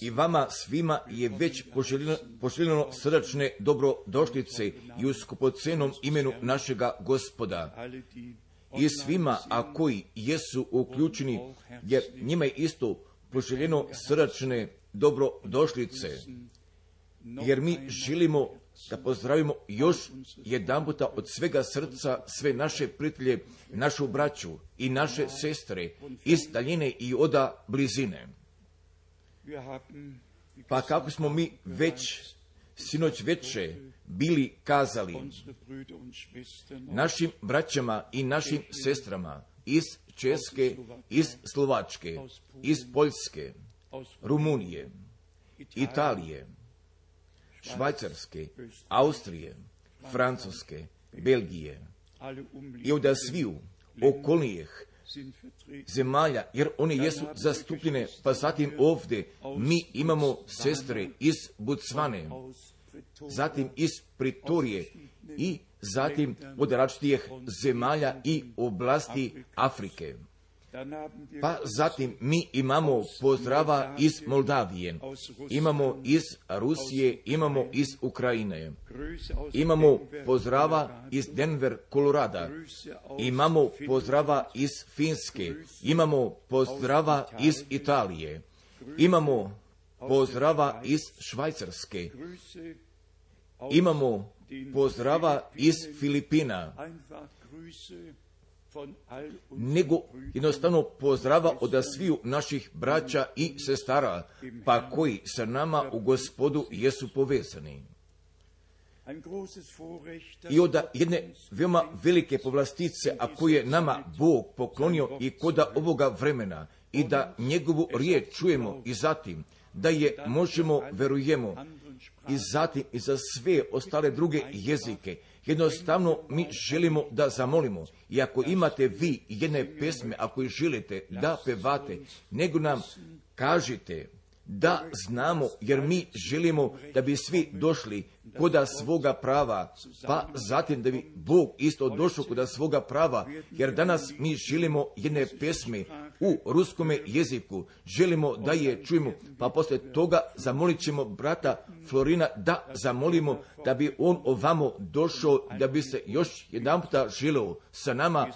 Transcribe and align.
I 0.00 0.10
vama 0.10 0.46
svima 0.50 1.00
je 1.10 1.28
već 1.28 1.64
poželjeno, 2.40 2.92
srdačne 2.92 3.50
dobrodošlice 3.58 4.72
i 5.00 5.06
u 5.06 5.14
skupocenom 5.14 5.92
imenu 6.02 6.32
našega 6.42 6.96
gospoda. 7.00 7.88
I 8.78 8.88
svima, 8.88 9.38
a 9.50 9.72
koji 9.72 10.04
jesu 10.14 10.66
uključeni, 10.70 11.54
jer 11.82 12.02
njima 12.22 12.44
je 12.44 12.50
isto 12.50 13.04
poželjeno 13.30 13.86
srdačne 14.06 14.68
dobrodošlice, 14.92 16.08
jer 17.24 17.60
mi 17.60 17.78
želimo 17.88 18.48
da 18.90 18.96
pozdravimo 18.96 19.54
još 19.68 19.96
jedan 20.36 20.84
puta 20.84 21.06
od 21.16 21.24
svega 21.28 21.62
srca 21.64 22.22
sve 22.26 22.52
naše 22.52 22.88
prijatelje, 22.88 23.38
našu 23.68 24.08
braću 24.08 24.50
i 24.78 24.90
naše 24.90 25.28
sestre 25.28 25.90
iz 26.24 26.38
daljine 26.52 26.90
i 26.98 27.14
oda 27.14 27.64
blizine. 27.68 28.37
Pa 30.68 30.82
kako 30.82 31.10
smo 31.10 31.28
mi 31.28 31.52
već 31.64 32.22
sinoć 32.76 33.22
veče 33.22 33.74
bili 34.06 34.54
kazali 34.64 35.16
našim 36.70 37.30
braćama 37.42 38.04
i 38.12 38.22
našim 38.22 38.62
sestrama 38.84 39.44
iz 39.66 39.82
Česke, 40.14 40.76
iz 41.10 41.26
Slovačke, 41.52 42.18
iz 42.62 42.76
Poljske, 42.92 43.54
Rumunije, 44.22 44.90
Italije, 45.74 46.46
Švajcarske, 47.60 48.48
Austrije, 48.88 49.56
Francuske, 50.10 50.86
Belgije 51.12 51.80
i 52.84 52.92
od 52.92 53.04
sviju 53.28 53.54
okolnijih 54.02 54.87
zemalja, 55.94 56.42
jer 56.52 56.68
one 56.78 56.96
jesu 56.96 57.26
zastupljene, 57.34 58.06
pa 58.22 58.32
zatim 58.32 58.72
ovdje 58.78 59.28
mi 59.56 59.84
imamo 59.92 60.38
sestre 60.46 61.08
iz 61.20 61.34
Bucvane, 61.58 62.30
zatim 63.28 63.70
iz 63.76 63.90
Pritorije 64.16 64.92
i 65.36 65.58
zatim 65.80 66.36
od 66.58 66.72
različitih 66.72 67.30
zemalja 67.62 68.20
i 68.24 68.44
oblasti 68.56 69.44
Afrike. 69.54 70.14
Pa 71.40 71.58
zatim 71.76 72.16
mi 72.20 72.48
imamo 72.52 73.02
pozdrava 73.20 73.94
iz 73.98 74.22
Moldavije, 74.26 74.98
imamo 75.50 76.00
iz 76.04 76.22
Rusije, 76.48 77.22
imamo 77.24 77.66
iz 77.72 77.86
Ukrajine, 78.00 78.72
imamo 79.52 79.98
pozdrava 80.26 81.02
iz 81.10 81.28
Denver, 81.32 81.76
Kolorada, 81.90 82.50
imamo 83.18 83.70
pozdrava 83.86 84.50
iz 84.54 84.70
Finske, 84.94 85.54
imamo 85.82 86.30
pozdrava 86.48 87.26
iz 87.40 87.54
Italije, 87.70 88.42
imamo 88.98 89.58
pozdrava 89.98 90.80
iz 90.84 91.00
Švajcarske, 91.18 92.10
imamo 93.70 94.32
pozdrava 94.72 95.50
iz 95.54 95.74
Filipina, 96.00 96.72
nego 99.50 100.00
jednostavno 100.34 100.82
pozdrava 100.82 101.56
od 101.60 101.84
sviju 101.94 102.18
naših 102.24 102.70
braća 102.74 103.26
i 103.36 103.58
sestara, 103.58 104.28
pa 104.64 104.90
koji 104.90 105.20
sa 105.24 105.44
nama 105.44 105.84
u 105.92 106.00
gospodu 106.00 106.66
jesu 106.70 107.08
povezani. 107.14 107.82
I 110.50 110.60
od 110.60 110.76
jedne 110.94 111.30
veoma 111.50 111.84
velike 112.04 112.38
povlastice, 112.38 113.16
a 113.18 113.34
koje 113.34 113.54
je 113.54 113.66
nama 113.66 114.04
Bog 114.18 114.46
poklonio 114.56 115.18
i 115.20 115.30
koda 115.30 115.72
ovoga 115.74 116.08
vremena, 116.08 116.66
i 116.92 117.04
da 117.04 117.34
njegovu 117.38 117.88
riječ 117.94 118.34
čujemo 118.34 118.82
i 118.84 118.94
zatim 118.94 119.44
da 119.72 119.88
je 119.88 120.14
možemo, 120.26 120.82
verujemo, 120.92 121.54
i 122.28 122.36
zatim 122.52 122.84
i 122.92 122.98
za 122.98 123.16
sve 123.16 123.62
ostale 123.72 124.10
druge 124.10 124.42
jezike, 124.52 125.16
Jednostavno 125.48 126.18
mi 126.28 126.46
želimo 126.70 127.04
da 127.10 127.28
zamolimo. 127.28 127.86
I 128.08 128.22
ako 128.22 128.42
imate 128.46 128.88
vi 128.88 129.20
jedne 129.28 129.78
pesme, 129.78 130.16
ako 130.18 130.42
ih 130.42 130.48
želite 130.48 131.06
da 131.10 131.36
pevate, 131.44 131.98
nego 132.30 132.58
nam 132.58 132.82
kažite 133.34 134.08
da 134.44 134.84
znamo, 135.06 135.48
jer 135.60 135.80
mi 135.80 136.06
želimo 136.30 136.74
da 136.94 137.02
bi 137.02 137.16
svi 137.16 137.48
došli 137.52 138.04
koda 138.38 138.66
svoga 138.66 139.12
prava, 139.14 139.74
pa 140.06 140.28
zatim 140.48 140.82
da 140.82 140.90
bi 140.90 141.12
Bog 141.14 141.54
isto 141.58 141.88
došao 141.88 142.24
koda 142.24 142.46
svoga 142.46 142.80
prava, 142.80 143.26
jer 143.50 143.74
danas 143.74 144.12
mi 144.18 144.36
želimo 144.50 144.86
jedne 144.96 145.26
pesme 145.40 145.84
u 146.20 146.52
ruskome 146.52 146.98
jeziku, 147.06 147.64
želimo 147.86 148.36
da 148.36 148.52
je 148.52 148.84
čujemo, 148.84 149.12
pa 149.38 149.48
poslije 149.48 149.92
toga 149.92 150.20
zamolit 150.34 150.80
ćemo 150.80 151.04
brata 151.04 151.64
Florina 151.88 152.26
da 152.36 152.66
zamolimo 152.74 153.40
da 153.64 153.74
bi 153.74 153.94
on 153.98 154.20
ovamo 154.24 154.72
došao, 154.78 155.48
da 155.58 155.66
bi 155.68 155.82
se 155.82 156.02
još 156.06 156.48
jedan 156.50 156.80
puta 156.80 157.08
želeo 157.08 157.56
sa 157.72 157.94
nama 157.94 158.26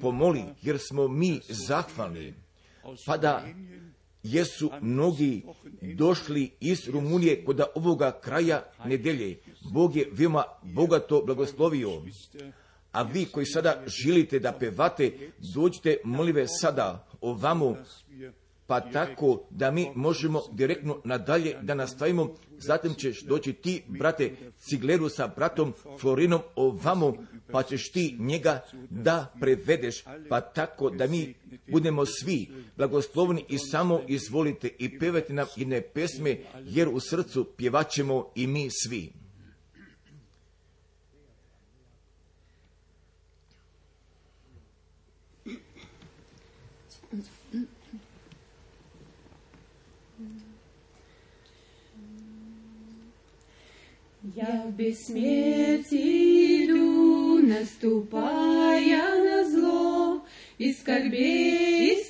pomoli, 0.00 0.42
jer 0.62 0.78
smo 0.78 1.08
mi 1.08 1.40
zahvalni. 1.48 2.34
Pa 3.06 3.16
da 3.16 3.44
jesu 4.22 4.70
mnogi 4.80 5.42
došli 5.96 6.50
iz 6.60 6.88
Rumunije 6.88 7.44
kod 7.44 7.60
ovoga 7.74 8.20
kraja 8.20 8.62
nedelje. 8.84 9.38
Bog 9.72 9.96
je 9.96 10.08
veoma 10.12 10.44
bogato 10.62 11.22
blagoslovio. 11.26 12.02
A 12.92 13.02
vi 13.02 13.24
koji 13.24 13.46
sada 13.46 13.82
želite 13.86 14.38
da 14.38 14.52
pevate, 14.52 15.12
dođite 15.54 15.96
molive 16.04 16.48
sada 16.48 17.06
ovamo, 17.22 17.76
pa 18.66 18.80
tako 18.80 19.42
da 19.50 19.70
mi 19.70 19.86
možemo 19.94 20.42
direktno 20.52 21.00
nadalje 21.04 21.56
da 21.62 21.74
nastavimo. 21.74 22.34
Zatim 22.58 22.94
ćeš 22.94 23.22
doći 23.22 23.52
ti, 23.52 23.82
brate 23.88 24.36
Cigleru, 24.58 25.08
sa 25.08 25.26
bratom 25.36 25.72
Florinom 26.00 26.40
ovamo, 26.56 27.14
pa 27.52 27.62
ćeš 27.62 27.92
ti 27.92 28.16
njega 28.18 28.60
da 28.90 29.34
prevedeš, 29.40 30.04
pa 30.28 30.40
tako 30.40 30.90
da 30.90 31.06
mi 31.06 31.34
budemo 31.70 32.06
svi 32.06 32.48
blagoslovni 32.76 33.44
i 33.48 33.58
samo 33.58 34.00
izvolite 34.08 34.68
i 34.78 34.98
pevajte 34.98 35.32
nam 35.32 35.46
jedne 35.56 35.80
pesme, 35.80 36.38
jer 36.64 36.88
u 36.88 37.00
srcu 37.00 37.44
pjevaćemo 37.56 38.32
i 38.34 38.46
mi 38.46 38.68
svi. 38.70 39.21
Я 54.34 54.64
в 54.66 54.72
бессмертии 54.72 56.64
иду, 56.64 57.38
наступая 57.46 59.20
на 59.24 59.50
зло, 59.50 60.24
и 60.58 60.72
скорбей, 60.72 61.92
и 61.92 62.04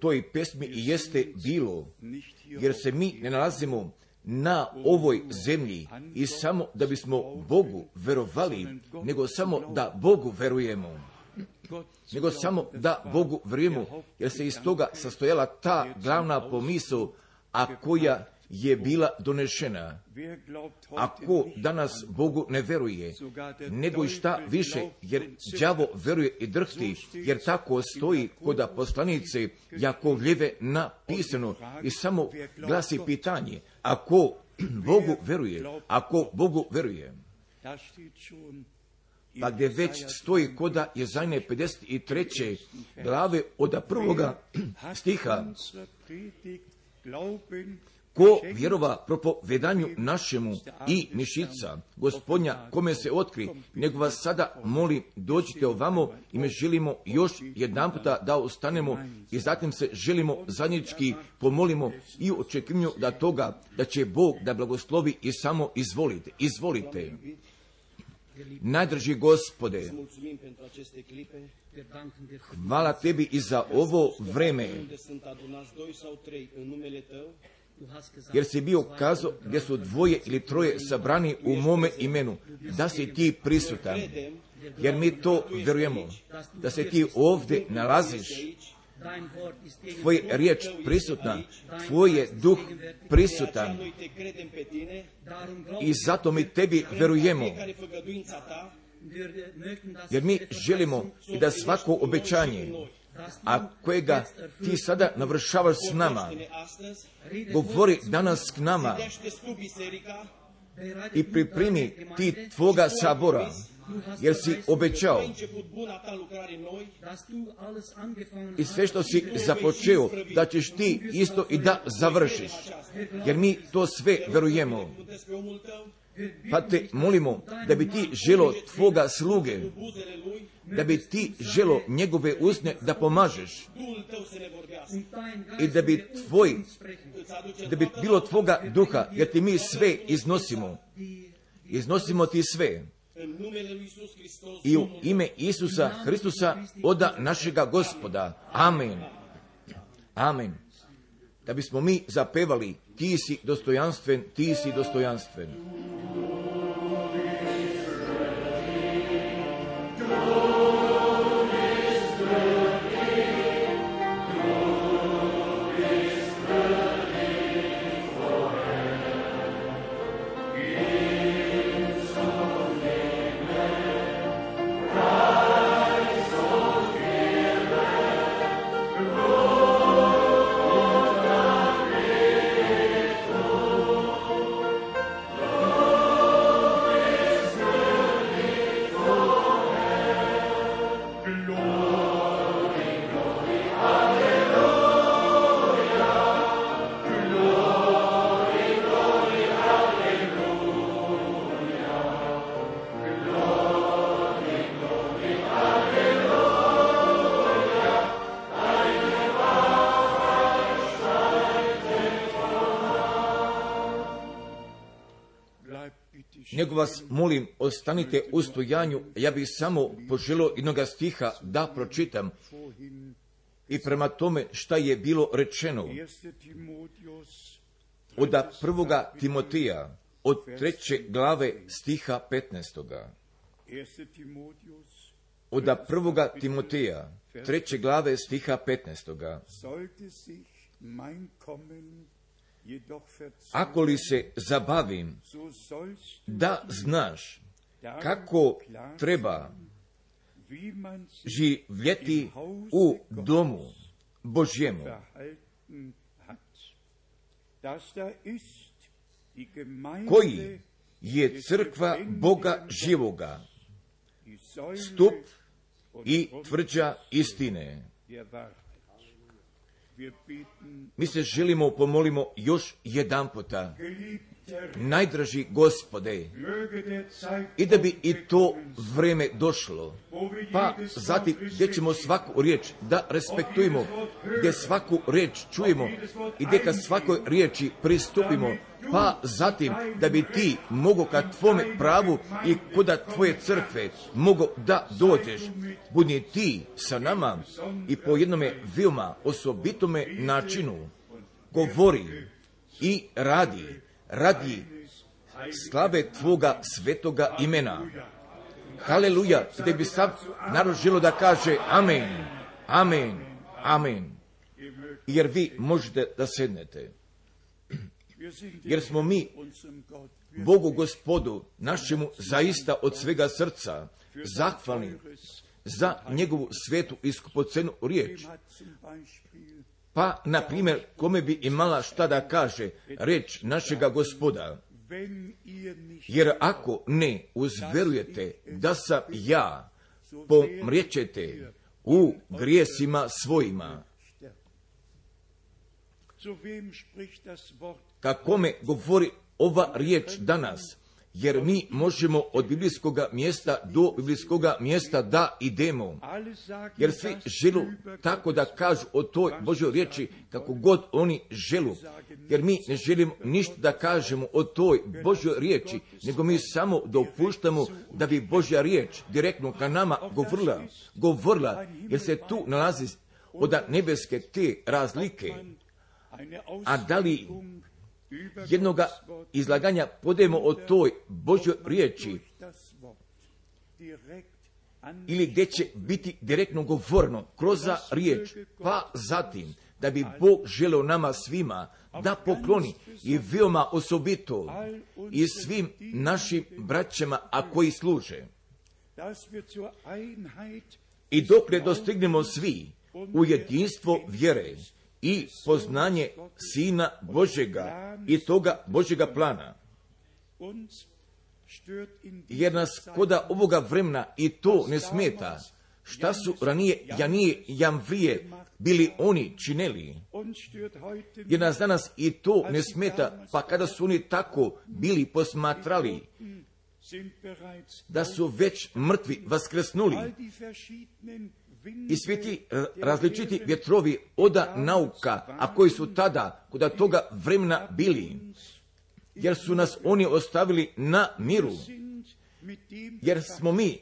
toj 0.00 0.32
pesmi 0.32 0.66
i 0.66 0.86
jeste 0.88 1.26
bilo, 1.44 1.86
jer 2.44 2.74
se 2.82 2.92
mi 2.92 3.12
ne 3.22 3.30
nalazimo 3.30 3.90
na 4.24 4.66
ovoj 4.84 5.22
zemlji 5.30 5.88
i 6.14 6.26
samo 6.26 6.66
da 6.74 6.86
bismo 6.86 7.22
Bogu 7.48 7.84
verovali, 7.94 8.66
nego 9.04 9.28
samo 9.28 9.60
da 9.74 9.92
Bogu 9.94 10.34
verujemo. 10.38 11.00
Nego 12.12 12.30
samo 12.30 12.66
da 12.72 13.02
Bogu 13.12 13.40
verujemo, 13.44 13.86
jer 14.18 14.30
se 14.30 14.46
iz 14.46 14.58
toga 14.64 14.88
sastojala 14.92 15.46
ta 15.46 15.86
glavna 16.02 16.50
pomisao, 16.50 17.12
a 17.52 17.76
koja 17.76 18.26
je 18.48 18.76
bila 18.76 19.08
donešena. 19.18 20.00
Ako 20.96 21.48
danas 21.56 21.92
Bogu 22.08 22.46
ne 22.48 22.62
veruje, 22.62 23.14
nego 23.70 24.04
i 24.04 24.08
šta 24.08 24.40
više, 24.48 24.88
jer 25.02 25.30
đavo 25.60 25.86
veruje 25.94 26.36
i 26.40 26.46
drhti, 26.46 26.94
jer 27.12 27.44
tako 27.44 27.82
stoji 27.82 28.28
kod 28.44 28.68
poslanice 28.76 29.48
Jakovljeve 29.70 30.52
napisano 30.60 31.54
i 31.82 31.90
samo 31.90 32.30
glasi 32.56 32.98
pitanje, 33.06 33.60
ako 33.82 34.34
Bogu 34.86 35.16
veruje, 35.22 35.64
ako 35.86 36.30
Bogu 36.32 36.64
veruje, 36.70 37.14
pa 39.40 39.50
gdje 39.50 39.68
već 39.68 40.04
stoji 40.20 40.56
koda 40.56 40.92
Jezajne 40.94 41.40
53. 41.48 42.56
glave 43.02 43.42
od 43.58 43.82
prvoga 43.88 44.38
stiha, 44.94 45.44
ko 48.16 48.40
vjerova 48.54 49.04
propovedanju 49.06 49.88
našemu 49.96 50.56
i 50.88 51.08
mišica, 51.12 51.78
gospodnja 51.96 52.56
kome 52.70 52.94
se 52.94 53.12
otkri, 53.12 53.48
nego 53.74 53.98
vas 53.98 54.22
sada 54.22 54.60
molim 54.64 55.02
dođite 55.16 55.66
ovamo 55.66 56.12
i 56.32 56.38
me 56.38 56.48
želimo 56.48 56.94
još 57.04 57.32
jedan 57.40 57.92
puta 57.92 58.18
da 58.22 58.36
ostanemo 58.36 58.98
i 59.30 59.38
zatim 59.38 59.72
se 59.72 59.88
želimo 59.92 60.36
zajednički 60.46 61.14
pomolimo 61.38 61.92
i 62.18 62.30
očekivanju 62.30 62.90
da 62.98 63.10
toga 63.10 63.60
da 63.76 63.84
će 63.84 64.04
Bog 64.04 64.36
da 64.44 64.54
blagoslovi 64.54 65.16
i 65.22 65.32
samo 65.32 65.70
izvolite, 65.74 66.30
izvolite. 66.38 67.12
Najdrži 68.60 69.14
gospode, 69.14 69.90
hvala 72.66 72.92
tebi 72.92 73.28
i 73.32 73.40
za 73.40 73.64
ovo 73.72 74.12
vreme, 74.18 74.68
jer 78.32 78.44
si 78.44 78.60
bio 78.60 78.82
kazao 78.82 79.32
gdje 79.44 79.60
su 79.60 79.76
dvoje 79.76 80.20
ili 80.26 80.40
troje 80.40 80.78
sabrani 80.78 81.34
u 81.44 81.56
mome 81.56 81.90
imenu, 81.98 82.36
da 82.76 82.88
si 82.88 83.14
ti 83.14 83.34
prisutan, 83.44 84.00
jer 84.78 84.96
mi 84.96 85.20
to 85.20 85.46
vjerujemo, 85.52 86.08
da 86.54 86.70
se 86.70 86.90
ti 86.90 87.06
ovdje 87.14 87.66
nalaziš, 87.68 88.28
tvoj 90.00 90.22
riječ 90.30 90.66
prisutna, 90.84 91.42
tvoj 91.86 92.18
je 92.18 92.28
duh 92.32 92.58
prisutan. 93.08 93.78
I 95.80 95.92
zato 96.06 96.32
mi 96.32 96.48
tebi 96.48 96.86
verujemo, 96.92 97.46
jer 100.10 100.22
mi 100.22 100.38
želimo 100.66 101.10
i 101.28 101.38
da 101.38 101.50
svako 101.50 101.98
obećanje, 102.00 102.72
a 103.44 103.68
kojega 103.82 104.24
ti 104.64 104.76
sada 104.76 105.12
navršavaš 105.16 105.76
s 105.90 105.94
nama, 105.94 106.30
govori 107.52 107.98
danas 108.06 108.50
k 108.50 108.58
nama. 108.58 108.96
I 111.14 111.32
pripremi 111.32 112.06
ti 112.16 112.48
tvoga 112.56 112.88
sabora, 113.00 113.50
jer 114.20 114.34
si 114.34 114.56
obećao. 114.66 115.22
I 118.58 118.64
sve 118.64 118.86
što 118.86 119.02
si 119.02 119.26
započeo, 119.46 120.10
da 120.34 120.44
ćeš 120.44 120.70
ti 120.70 121.10
isto 121.12 121.46
i 121.50 121.58
da 121.58 121.82
završiš, 122.00 122.52
jer 123.26 123.36
mi 123.36 123.58
to 123.72 123.86
sve 123.86 124.18
verujemo. 124.28 124.90
Pa 126.50 126.60
te 126.60 126.88
molimo 126.92 127.42
da 127.68 127.74
bi 127.74 127.90
ti 127.90 128.08
želo 128.12 128.54
tvoga 128.74 129.08
sluge, 129.08 129.58
da 130.64 130.84
bi 130.84 130.98
ti 130.98 131.32
želo 131.40 131.82
njegove 131.88 132.34
usne 132.40 132.76
da 132.80 132.94
pomažeš 132.94 133.66
i 135.60 135.68
da 135.68 135.82
bi 135.82 136.04
tvoj, 136.28 136.56
da 137.70 137.76
bi 137.76 137.88
bilo 138.02 138.20
tvoga 138.20 138.60
duha, 138.74 139.08
jer 139.12 139.30
ti 139.30 139.40
mi 139.40 139.58
sve 139.58 139.98
iznosimo. 140.08 140.78
Iznosimo 141.68 142.26
ti 142.26 142.42
sve. 142.42 142.86
I 144.64 144.76
u 144.76 144.88
ime 145.02 145.28
Isusa 145.36 145.88
Hristusa, 145.88 146.56
oda 146.82 147.14
našega 147.18 147.64
gospoda. 147.64 148.48
Amen. 148.52 149.00
Amen. 150.14 150.54
Da 151.46 151.54
bismo 151.54 151.80
mi 151.80 152.04
zapevali, 152.08 152.74
ti 152.96 153.16
si 153.18 153.38
dostojanstven, 153.44 154.32
ti 154.34 154.54
si 154.54 154.72
dostojanstven. 154.72 156.25
Vas 216.86 217.02
molim, 217.08 217.46
ostanite 217.58 218.22
u 218.32 218.42
stojanju, 218.42 219.00
ja 219.14 219.30
bih 219.30 219.48
samo 219.48 219.90
poželio 220.08 220.52
jednoga 220.56 220.86
stiha 220.86 221.32
da 221.42 221.72
pročitam 221.74 222.30
i 223.68 223.78
prema 223.78 224.08
tome 224.08 224.46
šta 224.52 224.76
je 224.76 224.96
bilo 224.96 225.30
rečeno 225.34 225.88
od 228.16 228.30
prvoga 228.60 229.12
Timotija, 229.20 229.98
od 230.24 230.44
treće 230.58 231.04
glave 231.08 231.52
stiha 231.68 232.20
15. 232.30 233.04
Od 235.50 235.64
prvoga 235.88 236.32
Timotija, 236.40 237.12
treće 237.46 237.78
glave 237.78 238.16
stiha 238.16 238.58
15. 238.66 239.38
Ako 243.52 243.82
li 243.82 243.98
se 243.98 244.30
zabavim, 244.36 245.20
da 246.26 246.64
znaš 246.68 247.40
kako 248.02 248.58
treba 248.98 249.50
živjeti 251.24 252.30
u 252.72 252.98
domu 253.10 253.64
Božjemu. 254.22 254.84
Koji 260.08 260.60
je 261.00 261.40
crkva 261.40 261.98
Boga 262.08 262.66
živoga, 262.68 263.40
stup 264.92 265.14
i 266.04 266.28
tvrđa 266.44 266.94
istine. 267.10 267.90
Mi 270.96 271.06
se 271.06 271.22
želimo, 271.22 271.70
pomolimo 271.70 272.26
još 272.36 272.74
jedan 272.84 273.28
puta. 273.34 273.76
Najdraži 274.76 275.46
gospode, 275.50 276.30
i 277.56 277.66
da 277.66 277.78
bi 277.78 277.96
i 278.02 278.14
to 278.28 278.54
vreme 278.94 279.28
došlo, 279.34 279.94
pa 280.52 280.76
zatim 280.96 281.36
gdje 281.40 281.72
ćemo 281.72 281.94
svaku 281.94 282.42
riječ 282.42 282.66
da 282.80 283.06
respektujemo, 283.10 283.86
gdje 284.38 284.52
svaku 284.52 284.98
riječ 285.06 285.38
čujemo 285.52 285.88
i 286.38 286.46
gdje 286.46 286.58
kad 286.58 286.82
svakoj 286.84 287.18
riječi 287.26 287.70
pristupimo, 287.82 288.56
pa 288.92 289.20
zatim 289.22 289.72
da 290.00 290.08
bi 290.08 290.22
ti 290.22 290.56
mogo 290.70 291.04
ka 291.04 291.30
tvome 291.30 291.64
pravu 291.78 292.18
i 292.46 292.54
kuda 292.74 292.96
tvoje 292.96 293.36
crkve 293.40 293.88
mogo 294.14 294.46
da 294.56 294.88
dođeš, 294.98 295.40
budi 295.94 296.22
ti 296.32 296.60
sa 296.76 296.98
nama 296.98 297.38
i 297.88 297.96
po 297.96 298.16
jednome 298.16 298.54
veoma 298.76 299.14
osobitome 299.24 300.06
načinu. 300.18 300.88
Govori 301.50 302.04
i 302.80 303.04
radi, 303.14 303.85
radi 304.08 304.64
slave 305.70 306.10
tvoga 306.12 306.60
svetoga 306.62 307.36
imena. 307.40 307.86
Haleluja, 308.78 309.48
gdje 309.58 309.74
bi 309.74 309.84
sav 309.84 310.10
narod 310.52 310.76
želo 310.82 311.00
da 311.00 311.10
kaže 311.10 311.56
amen, 311.68 312.24
amen, 312.66 313.26
amen. 313.62 314.16
Jer 315.06 315.26
vi 315.26 315.52
možete 315.58 316.04
da 316.18 316.26
sednete 316.26 316.92
jer 318.64 318.80
smo 318.80 319.02
mi 319.02 319.28
Bogu 320.36 320.70
gospodu 320.70 321.44
našemu 321.58 322.10
zaista 322.18 322.74
od 322.82 322.96
svega 322.96 323.28
srca 323.28 323.88
zahvalni 324.36 324.92
za 325.64 325.94
njegovu 326.10 326.48
svetu 326.66 326.96
iskupocenu 327.02 327.72
riječ. 327.82 328.26
Pa, 329.96 330.22
na 330.24 330.40
primjer, 330.40 330.80
kome 330.96 331.22
bi 331.22 331.38
imala 331.42 331.82
šta 331.82 332.06
da 332.06 332.28
kaže 332.28 332.70
reč 332.88 333.42
našega 333.42 333.88
gospoda, 333.88 334.62
jer 336.08 336.30
ako 336.40 336.84
ne 336.86 337.26
uzverujete 337.34 338.32
da 338.46 338.74
sam 338.74 339.00
ja, 339.12 339.70
pomrijećete 340.28 341.52
u 341.84 342.14
grijesima 342.28 343.08
svojima. 343.08 343.82
Ka 348.00 348.14
kome 348.14 348.52
govori 348.62 349.10
ova 349.38 349.72
riječ 349.74 350.16
danas, 350.18 350.76
jer 351.18 351.42
mi 351.42 351.66
možemo 351.70 352.22
od 352.32 352.46
biblijskog 352.48 352.98
mjesta 353.12 353.56
do 353.64 353.92
biblijskog 353.96 354.42
mjesta 354.60 355.02
da 355.02 355.36
idemo. 355.40 356.00
Jer 356.76 356.92
svi 356.92 357.16
želu 357.42 357.62
tako 358.02 358.32
da 358.32 358.44
kažu 358.44 358.86
o 358.92 359.02
toj 359.02 359.32
Božoj 359.40 359.72
riječi 359.72 360.08
kako 360.30 360.54
god 360.54 360.82
oni 360.92 361.20
želu. 361.30 361.76
Jer 362.28 362.42
mi 362.42 362.58
ne 362.68 362.76
želimo 362.76 363.12
ništa 363.24 363.54
da 363.56 363.72
kažemo 363.72 364.26
o 364.32 364.44
toj 364.44 364.80
Božoj 365.04 365.34
riječi, 365.38 365.80
nego 366.02 366.22
mi 366.22 366.38
samo 366.38 366.82
dopuštamo 366.86 367.66
da 367.92 368.06
bi 368.06 368.20
Božja 368.20 368.62
riječ 368.62 369.02
direktno 369.08 369.52
ka 369.52 369.68
nama 369.68 369.96
govorila, 370.14 370.62
govorila, 370.94 371.66
jer 371.88 372.00
se 372.00 372.18
tu 372.28 372.44
nalazi 372.46 372.86
od 373.32 373.54
nebeske 373.68 374.20
te 374.20 374.54
razlike. 374.66 375.34
A 376.64 376.76
da 376.76 376.98
li 376.98 377.28
jednoga 378.48 378.88
izlaganja 379.32 379.86
podemo 380.02 380.38
o 380.38 380.54
toj 380.54 380.90
Božoj 381.08 381.54
riječi 381.64 382.18
ili 385.06 385.26
gdje 385.26 385.46
će 385.46 385.66
biti 385.74 386.16
direktno 386.20 386.62
govorno 386.62 387.26
kroz 387.38 387.60
riječ, 387.90 388.34
pa 388.58 388.90
zatim 388.94 389.54
da 389.80 389.90
bi 389.90 390.06
Bog 390.20 390.46
želeo 390.46 390.82
nama 390.82 391.12
svima 391.12 391.68
da 392.02 392.14
pokloni 392.14 392.74
i 393.02 393.18
veoma 393.18 393.66
osobito 393.72 394.46
i 395.10 395.28
svim 395.28 395.72
našim 395.78 396.44
braćama, 396.58 397.18
a 397.30 397.50
koji 397.50 397.70
služe. 397.70 398.26
I 401.10 401.22
dok 401.22 401.50
ne 401.50 401.60
dostignemo 401.60 402.24
svi 402.24 402.66
u 402.92 403.24
jedinstvo 403.24 404.00
vjere, 404.08 404.54
i 405.06 405.28
poznanje 405.44 406.08
Sina 406.36 406.90
Božega 407.02 407.96
i 408.06 408.18
toga 408.18 408.64
Božega 408.66 409.06
plana. 409.06 409.54
Jer 412.28 412.52
nas 412.52 412.88
koda 412.94 413.26
ovoga 413.30 413.58
vremena 413.58 414.04
i 414.16 414.28
to 414.28 414.66
ne 414.68 414.80
smeta, 414.80 415.38
šta 415.82 416.14
su 416.14 416.34
ranije 416.40 416.86
Janije 416.98 417.42
Jamvrije 417.46 418.30
bili 418.58 418.90
oni 418.98 419.34
čineli. 419.46 419.94
Jer 421.26 421.40
nas 421.40 421.58
danas 421.58 421.90
i 421.96 422.10
to 422.10 422.46
ne 422.50 422.62
smeta, 422.62 423.26
pa 423.32 423.42
kada 423.42 423.66
su 423.66 423.84
oni 423.84 424.02
tako 424.02 424.58
bili 424.66 425.06
posmatrali, 425.06 426.00
da 427.88 428.04
su 428.04 428.26
već 428.26 428.74
mrtvi 428.74 429.22
vaskresnuli, 429.26 429.96
i 431.88 431.96
svi 431.96 432.20
ti 432.22 432.42
različiti 432.82 433.42
vjetrovi 433.44 433.98
oda 434.16 434.54
nauka, 434.56 435.22
a 435.38 435.54
koji 435.54 435.70
su 435.70 435.94
tada, 435.94 436.46
kod 436.50 436.76
toga 436.76 437.08
vremena 437.10 437.68
bili, 437.70 438.18
jer 439.14 439.36
su 439.36 439.54
nas 439.54 439.78
oni 439.84 440.06
ostavili 440.06 440.72
na 440.76 441.08
miru, 441.18 441.52
jer 443.02 443.22
smo 443.22 443.52
mi, 443.52 443.78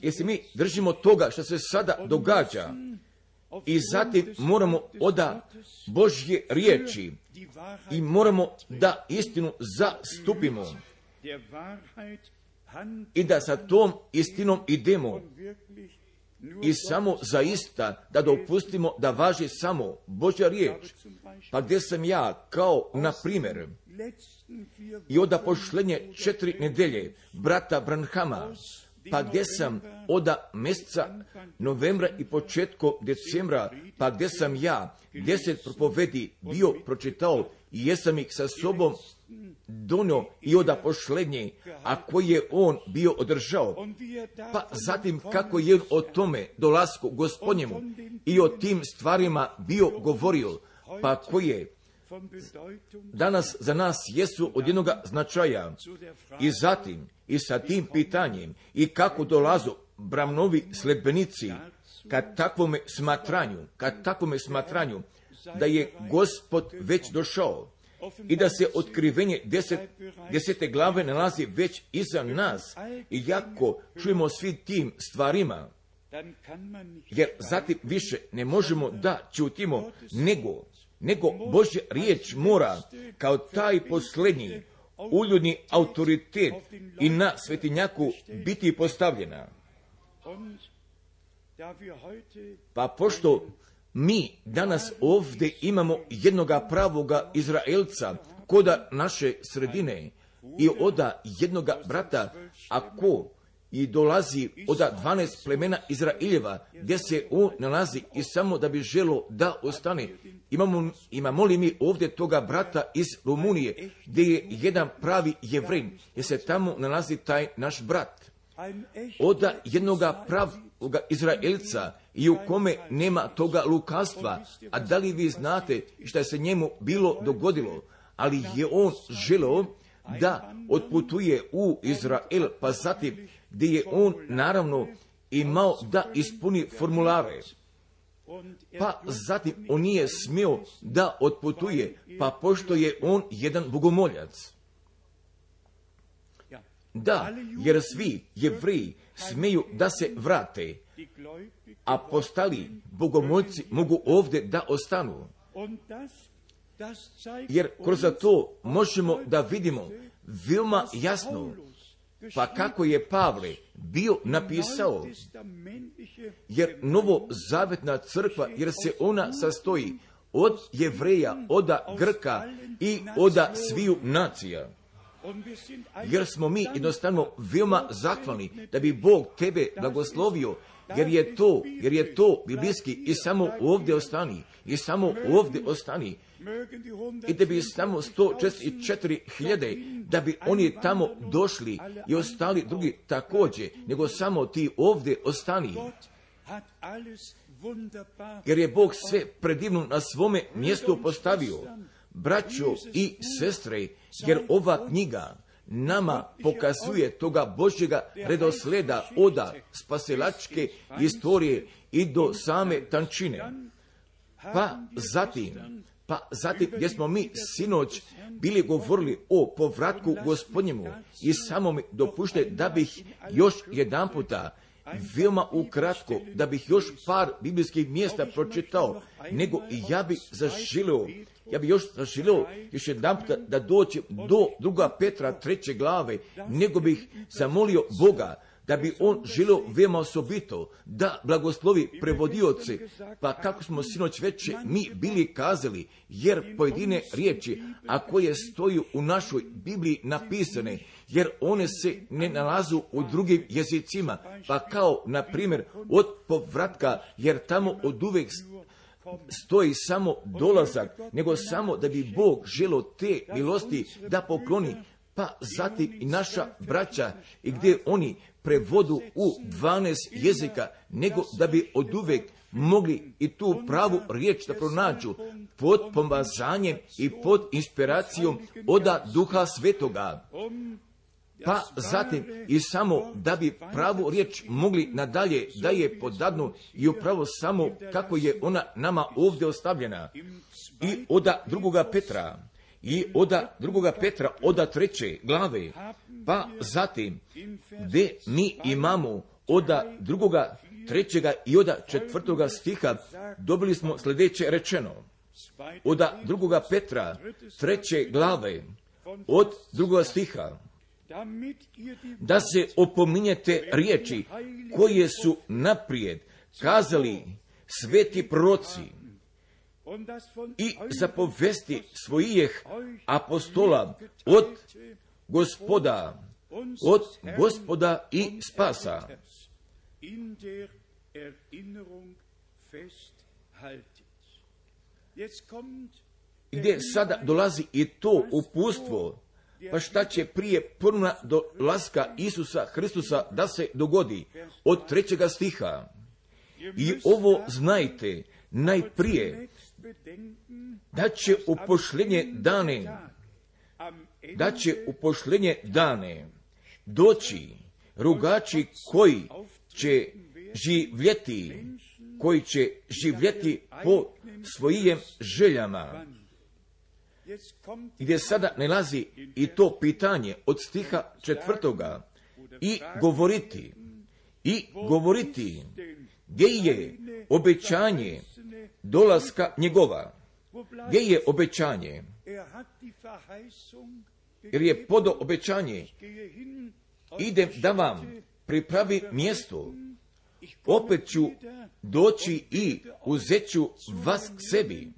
jer 0.00 0.12
se 0.12 0.24
mi 0.24 0.40
držimo 0.54 0.92
toga 0.92 1.28
što 1.30 1.42
se 1.42 1.58
sada 1.58 2.06
događa, 2.08 2.74
i 3.66 3.80
zatim 3.92 4.34
moramo 4.38 4.80
oda 5.00 5.48
Božje 5.86 6.46
riječi 6.48 7.12
i 7.90 8.00
moramo 8.00 8.56
da 8.68 9.06
istinu 9.08 9.52
zastupimo. 9.78 10.66
I 13.14 13.24
da 13.24 13.40
sa 13.40 13.56
tom 13.56 13.92
istinom 14.12 14.60
idemo 14.66 15.20
i 16.62 16.74
samo 16.74 17.16
zaista 17.22 18.06
da 18.10 18.22
dopustimo 18.22 18.92
da 18.98 19.10
važi 19.10 19.48
samo 19.48 19.96
Božja 20.06 20.48
riječ. 20.48 20.92
Pa 21.50 21.60
gdje 21.60 21.80
sam 21.80 22.04
ja, 22.04 22.46
kao 22.50 22.90
na 22.94 23.12
primjer, 23.22 23.66
i 25.08 25.18
oda 25.18 25.38
pošlenje 25.38 26.12
četiri 26.24 26.56
nedelje 26.60 27.14
brata 27.32 27.80
Branhama, 27.80 28.54
pa 29.10 29.22
gdje 29.22 29.44
sam 29.44 29.80
oda 30.08 30.50
mjeseca 30.54 31.24
novembra 31.58 32.08
i 32.18 32.24
početko 32.24 32.98
decembra, 33.00 33.70
pa 33.98 34.10
gdje 34.10 34.28
sam 34.28 34.56
ja 34.56 34.96
deset 35.12 35.64
propovedi 35.64 36.30
bio 36.40 36.72
pročitao 36.86 37.48
i 37.72 37.86
jesam 37.86 38.18
ih 38.18 38.26
sa 38.30 38.48
sobom 38.48 38.94
donio 39.66 40.24
i 40.40 40.56
oda 40.56 40.76
pošlednje, 40.76 41.50
a 41.82 42.02
koji 42.02 42.28
je 42.28 42.42
on 42.50 42.78
bio 42.86 43.12
održao. 43.12 43.86
Pa 44.52 44.68
zatim 44.86 45.20
kako 45.32 45.58
je 45.58 45.80
o 45.90 46.00
tome 46.00 46.46
dolasku 46.58 47.10
gospodnjemu 47.10 47.82
i 48.24 48.40
o 48.40 48.48
tim 48.48 48.80
stvarima 48.84 49.48
bio 49.58 49.90
govorio, 49.90 50.58
pa 51.02 51.16
koje 51.16 51.74
danas 53.12 53.56
za 53.60 53.74
nas 53.74 53.96
jesu 54.14 54.50
od 54.54 54.66
jednoga 54.66 55.02
značaja. 55.04 55.76
I 56.40 56.50
zatim 56.50 57.08
i 57.28 57.38
sa 57.38 57.58
tim 57.58 57.86
pitanjem 57.92 58.54
i 58.74 58.86
kako 58.86 59.24
dolazu 59.24 59.70
bramnovi 59.96 60.64
sledbenici 60.74 61.52
kad 62.08 62.36
takvome 62.36 62.78
smatranju, 62.86 63.66
kad 63.76 64.04
takvome 64.04 64.38
smatranju 64.38 65.02
da 65.58 65.66
je 65.66 65.92
gospod 66.10 66.70
već 66.80 67.10
došao 67.10 67.71
i 68.28 68.36
da 68.36 68.48
se 68.48 68.66
otkrivenje 68.74 69.40
deset, 69.44 69.80
desete 70.30 70.66
glave 70.66 71.04
nalazi 71.04 71.46
već 71.46 71.82
iza 71.92 72.22
nas, 72.22 72.76
iako 73.10 73.80
čujemo 74.02 74.28
svi 74.28 74.56
tim 74.56 74.92
stvarima, 74.98 75.68
jer 77.10 77.28
zatim 77.38 77.78
više 77.82 78.16
ne 78.32 78.44
možemo 78.44 78.90
da 78.90 79.28
čutimo, 79.32 79.90
nego, 80.12 80.64
nego 81.00 81.30
Božja 81.30 81.82
riječ 81.90 82.34
mora 82.34 82.82
kao 83.18 83.38
taj 83.38 83.80
posljednji 83.80 84.62
uljudni 84.96 85.56
autoritet 85.70 86.54
i 87.00 87.08
na 87.08 87.38
svetinjaku 87.38 88.12
biti 88.44 88.76
postavljena. 88.76 89.46
Pa 92.74 92.94
pošto 92.98 93.46
mi 93.94 94.30
danas 94.44 94.92
ovdje 95.00 95.54
imamo 95.60 95.98
jednoga 96.10 96.60
pravoga 96.60 97.30
Izraelca 97.34 98.16
koda 98.46 98.88
naše 98.92 99.32
sredine 99.52 100.10
i 100.58 100.68
oda 100.80 101.20
jednoga 101.24 101.76
brata, 101.86 102.32
ako 102.68 103.28
i 103.70 103.86
dolazi 103.86 104.48
od 104.68 104.78
12 104.78 105.44
plemena 105.44 105.78
Izraeljeva, 105.88 106.58
gdje 106.72 106.98
se 106.98 107.26
on 107.30 107.50
nalazi 107.58 108.02
i 108.14 108.22
samo 108.22 108.58
da 108.58 108.68
bi 108.68 108.82
želo 108.82 109.26
da 109.30 109.54
ostane. 109.62 110.08
Imamo, 110.50 110.90
imamo 111.10 111.44
li 111.44 111.58
mi 111.58 111.76
ovdje 111.80 112.08
toga 112.08 112.40
brata 112.40 112.82
iz 112.94 113.06
Rumunije, 113.24 113.90
gdje 114.06 114.22
je 114.22 114.46
jedan 114.48 114.88
pravi 115.00 115.34
jevrin, 115.42 115.98
gdje 116.12 116.22
se 116.22 116.38
tamo 116.38 116.74
nalazi 116.78 117.16
taj 117.16 117.46
naš 117.56 117.82
brat. 117.82 118.30
Oda 119.20 119.54
jednoga 119.64 120.24
pravoga 120.28 120.71
Izraelca 121.10 121.92
i 122.14 122.28
u 122.28 122.36
kome 122.46 122.76
nema 122.90 123.28
toga 123.28 123.62
lukastva, 123.66 124.44
a 124.70 124.80
da 124.80 124.98
li 124.98 125.12
vi 125.12 125.30
znate 125.30 125.80
šta 126.04 126.24
se 126.24 126.38
njemu 126.38 126.70
bilo 126.80 127.18
dogodilo, 127.24 127.82
ali 128.16 128.42
je 128.54 128.66
on 128.72 128.92
želio 129.10 129.64
da 130.20 130.54
otputuje 130.68 131.42
u 131.52 131.78
Izrael, 131.82 132.48
pa 132.60 132.72
zatim 132.72 133.28
gdje 133.50 133.66
je 133.66 133.84
on 133.92 134.14
naravno 134.28 134.86
imao 135.30 135.78
da 135.82 136.04
ispuni 136.14 136.66
formulare. 136.78 137.40
Pa 138.78 139.02
zatim 139.04 139.66
on 139.68 139.80
nije 139.80 140.08
smio 140.08 140.58
da 140.80 141.16
otputuje, 141.20 141.96
pa 142.18 142.38
pošto 142.40 142.74
je 142.74 142.98
on 143.02 143.22
jedan 143.30 143.64
bogomoljac. 143.70 144.51
Da, 146.94 147.28
jer 147.58 147.80
svi 147.82 148.24
jevriji 148.34 148.94
smeju 149.14 149.64
da 149.72 149.90
se 149.90 150.10
vrate, 150.16 150.76
a 151.84 151.98
postali 151.98 152.70
bogomoljci 152.90 153.64
mogu 153.70 154.02
ovdje 154.06 154.40
da 154.40 154.60
ostanu. 154.68 155.28
Jer 157.48 157.70
kroz 157.84 158.04
to 158.20 158.52
možemo 158.62 159.18
da 159.26 159.40
vidimo 159.40 159.88
veoma 160.26 160.86
jasno 160.92 161.52
pa 162.34 162.54
kako 162.54 162.84
je 162.84 163.08
Pavle 163.08 163.54
bio 163.74 164.18
napisao, 164.24 165.06
jer 166.48 166.78
novo 166.82 167.28
zavetna 167.50 167.98
crkva, 167.98 168.48
jer 168.56 168.72
se 168.82 168.92
ona 169.00 169.32
sastoji 169.32 169.98
od 170.32 170.58
jevreja, 170.72 171.36
oda 171.48 171.94
Grka 171.98 172.44
i 172.80 173.00
oda 173.16 173.52
sviju 173.54 173.96
nacija. 174.02 174.70
Jer 176.06 176.26
smo 176.26 176.48
mi 176.48 176.66
jednostavno 176.74 177.28
veoma 177.38 177.88
zahvalni 177.90 178.50
da 178.72 178.80
bi 178.80 178.92
Bog 178.92 179.26
tebe 179.38 179.66
blagoslovio, 179.80 180.56
jer 180.96 181.08
je 181.08 181.34
to, 181.34 181.62
jer 181.64 181.92
je 181.92 182.14
to 182.14 182.44
biblijski 182.46 182.92
i 182.92 183.14
samo 183.14 183.50
ovdje 183.60 183.94
ostani, 183.94 184.42
i 184.66 184.76
samo 184.76 185.14
ovdje 185.28 185.62
ostani 185.66 186.16
i 187.28 187.34
da 187.34 187.44
bi 187.44 187.62
samo 187.62 188.02
104 188.02 189.18
hiljade, 189.36 189.76
da 190.10 190.20
bi 190.20 190.38
oni 190.46 190.74
tamo 190.82 191.08
došli 191.32 191.78
i 192.08 192.14
ostali 192.14 192.64
drugi 192.68 192.96
također, 193.06 193.68
nego 193.86 194.08
samo 194.08 194.46
ti 194.46 194.70
ovdje 194.76 195.16
ostani. 195.24 195.74
Jer 198.44 198.58
je 198.58 198.68
Bog 198.68 198.92
sve 199.10 199.26
predivno 199.26 199.86
na 199.86 200.00
svome 200.00 200.42
mjestu 200.54 200.98
postavio. 201.02 201.58
Braćo 202.14 202.74
i 202.92 203.16
sestre, 203.38 203.88
jer 204.26 204.40
ova 204.48 204.86
knjiga 204.88 205.36
nama 205.66 206.24
pokazuje 206.42 207.10
toga 207.10 207.54
Božjega 207.56 208.00
redosleda 208.14 209.08
oda 209.16 209.54
spasilačke 209.72 210.68
istorije 211.00 211.66
i 211.92 212.06
do 212.06 212.34
same 212.34 212.80
tančine. 212.90 213.52
Pa 214.42 214.78
zatim, 215.12 215.82
pa 216.06 216.28
zatim 216.30 216.70
gdje 216.76 216.88
smo 216.88 217.08
mi 217.08 217.30
sinoć 217.34 218.02
bili 218.30 218.62
govorili 218.62 219.18
o 219.28 219.54
povratku 219.56 220.16
gospodnjemu 220.24 220.86
i 221.22 221.32
samo 221.34 221.72
mi 221.72 221.82
dopušte 221.92 222.44
da 222.44 222.68
bih 222.68 223.04
još 223.30 223.54
jedan 223.72 224.08
puta 224.08 224.56
veoma 225.16 225.46
ukratko, 225.52 226.20
da 226.34 226.46
bih 226.46 226.70
još 226.70 226.84
par 227.06 227.28
biblijskih 227.40 227.90
mjesta 227.90 228.26
pročitao, 228.26 229.02
nego 229.30 229.62
i 229.70 229.82
ja 229.88 230.02
bih 230.02 230.20
zaželio, 230.30 231.06
ja 231.50 231.58
bih 231.58 231.70
još 231.70 231.92
zaželio 231.94 232.46
još 232.72 232.88
jedan 232.88 233.20
puta 233.20 233.36
da 233.36 233.58
dođe 233.58 234.00
do 234.08 234.46
druga 234.58 234.88
Petra 234.98 235.32
treće 235.32 235.74
glave, 235.74 236.18
nego 236.48 236.80
bih 236.80 237.06
zamolio 237.30 237.82
Boga 237.98 238.42
da 238.66 238.76
bi 238.76 238.94
on 239.00 239.22
želio 239.24 239.60
veoma 239.68 239.98
osobito 239.98 240.70
da 240.84 241.20
blagoslovi 241.24 241.90
prevodioce, 242.00 242.78
pa 243.20 243.32
kako 243.32 243.64
smo 243.64 243.82
sinoć 243.82 244.20
već 244.20 244.50
mi 244.64 244.90
bili 244.94 245.34
kazali, 245.34 245.88
jer 246.08 246.56
pojedine 246.56 247.02
riječi, 247.12 247.62
a 247.86 247.98
koje 247.98 248.34
stoju 248.34 248.84
u 248.94 249.02
našoj 249.02 249.42
Bibliji 249.64 250.00
napisane, 250.02 250.78
jer 251.08 251.28
one 251.40 251.68
se 251.68 252.00
ne 252.10 252.28
nalazu 252.28 252.82
u 252.92 253.02
drugim 253.02 253.46
jezicima, 253.48 254.18
pa 254.48 254.58
kao, 254.58 255.02
na 255.06 255.22
primjer, 255.22 255.64
od 255.90 256.06
povratka, 256.28 256.98
jer 257.16 257.46
tamo 257.46 257.80
od 257.82 258.02
uvijek 258.02 258.30
stoji 259.44 259.74
samo 259.74 260.14
dolazak, 260.24 260.98
nego 261.12 261.36
samo 261.36 261.76
da 261.76 261.88
bi 261.88 262.12
Bog 262.16 262.46
želo 262.46 262.82
te 262.82 263.20
milosti 263.34 263.84
da 264.08 264.22
pokloni, 264.22 264.74
pa 265.14 265.38
zatim 265.40 265.98
i 266.00 266.04
naša 266.04 266.46
braća 266.58 267.12
i 267.42 267.50
gdje 267.50 267.78
oni 267.86 268.16
prevodu 268.42 269.00
u 269.14 269.36
12 269.60 269.94
jezika, 270.10 270.66
nego 270.90 271.22
da 271.38 271.46
bi 271.46 271.70
od 271.74 271.94
uvek 271.94 272.30
mogli 272.50 273.12
i 273.18 273.28
tu 273.28 273.62
pravu 273.66 274.00
riječ 274.08 274.46
da 274.46 274.54
pronađu 274.54 275.14
pod 275.56 275.80
pomazanjem 275.94 276.76
i 276.98 277.10
pod 277.22 277.48
inspiracijom 277.52 278.38
oda 278.66 279.04
duha 279.14 279.46
svetoga. 279.46 280.28
Pa 281.44 281.60
zatim 281.76 282.24
i 282.48 282.60
samo 282.60 283.12
da 283.14 283.36
bi 283.36 283.58
pravu 283.72 284.10
riječ 284.10 284.42
mogli 284.48 284.86
nadalje 284.92 285.48
da 285.62 285.68
je 285.68 285.98
podadnu 285.98 286.52
i 286.74 286.88
upravo 286.88 287.26
samo 287.26 287.68
kako 287.92 288.16
je 288.16 288.38
ona 288.42 288.62
nama 288.76 289.04
ovdje 289.16 289.46
ostavljena. 289.46 290.08
I 290.80 291.04
oda 291.08 291.44
drugoga 291.46 291.84
Petra, 291.84 292.38
i 292.82 293.04
oda 293.14 293.56
drugoga 293.58 293.92
Petra, 293.92 294.30
oda 294.42 294.66
treće 294.66 295.18
glave, 295.22 295.70
pa 296.26 296.48
zatim, 296.60 297.20
gdje 297.70 298.16
mi 298.26 298.56
imamo 298.64 299.22
oda 299.46 299.92
drugoga, 300.00 300.56
trećega 300.88 301.32
i 301.46 301.56
oda 301.56 301.76
četvrtoga 301.86 302.48
stiha, 302.48 302.96
dobili 303.38 303.74
smo 303.74 303.98
sljedeće 303.98 304.50
rečeno. 304.50 304.94
Oda 305.84 306.20
drugoga 306.24 306.62
Petra, 306.70 307.16
treće 307.60 308.04
glave, 308.10 308.62
od 309.26 309.48
drugoga 309.72 310.04
stiha, 310.04 310.58
da 312.20 312.40
se 312.40 312.66
opominjete 312.76 313.68
riječi 313.72 314.24
koje 314.76 315.08
su 315.08 315.36
naprijed 315.48 316.18
kazali 316.60 317.22
sveti 317.66 318.28
proroci 318.28 318.80
i 320.58 320.76
zapovesti 320.90 321.82
svojih 321.92 322.64
apostola 323.06 323.98
od 324.26 324.44
gospoda, 325.28 326.22
od 326.82 327.02
gospoda 327.38 328.08
i 328.10 328.40
spasa. 328.42 329.08
Gdje 336.52 336.80
sada 336.80 337.20
dolazi 337.22 337.64
i 337.72 337.88
to 337.88 338.26
upustvo, 338.32 339.18
pa 339.70 339.80
šta 339.80 340.04
će 340.04 340.24
prije 340.24 340.60
prva 340.78 341.14
dolaska 341.22 342.14
Isusa 342.18 342.66
Hristusa 342.72 343.24
da 343.30 343.48
se 343.48 343.68
dogodi 343.74 344.24
od 344.64 344.88
trećega 344.88 345.28
stiha. 345.28 345.88
I 346.76 346.94
ovo 347.04 347.44
znajte 347.48 348.22
najprije 348.50 349.48
da 350.92 351.08
će 351.08 351.36
u 351.46 351.56
dane 352.32 352.98
da 354.36 354.50
će 354.50 354.84
u 354.86 354.94
dane 355.64 356.28
doći 356.86 357.48
rugači 357.96 358.66
koji 358.90 359.22
će 359.68 360.06
živjeti, 360.54 361.64
koji 362.18 362.40
će 362.40 362.70
živjeti 362.88 363.60
po 363.84 364.06
svojim 364.56 364.98
željama. 365.20 366.06
gdje 367.98 368.18
sada 368.18 368.54
nalazi 368.58 369.06
i 369.34 369.46
to 369.46 369.78
pitanje 369.80 370.34
od 370.46 370.56
stiha 370.60 371.02
četvrtoga 371.22 372.08
i 372.60 372.80
govoriti, 373.00 373.72
i 374.44 374.66
govoriti 374.88 375.62
gdje 376.28 376.46
je 376.46 376.96
obećanje 377.28 378.20
dolaska 378.82 379.54
njegova, 379.58 380.12
gdje 380.88 380.98
je 380.98 381.20
obećanje, 381.26 382.02
jer 384.42 384.62
je 384.62 384.86
podo 384.86 385.16
obećanje, 385.20 385.86
idem 387.18 387.48
da 387.56 387.72
vam 387.72 388.22
pripravi 388.46 389.02
mjesto, 389.12 389.74
opet 390.66 391.06
ću 391.06 391.30
doći 391.82 392.44
i 392.50 392.80
uzet 393.04 393.48
ću 393.48 393.68
vas 394.04 394.28
k 394.36 394.40
sebi. 394.50 394.92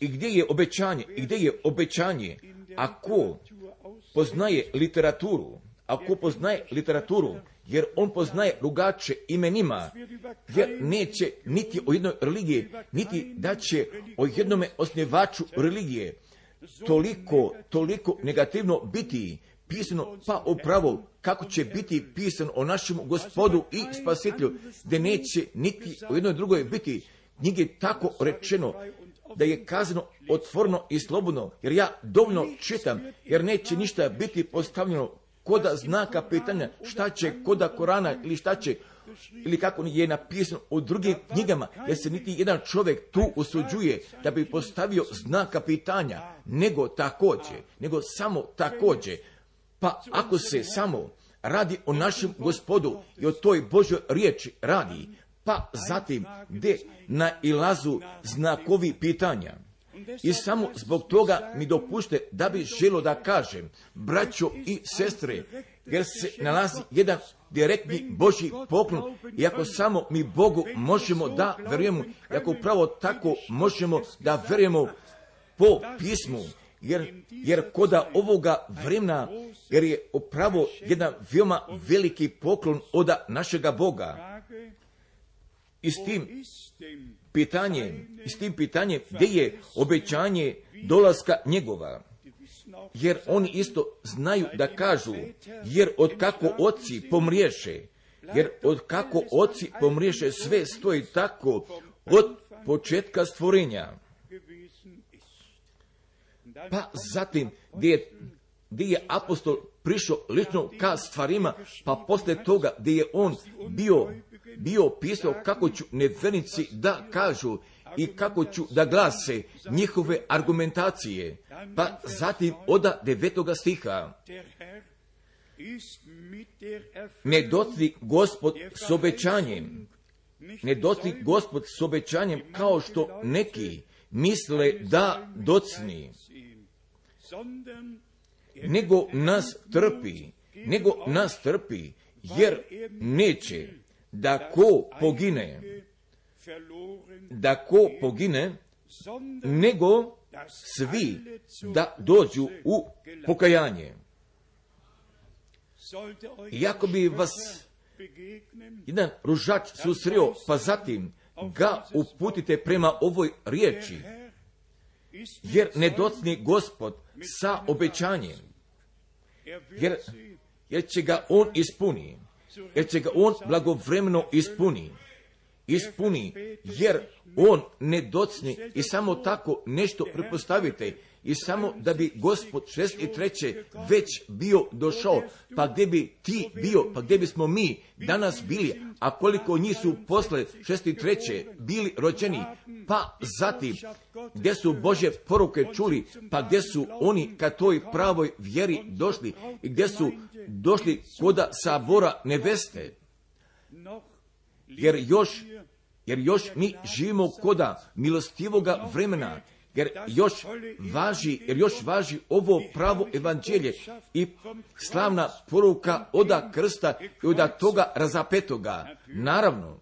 I 0.00 0.08
gdje 0.08 0.28
je 0.28 0.44
obećanje? 0.48 1.04
I 1.16 1.22
gdje 1.22 1.36
je 1.36 1.60
obećanje? 1.64 2.36
Ako 2.76 3.38
poznaje 4.14 4.70
literaturu, 4.74 5.60
ako 5.86 6.16
poznaje 6.16 6.66
literaturu, 6.70 7.34
jer 7.66 7.84
on 7.96 8.10
poznaje 8.10 8.56
drugače 8.60 9.14
imenima, 9.28 9.90
jer 10.54 10.78
neće 10.80 11.30
niti 11.44 11.80
o 11.86 11.92
jednoj 11.92 12.12
religiji, 12.20 12.68
niti 12.92 13.34
da 13.36 13.54
će 13.54 13.86
o 14.16 14.26
jednome 14.36 14.68
osnivaču 14.78 15.44
religije 15.56 16.14
toliko, 16.86 17.54
toliko 17.68 18.18
negativno 18.22 18.80
biti 18.80 19.38
pisano, 19.68 20.18
pa 20.26 20.42
upravo 20.46 21.02
kako 21.20 21.44
će 21.44 21.64
biti 21.64 22.04
pisano 22.14 22.52
o 22.54 22.64
našem 22.64 22.98
gospodu 23.04 23.64
i 23.72 23.84
spasitelju, 24.02 24.52
da 24.84 24.98
neće 24.98 25.46
niti 25.54 25.98
o 26.08 26.14
jednoj 26.14 26.32
drugoj 26.32 26.64
biti. 26.64 27.02
Knjige 27.38 27.66
tako 27.80 28.10
rečeno, 28.20 28.74
da 29.36 29.44
je 29.44 29.64
kazano 29.64 30.06
otvorno 30.28 30.86
i 30.90 31.00
slobodno, 31.00 31.50
jer 31.62 31.72
ja 31.72 31.98
dovoljno 32.02 32.46
čitam, 32.60 33.00
jer 33.24 33.44
neće 33.44 33.76
ništa 33.76 34.08
biti 34.08 34.44
postavljeno 34.44 35.10
koda 35.44 35.76
znaka 35.76 36.22
pitanja 36.22 36.68
šta 36.82 37.10
će 37.10 37.32
koda 37.44 37.68
Korana 37.68 38.14
ili 38.24 38.36
šta 38.36 38.54
će 38.54 38.76
ili 39.44 39.58
kako 39.58 39.84
je 39.86 40.06
napisano 40.06 40.60
u 40.70 40.80
drugim 40.80 41.14
knjigama, 41.32 41.66
jer 41.88 41.96
se 42.02 42.10
niti 42.10 42.34
jedan 42.38 42.58
čovjek 42.66 43.10
tu 43.10 43.32
usuđuje 43.36 44.02
da 44.22 44.30
bi 44.30 44.50
postavio 44.50 45.04
znaka 45.10 45.60
pitanja, 45.60 46.20
nego 46.44 46.88
također, 46.88 47.56
nego 47.78 48.00
samo 48.02 48.42
također. 48.56 49.16
Pa 49.78 50.02
ako 50.10 50.38
se 50.38 50.64
samo 50.64 51.10
radi 51.42 51.78
o 51.86 51.92
našem 51.92 52.34
gospodu 52.38 53.00
i 53.16 53.26
o 53.26 53.32
toj 53.32 53.62
Božoj 53.70 53.98
riječi 54.08 54.52
radi, 54.60 55.08
pa 55.44 55.70
zatim 55.88 56.24
gdje 56.48 56.78
nailazu 57.08 58.00
znakovi 58.22 58.92
pitanja. 58.92 59.54
I 60.22 60.32
samo 60.32 60.70
zbog 60.74 61.08
toga 61.08 61.52
mi 61.56 61.66
dopušte 61.66 62.18
da 62.32 62.48
bi 62.48 62.64
želo 62.64 63.00
da 63.00 63.14
kažem, 63.14 63.70
braćo 63.94 64.50
i 64.66 64.80
sestre, 64.84 65.42
jer 65.86 66.04
se 66.04 66.32
nalazi 66.38 66.80
jedan 66.90 67.18
direktni 67.50 68.06
Boži 68.10 68.50
poklon 68.68 69.18
i 69.36 69.46
ako 69.46 69.64
samo 69.64 70.06
mi 70.10 70.24
Bogu 70.24 70.64
možemo 70.74 71.28
da 71.28 71.56
verujemo, 71.70 72.04
i 72.04 72.36
ako 72.36 72.50
upravo 72.50 72.86
tako 72.86 73.34
možemo 73.48 74.00
da 74.18 74.44
verujemo 74.48 74.88
po 75.56 75.80
pismu, 75.98 76.44
jer, 76.80 77.22
jer 77.30 77.72
koda 77.72 78.10
ovoga 78.14 78.66
vremena, 78.68 79.28
jer 79.70 79.84
je 79.84 80.08
upravo 80.12 80.66
jedan 80.80 81.14
veoma 81.32 81.60
veliki 81.88 82.28
poklon 82.28 82.80
od 82.92 83.10
našega 83.28 83.72
Boga. 83.72 84.40
I 85.82 85.90
s 85.90 86.04
tim 86.04 86.44
pitanjem, 87.34 88.18
i 88.24 88.28
s 88.28 88.38
tim 88.38 88.52
pitanjem 88.52 89.00
gdje 89.10 89.26
je 89.26 89.60
obećanje 89.74 90.54
dolaska 90.82 91.34
njegova. 91.46 92.02
Jer 92.94 93.18
oni 93.26 93.50
isto 93.54 93.84
znaju 94.02 94.46
da 94.54 94.76
kažu, 94.76 95.14
jer 95.64 95.88
od 95.96 96.18
kako 96.18 96.54
oci 96.58 97.02
pomriješe, 97.10 97.80
jer 98.34 98.50
od 98.62 98.80
kako 98.86 99.22
oci 99.32 99.70
pomriješe 99.80 100.32
sve 100.32 100.66
stoji 100.66 101.04
tako 101.04 101.66
od 102.06 102.36
početka 102.66 103.24
stvorenja. 103.24 103.92
Pa 106.70 106.90
zatim, 107.12 107.50
gdje 107.74 107.90
je, 107.90 108.10
gdje 108.70 108.84
je 108.84 109.04
apostol 109.08 109.56
prišao 109.82 110.16
lično 110.28 110.70
ka 110.78 110.96
stvarima, 110.96 111.54
pa 111.84 112.04
posle 112.06 112.44
toga 112.44 112.74
gdje 112.78 112.96
je 112.96 113.04
on 113.12 113.36
bio 113.68 114.08
bio 114.56 114.90
pisao 115.00 115.34
kako 115.44 115.68
ću 115.68 115.84
nevernici 115.92 116.68
da 116.70 117.06
kažu 117.10 117.58
i 117.96 118.06
kako 118.06 118.44
ću 118.44 118.64
da 118.70 118.84
glase 118.84 119.42
njihove 119.70 120.18
argumentacije. 120.28 121.36
Pa 121.76 122.00
zatim 122.04 122.54
oda 122.66 123.00
devetoga 123.02 123.54
stiha. 123.54 124.12
Ne 127.24 127.42
docli 127.42 127.94
gospod 128.00 128.54
s 128.74 128.90
obećanjem. 128.90 129.88
Ne 130.62 130.74
docli 130.74 131.22
gospod 131.22 131.64
s 131.78 131.82
obećanjem 131.82 132.40
kao 132.52 132.80
što 132.80 133.20
neki 133.24 133.82
misle 134.10 134.72
da 134.72 135.32
docni. 135.36 136.12
Nego 138.62 139.08
nas 139.12 139.56
trpi, 139.72 140.30
nego 140.54 140.90
nas 141.06 141.42
trpi, 141.42 141.92
jer 142.22 142.62
neće 142.90 143.68
da 144.14 144.50
ko 144.50 144.88
pogine, 145.00 145.60
da 147.30 147.64
ko 147.64 147.90
pogine, 148.00 148.56
nego 149.42 150.16
svi 150.48 151.20
da 151.74 151.96
dođu 151.98 152.48
u 152.64 152.86
pokajanje. 153.26 153.94
Iako 156.52 156.86
bi 156.86 157.08
vas 157.08 157.30
jedan 158.86 159.10
ružač 159.22 159.68
susrio, 159.82 160.34
pa 160.46 160.56
zatim 160.56 161.12
ga 161.54 161.84
uputite 161.94 162.62
prema 162.64 162.92
ovoj 163.00 163.30
riječi, 163.44 163.98
jer 165.42 165.70
nedocni 165.74 166.42
gospod 166.42 166.94
sa 167.40 167.64
obećanjem, 167.68 168.38
jer, 169.70 169.96
jer 170.70 170.86
će 170.86 171.02
ga 171.02 171.26
on 171.28 171.50
ispuni 171.54 172.18
jer 172.74 172.88
će 172.88 173.00
ga 173.00 173.10
on 173.14 173.34
blagovremeno 173.46 174.24
ispuni. 174.32 174.90
Ispuni, 175.66 176.32
jer 176.64 177.00
on 177.36 177.60
ne 177.80 178.00
docni 178.00 178.56
i 178.74 178.82
samo 178.82 179.14
tako 179.14 179.62
nešto 179.66 180.04
prepostavite 180.12 180.96
i 181.24 181.34
samo 181.34 181.72
da 181.76 181.94
bi 181.94 182.12
gospod 182.14 182.62
šest 182.74 183.02
i 183.02 183.12
treće 183.12 183.64
već 183.88 184.22
bio 184.28 184.66
došao, 184.72 185.22
pa 185.56 185.66
gdje 185.66 185.86
bi 185.86 186.14
ti 186.22 186.50
bio, 186.54 186.84
pa 186.94 187.00
gdje 187.00 187.18
bismo 187.18 187.46
mi 187.46 187.76
danas 187.96 188.42
bili, 188.48 188.80
a 188.98 189.18
koliko 189.18 189.58
njih 189.58 189.76
su 189.82 189.94
posle 190.06 190.44
šest 190.66 190.86
i 190.86 190.96
treće 190.96 191.44
bili 191.58 191.94
rođeni, 191.98 192.42
pa 192.86 193.18
zatim 193.40 193.76
gdje 194.34 194.54
su 194.54 194.72
Bože 194.72 195.10
poruke 195.10 195.64
čuli, 195.74 196.06
pa 196.30 196.42
gdje 196.42 196.62
su 196.62 196.86
oni 197.00 197.34
ka 197.36 197.50
toj 197.50 197.80
pravoj 197.92 198.30
vjeri 198.38 198.82
došli 198.86 199.32
i 199.62 199.68
gdje 199.68 199.88
su 199.88 200.10
došli 200.46 201.02
koda 201.20 201.50
sabora 201.64 202.20
neveste. 202.24 202.94
Jer 204.68 205.04
još, 205.08 205.44
jer 206.06 206.18
još 206.18 206.42
mi 206.54 206.74
živimo 206.96 207.30
koda 207.30 207.92
milostivoga 207.94 208.90
vremena, 208.92 209.40
jer 209.74 209.88
još 210.06 210.32
važi, 210.92 211.40
jer 211.46 211.56
još 211.56 211.82
važi 211.82 212.18
ovo 212.28 212.62
pravo 212.74 213.08
evanđelje 213.12 213.72
i 214.14 214.26
slavna 214.76 215.28
poruka 215.50 216.06
oda 216.12 216.50
krsta 216.54 216.94
i 217.22 217.26
oda 217.26 217.48
toga 217.48 217.92
razapetoga. 217.96 218.96
Naravno, 219.06 219.80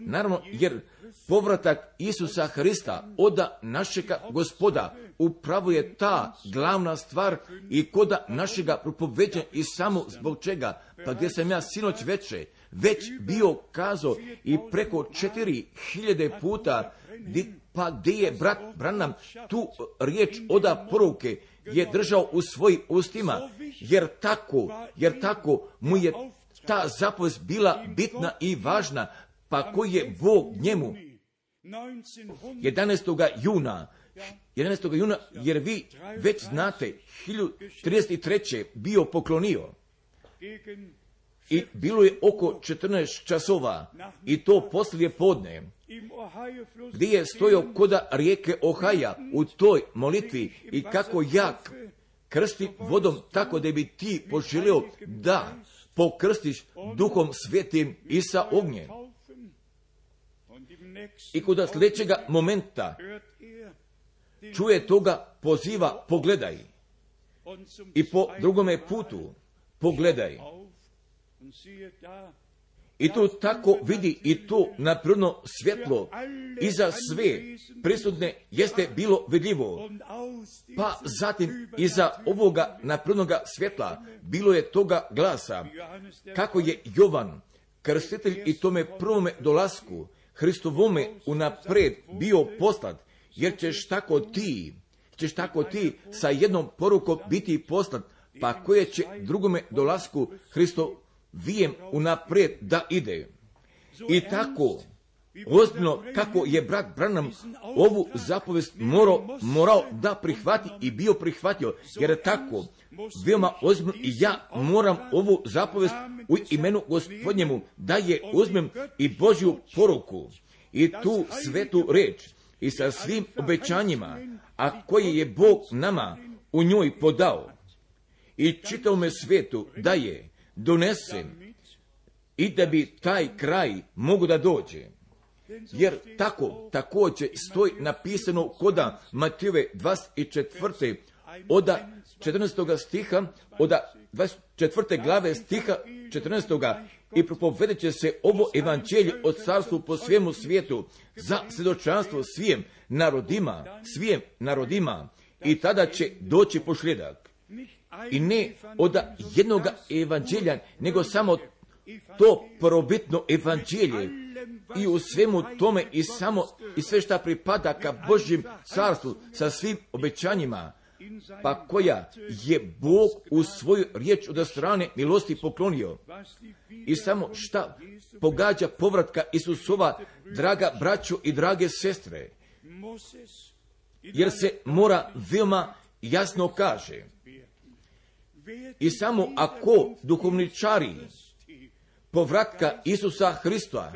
naravno, 0.00 0.40
jer 0.52 0.80
povratak 1.28 1.78
Isusa 1.98 2.46
Hrista 2.46 3.08
oda 3.16 3.58
našega 3.62 4.20
gospoda 4.30 4.94
upravo 5.18 5.70
je 5.70 5.94
ta 5.94 6.36
glavna 6.52 6.96
stvar 6.96 7.36
i 7.70 7.90
koda 7.90 8.24
našega 8.28 8.76
propoveđenja 8.76 9.44
i 9.52 9.62
samo 9.64 10.04
zbog 10.08 10.38
čega, 10.40 10.82
pa 11.04 11.14
gdje 11.14 11.30
sam 11.30 11.50
ja 11.50 11.60
sinoć 11.62 12.02
veče 12.04 12.46
već 12.70 12.98
bio 13.20 13.54
kazao 13.72 14.16
i 14.44 14.58
preko 14.70 15.04
četiri 15.12 15.66
hiljade 15.92 16.30
puta 16.40 16.92
pa 17.76 17.90
gdje 17.90 18.12
je 18.12 18.30
brat 18.30 18.58
Branham 18.76 19.12
tu 19.48 19.68
riječ 20.00 20.36
oda 20.48 20.86
poruke 20.90 21.40
je 21.64 21.88
držao 21.92 22.28
u 22.32 22.42
svojim 22.42 22.80
ustima, 22.88 23.50
jer 23.80 24.08
tako, 24.20 24.88
jer 24.96 25.20
tako 25.20 25.68
mu 25.80 25.96
je 25.96 26.12
ta 26.66 26.88
zapovest 26.98 27.40
bila 27.42 27.84
bitna 27.96 28.32
i 28.40 28.54
važna, 28.54 29.06
pa 29.48 29.72
koji 29.72 29.92
je 29.92 30.16
Bog 30.20 30.56
njemu 30.56 30.94
11. 31.64 33.28
juna 33.42 33.86
11. 34.56 34.94
juna, 34.94 35.18
jer 35.32 35.58
vi 35.58 35.86
već 36.16 36.44
znate, 36.44 36.92
1033. 37.26 38.64
bio 38.74 39.04
poklonio 39.04 39.68
I 41.50 41.62
bilo 41.72 42.02
je 42.02 42.18
oko 42.22 42.46
14 42.46 43.24
časova 43.24 43.86
i 44.24 44.44
to 44.44 44.68
poslije 44.72 45.10
podne, 45.10 45.62
gdje 46.92 47.06
je 47.06 47.26
stojao 47.26 47.64
koda 47.74 48.08
rijeke 48.12 48.54
Ohaja 48.62 49.16
u 49.32 49.44
toj 49.44 49.82
molitvi 49.94 50.52
i 50.72 50.82
kako 50.82 51.24
ja 51.32 51.58
krstim 52.28 52.68
vodom 52.78 53.16
tako 53.32 53.58
da 53.58 53.72
bi 53.72 53.84
ti 53.84 54.22
poželio 54.30 54.82
da 55.06 55.52
pokrstiš 55.94 56.64
duhom 56.94 57.30
svetim 57.32 57.96
i 58.08 58.22
sa 58.22 58.48
ognjem. 58.52 58.88
I 61.32 61.42
kod 61.42 61.68
sljedećega 61.72 62.24
momenta 62.28 62.96
čuje 64.54 64.86
toga 64.86 65.34
poziva 65.40 66.04
pogledaj 66.08 66.58
i 67.94 68.04
po 68.04 68.26
drugome 68.40 68.86
putu 68.86 69.34
pogledaj. 69.78 70.38
I 72.98 73.12
tu 73.12 73.28
tako 73.28 73.78
vidi 73.82 74.20
i 74.24 74.46
to 74.46 74.68
naprno 74.78 75.42
svjetlo. 75.44 76.10
I 76.60 76.70
za 76.70 76.92
sve 76.92 77.40
prisutne 77.82 78.34
jeste 78.50 78.88
bilo 78.96 79.26
vidljivo. 79.28 79.90
Pa 80.76 81.00
zatim 81.20 81.68
iza 81.78 82.10
ovoga 82.26 82.78
naprnoga 82.82 83.42
svjetla 83.56 84.02
bilo 84.22 84.54
je 84.54 84.70
toga 84.70 85.08
glasa. 85.10 85.64
Kako 86.36 86.60
je 86.60 86.82
Jovan, 86.84 87.40
krstitelj 87.82 88.42
i 88.46 88.52
tome 88.52 88.98
prvome 88.98 89.32
dolasku, 89.40 90.06
Hristovome 90.34 91.08
unapred 91.26 91.92
bio 92.20 92.46
poslat, 92.58 92.96
jer 93.34 93.58
ćeš 93.58 93.88
tako 93.88 94.20
ti, 94.20 94.74
ćeš 95.16 95.34
tako 95.34 95.62
ti 95.62 95.98
sa 96.10 96.30
jednom 96.30 96.68
porukom 96.78 97.18
biti 97.30 97.62
poslat, 97.62 98.02
pa 98.40 98.62
koje 98.62 98.84
će 98.84 99.02
drugome 99.20 99.62
dolasku 99.70 100.32
Hristovijem 101.36 101.72
unapred 101.92 102.50
da 102.60 102.86
ide. 102.90 103.28
I 104.08 104.20
tako, 104.20 104.82
ozbiljno 105.46 106.02
kako 106.14 106.44
je 106.46 106.62
brat 106.62 106.86
Branham 106.96 107.30
ovu 107.62 108.08
zapovest 108.14 108.74
morao, 108.78 109.38
morao 109.42 109.84
da 109.92 110.14
prihvati 110.14 110.68
i 110.80 110.90
bio 110.90 111.14
prihvatio, 111.14 111.74
jer 112.00 112.10
je 112.10 112.22
tako, 112.22 112.64
veoma 113.26 113.52
ozbiljno 113.62 113.92
i 114.02 114.12
ja 114.18 114.48
moram 114.54 114.96
ovu 115.12 115.42
zapovest 115.44 115.94
u 116.28 116.36
imenu 116.50 116.82
gospodnjemu 116.88 117.60
da 117.76 117.96
je 117.96 118.20
uzmem 118.32 118.70
i 118.98 119.08
Božju 119.08 119.56
poruku 119.74 120.30
i 120.72 120.92
tu 121.02 121.24
svetu 121.44 121.88
reč 121.92 122.28
i 122.60 122.70
sa 122.70 122.90
svim 122.90 123.24
obećanjima, 123.36 124.18
a 124.56 124.82
koje 124.82 125.18
je 125.18 125.26
Bog 125.26 125.60
nama 125.70 126.16
u 126.52 126.62
njoj 126.62 126.98
podao 127.00 127.50
i 128.36 128.52
čitavome 128.52 129.10
svetu 129.10 129.66
da 129.76 129.92
je 129.92 130.35
donesem 130.56 131.54
i 132.36 132.48
da 132.48 132.66
bi 132.66 132.96
taj 133.00 133.36
kraj 133.36 133.74
mogu 133.94 134.26
da 134.26 134.38
dođe. 134.38 134.84
Jer 135.72 135.98
tako 136.18 136.68
također 136.72 137.28
stoji 137.50 137.72
napisano 137.78 138.48
koda 138.48 139.00
Matijeve 139.12 139.66
24. 139.74 140.96
oda 141.48 141.88
14. 142.18 142.78
stiha, 142.78 143.22
oda 143.58 143.92
24. 144.12 145.04
glave 145.04 145.34
stiha 145.34 145.76
14. 145.86 146.84
i 147.14 147.26
propovedet 147.26 147.78
će 147.78 147.92
se 147.92 148.12
ovo 148.22 148.50
evanđelje 148.54 149.12
od 149.24 149.36
carstvu 149.44 149.80
po 149.80 149.96
svijemu 149.96 150.32
svijetu 150.32 150.86
za 151.16 151.38
svjedočanstvo 151.50 152.22
svijem 152.36 152.64
narodima, 152.88 153.64
svijem 153.96 154.20
narodima 154.38 155.08
i 155.44 155.60
tada 155.60 155.86
će 155.86 156.10
doći 156.20 156.60
pošljedak. 156.60 157.30
I 158.10 158.20
ne 158.20 158.52
od 158.78 158.96
jednoga 159.36 159.74
evanđelja, 159.90 160.58
nego 160.80 161.04
samo 161.04 161.36
to 162.18 162.48
probitno 162.60 163.24
evanđelje 163.28 164.10
i 164.76 164.86
u 164.86 164.98
svemu 164.98 165.42
tome 165.58 165.84
i 165.92 166.02
samo 166.02 166.46
i 166.76 166.82
sve 166.82 167.00
šta 167.00 167.18
pripada 167.18 167.72
ka 167.72 167.92
Božjem 168.08 168.42
carstvu 168.64 169.16
sa 169.32 169.50
svim 169.50 169.76
obećanjima, 169.92 170.72
pa 171.42 171.66
koja 171.66 172.10
je 172.28 172.74
Bog 172.78 173.10
u 173.30 173.42
svoju 173.42 173.84
riječ 173.94 174.28
od 174.28 174.48
strane 174.48 174.88
milosti 174.96 175.36
poklonio. 175.36 175.98
I 176.86 176.96
samo 176.96 177.30
šta 177.34 177.78
pogađa 178.20 178.68
povratka 178.68 179.22
Isusova, 179.32 179.98
draga 180.24 180.72
braćo 180.80 181.18
i 181.22 181.32
drage 181.32 181.68
sestre, 181.68 182.30
jer 184.02 184.30
se 184.30 184.58
mora 184.64 185.12
veoma 185.14 185.74
jasno 186.02 186.48
kaže. 186.48 187.04
I 188.78 188.90
samo 188.90 189.32
ako 189.36 189.94
duhovničari 190.02 190.94
povratka 192.10 192.82
Isusa 192.84 193.32
Hrista, 193.32 193.92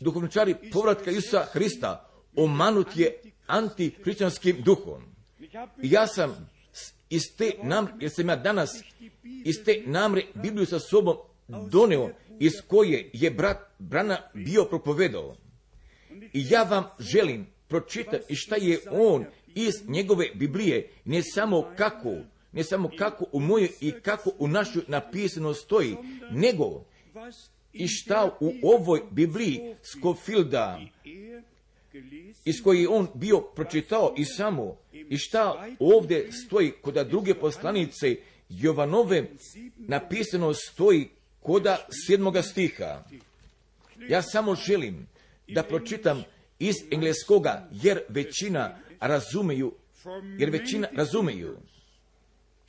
duhovničari 0.00 0.54
povratka 0.72 1.10
Isusa 1.10 1.46
Hrista, 1.52 2.10
omanut 2.36 2.96
je 2.96 3.22
antihrišćanskim 3.46 4.62
duhom. 4.62 5.02
Ja 5.82 6.06
sam 6.06 6.50
iz 7.10 7.22
te 7.38 7.52
namre, 7.62 7.92
jer 8.00 8.10
sam 8.10 8.28
ja 8.28 8.36
danas 8.36 8.70
iz 9.44 9.64
te 9.64 9.82
namre 9.86 10.22
Bibliju 10.34 10.66
sa 10.66 10.78
sobom 10.78 11.16
doneo, 11.48 12.10
iz 12.40 12.52
koje 12.68 13.10
je 13.12 13.30
brat 13.30 13.58
Brana 13.78 14.18
bio 14.34 14.64
propovedao. 14.64 15.36
I 16.32 16.46
ja 16.50 16.62
vam 16.62 16.84
želim 16.98 17.46
pročitati 17.68 18.34
šta 18.34 18.56
je 18.56 18.80
on 18.90 19.24
iz 19.54 19.74
njegove 19.88 20.26
Biblije, 20.34 20.90
ne 21.04 21.22
samo 21.34 21.72
kako, 21.76 22.14
ne 22.52 22.64
samo 22.64 22.90
kako 22.98 23.24
u 23.32 23.40
mojoj 23.40 23.70
i 23.80 23.92
kako 23.92 24.30
u 24.38 24.48
našoj 24.48 24.82
napisano 24.88 25.54
stoji, 25.54 25.96
nego 26.30 26.84
i 27.72 27.88
šta 27.88 28.36
u 28.40 28.52
ovoj 28.62 29.02
Bibliji 29.10 29.74
Skofilda, 29.82 30.80
iz 32.44 32.62
koji 32.64 32.86
on 32.86 33.08
bio 33.14 33.40
pročitao 33.40 34.14
i 34.18 34.24
samo, 34.24 34.76
i 34.92 35.18
šta 35.18 35.68
ovdje 35.78 36.32
stoji 36.32 36.70
koda 36.70 37.04
druge 37.04 37.34
poslanice 37.34 38.16
Jovanove 38.48 39.30
napisano 39.76 40.54
stoji 40.54 41.08
koda 41.40 41.86
sedmoga 42.06 42.42
stiha. 42.42 43.04
Ja 44.08 44.22
samo 44.22 44.54
želim 44.54 45.06
da 45.48 45.62
pročitam 45.62 46.22
iz 46.58 46.74
engleskoga, 46.90 47.68
jer 47.72 48.00
većina 48.08 48.78
razumeju, 49.00 49.72
jer 50.38 50.50
većina 50.50 50.88
razumeju. 50.92 51.56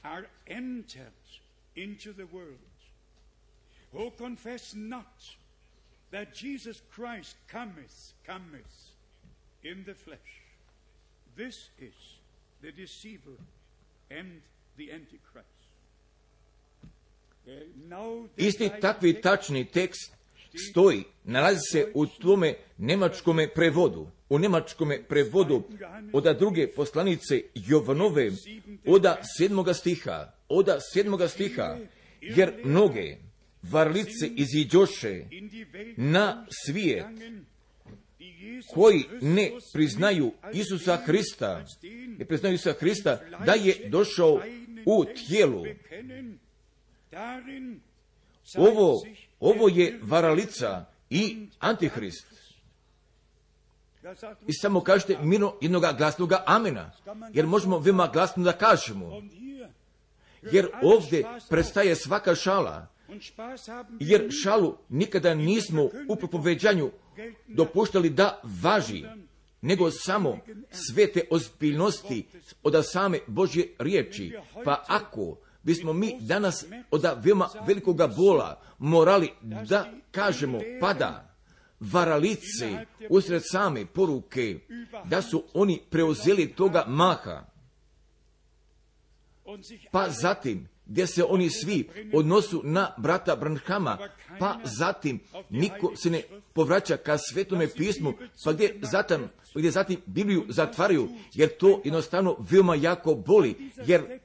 Are 0.03 0.25
entered 0.47 1.21
into 1.75 2.13
the 2.13 2.25
world, 2.25 2.57
who 3.93 4.11
confess 4.11 4.73
not 4.75 5.35
that 6.11 6.33
Jesus 6.33 6.81
Christ 6.91 7.35
cometh, 7.47 8.13
cometh 8.25 8.91
in 9.63 9.83
the 9.85 9.93
flesh. 9.93 10.41
This 11.35 11.69
is 11.79 11.93
the 12.61 12.71
deceiver 12.71 13.37
and 14.09 14.41
the 14.77 14.91
antichrist. 14.91 15.47
Isti 18.37 18.69
takvi 18.81 19.21
tačni 19.21 19.65
tekst 19.65 20.11
stoji, 20.53 21.03
nalazi 21.23 21.59
se 21.71 21.91
u 21.95 22.05
tome 22.05 22.53
nemačkome 22.77 23.47
prevodu, 23.53 24.07
u 24.31 24.39
nemačkome 24.39 25.03
prevodu 25.03 25.63
oda 26.13 26.33
druge 26.33 26.67
poslanice 26.67 27.41
Jovanove, 27.55 28.31
oda 28.85 29.21
sedmoga 29.37 29.73
stiha, 29.73 30.33
oda 30.49 30.79
sedmoga 30.93 31.27
stiha, 31.27 31.77
jer 32.21 32.53
mnoge 32.63 33.15
varlice 33.63 34.27
Welt 34.27 35.25
na 35.97 36.45
svijet 36.65 37.05
koji 38.73 39.03
ne 39.21 39.51
priznaju 39.73 40.31
Isusa 40.53 40.97
Hrista, 40.97 41.65
ne 42.17 42.25
priznaju 42.25 42.55
Isusa 42.55 42.73
Hrista 42.79 43.19
da 43.45 43.53
je 43.53 43.89
došao 43.89 44.41
u 44.85 45.05
tijelu. 45.05 45.63
Ovo, 48.57 49.03
ovo 49.39 49.69
je 49.69 49.99
varalica 50.01 50.85
i 51.09 51.47
antihrist. 51.59 52.30
I 54.47 54.53
samo 54.53 54.81
kažete 54.81 55.17
mino 55.21 55.53
jednoga 55.61 55.93
glasnoga 55.97 56.43
amena, 56.47 56.91
jer 57.33 57.47
možemo 57.47 57.79
veoma 57.79 58.07
glasno 58.13 58.43
da 58.43 58.51
kažemo, 58.51 59.21
jer 60.41 60.67
ovdje 60.83 61.25
prestaje 61.49 61.95
svaka 61.95 62.35
šala, 62.35 62.87
jer 63.99 64.29
šalu 64.43 64.77
nikada 64.89 65.33
nismo 65.33 65.89
u 66.07 66.15
propoveđanju 66.15 66.91
dopuštali 67.47 68.09
da 68.09 68.41
važi, 68.61 69.05
nego 69.61 69.91
samo 69.91 70.37
sve 70.71 71.11
te 71.11 71.23
ozbiljnosti 71.29 72.27
od 72.63 72.85
same 72.91 73.19
Božje 73.27 73.75
riječi. 73.79 74.37
Pa 74.65 74.83
ako 74.87 75.37
bismo 75.63 75.93
mi 75.93 76.17
danas 76.19 76.65
od 76.91 77.05
veoma 77.23 77.49
velikoga 77.67 78.07
bola 78.07 78.61
morali 78.79 79.31
da 79.41 79.85
kažemo 80.11 80.59
pada 80.79 81.30
varalice 81.81 82.85
usred 83.09 83.41
same 83.51 83.85
poruke, 83.85 84.59
da 85.05 85.21
su 85.21 85.43
oni 85.53 85.81
preuzeli 85.89 86.53
toga 86.53 86.85
maha, 86.87 87.45
pa 89.91 90.09
zatim 90.09 90.67
gdje 90.85 91.07
se 91.07 91.23
oni 91.23 91.49
svi 91.49 91.89
odnosu 92.13 92.61
na 92.63 92.95
brata 92.97 93.35
Branhama, 93.35 93.97
pa 94.39 94.59
zatim 94.63 95.19
niko 95.49 95.95
se 95.95 96.09
ne 96.09 96.21
povraća 96.53 96.97
ka 96.97 97.17
svetome 97.17 97.67
pismu, 97.67 98.13
pa 98.45 98.53
gdje 98.53 98.79
zatim, 98.81 99.27
gdje 99.55 99.71
zatim 99.71 100.01
Bibliju 100.05 100.45
zatvaraju, 100.49 101.09
jer 101.33 101.49
to 101.57 101.81
jednostavno 101.83 102.35
veoma 102.49 102.75
jako 102.75 103.15
boli, 103.15 103.71
jer, 103.85 104.19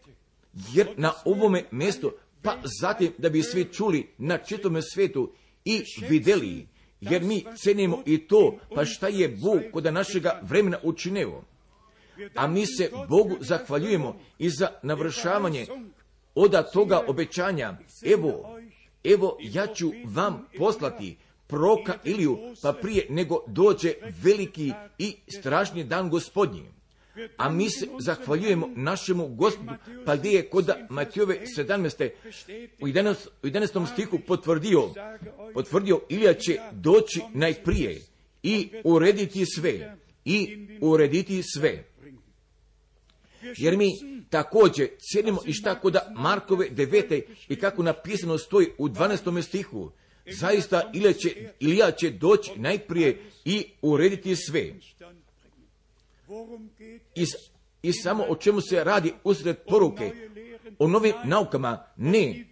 jer 0.73 0.89
na 0.97 1.13
ovome 1.25 1.65
mjestu, 1.71 2.13
pa 2.43 2.57
zatim 2.81 3.13
da 3.19 3.29
bi 3.29 3.43
svi 3.43 3.65
čuli 3.65 4.09
na 4.19 4.39
čitome 4.39 4.83
svetu 4.83 5.33
i 5.65 5.83
vidjeli, 6.09 6.67
jer 7.11 7.23
mi 7.23 7.45
cenimo 7.57 8.03
i 8.07 8.19
to, 8.19 8.59
pa 8.75 8.85
šta 8.85 9.09
je 9.09 9.29
Bog 9.29 9.61
kod 9.73 9.85
našega 9.85 10.41
vremena 10.43 10.79
učineo. 10.83 11.43
A 12.35 12.47
mi 12.47 12.67
se 12.67 12.91
Bogu 13.09 13.37
zahvaljujemo 13.41 14.17
i 14.39 14.51
za 14.51 14.69
navršavanje 14.83 15.67
oda 16.35 16.63
toga 16.63 17.03
obećanja. 17.09 17.79
Evo, 18.13 18.59
evo 19.05 19.37
ja 19.41 19.67
ću 19.67 19.91
vam 20.05 20.47
poslati 20.59 21.17
proka 21.47 21.95
Iliju, 22.05 22.39
pa 22.63 22.73
prije 22.73 23.07
nego 23.11 23.45
dođe 23.47 23.93
veliki 24.23 24.73
i 24.99 25.17
strašni 25.29 25.85
dan 25.85 26.11
gospodnji. 26.11 26.76
A 27.37 27.51
mi 27.51 27.71
se 27.71 27.87
zahvaljujemo 27.99 28.71
našemu 28.77 29.29
gospodu, 29.29 29.73
pa 30.05 30.17
gdje 30.17 30.31
je 30.31 30.49
kod 30.49 30.71
Matijove 30.91 31.41
17. 31.57 32.11
u 32.81 32.87
11. 32.87 33.15
u 33.43 33.47
11. 33.47 33.93
stihu 33.93 34.19
potvrdio, 34.27 34.91
potvrdio 35.55 36.01
Ilija 36.09 36.35
će 36.35 36.59
doći 36.73 37.21
najprije 37.35 38.01
i 38.43 38.69
urediti 38.85 39.45
sve, 39.47 39.97
i 40.25 40.67
urediti 40.81 41.43
sve. 41.43 41.85
Jer 43.57 43.77
mi 43.77 43.89
također 44.31 44.89
cijenimo 44.99 45.41
i 45.47 45.53
šta 45.53 45.81
kod 45.81 45.97
Markove 46.17 46.71
9. 46.71 47.23
i 47.49 47.57
kako 47.57 47.83
napisano 47.83 48.39
stoji 48.39 48.67
u 48.79 48.89
12. 48.89 49.43
stihu, 49.43 49.91
zaista 50.31 50.91
Ilija 50.95 51.13
će, 51.13 51.51
Ilija 51.61 51.91
će 51.91 52.11
doći 52.11 52.51
najprije 52.57 53.23
i 53.45 53.65
urediti 53.83 54.37
sve. 54.37 54.73
I, 57.15 57.27
I 57.83 57.93
samo 57.93 58.25
o 58.29 58.37
čemu 58.37 58.61
se 58.61 58.85
radi 58.85 59.13
usred 59.25 59.57
poruke, 59.69 60.13
o 60.79 60.89
novim 60.89 61.15
naukama, 61.25 61.87
ne, 61.97 62.45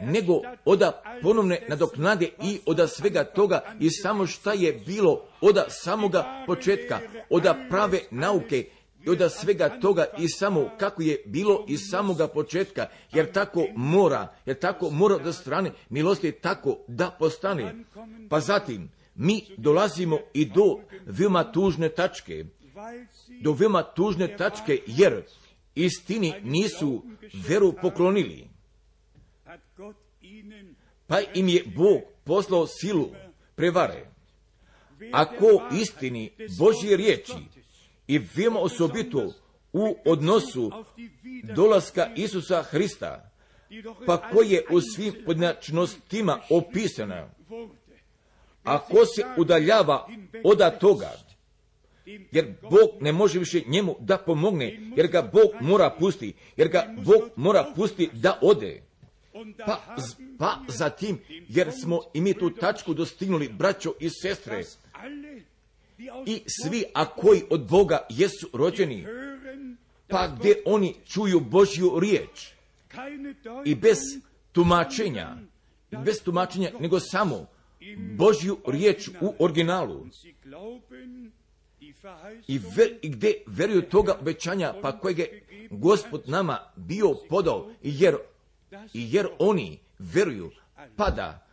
nego 0.00 0.40
oda 0.64 1.02
ponovne 1.22 1.66
nadoknade 1.68 2.28
i 2.42 2.60
oda 2.66 2.88
svega 2.88 3.24
toga 3.24 3.62
i 3.80 3.90
samo 3.90 4.26
šta 4.26 4.52
je 4.52 4.72
bilo 4.72 5.28
oda 5.40 5.64
samoga 5.68 6.44
početka, 6.46 7.00
oda 7.30 7.66
prave 7.70 8.00
nauke 8.10 8.64
i 9.06 9.10
oda 9.10 9.28
svega 9.28 9.80
toga 9.80 10.04
i 10.18 10.28
samo 10.28 10.70
kako 10.78 11.02
je 11.02 11.22
bilo 11.26 11.64
iz 11.68 11.80
samoga 11.90 12.28
početka, 12.28 12.86
jer 13.12 13.32
tako 13.32 13.66
mora, 13.76 14.34
jer 14.46 14.58
tako 14.58 14.90
mora 14.90 15.18
da 15.18 15.32
strane 15.32 15.72
milosti 15.90 16.32
tako 16.32 16.78
da 16.88 17.16
postane. 17.18 17.74
Pa 18.30 18.40
zatim, 18.40 18.90
mi 19.14 19.44
dolazimo 19.56 20.18
i 20.34 20.44
do 20.44 20.78
veoma 21.06 21.52
tužne 21.52 21.88
tačke, 21.88 22.44
do 23.42 23.52
veoma 23.52 23.82
tužne 23.82 24.36
tačke, 24.36 24.80
jer 24.86 25.22
istini 25.74 26.34
nisu 26.42 27.02
veru 27.48 27.72
poklonili. 27.82 28.48
Pa 31.06 31.20
im 31.34 31.48
je 31.48 31.64
Bog 31.76 32.00
poslao 32.24 32.66
silu 32.66 33.10
prevare. 33.54 34.06
Ako 35.12 35.68
istini 35.80 36.30
Božje 36.58 36.96
riječi 36.96 37.32
i 38.06 38.18
veoma 38.18 38.60
osobito 38.60 39.32
u 39.72 39.96
odnosu 40.06 40.70
dolaska 41.54 42.10
Isusa 42.16 42.62
Hrista, 42.62 43.30
pa 44.06 44.30
koji 44.30 44.50
je 44.50 44.64
u 44.70 44.80
svim 44.80 45.14
podnačnostima 45.26 46.40
opisana, 46.50 47.30
ako 48.64 49.06
se 49.06 49.24
udaljava 49.38 50.08
od 50.44 50.78
toga, 50.78 51.10
jer 52.32 52.54
Bog 52.62 52.90
ne 53.00 53.12
može 53.12 53.38
više 53.38 53.62
njemu 53.66 53.96
da 54.00 54.18
pomogne, 54.18 54.78
jer 54.96 55.06
ga 55.06 55.22
Bog 55.22 55.50
mora 55.60 55.90
pusti, 55.98 56.32
jer 56.56 56.68
ga 56.68 56.94
Bog 57.04 57.30
mora 57.36 57.72
pusti 57.76 58.08
da 58.12 58.38
ode. 58.42 58.82
Pa, 59.66 59.86
pa 60.38 60.58
zatim, 60.68 61.18
jer 61.48 61.72
smo 61.82 62.00
i 62.14 62.20
mi 62.20 62.34
tu 62.34 62.50
tačku 62.50 62.94
dostignuli, 62.94 63.48
braćo 63.48 63.92
i 64.00 64.10
sestre, 64.10 64.62
i 66.26 66.42
svi, 66.46 66.84
a 66.94 67.04
koji 67.04 67.42
od 67.50 67.68
Boga 67.68 68.06
jesu 68.08 68.50
rođeni, 68.52 69.06
pa 70.08 70.28
gdje 70.28 70.62
oni 70.66 70.94
čuju 71.06 71.40
Božju 71.40 72.00
riječ. 72.00 72.48
I 73.64 73.74
bez 73.74 73.98
tumačenja, 74.52 75.36
bez 76.04 76.22
tumačenja, 76.24 76.70
nego 76.80 77.00
samo 77.00 77.46
Božju 78.16 78.58
riječ 78.66 79.08
u 79.08 79.34
originalu 79.38 80.06
i, 82.46 82.58
ver, 82.76 82.98
i 83.02 83.08
gdje 83.08 83.42
veruju 83.46 83.82
toga 83.82 84.16
obećanja 84.20 84.74
pa 84.82 84.98
kojeg 84.98 85.18
je 85.18 85.42
gospod 85.70 86.22
nama 86.26 86.58
bio 86.76 87.14
podao 87.28 87.72
jer, 87.82 88.16
jer 88.92 89.26
oni 89.38 89.78
veruju 89.98 90.50
pada 90.96 91.46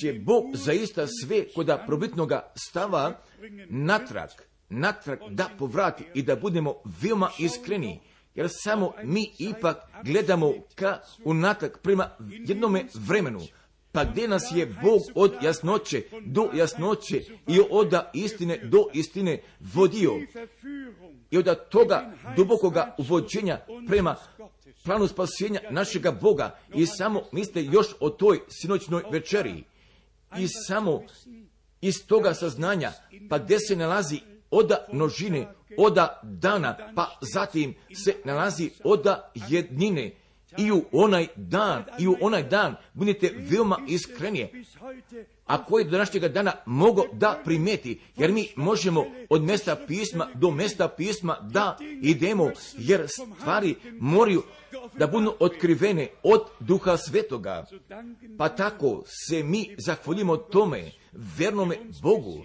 će 0.00 0.12
Bog 0.12 0.44
zaista 0.54 1.06
sve 1.06 1.48
koda 1.54 1.84
probitnoga 1.86 2.52
stava 2.54 3.20
natrag, 3.68 4.28
natrag 4.68 5.18
da 5.30 5.50
povrati 5.58 6.04
i 6.14 6.22
da 6.22 6.36
budemo 6.36 6.74
veoma 7.02 7.30
iskreni, 7.38 8.00
jer 8.34 8.48
samo 8.50 8.92
mi 9.04 9.32
ipak 9.38 9.76
gledamo 10.04 10.52
ka 10.74 11.00
unatak 11.24 11.78
prema 11.82 12.10
jednome 12.30 12.84
vremenu, 12.94 13.40
pa 13.92 14.04
gdje 14.04 14.28
nas 14.28 14.42
je 14.54 14.66
Bog 14.66 15.00
od 15.14 15.32
jasnoće 15.42 16.02
do 16.26 16.50
jasnoće 16.54 17.22
i 17.46 17.60
od 17.70 17.94
istine 18.14 18.58
do 18.64 18.84
istine 18.92 19.42
vodio? 19.60 20.12
I 21.30 21.38
od 21.38 21.68
toga 21.68 22.12
dubokoga 22.36 22.94
uvođenja 22.98 23.60
prema 23.88 24.16
planu 24.84 25.06
spasenja 25.06 25.60
našega 25.70 26.12
Boga. 26.12 26.58
I 26.74 26.86
samo 26.86 27.22
mislite 27.32 27.62
još 27.62 27.86
o 28.00 28.10
toj 28.10 28.40
sinoćnoj 28.48 29.02
večeri. 29.12 29.64
I 30.38 30.48
samo 30.48 31.02
iz 31.80 32.06
toga 32.06 32.34
saznanja, 32.34 32.92
pa 33.30 33.38
gdje 33.38 33.58
se 33.58 33.76
nalazi 33.76 34.20
oda 34.50 34.86
množine, 34.92 35.48
oda 35.78 36.20
dana, 36.22 36.92
pa 36.96 37.18
zatim 37.20 37.74
se 38.04 38.14
nalazi 38.24 38.70
oda 38.84 39.32
jednine. 39.48 40.10
I 40.58 40.72
u 40.72 40.84
onaj 40.92 41.26
dan, 41.36 41.84
i 41.98 42.08
u 42.08 42.16
onaj 42.20 42.42
dan 42.42 42.74
budite 42.94 43.34
veoma 43.50 43.78
iskrenije. 43.88 44.64
A 45.46 45.64
koji 45.64 45.84
do 45.84 45.90
današnjega 45.90 46.28
dana 46.28 46.52
mogu 46.66 47.04
da 47.12 47.40
primeti, 47.44 48.00
jer 48.16 48.32
mi 48.32 48.48
možemo 48.56 49.04
od 49.28 49.42
mjesta 49.42 49.76
pisma 49.86 50.28
do 50.34 50.50
mjesta 50.50 50.88
pisma 50.88 51.36
da 51.40 51.78
idemo, 52.02 52.50
jer 52.78 53.06
stvari 53.08 53.74
moraju 54.00 54.42
da 54.98 55.06
budu 55.06 55.34
otkrivene 55.40 56.08
od 56.22 56.40
duha 56.60 56.96
svetoga. 56.96 57.66
Pa 58.38 58.48
tako 58.48 59.02
se 59.06 59.42
mi 59.42 59.74
zahvaljimo 59.78 60.36
tome, 60.36 60.90
vernome 61.12 61.76
Bogu. 62.02 62.44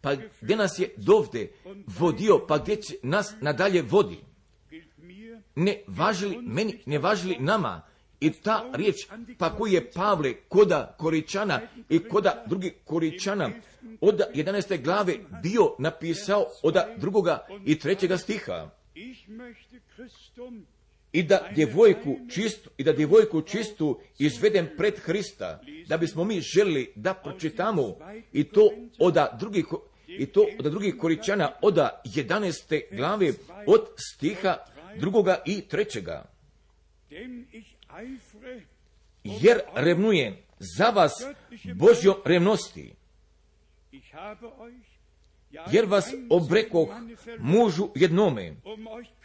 Pa 0.00 0.14
gdje 0.40 0.56
nas 0.56 0.78
je 0.78 0.94
dovde 0.96 1.52
vodio, 1.98 2.46
pa 2.48 2.58
gdje 2.58 2.78
nas 3.02 3.34
nadalje 3.40 3.82
vodi. 3.82 4.18
Ne 5.54 5.82
važili 5.86 6.38
meni, 6.42 6.78
ne 6.86 6.98
važili 6.98 7.36
nama. 7.40 7.82
I 8.20 8.30
ta 8.30 8.64
riječ, 8.72 8.96
pa 9.38 9.56
koji 9.56 9.72
je 9.72 9.90
Pavle 9.90 10.34
koda 10.48 10.94
Koričana 10.98 11.60
i 11.88 11.98
koda 11.98 12.44
drugih 12.46 12.72
Koričana 12.84 13.50
od 14.00 14.20
11. 14.34 14.82
glave 14.82 15.14
bio 15.42 15.74
napisao 15.78 16.46
od 16.62 16.76
drugoga 16.98 17.46
i 17.64 17.78
trećega 17.78 18.18
stiha 18.18 18.70
i 21.12 21.22
da 21.22 21.48
djevojku 21.54 22.16
čistu, 22.30 22.70
i 22.76 22.84
da 22.84 22.92
djevojku 22.92 23.42
čistu 23.42 24.00
izvedem 24.18 24.68
pred 24.76 24.98
Hrista, 24.98 25.60
da 25.88 25.96
bismo 25.96 26.24
mi 26.24 26.40
želi 26.40 26.92
da 26.94 27.14
pročitamo 27.14 27.96
i 28.32 28.44
to 28.44 28.70
od 28.98 29.16
drugih 29.38 29.64
i 30.06 30.26
to 30.26 30.46
od 30.58 30.64
drugih 30.64 30.96
koričana 30.96 31.52
od 31.62 31.74
11. 31.74 32.82
glave 32.96 33.32
od 33.66 33.86
stiha 33.96 34.56
drugoga 34.98 35.42
i 35.46 35.60
trećega. 35.60 36.24
Jer 39.24 39.60
revnujem 39.74 40.36
za 40.58 40.84
vas 40.84 41.12
Božjom 41.74 42.16
revnosti, 42.24 42.94
jer 45.70 45.84
vas 45.86 46.14
obrekoh 46.30 46.88
mužu 47.38 47.88
jednome, 47.94 48.54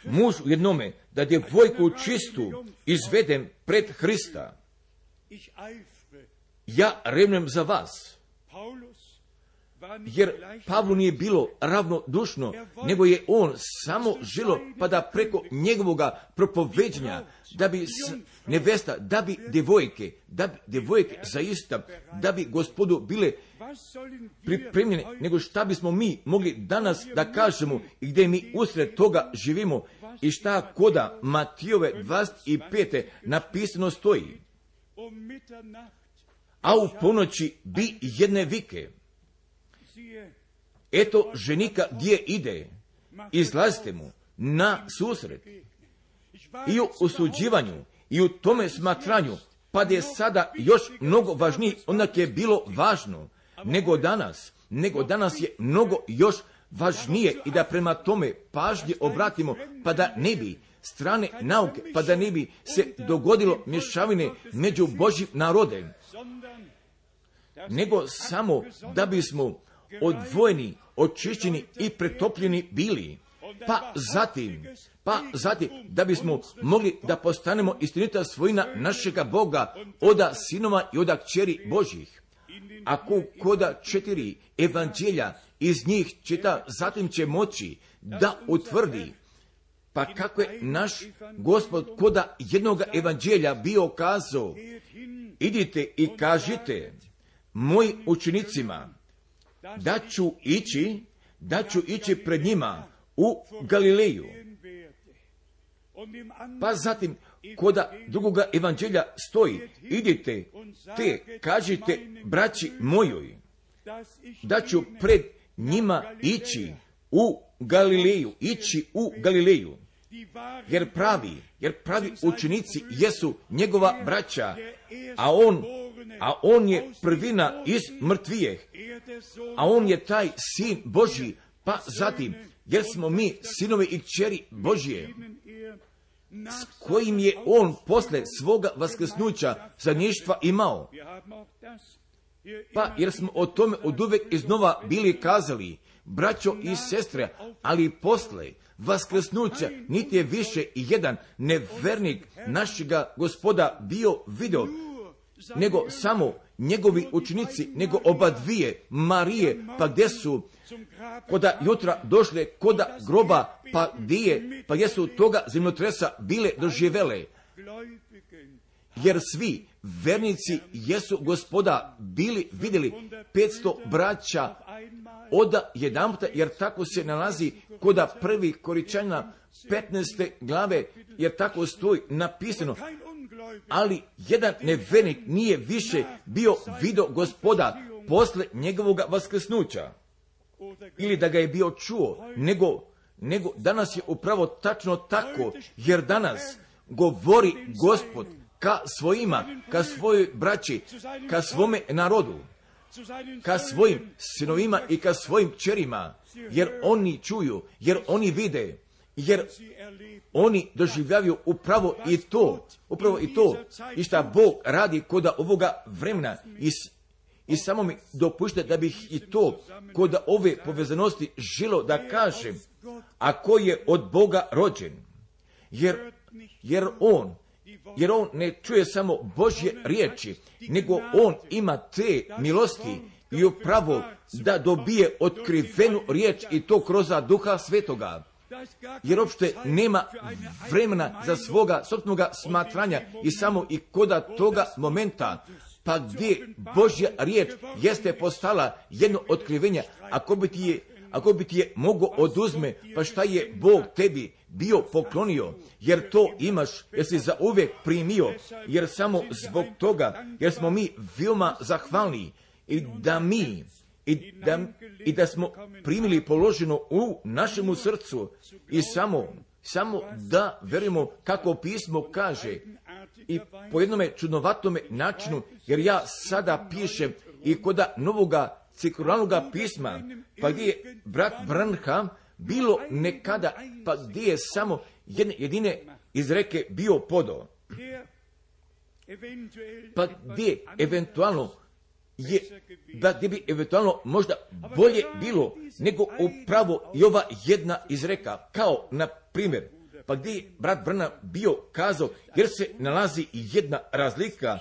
mužu 0.04 0.42
jednome, 0.46 0.92
da 1.12 1.24
djevojku 1.24 1.90
čistu 2.04 2.64
izvedem 2.86 3.50
pred 3.64 3.90
Hrista. 3.90 4.56
Ja 6.66 7.00
revnem 7.04 7.48
za 7.48 7.62
vas. 7.62 8.17
Jer 10.06 10.32
Pavlu 10.66 10.94
nije 10.94 11.12
bilo 11.12 11.48
ravnodušno, 11.60 12.52
nego 12.84 13.04
je 13.04 13.24
on 13.28 13.52
samo 13.84 14.14
želo 14.22 14.58
pa 14.78 14.88
da 14.88 15.10
preko 15.12 15.42
njegovoga 15.50 16.28
propoveđenja, 16.34 17.24
da 17.54 17.68
bi 17.68 17.86
nevesta, 18.46 18.96
da 18.98 19.22
bi 19.22 19.36
devojke, 19.48 20.12
da 20.28 20.46
bi 20.46 20.54
devojke 20.66 21.18
zaista, 21.22 21.86
da 22.22 22.32
bi 22.32 22.44
gospodu 22.44 23.00
bile 23.00 23.32
pripremljene, 24.44 25.04
nego 25.20 25.38
šta 25.38 25.64
bismo 25.64 25.90
mi 25.90 26.18
mogli 26.24 26.54
danas 26.58 27.06
da 27.14 27.32
kažemo 27.32 27.80
i 28.00 28.06
gdje 28.06 28.28
mi 28.28 28.52
usred 28.54 28.94
toga 28.94 29.30
živimo 29.34 29.84
i 30.20 30.30
šta 30.30 30.72
koda 30.74 31.18
Matijove 31.22 31.92
25. 32.04 33.02
napisano 33.22 33.90
stoji. 33.90 34.40
A 36.60 36.74
u 36.76 36.88
ponoći 37.00 37.56
bi 37.64 37.98
jedne 38.00 38.44
vike. 38.44 38.97
Eto 40.92 41.30
ženika 41.34 41.84
gdje 41.90 42.16
ide, 42.16 42.66
izlazite 43.32 43.92
mu 43.92 44.10
na 44.36 44.86
susret. 44.98 45.46
I 46.66 46.80
u 46.80 46.88
osuđivanju 47.00 47.84
i 48.10 48.20
u 48.20 48.28
tome 48.28 48.68
smatranju, 48.68 49.36
pa 49.70 49.82
je 49.82 50.02
sada 50.02 50.52
još 50.58 50.82
mnogo 51.00 51.34
važniji, 51.34 51.74
onak 51.86 52.16
je 52.16 52.26
bilo 52.26 52.64
važno, 52.66 53.28
nego 53.64 53.96
danas, 53.96 54.52
nego 54.70 55.02
danas 55.02 55.40
je 55.40 55.54
mnogo 55.58 55.96
još 56.08 56.36
važnije 56.70 57.42
i 57.44 57.50
da 57.50 57.64
prema 57.64 57.94
tome 57.94 58.32
pažnje 58.52 58.94
obratimo, 59.00 59.56
pa 59.84 59.92
da 59.92 60.14
ne 60.16 60.36
bi 60.36 60.58
strane 60.82 61.28
nauke, 61.40 61.82
pa 61.94 62.02
da 62.02 62.16
ne 62.16 62.30
bi 62.30 62.50
se 62.64 62.94
dogodilo 62.98 63.62
mješavine 63.66 64.30
među 64.52 64.86
Božjim 64.86 65.28
narodem, 65.32 65.92
nego 67.68 68.06
samo 68.06 68.62
da 68.94 69.06
bismo 69.06 69.60
odvojeni, 70.00 70.74
očišćeni 70.96 71.64
i 71.78 71.90
pretopljeni 71.90 72.68
bili. 72.70 73.18
Pa 73.66 73.92
zatim, 74.12 74.66
pa 75.04 75.20
zatim, 75.32 75.68
da 75.88 76.04
bismo 76.04 76.40
mogli 76.62 76.96
da 77.02 77.16
postanemo 77.16 77.76
istinita 77.80 78.24
svojina 78.24 78.66
našega 78.76 79.24
Boga, 79.24 79.74
oda 80.00 80.32
sinova 80.34 80.90
i 80.94 80.98
oda 80.98 81.16
kćeri 81.16 81.66
Božjih. 81.70 82.22
Ako 82.84 83.22
koda 83.38 83.80
četiri 83.82 84.36
evanđelja 84.58 85.34
iz 85.60 85.86
njih 85.86 86.14
čita, 86.22 86.64
zatim 86.78 87.08
će 87.08 87.26
moći 87.26 87.76
da 88.00 88.38
utvrdi 88.46 89.12
pa 89.98 90.14
kako 90.14 90.42
je 90.42 90.58
naš 90.62 90.92
gospod 91.38 91.96
koda 91.98 92.36
jednoga 92.38 92.84
evanđelja 92.94 93.54
bio 93.54 93.88
kazao, 93.88 94.54
idite 95.40 95.92
i 95.96 96.08
kažite 96.16 96.92
mojim 97.52 98.02
učenicima 98.06 98.94
da 99.76 99.98
ću 100.10 100.32
ići, 100.42 101.02
da 101.40 101.62
ću 101.62 101.82
ići 101.86 102.16
pred 102.16 102.44
njima 102.44 102.86
u 103.16 103.44
Galileju. 103.62 104.26
Pa 106.60 106.74
zatim, 106.74 107.16
koda 107.56 107.92
drugoga 108.08 108.44
evanđelja 108.52 109.02
stoji, 109.28 109.60
idite 109.82 110.44
te 110.96 111.38
kažite 111.40 111.98
braći 112.24 112.72
mojoj, 112.80 113.36
da 114.42 114.60
ću 114.60 114.82
pred 115.00 115.22
njima 115.56 116.02
ići 116.22 116.72
u 117.10 117.42
Galileju, 117.60 118.32
ići 118.40 118.86
u 118.94 119.12
Galileju. 119.18 119.76
Jer 120.68 120.92
pravi, 120.92 121.36
jer 121.60 121.82
pravi 121.82 122.12
učenici 122.22 122.84
jesu 122.90 123.34
njegova 123.50 124.02
braća, 124.04 124.56
a 125.16 125.34
on, 125.34 125.64
a 126.20 126.32
on 126.42 126.68
je 126.68 126.92
prvina 127.02 127.62
iz 127.66 127.82
mrtvijeh, 128.02 128.60
a 129.56 129.68
on 129.68 129.88
je 129.88 130.04
taj 130.04 130.28
sin 130.56 130.82
Božji, 130.84 131.36
pa 131.64 131.78
zatim, 131.86 132.34
jer 132.66 132.84
smo 132.92 133.08
mi 133.08 133.34
sinovi 133.42 133.86
i 133.90 133.98
kćeri 133.98 134.44
er 134.86 135.14
nach 136.30 136.66
kojim 136.78 137.18
je 137.18 137.32
on 137.46 137.74
posle 137.86 138.22
svoga 138.40 138.68
vaskrsnuća 138.76 139.54
zadnjištva 139.78 140.38
imao. 140.42 140.90
Pa 142.74 142.94
jer 142.98 143.12
smo 143.12 143.28
o 143.34 143.46
tome 143.46 143.76
od 143.82 144.00
uvek 144.00 144.22
iznova 144.30 144.82
bili 144.88 145.20
kazali, 145.20 145.78
braćo 146.04 146.56
i 146.62 146.76
sestre, 146.76 147.34
ali 147.62 147.90
posle 147.90 148.52
vaskrsnuća 148.78 149.70
niti 149.88 150.16
je 150.16 150.22
više 150.22 150.64
jedan 150.74 151.16
nevernik 151.38 152.26
našega 152.46 153.14
gospoda 153.16 153.78
bio 153.80 154.18
video, 154.26 154.66
nego 155.56 155.90
samo 155.90 156.34
njegovi 156.58 157.08
učenici, 157.12 157.68
nego 157.74 158.00
oba 158.04 158.30
dvije, 158.30 158.82
Marije, 158.90 159.64
pa 159.78 159.88
gdje 159.88 160.08
su? 160.08 160.42
Koda 161.30 161.58
jutra 161.64 162.00
došle 162.04 162.44
koda 162.44 162.98
groba, 163.06 163.60
pa 163.72 163.92
gdje 163.98 164.18
je, 164.18 164.64
pa 164.66 164.74
gdje 164.74 164.88
su 164.88 165.06
toga 165.06 165.44
zemljotresa 165.52 166.10
bile 166.18 166.50
doživele, 166.58 167.24
jer 168.96 169.20
svi 169.32 169.66
vernici 169.82 170.58
jesu 170.72 171.18
gospoda 171.20 171.96
bili 171.98 172.48
vidjeli. 172.52 172.92
500 173.34 173.88
braća 173.90 174.54
oda 175.30 175.70
jedanputa, 175.74 176.26
jer 176.34 176.48
tako 176.58 176.84
se 176.84 177.04
nalazi 177.04 177.52
koda 177.80 178.06
prvi 178.20 178.52
koričana 178.52 179.32
15. 179.70 180.30
glave, 180.40 180.84
jer 181.18 181.36
tako 181.36 181.66
stoji 181.66 182.00
napisano, 182.08 182.76
ali 183.68 184.02
jedan 184.18 184.54
nevernik 184.62 185.18
nije 185.26 185.56
više 185.56 186.04
bio 186.26 186.56
video 186.80 187.08
gospoda 187.08 187.76
posle 188.08 188.44
njegovoga 188.52 189.04
vaskrsnuća, 189.08 189.92
ili 190.98 191.16
da 191.16 191.28
ga 191.28 191.38
je 191.38 191.48
bio 191.48 191.70
čuo, 191.70 192.32
nego, 192.36 192.84
nego 193.20 193.52
danas 193.56 193.96
je 193.96 194.02
upravo 194.06 194.46
tačno 194.46 194.96
tako, 194.96 195.52
jer 195.76 196.02
danas 196.02 196.56
govori 196.88 197.52
gospod 197.80 198.26
ka 198.58 198.78
svojima, 198.98 199.44
ka 199.70 199.84
svojoj 199.84 200.30
braći, 200.34 200.80
ka 201.30 201.42
svome 201.42 201.80
narodu, 201.88 202.34
ka 203.42 203.58
svojim 203.58 204.10
sinovima 204.18 204.80
i 204.88 204.96
ka 204.96 205.14
svojim 205.14 205.52
čerima, 205.56 206.14
jer 206.34 206.70
oni 206.82 207.18
čuju, 207.22 207.62
jer 207.80 207.98
oni 208.06 208.30
vide, 208.30 208.78
jer 209.18 209.46
oni 210.32 210.68
doživljavaju 210.74 211.36
upravo 211.44 211.96
i 212.06 212.16
to, 212.16 212.66
upravo 212.88 213.18
i 213.20 213.34
to, 213.34 213.56
i 213.96 214.04
šta 214.04 214.22
Bog 214.22 214.54
radi 214.64 215.00
koda 215.00 215.34
ovoga 215.38 215.82
vremena. 215.86 216.36
I, 216.58 216.70
i 217.46 217.56
samo 217.56 217.82
mi 217.82 217.96
dopušte 218.12 218.62
da 218.62 218.76
bih 218.76 219.12
i 219.12 219.18
to 219.18 219.60
koda 219.92 220.24
ove 220.26 220.56
povezanosti 220.56 221.30
želo 221.36 221.82
da 221.82 222.08
kažem, 222.08 222.60
a 223.18 223.42
ko 223.42 223.58
je 223.58 223.84
od 223.86 224.10
Boga 224.12 224.48
rođen, 224.52 224.92
jer, 225.70 226.12
jer 226.62 226.88
on, 227.00 227.34
jer 227.96 228.12
on 228.12 228.28
ne 228.32 228.54
čuje 228.62 228.84
samo 228.84 229.18
Božje 229.36 229.74
riječi, 229.84 230.34
nego 230.68 230.94
on 231.14 231.34
ima 231.50 231.76
te 231.76 232.26
milosti 232.38 233.00
i 233.30 233.44
upravo 233.44 234.02
da 234.32 234.58
dobije 234.58 235.16
otkrivenu 235.20 236.00
riječ 236.08 236.44
i 236.50 236.60
to 236.60 236.80
kroz 236.80 237.08
duha 237.28 237.58
svetoga 237.58 238.27
jer 239.02 239.20
opšte 239.20 239.54
nema 239.64 240.04
vremena 240.70 241.22
za 241.26 241.36
svoga 241.36 241.84
sobstvenoga 241.84 242.30
smatranja 242.42 243.00
i 243.24 243.30
samo 243.30 243.66
i 243.70 243.78
koda 243.78 244.20
toga 244.20 244.66
momenta, 244.76 245.44
pa 245.84 245.98
gdje 245.98 246.54
Božja 246.74 247.08
riječ 247.18 247.48
jeste 247.76 248.12
postala 248.12 248.78
jedno 248.90 249.20
otkrivenje, 249.28 249.82
ako 250.10 250.36
bi 250.36 250.48
ti 250.48 250.60
je, 250.60 250.80
ako 251.10 251.32
bi 251.32 251.44
ti 251.44 251.58
je 251.58 251.72
mogo 251.76 252.06
oduzme, 252.06 252.74
pa 252.94 253.04
šta 253.04 253.22
je 253.22 253.52
Bog 253.60 253.82
tebi 253.96 254.32
bio 254.48 254.82
poklonio, 254.92 255.54
jer 255.80 256.10
to 256.10 256.34
imaš, 256.38 256.70
jer 256.92 257.06
si 257.06 257.18
za 257.18 257.36
uvijek 257.40 257.70
primio, 257.84 258.34
jer 258.66 258.88
samo 258.88 259.22
zbog 259.30 259.64
toga, 259.78 260.24
jer 260.40 260.52
smo 260.52 260.70
mi 260.70 260.88
veoma 261.18 261.56
zahvalni 261.60 262.32
i 262.66 262.80
da 262.80 263.20
mi, 263.20 263.64
i 264.08 264.32
da, 264.32 264.58
i 264.98 265.12
da 265.12 265.26
smo 265.26 265.52
primili 265.84 266.24
položeno 266.24 266.80
u 266.90 267.20
našemu 267.24 267.74
srcu 267.74 268.30
i 268.70 268.82
samo, 268.82 269.28
samo 269.62 270.00
da 270.16 270.60
verujemo 270.62 271.10
kako 271.24 271.54
pismo 271.54 272.02
kaže. 272.12 272.58
I 273.28 273.40
po 273.72 273.80
jednome 273.80 274.10
čudnovatome 274.16 274.80
načinu, 274.90 275.42
jer 275.66 275.78
ja 275.78 276.06
sada 276.06 276.68
pišem 276.70 277.12
i 277.44 277.62
koda 277.62 277.94
novoga 277.96 278.66
cirkularnoga 278.74 279.50
pisma, 279.52 280.02
pa 280.40 280.50
gdje 280.50 280.64
je 280.64 281.00
brat 281.04 281.32
Branham 281.46 282.08
bilo 282.38 282.78
nekada, 282.90 283.52
pa 283.84 283.96
gdje 283.96 284.22
je 284.22 284.36
samo 284.38 284.80
jedne, 285.06 285.34
jedine 285.38 285.82
izreke 286.14 286.66
bio 286.70 286.98
podo, 286.98 287.46
pa 289.94 290.06
gdje 290.24 290.64
eventualno 290.78 291.50
je, 292.18 292.40
da 292.94 293.12
gdje 293.12 293.28
bi 293.28 293.44
eventualno 293.48 294.00
možda 294.04 294.34
bolje 294.76 295.02
bilo 295.20 295.54
nego 295.78 296.02
upravo 296.02 296.92
i 296.94 297.04
ova 297.04 297.22
jedna 297.44 297.78
izreka, 297.88 298.48
kao 298.52 298.88
na 298.90 299.06
primjer, 299.06 299.68
pa 300.06 300.14
gdje 300.14 300.30
je 300.30 300.50
brat 300.58 300.84
Brna 300.84 301.10
bio 301.22 301.52
kazao, 301.72 302.08
jer 302.36 302.48
se 302.58 302.70
nalazi 302.78 303.26
jedna 303.32 303.80
razlika 303.92 304.58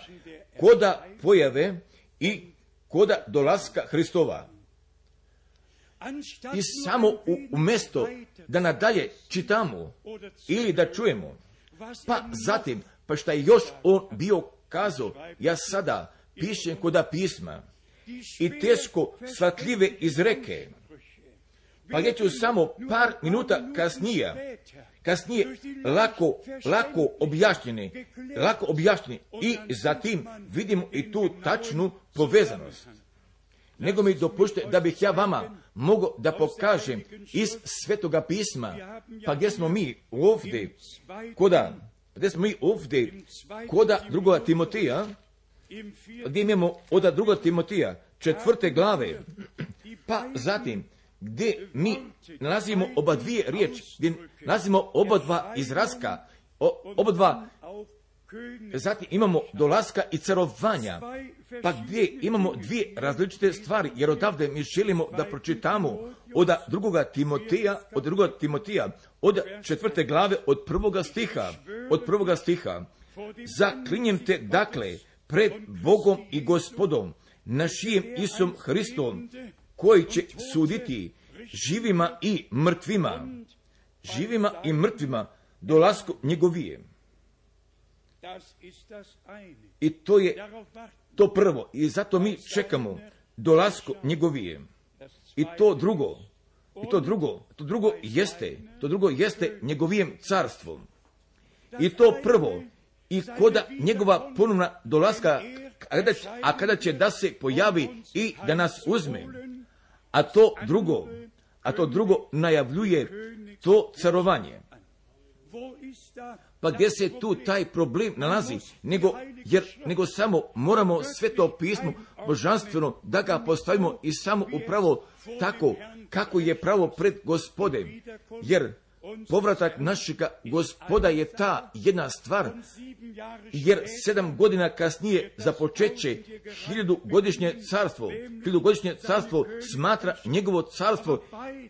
koda 0.59 1.05
pojave 1.21 1.79
i 2.19 2.41
koda 2.87 3.23
dolaska 3.27 3.81
Hristova. 3.87 4.47
I 6.55 6.61
samo 6.85 7.07
u, 7.07 7.37
u 7.51 7.57
mesto 7.57 8.07
da 8.47 8.59
nadalje 8.59 9.09
čitamo 9.27 9.93
ili 10.47 10.73
da 10.73 10.93
čujemo, 10.93 11.37
pa 12.05 12.23
zatim, 12.45 12.83
pa 13.05 13.15
šta 13.15 13.31
je 13.31 13.43
još 13.43 13.63
on 13.83 14.07
bio 14.11 14.41
kazao, 14.69 15.13
ja 15.39 15.55
sada 15.55 16.16
pišem 16.39 16.75
koda 16.75 17.03
pisma. 17.03 17.63
I 18.39 18.59
teško 18.59 19.17
shvatljive 19.35 19.89
izreke, 19.99 20.67
pa 21.91 22.01
ću 22.01 22.29
samo 22.29 22.69
par 22.89 23.13
minuta 23.21 23.69
kasnije, 23.75 24.57
kasnije 25.01 25.57
lako, 25.85 26.37
lako 26.65 27.07
objašnjene, 27.19 27.91
lako 28.37 28.65
objašnjene. 28.69 29.19
I 29.41 29.57
zatim 29.69 30.27
vidimo 30.49 30.89
i 30.91 31.11
tu 31.11 31.29
tačnu 31.43 31.91
povezanost. 32.13 32.87
Nego 33.79 34.03
mi 34.03 34.13
dopušte 34.13 34.61
da 34.71 34.79
bih 34.79 35.01
ja 35.01 35.11
vama 35.11 35.57
mogao 35.73 36.15
da 36.17 36.31
pokažem 36.31 37.03
iz 37.33 37.49
svetoga 37.63 38.21
pisma, 38.21 39.01
pa 39.25 39.35
gdje 39.35 39.51
smo 39.51 39.69
mi 39.69 39.95
ovdje, 40.11 40.75
koda, 41.35 41.73
gdje 42.15 42.29
smo 42.29 42.41
mi 42.41 42.55
ovdje, 42.61 43.13
koda 43.69 43.99
drugoga 44.09 44.39
Timotija, 44.39 45.05
im 45.05 45.15
gdje 46.25 46.41
imamo 46.41 46.73
od 46.91 47.13
druga 47.15 47.35
Timotija, 47.35 47.95
četvrte 48.19 48.69
glave, 48.69 49.19
pa 50.05 50.23
zatim, 50.35 50.83
gdje 51.19 51.69
mi 51.73 51.97
nalazimo 52.39 52.87
oba 52.95 53.15
dvije 53.15 53.43
riječi, 53.47 53.83
gdje 53.97 54.13
nalazimo 54.45 54.91
oba 54.93 55.17
dva 55.17 55.53
izraska, 55.57 56.17
oba 56.95 57.11
dva, 57.11 57.47
zatim 58.73 59.07
imamo 59.11 59.41
dolaska 59.53 60.01
i 60.11 60.17
carovanja, 60.17 61.01
pa 61.63 61.73
gdje 61.83 62.19
imamo 62.21 62.53
dvije 62.55 62.93
različite 62.97 63.53
stvari, 63.53 63.91
jer 63.95 64.09
odavde 64.09 64.47
mi 64.47 64.63
želimo 64.63 65.07
da 65.17 65.25
pročitamo 65.25 65.97
od 66.35 66.49
drugoga 66.67 67.03
Timotija, 67.03 67.79
od 67.95 68.03
drugoga 68.03 68.37
Timotija, 68.37 68.87
od 69.21 69.39
četvrte 69.63 70.03
glave, 70.03 70.35
od 70.45 70.63
prvoga 70.65 71.03
stiha, 71.03 71.53
od 71.89 72.03
prvoga 72.05 72.35
stiha. 72.35 72.85
Zaklinjem 73.57 74.25
te, 74.25 74.37
dakle, 74.37 74.97
pred 75.27 75.53
Bogom 75.67 76.17
i 76.31 76.41
gospodom, 76.41 77.13
našijem 77.45 78.03
Isom 78.17 78.55
Hristom, 78.57 79.29
koji 79.75 80.03
će 80.03 80.25
suditi 80.53 81.11
živima 81.45 82.17
i 82.21 82.45
mrtvima, 82.51 83.27
živima 84.03 84.53
i 84.63 84.73
mrtvima, 84.73 85.27
dolasku 85.61 86.15
njegovije. 86.23 86.79
I 89.79 89.89
to 89.89 90.19
je 90.19 90.49
to 91.15 91.33
prvo. 91.33 91.69
I 91.73 91.89
zato 91.89 92.19
mi 92.19 92.37
čekamo 92.53 92.99
dolasku 93.37 93.93
njegovije. 94.03 94.61
I 95.35 95.45
to 95.57 95.75
drugo, 95.75 96.17
i 96.83 96.89
to 96.89 96.99
drugo, 96.99 97.43
to 97.55 97.63
drugo 97.63 97.91
jeste, 98.03 98.57
to 98.81 98.87
drugo 98.87 99.09
jeste 99.09 99.59
njegovijem 99.61 100.17
carstvom. 100.21 100.81
I 101.79 101.89
to 101.89 102.19
prvo, 102.23 102.63
i 103.09 103.21
koda 103.37 103.63
njegova 103.79 104.33
ponovna 104.37 104.71
dolaska, 104.83 105.41
a 106.41 106.57
kada, 106.57 106.75
će- 106.75 106.93
da 106.93 107.11
se 107.11 107.33
pojavi 107.33 107.89
i 108.13 108.35
da 108.47 108.55
nas 108.55 108.83
uzme. 108.85 109.25
A 110.11 110.23
to 110.23 110.53
drugo, 110.67 111.07
a 111.61 111.71
to 111.71 111.85
drugo 111.85 112.29
najavljuje 112.31 113.07
to 113.61 113.91
carovanje. 113.95 114.59
Pa 116.59 116.71
gdje 116.71 116.89
se 116.89 117.09
tu 117.19 117.35
taj 117.35 117.65
problem 117.65 118.13
nalazi, 118.17 118.59
nego, 118.83 119.13
jer, 119.45 119.63
nego 119.85 120.05
samo 120.05 120.41
moramo 120.55 121.03
sve 121.03 121.29
to 121.29 121.57
pismo 121.57 121.93
božanstveno 122.27 122.95
da 123.03 123.21
ga 123.21 123.39
postavimo 123.39 123.99
i 124.03 124.13
samo 124.13 124.45
upravo 124.53 125.03
tako 125.39 125.75
kako 126.09 126.39
je 126.39 126.61
pravo 126.61 126.87
pred 126.87 127.13
gospodem. 127.23 128.01
Jer 128.43 128.73
povratak 129.29 129.79
našega 129.79 130.27
gospoda 130.43 131.09
je 131.09 131.25
ta 131.25 131.71
jedna 131.73 132.09
stvar, 132.09 132.49
jer 133.53 133.83
sedam 134.03 134.37
godina 134.37 134.69
kasnije 134.69 135.33
započeće 135.37 136.17
hiljadu 136.65 136.99
godišnje 137.03 137.55
carstvo. 137.69 138.09
Hiljadu 138.43 138.59
godišnje 138.59 138.95
carstvo 138.95 139.45
smatra 139.73 140.15
njegovo 140.25 140.61
carstvo 140.61 141.23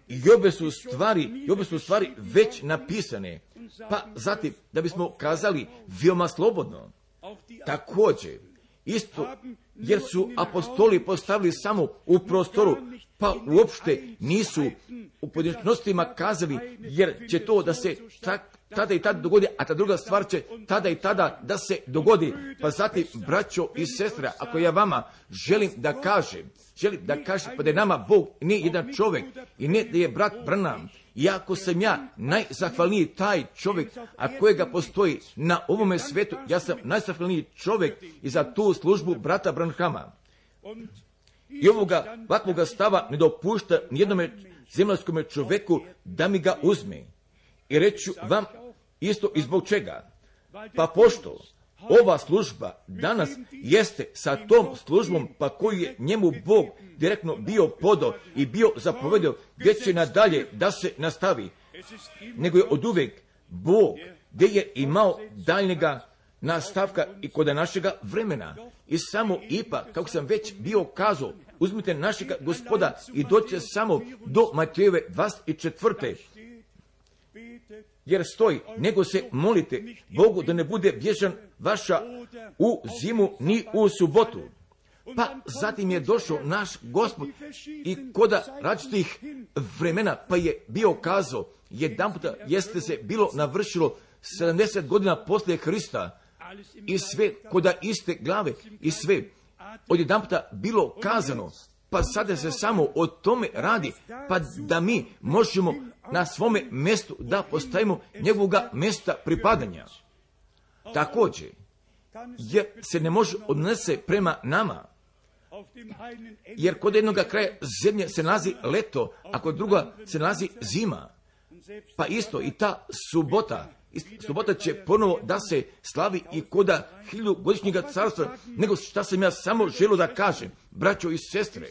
i 0.08 0.22
obe 0.38 0.52
su 0.52 0.72
stvari, 0.72 1.22
i 1.48 1.52
obe 1.52 1.64
su 1.64 1.80
stvari 1.80 2.12
već 2.18 2.62
napisane. 2.62 3.40
Pa 3.90 4.06
zatim, 4.16 4.54
da 4.72 4.82
bismo 4.82 5.12
kazali 5.18 5.68
veoma 5.88 6.28
slobodno, 6.28 6.92
također, 7.66 8.40
isto, 8.86 9.28
jer 9.76 10.02
su 10.12 10.30
apostoli 10.38 11.06
postavili 11.06 11.52
samo 11.52 11.88
u 12.06 12.20
prostoru, 12.20 12.78
pa 13.18 13.36
uopšte 13.48 14.04
nisu 14.20 14.64
u 15.22 15.28
pojedinostima 15.28 16.06
kazali, 16.06 16.78
jer 16.80 17.28
će 17.30 17.40
to 17.40 17.64
da 17.64 17.74
se 17.74 17.96
tak, 18.22 18.58
tada 18.70 18.94
i 18.94 19.02
tada 19.02 19.20
dogodi, 19.20 19.48
a 19.58 19.66
ta 19.66 19.74
druga 19.74 19.98
stvar 19.98 20.28
će 20.28 20.44
tada 20.68 20.90
i 20.90 20.96
tada 20.96 21.40
da 21.44 21.58
se 21.58 21.78
dogodi. 21.88 22.34
Pa 22.62 22.70
zatim, 22.70 23.06
braćo 23.28 23.68
i 23.76 23.86
sestre, 23.86 24.32
ako 24.40 24.58
ja 24.58 24.72
vama 24.72 25.04
želim 25.48 25.72
da 25.76 26.02
kažem, 26.02 26.52
želim 26.76 27.06
da 27.06 27.24
kažem 27.24 27.54
pa 27.58 27.64
da 27.64 27.70
je 27.70 27.76
nama 27.76 27.98
Bog 27.98 28.28
nije 28.42 28.60
jedan 28.60 28.94
čovjek 28.94 29.26
i 29.58 29.68
ne 29.68 29.84
da 29.84 29.98
je 29.98 30.10
brat 30.10 30.34
Branham, 30.46 30.90
iako 31.16 31.56
sam 31.56 31.82
ja 31.82 32.08
najzahvalniji 32.18 33.06
taj 33.06 33.44
čovjek, 33.56 33.98
a 34.18 34.38
kojega 34.40 34.66
postoji 34.66 35.20
na 35.36 35.60
ovome 35.68 36.00
svetu, 36.00 36.36
ja 36.48 36.60
sam 36.60 36.78
najzahvalniji 36.84 37.46
čovjek 37.56 38.04
i 38.22 38.30
za 38.30 38.54
tu 38.54 38.74
službu 38.74 39.16
brata 39.16 39.52
Branhama. 39.52 40.12
I 41.50 41.70
ovoga 41.70 42.18
ovakvoga 42.30 42.66
stava 42.66 43.08
ne 43.12 43.18
dopušta 43.18 43.80
nijednome 43.92 44.32
zemljskome 44.72 45.24
čovjeku 45.24 45.82
da 46.04 46.28
mi 46.28 46.40
ga 46.40 46.58
uzme. 46.62 47.04
I 47.70 47.80
reću 47.80 48.12
vam 48.24 48.46
isto 49.00 49.32
i 49.36 49.42
zbog 49.42 49.68
čega. 49.68 50.12
Pa 50.76 50.88
pošto 50.88 51.38
ova 52.02 52.18
služba 52.18 52.76
danas 52.88 53.30
jeste 53.52 54.06
sa 54.14 54.48
tom 54.48 54.76
službom 54.76 55.28
pa 55.38 55.50
koju 55.50 55.80
je 55.80 55.96
njemu 56.00 56.32
Bog 56.46 56.66
direktno 56.98 57.36
bio 57.36 57.68
podo 57.68 58.14
i 58.36 58.46
bio 58.46 58.72
zapovedio 58.76 59.36
gdje 59.58 59.74
će 59.74 59.94
nadalje 59.94 60.48
da 60.52 60.72
se 60.72 60.94
nastavi, 60.98 61.50
nego 62.36 62.58
je 62.58 62.64
od 62.70 62.86
uvijek 62.86 63.22
Bog 63.48 63.96
gdje 64.32 64.48
je 64.48 64.72
imao 64.76 65.20
daljnjega 65.36 66.07
nastavka 66.42 67.06
i 67.22 67.30
kod 67.30 67.48
našega 67.48 67.92
vremena. 68.02 68.56
I 68.88 68.98
samo 68.98 69.40
ipak, 69.50 69.86
kako 69.94 70.10
sam 70.10 70.26
već 70.26 70.54
bio 70.60 70.84
kazao, 70.84 71.34
uzmite 71.60 71.94
našega 71.94 72.36
gospoda 72.42 72.96
i 73.14 73.24
doće 73.24 73.60
samo 73.60 74.02
do 74.26 74.52
Matejeve 74.54 75.02
24. 75.10 76.16
betet 77.34 77.86
Jer 78.06 78.24
stoji, 78.34 78.60
nego 78.78 79.04
se 79.04 79.24
molite 79.32 79.84
Bogu 80.10 80.44
da 80.44 80.54
ne 80.54 80.64
bude 80.64 80.92
bježan 80.92 81.32
vaša 81.60 82.02
u 82.58 82.84
zimu 83.02 83.32
ni 83.40 83.64
u 83.74 83.90
subotu. 83.90 84.42
Pa 85.16 85.36
zatim 85.62 85.92
je 85.92 86.00
došao 86.00 86.40
naš 86.44 86.70
gospod 86.82 87.28
i 87.66 87.98
koda 88.14 88.44
različitih 88.62 89.20
vremena, 89.80 90.16
pa 90.30 90.36
je 90.36 90.64
bio 90.68 90.94
kazao, 90.94 91.48
jedan 91.70 92.14
puta 92.14 92.34
jeste 92.48 92.82
se 92.82 93.00
bilo 93.04 93.30
navršilo 93.34 93.96
70 94.42 94.88
godina 94.88 95.26
poslije 95.26 95.58
Hrista 95.58 96.20
i 96.86 96.98
sve 96.98 97.34
koda 97.50 97.74
iste 97.82 98.18
glave 98.22 98.54
i 98.82 98.92
sve. 98.92 99.24
odjedan 99.90 100.22
puta 100.22 100.50
bilo 100.52 100.96
kazano, 101.02 101.52
pa 101.90 102.04
sada 102.04 102.36
se 102.36 102.52
samo 102.52 102.88
o 102.96 103.08
tome 103.08 103.48
radi, 103.54 103.92
pa 104.30 104.40
da 104.58 104.80
mi 104.80 105.06
možemo 105.22 105.74
na 106.12 106.26
svome 106.26 106.64
mjestu 106.72 107.16
da 107.20 107.44
postavimo 107.44 108.00
njegovoga 108.20 108.70
mjesta 108.74 109.16
pripadanja. 109.26 109.86
Također, 110.94 111.50
jer 112.38 112.66
se 112.82 113.00
ne 113.00 113.10
može 113.10 113.38
odnese 113.48 113.98
prema 113.98 114.36
nama, 114.44 114.86
jer 116.46 116.80
kod 116.80 116.96
jednog 116.96 117.16
kraja 117.30 117.50
zemlje 117.84 118.10
se 118.10 118.24
nalazi 118.24 118.56
leto, 118.64 119.14
a 119.34 119.42
kod 119.42 119.56
druga 119.56 119.94
se 120.06 120.20
nalazi 120.20 120.50
zima. 120.62 121.10
Pa 121.96 122.06
isto 122.06 122.42
i 122.42 122.52
ta 122.52 122.86
subota, 123.12 123.72
subota 124.28 124.54
će 124.54 124.86
ponovo 124.86 125.20
da 125.24 125.40
se 125.40 125.64
slavi 125.82 126.24
i 126.34 126.42
koda 126.42 126.90
hilju 127.10 127.36
godišnjega 127.36 127.82
carstva, 127.82 128.38
nego 128.58 128.76
šta 128.76 129.04
sam 129.04 129.24
ja 129.24 129.32
samo 129.32 129.70
želio 129.70 129.96
da 129.96 130.14
kažem, 130.14 130.52
braćo 130.72 131.10
i 131.10 131.18
sestre, 131.18 131.68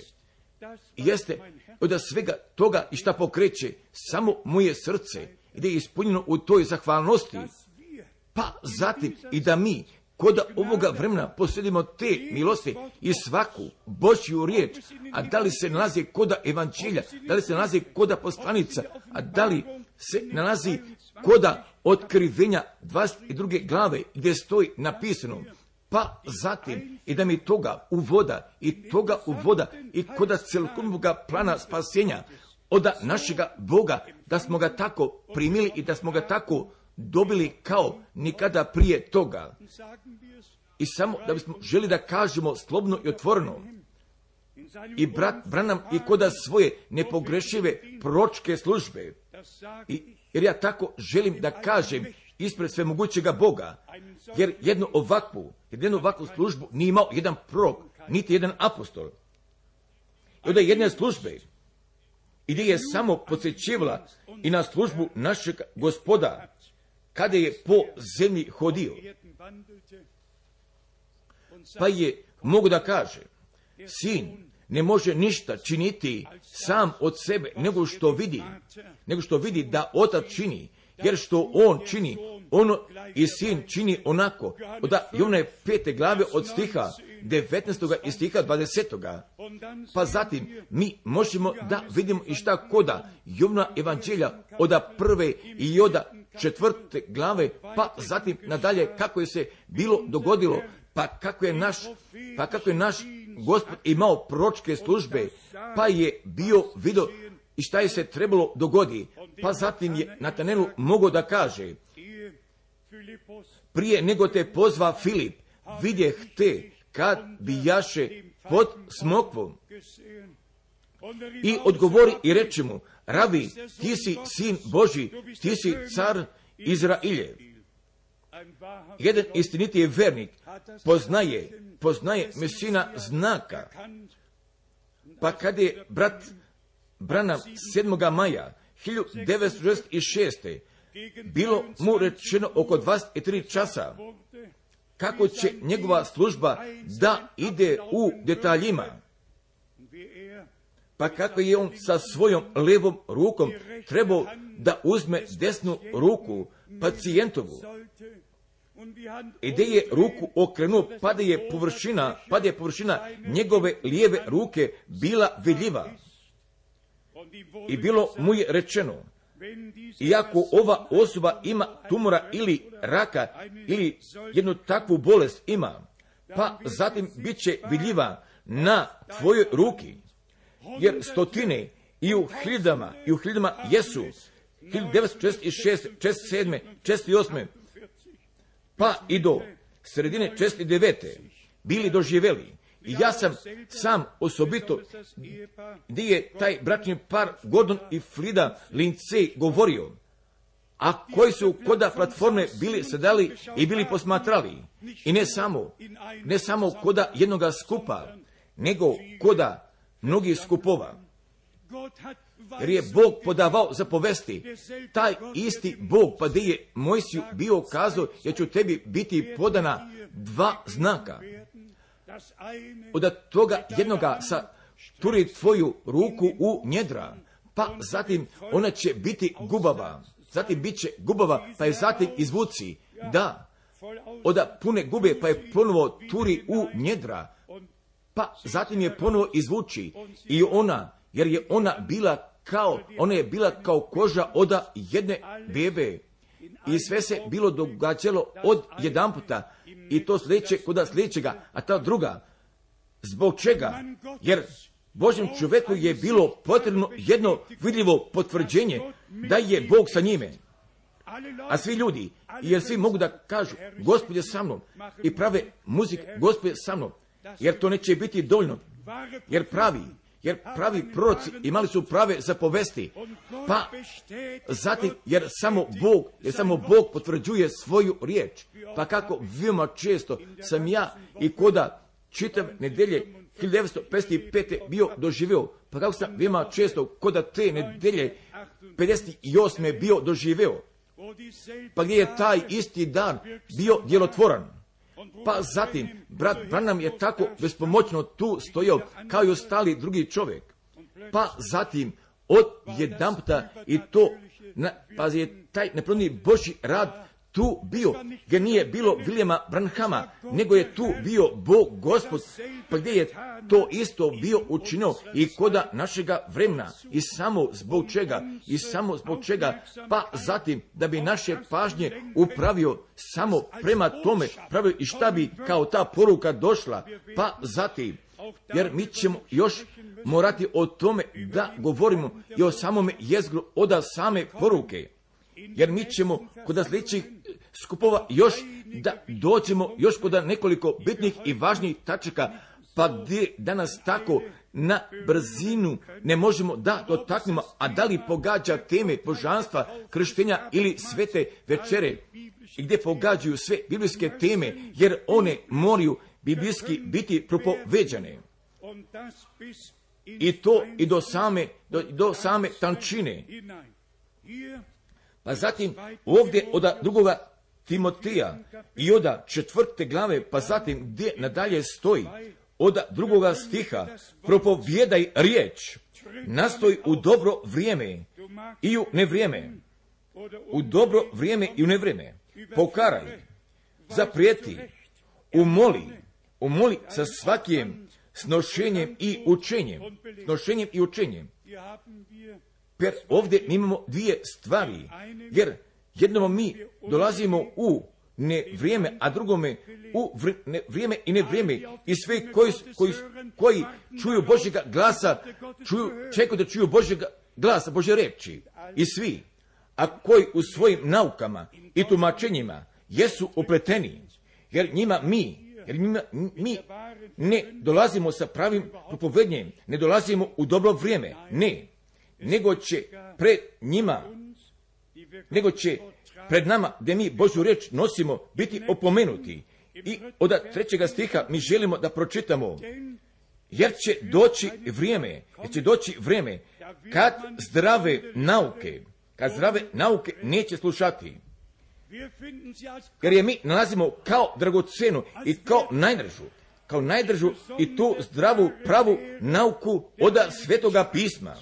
jeste 0.97 1.39
od 1.81 2.01
svega 2.09 2.33
toga 2.55 2.89
i 2.91 2.97
šta 2.97 3.13
pokreće 3.13 3.73
samo 3.93 4.37
moje 4.45 4.75
srce, 4.75 5.29
gdje 5.55 5.69
je 5.69 5.77
ispunjeno 5.77 6.25
u 6.27 6.39
toj 6.39 6.65
zahvalnosti, 6.65 7.39
pa 8.33 8.53
zatim 8.63 9.17
i 9.33 9.41
da 9.41 9.57
mi 9.57 9.85
koda 10.17 10.43
ovoga 10.57 10.89
vremena 10.89 11.29
posjedimo 11.29 11.83
te 11.83 12.29
milosti 12.33 12.77
i 13.01 13.13
svaku 13.25 13.63
Božju 13.87 14.47
riječ, 14.47 14.77
a 15.13 15.23
da 15.23 15.39
li 15.39 15.51
se 15.51 15.71
nalazi 15.71 16.05
koda 16.05 16.37
evanđelja, 16.45 17.03
da 17.29 17.35
li 17.35 17.43
se 17.43 17.53
nalazi 17.53 17.81
koda 17.81 18.17
poslanica, 18.17 18.83
a 19.13 19.21
da 19.21 19.45
li 19.45 19.65
se 19.97 20.23
nalazi 20.33 20.79
koda 21.25 21.67
otkrivenja 21.87 22.63
22. 22.83 23.69
glave 23.69 24.03
gdje 24.15 24.35
stoji 24.35 24.71
napisano 24.77 25.43
pa 25.89 26.23
zatim 26.43 26.99
i 27.07 27.15
da 27.15 27.25
mi 27.25 27.39
toga 27.39 27.87
uvoda 27.91 28.53
i 28.61 28.89
toga 28.89 29.19
uvoda 29.27 29.67
i 29.93 30.07
koda 30.07 30.37
celokupnog 30.37 31.07
plana 31.29 31.59
spasenja 31.59 32.23
od 32.71 32.87
našega 33.03 33.55
Boga, 33.59 34.05
da 34.27 34.39
smo 34.39 34.59
ga 34.59 34.77
tako 34.77 35.09
primili 35.35 35.73
i 35.75 35.83
da 35.83 35.95
smo 35.95 36.11
ga 36.11 36.27
tako 36.27 36.71
dobili 36.97 37.49
kao 37.63 37.99
nikada 38.15 38.65
prije 38.65 39.11
toga. 39.11 39.57
I 40.79 40.87
samo 40.87 41.19
da 41.27 41.35
bismo 41.35 41.55
želi 41.61 41.89
da 41.89 41.99
kažemo 41.99 42.57
slobno 42.57 42.99
i 43.05 43.09
otvoreno, 43.09 43.61
i 44.97 45.07
brat 45.07 45.35
Branam 45.47 45.79
i 45.93 45.99
koda 46.07 46.31
svoje 46.31 46.71
nepogrešive 46.91 47.81
proročke 48.01 48.57
službe. 48.57 49.15
I, 49.89 50.17
jer 50.37 50.43
ja 50.43 50.61
tako 50.61 50.93
želim 50.99 51.41
da 51.41 51.51
kažem 51.51 52.05
ispred 52.39 52.71
svemogućega 52.71 53.33
Boga, 53.33 53.77
jer 54.37 54.55
jednu 54.61 54.89
ovakvu, 54.93 55.53
jednu 55.71 55.99
ovakvu 55.99 56.27
službu 56.27 56.69
nije 56.73 56.89
imao 56.89 57.09
jedan 57.13 57.35
prorok, 57.49 57.77
niti 58.09 58.33
jedan 58.33 58.53
apostol. 58.59 59.11
I 60.47 60.49
onda 60.49 60.61
jedne 60.61 60.91
službe, 60.91 61.39
i 62.47 62.53
gdje 62.53 62.63
je 62.65 62.79
samo 62.93 63.17
podsjećivala 63.17 64.07
i 64.43 64.51
na 64.51 64.63
službu 64.63 65.09
našeg 65.15 65.61
gospoda, 65.75 66.55
kada 67.13 67.37
je 67.37 67.55
po 67.65 67.75
zemlji 68.19 68.45
hodio. 68.45 68.95
Pa 71.79 71.89
je, 71.89 72.25
mogu 72.43 72.69
da 72.69 72.85
kaže, 72.85 73.21
sin 73.87 74.46
ne 74.69 74.83
može 74.83 75.15
ništa 75.15 75.57
činiti 75.57 76.27
sam 76.43 76.93
od 77.01 77.15
sebe, 77.27 77.53
nego 77.57 77.87
što 77.87 78.11
vidi, 78.11 78.43
nego 79.07 79.21
što 79.21 79.39
vidi 79.39 79.63
da 79.63 79.91
otac 79.95 80.25
čini, 80.29 80.69
jer 81.05 81.17
što 81.17 81.51
on 81.55 81.81
čini, 81.87 82.17
ono 82.51 82.79
i 83.15 83.27
sin 83.27 83.63
čini 83.69 83.99
onako. 84.05 84.57
Da 84.91 85.11
i 85.19 85.23
one 85.23 85.45
pete 85.65 85.93
glave 85.93 86.25
od 86.33 86.47
stiha 86.47 86.91
19. 87.23 87.95
i 88.05 88.11
stiha 88.13 88.43
20. 88.43 89.21
Pa 89.95 90.05
zatim 90.05 90.65
mi 90.71 90.99
možemo 91.05 91.53
da 91.69 91.83
vidimo 91.95 92.21
i 92.27 92.35
šta 92.35 92.69
koda 92.69 93.11
Jovna 93.27 93.69
evanđelja 93.77 94.31
od 94.59 94.73
prve 94.99 95.33
i 95.59 95.81
od 95.81 95.97
četvrte 96.41 97.05
glave, 97.09 97.49
pa 97.77 97.95
zatim 97.99 98.37
nadalje 98.43 98.97
kako 98.99 99.21
je 99.21 99.27
se 99.27 99.47
bilo 99.67 100.03
dogodilo, 100.07 100.63
pa 100.95 101.07
kako 101.07 101.47
je 101.47 101.53
naš, 101.53 101.77
pa 102.37 102.47
kako 102.47 102.71
je 102.71 102.77
naš 102.77 102.97
gospod 103.37 103.79
imao 103.85 104.27
proročke 104.29 104.77
službe, 104.77 105.29
pa 105.77 105.87
je 105.87 106.21
bio 106.25 106.65
vidio 106.77 107.09
i 107.57 107.63
šta 107.63 107.81
je 107.81 107.89
se 107.89 108.05
trebalo 108.05 108.53
dogodi, 108.55 109.07
pa 109.43 109.53
zatim 109.53 109.95
je 109.95 110.17
Natanelu 110.21 110.67
mogao 110.77 111.11
da 111.11 111.27
kaže, 111.27 111.75
prije 113.73 114.03
nego 114.03 114.29
te 114.29 114.53
pozva 114.53 114.93
Filip, 114.93 115.35
vidjeh 115.83 116.15
te 116.37 116.71
kad 116.93 117.19
bijaše 117.41 118.23
pod 118.49 118.69
smokvom. 119.01 119.59
I 121.43 121.57
odgovori 121.65 122.13
i 122.23 122.35
reče 122.35 122.63
mu, 122.63 122.81
Ravi, 123.07 123.49
ti 123.81 123.97
si 123.97 124.19
sin 124.25 124.57
Boži, 124.65 125.11
ti 125.41 125.57
si 125.57 125.75
car 125.95 126.25
Izrailje. 126.59 127.37
Jedan 128.99 129.25
istiniti 129.35 129.81
je 129.81 129.87
vernik, 129.87 130.31
poznaje, 130.85 131.61
poznaje 131.81 132.31
mesina 132.37 132.93
znaka. 132.97 133.69
Pa 135.21 135.33
kad 135.33 135.59
je 135.59 135.85
brat 135.89 136.25
Branam 136.99 137.41
7. 137.77 138.11
maja 138.11 138.55
1966. 138.85 140.59
bilo 141.25 141.65
mu 141.79 141.99
rečeno 141.99 142.51
oko 142.55 142.79
23 142.79 143.51
časa 143.53 143.97
kako 144.97 145.29
će 145.29 145.53
njegova 145.63 146.05
služba 146.05 146.65
da 147.01 147.29
ide 147.37 147.79
u 147.93 148.13
detaljima. 148.25 149.01
Pa 150.97 151.09
kako 151.09 151.41
je 151.41 151.57
on 151.57 151.71
sa 151.87 151.99
svojom 151.99 152.45
levom 152.55 152.99
rukom 153.09 153.53
trebao 153.89 154.27
da 154.59 154.81
uzme 154.85 155.23
desnu 155.39 155.79
ruku 155.95 156.47
pacijentovu. 156.81 157.63
Gdje 159.43 159.65
je 159.65 159.89
ruku 159.93 160.31
okrenuo, 160.35 160.89
pa 161.01 161.13
da 161.15 161.23
je 161.23 161.49
površina, 161.51 162.17
pa 162.31 162.41
da 162.41 162.49
je 162.49 162.57
površina 162.57 163.01
njegove 163.27 163.75
lijeve 163.85 164.25
ruke 164.27 164.73
bila 164.87 165.43
vidljiva. 165.45 165.91
I 167.69 167.77
bilo 167.77 168.09
mu 168.19 168.35
je 168.35 168.47
rečeno, 168.49 168.95
iako 170.01 170.45
ova 170.53 170.87
osoba 170.91 171.41
ima 171.45 171.67
tumora 171.89 172.31
ili 172.33 172.71
raka 172.83 173.29
ili 173.67 173.99
jednu 174.35 174.55
takvu 174.55 174.99
bolest 174.99 175.43
ima, 175.47 175.87
pa 176.37 176.59
zatim 176.65 177.11
bit 177.17 177.39
će 177.39 177.59
vidljiva 177.71 178.25
na 178.45 178.87
tvojoj 179.19 179.45
ruki, 179.53 179.95
jer 180.81 181.03
stotine 181.03 181.69
i 182.01 182.15
u 182.15 182.29
hiljadama, 182.43 182.93
i 183.07 183.13
u 183.13 183.17
hiljadama 183.17 183.53
jesu 183.71 184.05
1946, 184.63 185.89
47, 186.01 186.59
48, 186.83 187.47
pa 188.77 188.95
i 189.09 189.19
do 189.19 189.41
sredine 189.83 190.33
49. 190.39 190.95
bili 191.63 191.91
doživjeli. 191.91 192.57
I 192.85 192.97
ja 193.01 193.13
sam 193.13 193.35
sam 193.69 194.05
osobito 194.21 194.81
gdje 195.89 196.03
je 196.03 196.29
taj 196.39 196.59
bračni 196.63 196.99
par 197.09 197.33
Gordon 197.43 197.79
i 197.91 198.01
Frida 198.01 198.61
Lindsay 198.73 199.39
govorio, 199.39 199.91
a 200.79 201.07
koji 201.15 201.33
su 201.33 201.55
koda 201.67 201.91
platforme 201.91 202.47
bili 202.61 202.85
sedali 202.85 203.37
i 203.57 203.67
bili 203.67 203.87
posmatrali. 203.91 204.53
I 205.05 205.13
ne 205.13 205.27
samo, 205.27 205.71
ne 206.25 206.39
samo 206.39 206.71
koda 206.71 207.13
jednoga 207.15 207.53
skupa, 207.53 208.15
nego 208.57 208.95
koda 209.21 209.71
mnogih 210.01 210.39
skupova. 210.39 210.95
Jer 212.61 212.69
je 212.69 212.83
Bog 212.95 213.15
podavao 213.25 213.73
za 213.73 213.85
povesti. 213.85 214.45
Taj 214.93 215.15
isti 215.35 215.77
Bog, 215.81 216.17
pa 216.19 216.29
gdje 216.29 216.41
je 216.41 216.71
Mojsiju 216.75 217.23
bio 217.33 217.63
kazao, 217.63 218.07
ja 218.25 218.33
ću 218.33 218.47
tebi 218.47 218.83
biti 218.87 219.35
podana 219.37 219.91
dva 220.11 220.63
znaka. 220.67 221.21
Od 222.93 223.15
toga 223.31 223.67
jednoga 223.79 224.19
sa 224.21 224.49
turi 225.01 225.29
tvoju 225.29 225.75
ruku 225.87 226.27
u 226.39 226.63
njedra, 226.65 227.17
pa 227.55 227.77
zatim 227.91 228.27
ona 228.53 228.71
će 228.71 228.95
biti 228.95 229.35
gubava. 229.41 230.03
Zatim 230.31 230.63
bit 230.63 230.79
će 230.79 230.89
gubava, 230.99 231.49
pa 231.59 231.65
je 231.65 231.73
zatim 231.73 232.09
izvuci. 232.17 232.77
Da, 233.13 233.51
od 234.25 234.39
pune 234.61 234.85
gube, 234.85 235.21
pa 235.21 235.29
je 235.29 235.51
ponovo 235.53 235.99
turi 236.11 236.45
u 236.49 236.67
njedra, 236.75 237.35
pa 238.15 238.35
zatim 238.45 238.81
je 238.81 238.97
ponovo 238.97 239.29
izvuči. 239.35 239.93
I 240.25 240.43
ona, 240.43 240.96
jer 241.17 241.27
je 241.27 241.47
ona 241.49 241.75
bila 241.89 242.33
kao, 242.45 242.81
ona 242.99 243.15
je 243.15 243.25
bila 243.25 243.51
kao 243.63 243.81
koža 243.81 244.31
od 244.35 244.53
jedne 244.75 245.21
bebe. 245.55 245.99
I 246.67 246.79
sve 246.79 247.01
se 247.03 247.21
bilo 247.31 247.51
događalo 247.51 248.33
od 248.45 248.63
jedan 248.79 249.13
puta. 249.13 249.53
I 249.91 250.05
to 250.05 250.19
sljedeće 250.19 250.59
kod 250.59 250.89
sljedećega, 250.93 251.45
a 251.53 251.61
ta 251.61 251.79
druga. 251.79 252.25
Zbog 253.03 253.41
čega? 253.41 253.75
Jer 254.21 254.43
Božjem 254.93 255.29
čovjeku 255.39 255.75
je 255.75 255.95
bilo 255.95 256.37
potrebno 256.45 256.91
jedno 256.97 257.39
vidljivo 257.61 258.11
potvrđenje 258.13 258.81
da 259.09 259.37
je 259.37 259.61
Bog 259.61 259.87
sa 259.93 260.01
njime. 260.01 260.33
A 261.49 261.57
svi 261.57 261.75
ljudi, 261.75 262.11
jer 262.43 262.63
svi 262.63 262.77
mogu 262.77 262.99
da 262.99 263.19
kažu, 263.19 263.57
Gospod 263.79 264.17
je 264.17 264.23
sa 264.23 264.43
mnom 264.43 264.61
i 265.03 265.15
prave 265.15 265.43
muzik, 265.65 266.01
Gospod 266.19 266.51
je 266.51 266.57
sa 266.57 266.77
mnom, 266.77 266.91
jer 267.39 267.59
to 267.59 267.69
neće 267.69 267.97
biti 267.97 268.23
dovoljno, 268.23 268.59
jer 269.29 269.49
pravi, 269.49 269.81
jer 270.27 270.39
pravi 270.57 270.93
proroci 270.93 271.31
imali 271.43 271.69
su 271.69 271.83
prave 271.83 272.21
zapovesti, 272.21 272.91
pa 273.47 273.71
zatim, 274.49 274.91
jer 275.05 275.25
samo 275.29 275.67
Bog, 275.81 276.07
jer 276.23 276.35
samo 276.35 276.57
Bog 276.57 276.91
potvrđuje 276.93 277.49
svoju 277.49 277.97
riječ, 278.03 278.45
pa 278.77 278.85
kako 278.85 279.19
veoma 279.41 279.67
često 279.67 280.19
sam 280.43 280.67
ja 280.67 280.97
i 281.21 281.33
koda 281.33 281.89
čitav 282.11 282.45
nedelje 282.59 283.15
1955. 283.43 284.69
bio 284.69 284.91
doživio, 284.97 285.49
pa 285.71 285.81
kako 285.81 285.93
sam 285.93 286.17
veoma 286.17 286.45
često 286.45 286.87
koda 286.87 287.23
te 287.23 287.53
nedelje 287.53 288.17
58. 288.77 289.81
bio 289.81 290.01
doživio, 290.01 290.63
pa 291.75 291.85
gdje 291.85 291.97
je 291.97 292.17
taj 292.17 292.41
isti 292.49 292.87
dan 292.87 293.19
bio 293.57 293.81
djelotvoran. 293.87 294.56
Pa 295.25 295.43
zatim, 295.43 295.89
brat 296.09 296.39
Branham 296.51 296.81
je 296.81 296.99
tako 296.99 297.27
bespomoćno 297.41 298.03
tu 298.03 298.39
stojao 298.51 298.81
kao 299.09 299.25
i 299.25 299.31
ostali 299.31 299.77
drugi 299.77 300.11
čovjek. 300.11 300.43
Pa 301.13 301.29
zatim, 301.39 301.93
od 302.29 302.45
jedan 302.79 303.15
puta 303.15 303.49
i 303.67 303.81
to, 303.91 304.11
na, 304.55 304.71
pa 304.97 305.07
je 305.07 305.47
taj 305.53 305.71
nepromni 305.75 306.11
Boži 306.11 306.55
rad 306.63 307.09
tu 307.37 307.61
bio, 307.63 307.95
gdje 308.27 308.41
nije 308.41 308.65
bilo 308.65 308.95
Viljema 309.07 309.39
Branhama, 309.51 310.09
nego 310.23 310.57
je 310.57 310.75
tu 310.75 310.87
bio 311.05 311.29
Bog 311.35 311.81
Gospod, 311.81 312.21
pa 312.71 312.79
gdje 312.79 312.91
je 312.91 313.09
to 313.49 313.69
isto 313.71 314.11
bio 314.23 314.41
učinio 314.49 314.95
i 315.15 315.29
koda 315.29 315.71
našega 315.73 316.27
vremena 316.29 316.71
i 316.91 317.01
samo 317.01 317.49
zbog 317.53 317.85
čega, 317.93 318.23
i 318.47 318.59
samo 318.59 318.97
zbog 318.97 319.25
čega, 319.25 319.63
pa 319.89 320.11
zatim 320.13 320.63
da 320.75 320.89
bi 320.89 321.01
naše 321.01 321.37
pažnje 321.51 322.03
upravio 322.15 322.79
samo 322.95 323.43
prema 323.63 323.89
tome, 323.89 324.27
pravio 324.51 324.73
i 324.79 324.85
šta 324.85 325.11
bi 325.11 325.31
kao 325.47 325.65
ta 325.65 325.85
poruka 325.85 326.33
došla, 326.33 326.87
pa 327.17 327.39
zatim 327.43 327.99
jer 328.55 328.71
mi 328.73 328.87
ćemo 328.87 329.21
još 329.31 329.65
morati 330.05 330.47
o 330.55 330.67
tome 330.67 331.03
da 331.33 331.55
govorimo 331.59 332.11
i 332.37 332.43
o 332.43 332.51
samome 332.51 332.93
jezgru 332.99 333.45
od 333.55 333.73
same 333.95 334.27
poruke. 334.27 334.89
Jer 335.37 335.71
mi 335.71 335.85
ćemo 335.85 336.27
kod 336.47 336.67
sljedećih 336.69 337.05
skupova 337.63 338.07
još 338.11 338.35
da 338.65 338.93
dođemo 339.09 339.75
još 339.79 339.99
kod 339.99 340.27
nekoliko 340.27 340.79
bitnih 340.87 341.15
i 341.25 341.33
važnijih 341.33 341.77
tačaka, 341.85 342.31
pa 342.75 342.89
gdje 342.89 343.35
danas 343.39 343.81
tako 343.85 344.23
na 344.53 344.81
brzinu 345.07 345.79
ne 346.03 346.17
možemo 346.17 346.57
da 346.57 346.85
dotaknemo, 346.89 347.43
a 347.59 347.69
da 347.69 347.85
li 347.85 348.01
pogađa 348.09 348.57
teme 348.57 348.97
božanstva, 349.05 349.69
krštenja 349.91 350.49
ili 350.53 350.79
svete 350.79 351.25
večere, 351.47 351.97
gdje 352.59 352.83
pogađaju 352.83 353.37
sve 353.37 353.59
biblijske 353.71 354.11
teme, 354.21 354.55
jer 354.75 354.97
one 355.07 355.37
moraju 355.49 355.99
biblijski 356.23 356.81
biti 356.85 357.27
propoveđane. 357.29 358.19
I 360.05 360.33
to 360.33 360.65
i 360.79 360.87
do 360.87 361.01
same, 361.01 361.47
do, 361.69 361.83
do 361.83 362.15
same 362.15 362.49
tančine. 362.61 363.25
Pa 365.23 365.35
zatim 365.35 365.75
ovdje 366.05 366.49
od 366.53 366.65
drugoga 366.83 367.36
Timotija 367.67 368.39
i 368.77 368.93
od 368.93 369.07
četvrte 369.27 369.85
glave, 369.85 370.31
pa 370.31 370.41
zatim 370.41 370.81
gdje 370.81 371.13
nadalje 371.17 371.63
stoji. 371.63 372.07
Od 372.59 372.79
drugoga 372.91 373.35
stiha, 373.35 373.87
propovjedaj 374.23 375.11
riječ, 375.15 375.79
nastoj 376.27 376.79
u 376.85 376.97
dobro 376.97 377.41
vrijeme 377.45 378.05
i 378.63 378.79
u 378.79 378.87
nevrijeme, 378.93 379.53
u 380.53 380.63
dobro 380.63 381.01
vrijeme 381.13 381.49
i 381.57 381.65
u 381.65 381.67
nevrijeme, 381.67 382.15
pokaraj, 382.55 383.21
zaprijeti, 383.89 384.57
umoli, 385.35 385.83
umoli 386.41 386.79
sa 386.89 387.05
svakim 387.05 387.89
snošenjem 388.15 388.97
i 388.99 389.19
učenjem, 389.27 389.83
snošenjem 390.25 390.69
i 390.73 390.81
učenjem. 390.81 391.31
Jer 392.79 392.95
ovdje 393.09 393.43
mi 393.49 393.55
imamo 393.55 393.85
dvije 393.87 394.21
stvari, 394.25 394.91
jer 395.31 395.57
jednom 396.01 396.35
mi 396.35 396.57
dolazimo 396.89 397.45
u 397.57 397.83
ne 398.17 398.45
vrijeme, 398.59 398.97
a 399.01 399.11
drugome 399.11 399.57
u 399.95 400.19
ne 400.47 400.61
vrijeme 400.69 400.97
i 401.07 401.13
ne 401.13 401.23
vrijeme. 401.23 401.61
I 401.87 401.95
sve 401.95 402.33
koji, 402.33 402.53
koji, 402.77 402.93
koji 403.37 403.65
čuju 404.03 404.23
Božjega 404.23 404.63
glasa, 404.67 405.23
čuju, 405.69 405.91
čekaju 406.15 406.39
da 406.39 406.45
čuju 406.45 406.67
Božjega 406.67 407.07
glasa, 407.37 407.71
Bože 407.71 407.95
reči. 407.95 408.43
I 408.77 408.85
svi, 408.87 409.23
a 409.77 409.99
koji 409.99 410.25
u 410.35 410.43
svojim 410.43 410.81
naukama 410.83 411.47
i 411.75 411.85
tumačenjima 411.85 412.65
jesu 412.89 413.31
upleteni, 413.37 414.01
jer 414.51 414.75
njima 414.75 415.01
mi, 415.03 415.39
jer 415.67 415.79
njima, 415.79 416.01
mi 416.13 416.57
ne 417.17 417.45
dolazimo 417.53 418.13
sa 418.13 418.27
pravim 418.27 418.71
propovednjem, 418.89 419.53
ne 419.67 419.79
dolazimo 419.79 420.29
u 420.37 420.47
dobro 420.47 420.73
vrijeme, 420.73 421.15
ne, 421.31 421.67
nego 422.19 422.55
će 422.55 422.83
pred 423.19 423.39
njima, 423.61 424.03
nego 425.31 425.51
će 425.51 425.79
pred 426.29 426.47
nama, 426.47 426.73
gdje 426.81 426.95
mi 426.95 427.11
Božju 427.11 427.43
riječ 427.43 427.71
nosimo, 427.71 428.19
biti 428.35 428.63
opomenuti. 428.69 429.43
I 429.75 429.99
od 430.19 430.53
trećega 430.53 430.87
stiha 430.87 431.27
mi 431.29 431.39
želimo 431.39 431.79
da 431.79 431.91
pročitamo, 431.91 432.59
jer 433.51 433.73
će 433.85 433.97
doći 434.03 434.51
vrijeme, 434.67 435.23
jer 435.43 435.53
će 435.53 435.61
doći 435.61 435.97
vrijeme 436.01 436.39
kad 436.93 437.15
zdrave 437.51 438.03
nauke, 438.15 438.83
kad 439.17 439.33
zdrave 439.33 439.61
nauke 439.73 440.15
neće 440.23 440.57
slušati. 440.57 441.17
Jer 443.03 443.13
je 443.13 443.23
mi 443.23 443.39
nalazimo 443.43 443.91
kao 443.91 444.35
dragocenu 444.39 445.03
i 445.25 445.37
kao 445.37 445.69
najdržu, 445.71 446.25
kao 446.67 446.81
najdržu 446.81 447.31
i 447.59 447.77
tu 447.77 447.97
zdravu, 447.99 448.51
pravu 448.65 448.99
nauku 449.21 449.85
od 450.01 450.17
svetoga 450.45 450.91
pisma. 450.93 451.37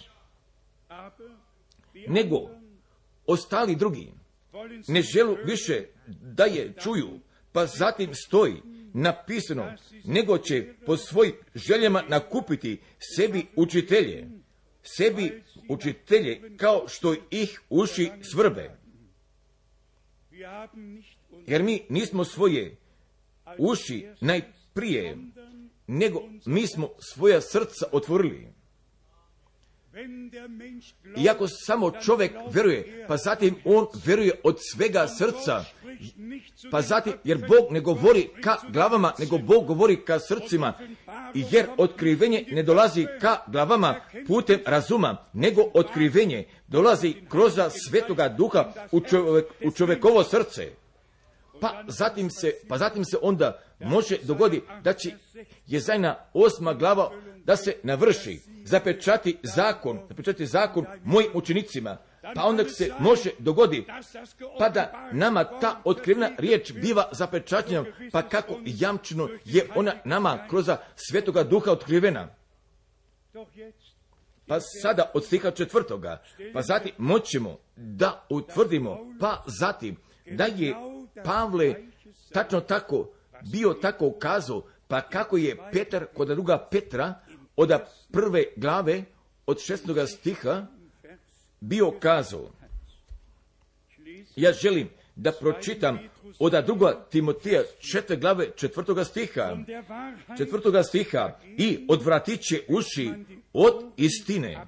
Nego, 2.09 2.51
ostali 3.27 3.77
drugi 3.77 4.13
ne 4.89 5.03
želu 5.03 5.37
više 5.45 5.87
da 6.07 6.45
je 6.45 6.73
čuju, 6.83 7.21
pa 7.53 7.67
zatim 7.67 8.15
stoji 8.15 8.55
napisano, 8.95 9.73
nego 10.05 10.39
će 10.39 10.75
po 10.87 10.97
svojim 10.97 11.35
željama 11.55 12.03
nakupiti 12.09 12.81
sebi 13.17 13.47
učitelje, 13.57 14.29
sebi 14.83 15.43
učitelje 15.69 16.57
kao 16.57 16.85
što 16.89 17.15
ih 17.31 17.61
uši 17.71 18.11
svrbe. 18.33 18.79
Jer 21.47 21.63
mi 21.63 21.83
nismo 21.89 22.25
svoje 22.25 22.77
uši 23.59 24.07
najprije, 24.21 25.17
nego 25.87 26.21
mi 26.47 26.67
smo 26.67 26.89
svoja 26.99 27.41
srca 27.41 27.87
otvorili. 27.93 28.54
Iako 31.25 31.49
samo 31.49 31.91
čovjek 31.91 32.33
veruje, 32.53 33.05
pa 33.09 33.17
zatim 33.17 33.55
on 33.65 33.87
veruje 34.05 34.33
od 34.43 34.57
svega 34.73 35.09
srca, 35.09 35.65
pa 36.71 36.83
zatim, 36.83 37.13
jer 37.25 37.39
Bog 37.39 37.73
ne 37.73 37.81
govori 37.81 38.29
ka 38.43 38.57
glavama, 38.69 39.13
nego 39.19 39.39
Bog 39.39 39.67
govori 39.67 40.05
ka 40.05 40.19
srcima, 40.19 40.73
jer 41.35 41.67
otkrivenje 41.77 42.45
ne 42.51 42.63
dolazi 42.63 43.07
ka 43.21 43.37
glavama 43.47 43.95
putem 44.27 44.61
razuma, 44.67 45.17
nego 45.33 45.63
otkrivenje 45.75 46.47
dolazi 46.69 47.15
kroz 47.29 47.53
svetoga 47.89 48.29
duha 48.29 48.73
u, 48.93 49.01
čovjek, 49.01 49.47
u 49.65 49.71
čovjekovo 49.71 50.25
srce. 50.25 50.73
Pa 51.61 51.85
zatim 51.89 52.31
se, 52.31 52.53
pa 52.69 52.79
zatim 52.79 53.05
se 53.05 53.17
onda 53.23 53.63
može 53.81 54.19
dogoditi 54.23 54.67
da 54.83 54.93
će 54.93 55.11
je 55.67 55.81
zajna 55.81 56.17
osma 56.33 56.75
glava 56.75 57.11
da 57.45 57.57
se 57.57 57.77
navrši, 57.83 58.41
zapečati 58.65 59.39
zakon, 59.43 60.01
zapečati 60.09 60.47
zakon 60.47 60.87
mojim 61.05 61.31
učenicima, 61.35 61.97
pa 62.35 62.45
onda 62.45 62.65
se 62.65 62.93
može 62.99 63.31
dogodi, 63.39 63.87
pa 64.59 64.69
da 64.69 65.11
nama 65.13 65.45
ta 65.45 65.81
otkrivna 65.85 66.31
riječ 66.39 66.73
biva 66.73 67.09
zapečaćena, 67.13 67.85
pa 68.13 68.29
kako 68.29 68.61
jamčeno 68.65 69.29
je 69.45 69.69
ona 69.75 69.93
nama 70.05 70.47
kroz 70.51 70.71
svetoga 70.97 71.43
duha 71.43 71.71
otkrivena. 71.71 72.29
Pa 74.47 74.61
sada 74.61 75.11
od 75.15 75.25
stiha 75.25 75.51
četvrtoga, 75.51 76.23
pa 76.53 76.63
zatim 76.63 76.93
moćemo 76.99 77.59
da 77.77 78.27
utvrdimo, 78.31 78.99
pa 79.21 79.45
zatim 79.47 79.97
da 80.27 80.45
je 80.45 80.75
Pavle 81.25 81.75
tačno 82.33 82.61
tako 82.61 83.11
bio 83.53 83.75
tako 83.75 84.13
kazao, 84.19 84.63
pa 84.89 85.01
kako 85.01 85.37
je 85.37 85.57
Petar 85.73 86.07
kod 86.15 86.29
druga 86.29 86.69
Petra 86.71 87.15
od 87.57 87.71
prve 88.13 88.45
glave 88.57 89.05
od 89.47 89.61
šestnoga 89.61 90.07
stiha 90.07 90.67
bio 91.61 91.91
kazao. 92.01 92.51
Ja 94.37 94.53
želim 94.53 94.89
da 95.17 95.33
pročitam 95.33 95.99
od 96.39 96.65
druga 96.67 97.07
Timotija 97.11 97.63
četiri 97.93 98.17
glave 98.17 98.51
četvrtoga 98.57 99.05
stiha, 99.05 99.57
četvrtoga 100.39 100.83
stiha 100.83 101.39
i 101.57 101.87
odvratit 101.89 102.41
će 102.41 102.63
uši 102.69 103.11
od 103.53 103.85
istine 103.97 104.67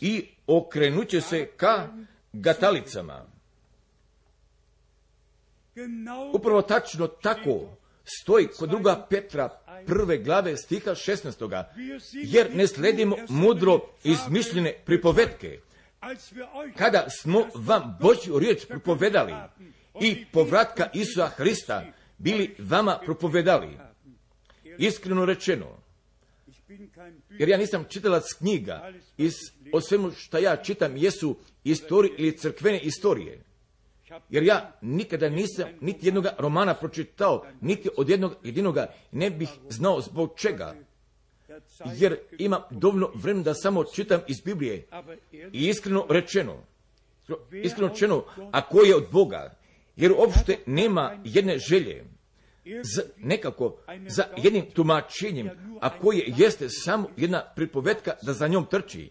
i 0.00 0.26
okrenut 0.46 1.08
će 1.08 1.20
se 1.20 1.46
ka 1.56 1.88
gatalicama. 2.32 3.26
Upravo 6.34 6.62
tačno 6.62 7.06
tako 7.06 7.76
stoji 8.04 8.46
kod 8.58 8.68
druga 8.68 9.06
Petra 9.10 9.48
prve 9.86 10.18
glave 10.18 10.56
stiha 10.56 10.90
16. 10.90 11.64
Jer 12.12 12.56
ne 12.56 12.66
sledimo 12.66 13.16
mudro 13.28 13.80
izmišljene 14.04 14.74
pripovetke. 14.84 15.58
Kada 16.76 17.06
smo 17.20 17.46
vam 17.54 17.96
Božju 18.00 18.38
riječ 18.38 18.66
pripovedali 18.66 19.34
i 20.00 20.24
povratka 20.32 20.90
Isusa 20.94 21.28
Hrista 21.28 21.84
bili 22.18 22.56
vama 22.58 22.98
propovedali. 23.04 23.78
Iskreno 24.78 25.24
rečeno, 25.24 25.66
jer 27.30 27.48
ja 27.48 27.56
nisam 27.58 27.84
čitalac 27.88 28.32
knjiga, 28.38 28.92
iz, 29.18 29.34
o 29.72 29.80
svemu 29.80 30.10
što 30.10 30.38
ja 30.38 30.56
čitam 30.56 30.96
jesu 30.96 31.36
istorije 31.64 32.14
ili 32.18 32.36
crkvene 32.38 32.80
istorije. 32.80 33.42
Jer 34.30 34.42
ja 34.42 34.72
nikada 34.80 35.28
nisam 35.28 35.68
niti 35.80 36.06
jednog 36.06 36.26
romana 36.38 36.74
pročitao, 36.74 37.46
niti 37.60 37.88
od 37.96 38.08
jednog 38.08 38.36
jedinoga 38.42 38.86
ne 39.12 39.30
bih 39.30 39.48
znao 39.68 40.00
zbog 40.00 40.32
čega. 40.36 40.74
Jer 41.96 42.18
imam 42.38 42.62
dovoljno 42.70 43.10
vremena 43.14 43.44
da 43.44 43.54
samo 43.54 43.84
čitam 43.84 44.20
iz 44.28 44.40
Biblije. 44.40 44.86
I 45.52 45.68
iskreno 45.68 46.06
rečeno, 46.08 46.56
iskreno 47.62 47.94
čeno, 47.94 48.24
a 48.52 48.62
ko 48.68 48.80
je 48.80 48.96
od 48.96 49.06
Boga, 49.12 49.54
jer 49.96 50.12
uopšte 50.12 50.58
nema 50.66 51.20
jedne 51.24 51.58
želje, 51.58 52.04
z, 52.82 53.02
nekako 53.16 53.76
za 54.06 54.24
jednim 54.36 54.70
tumačenjem, 54.70 55.50
a 55.80 55.98
koje 55.98 56.24
jeste 56.36 56.68
samo 56.68 57.08
jedna 57.16 57.44
pripovetka 57.56 58.14
da 58.22 58.32
za 58.32 58.48
njom 58.48 58.66
trči. 58.66 59.10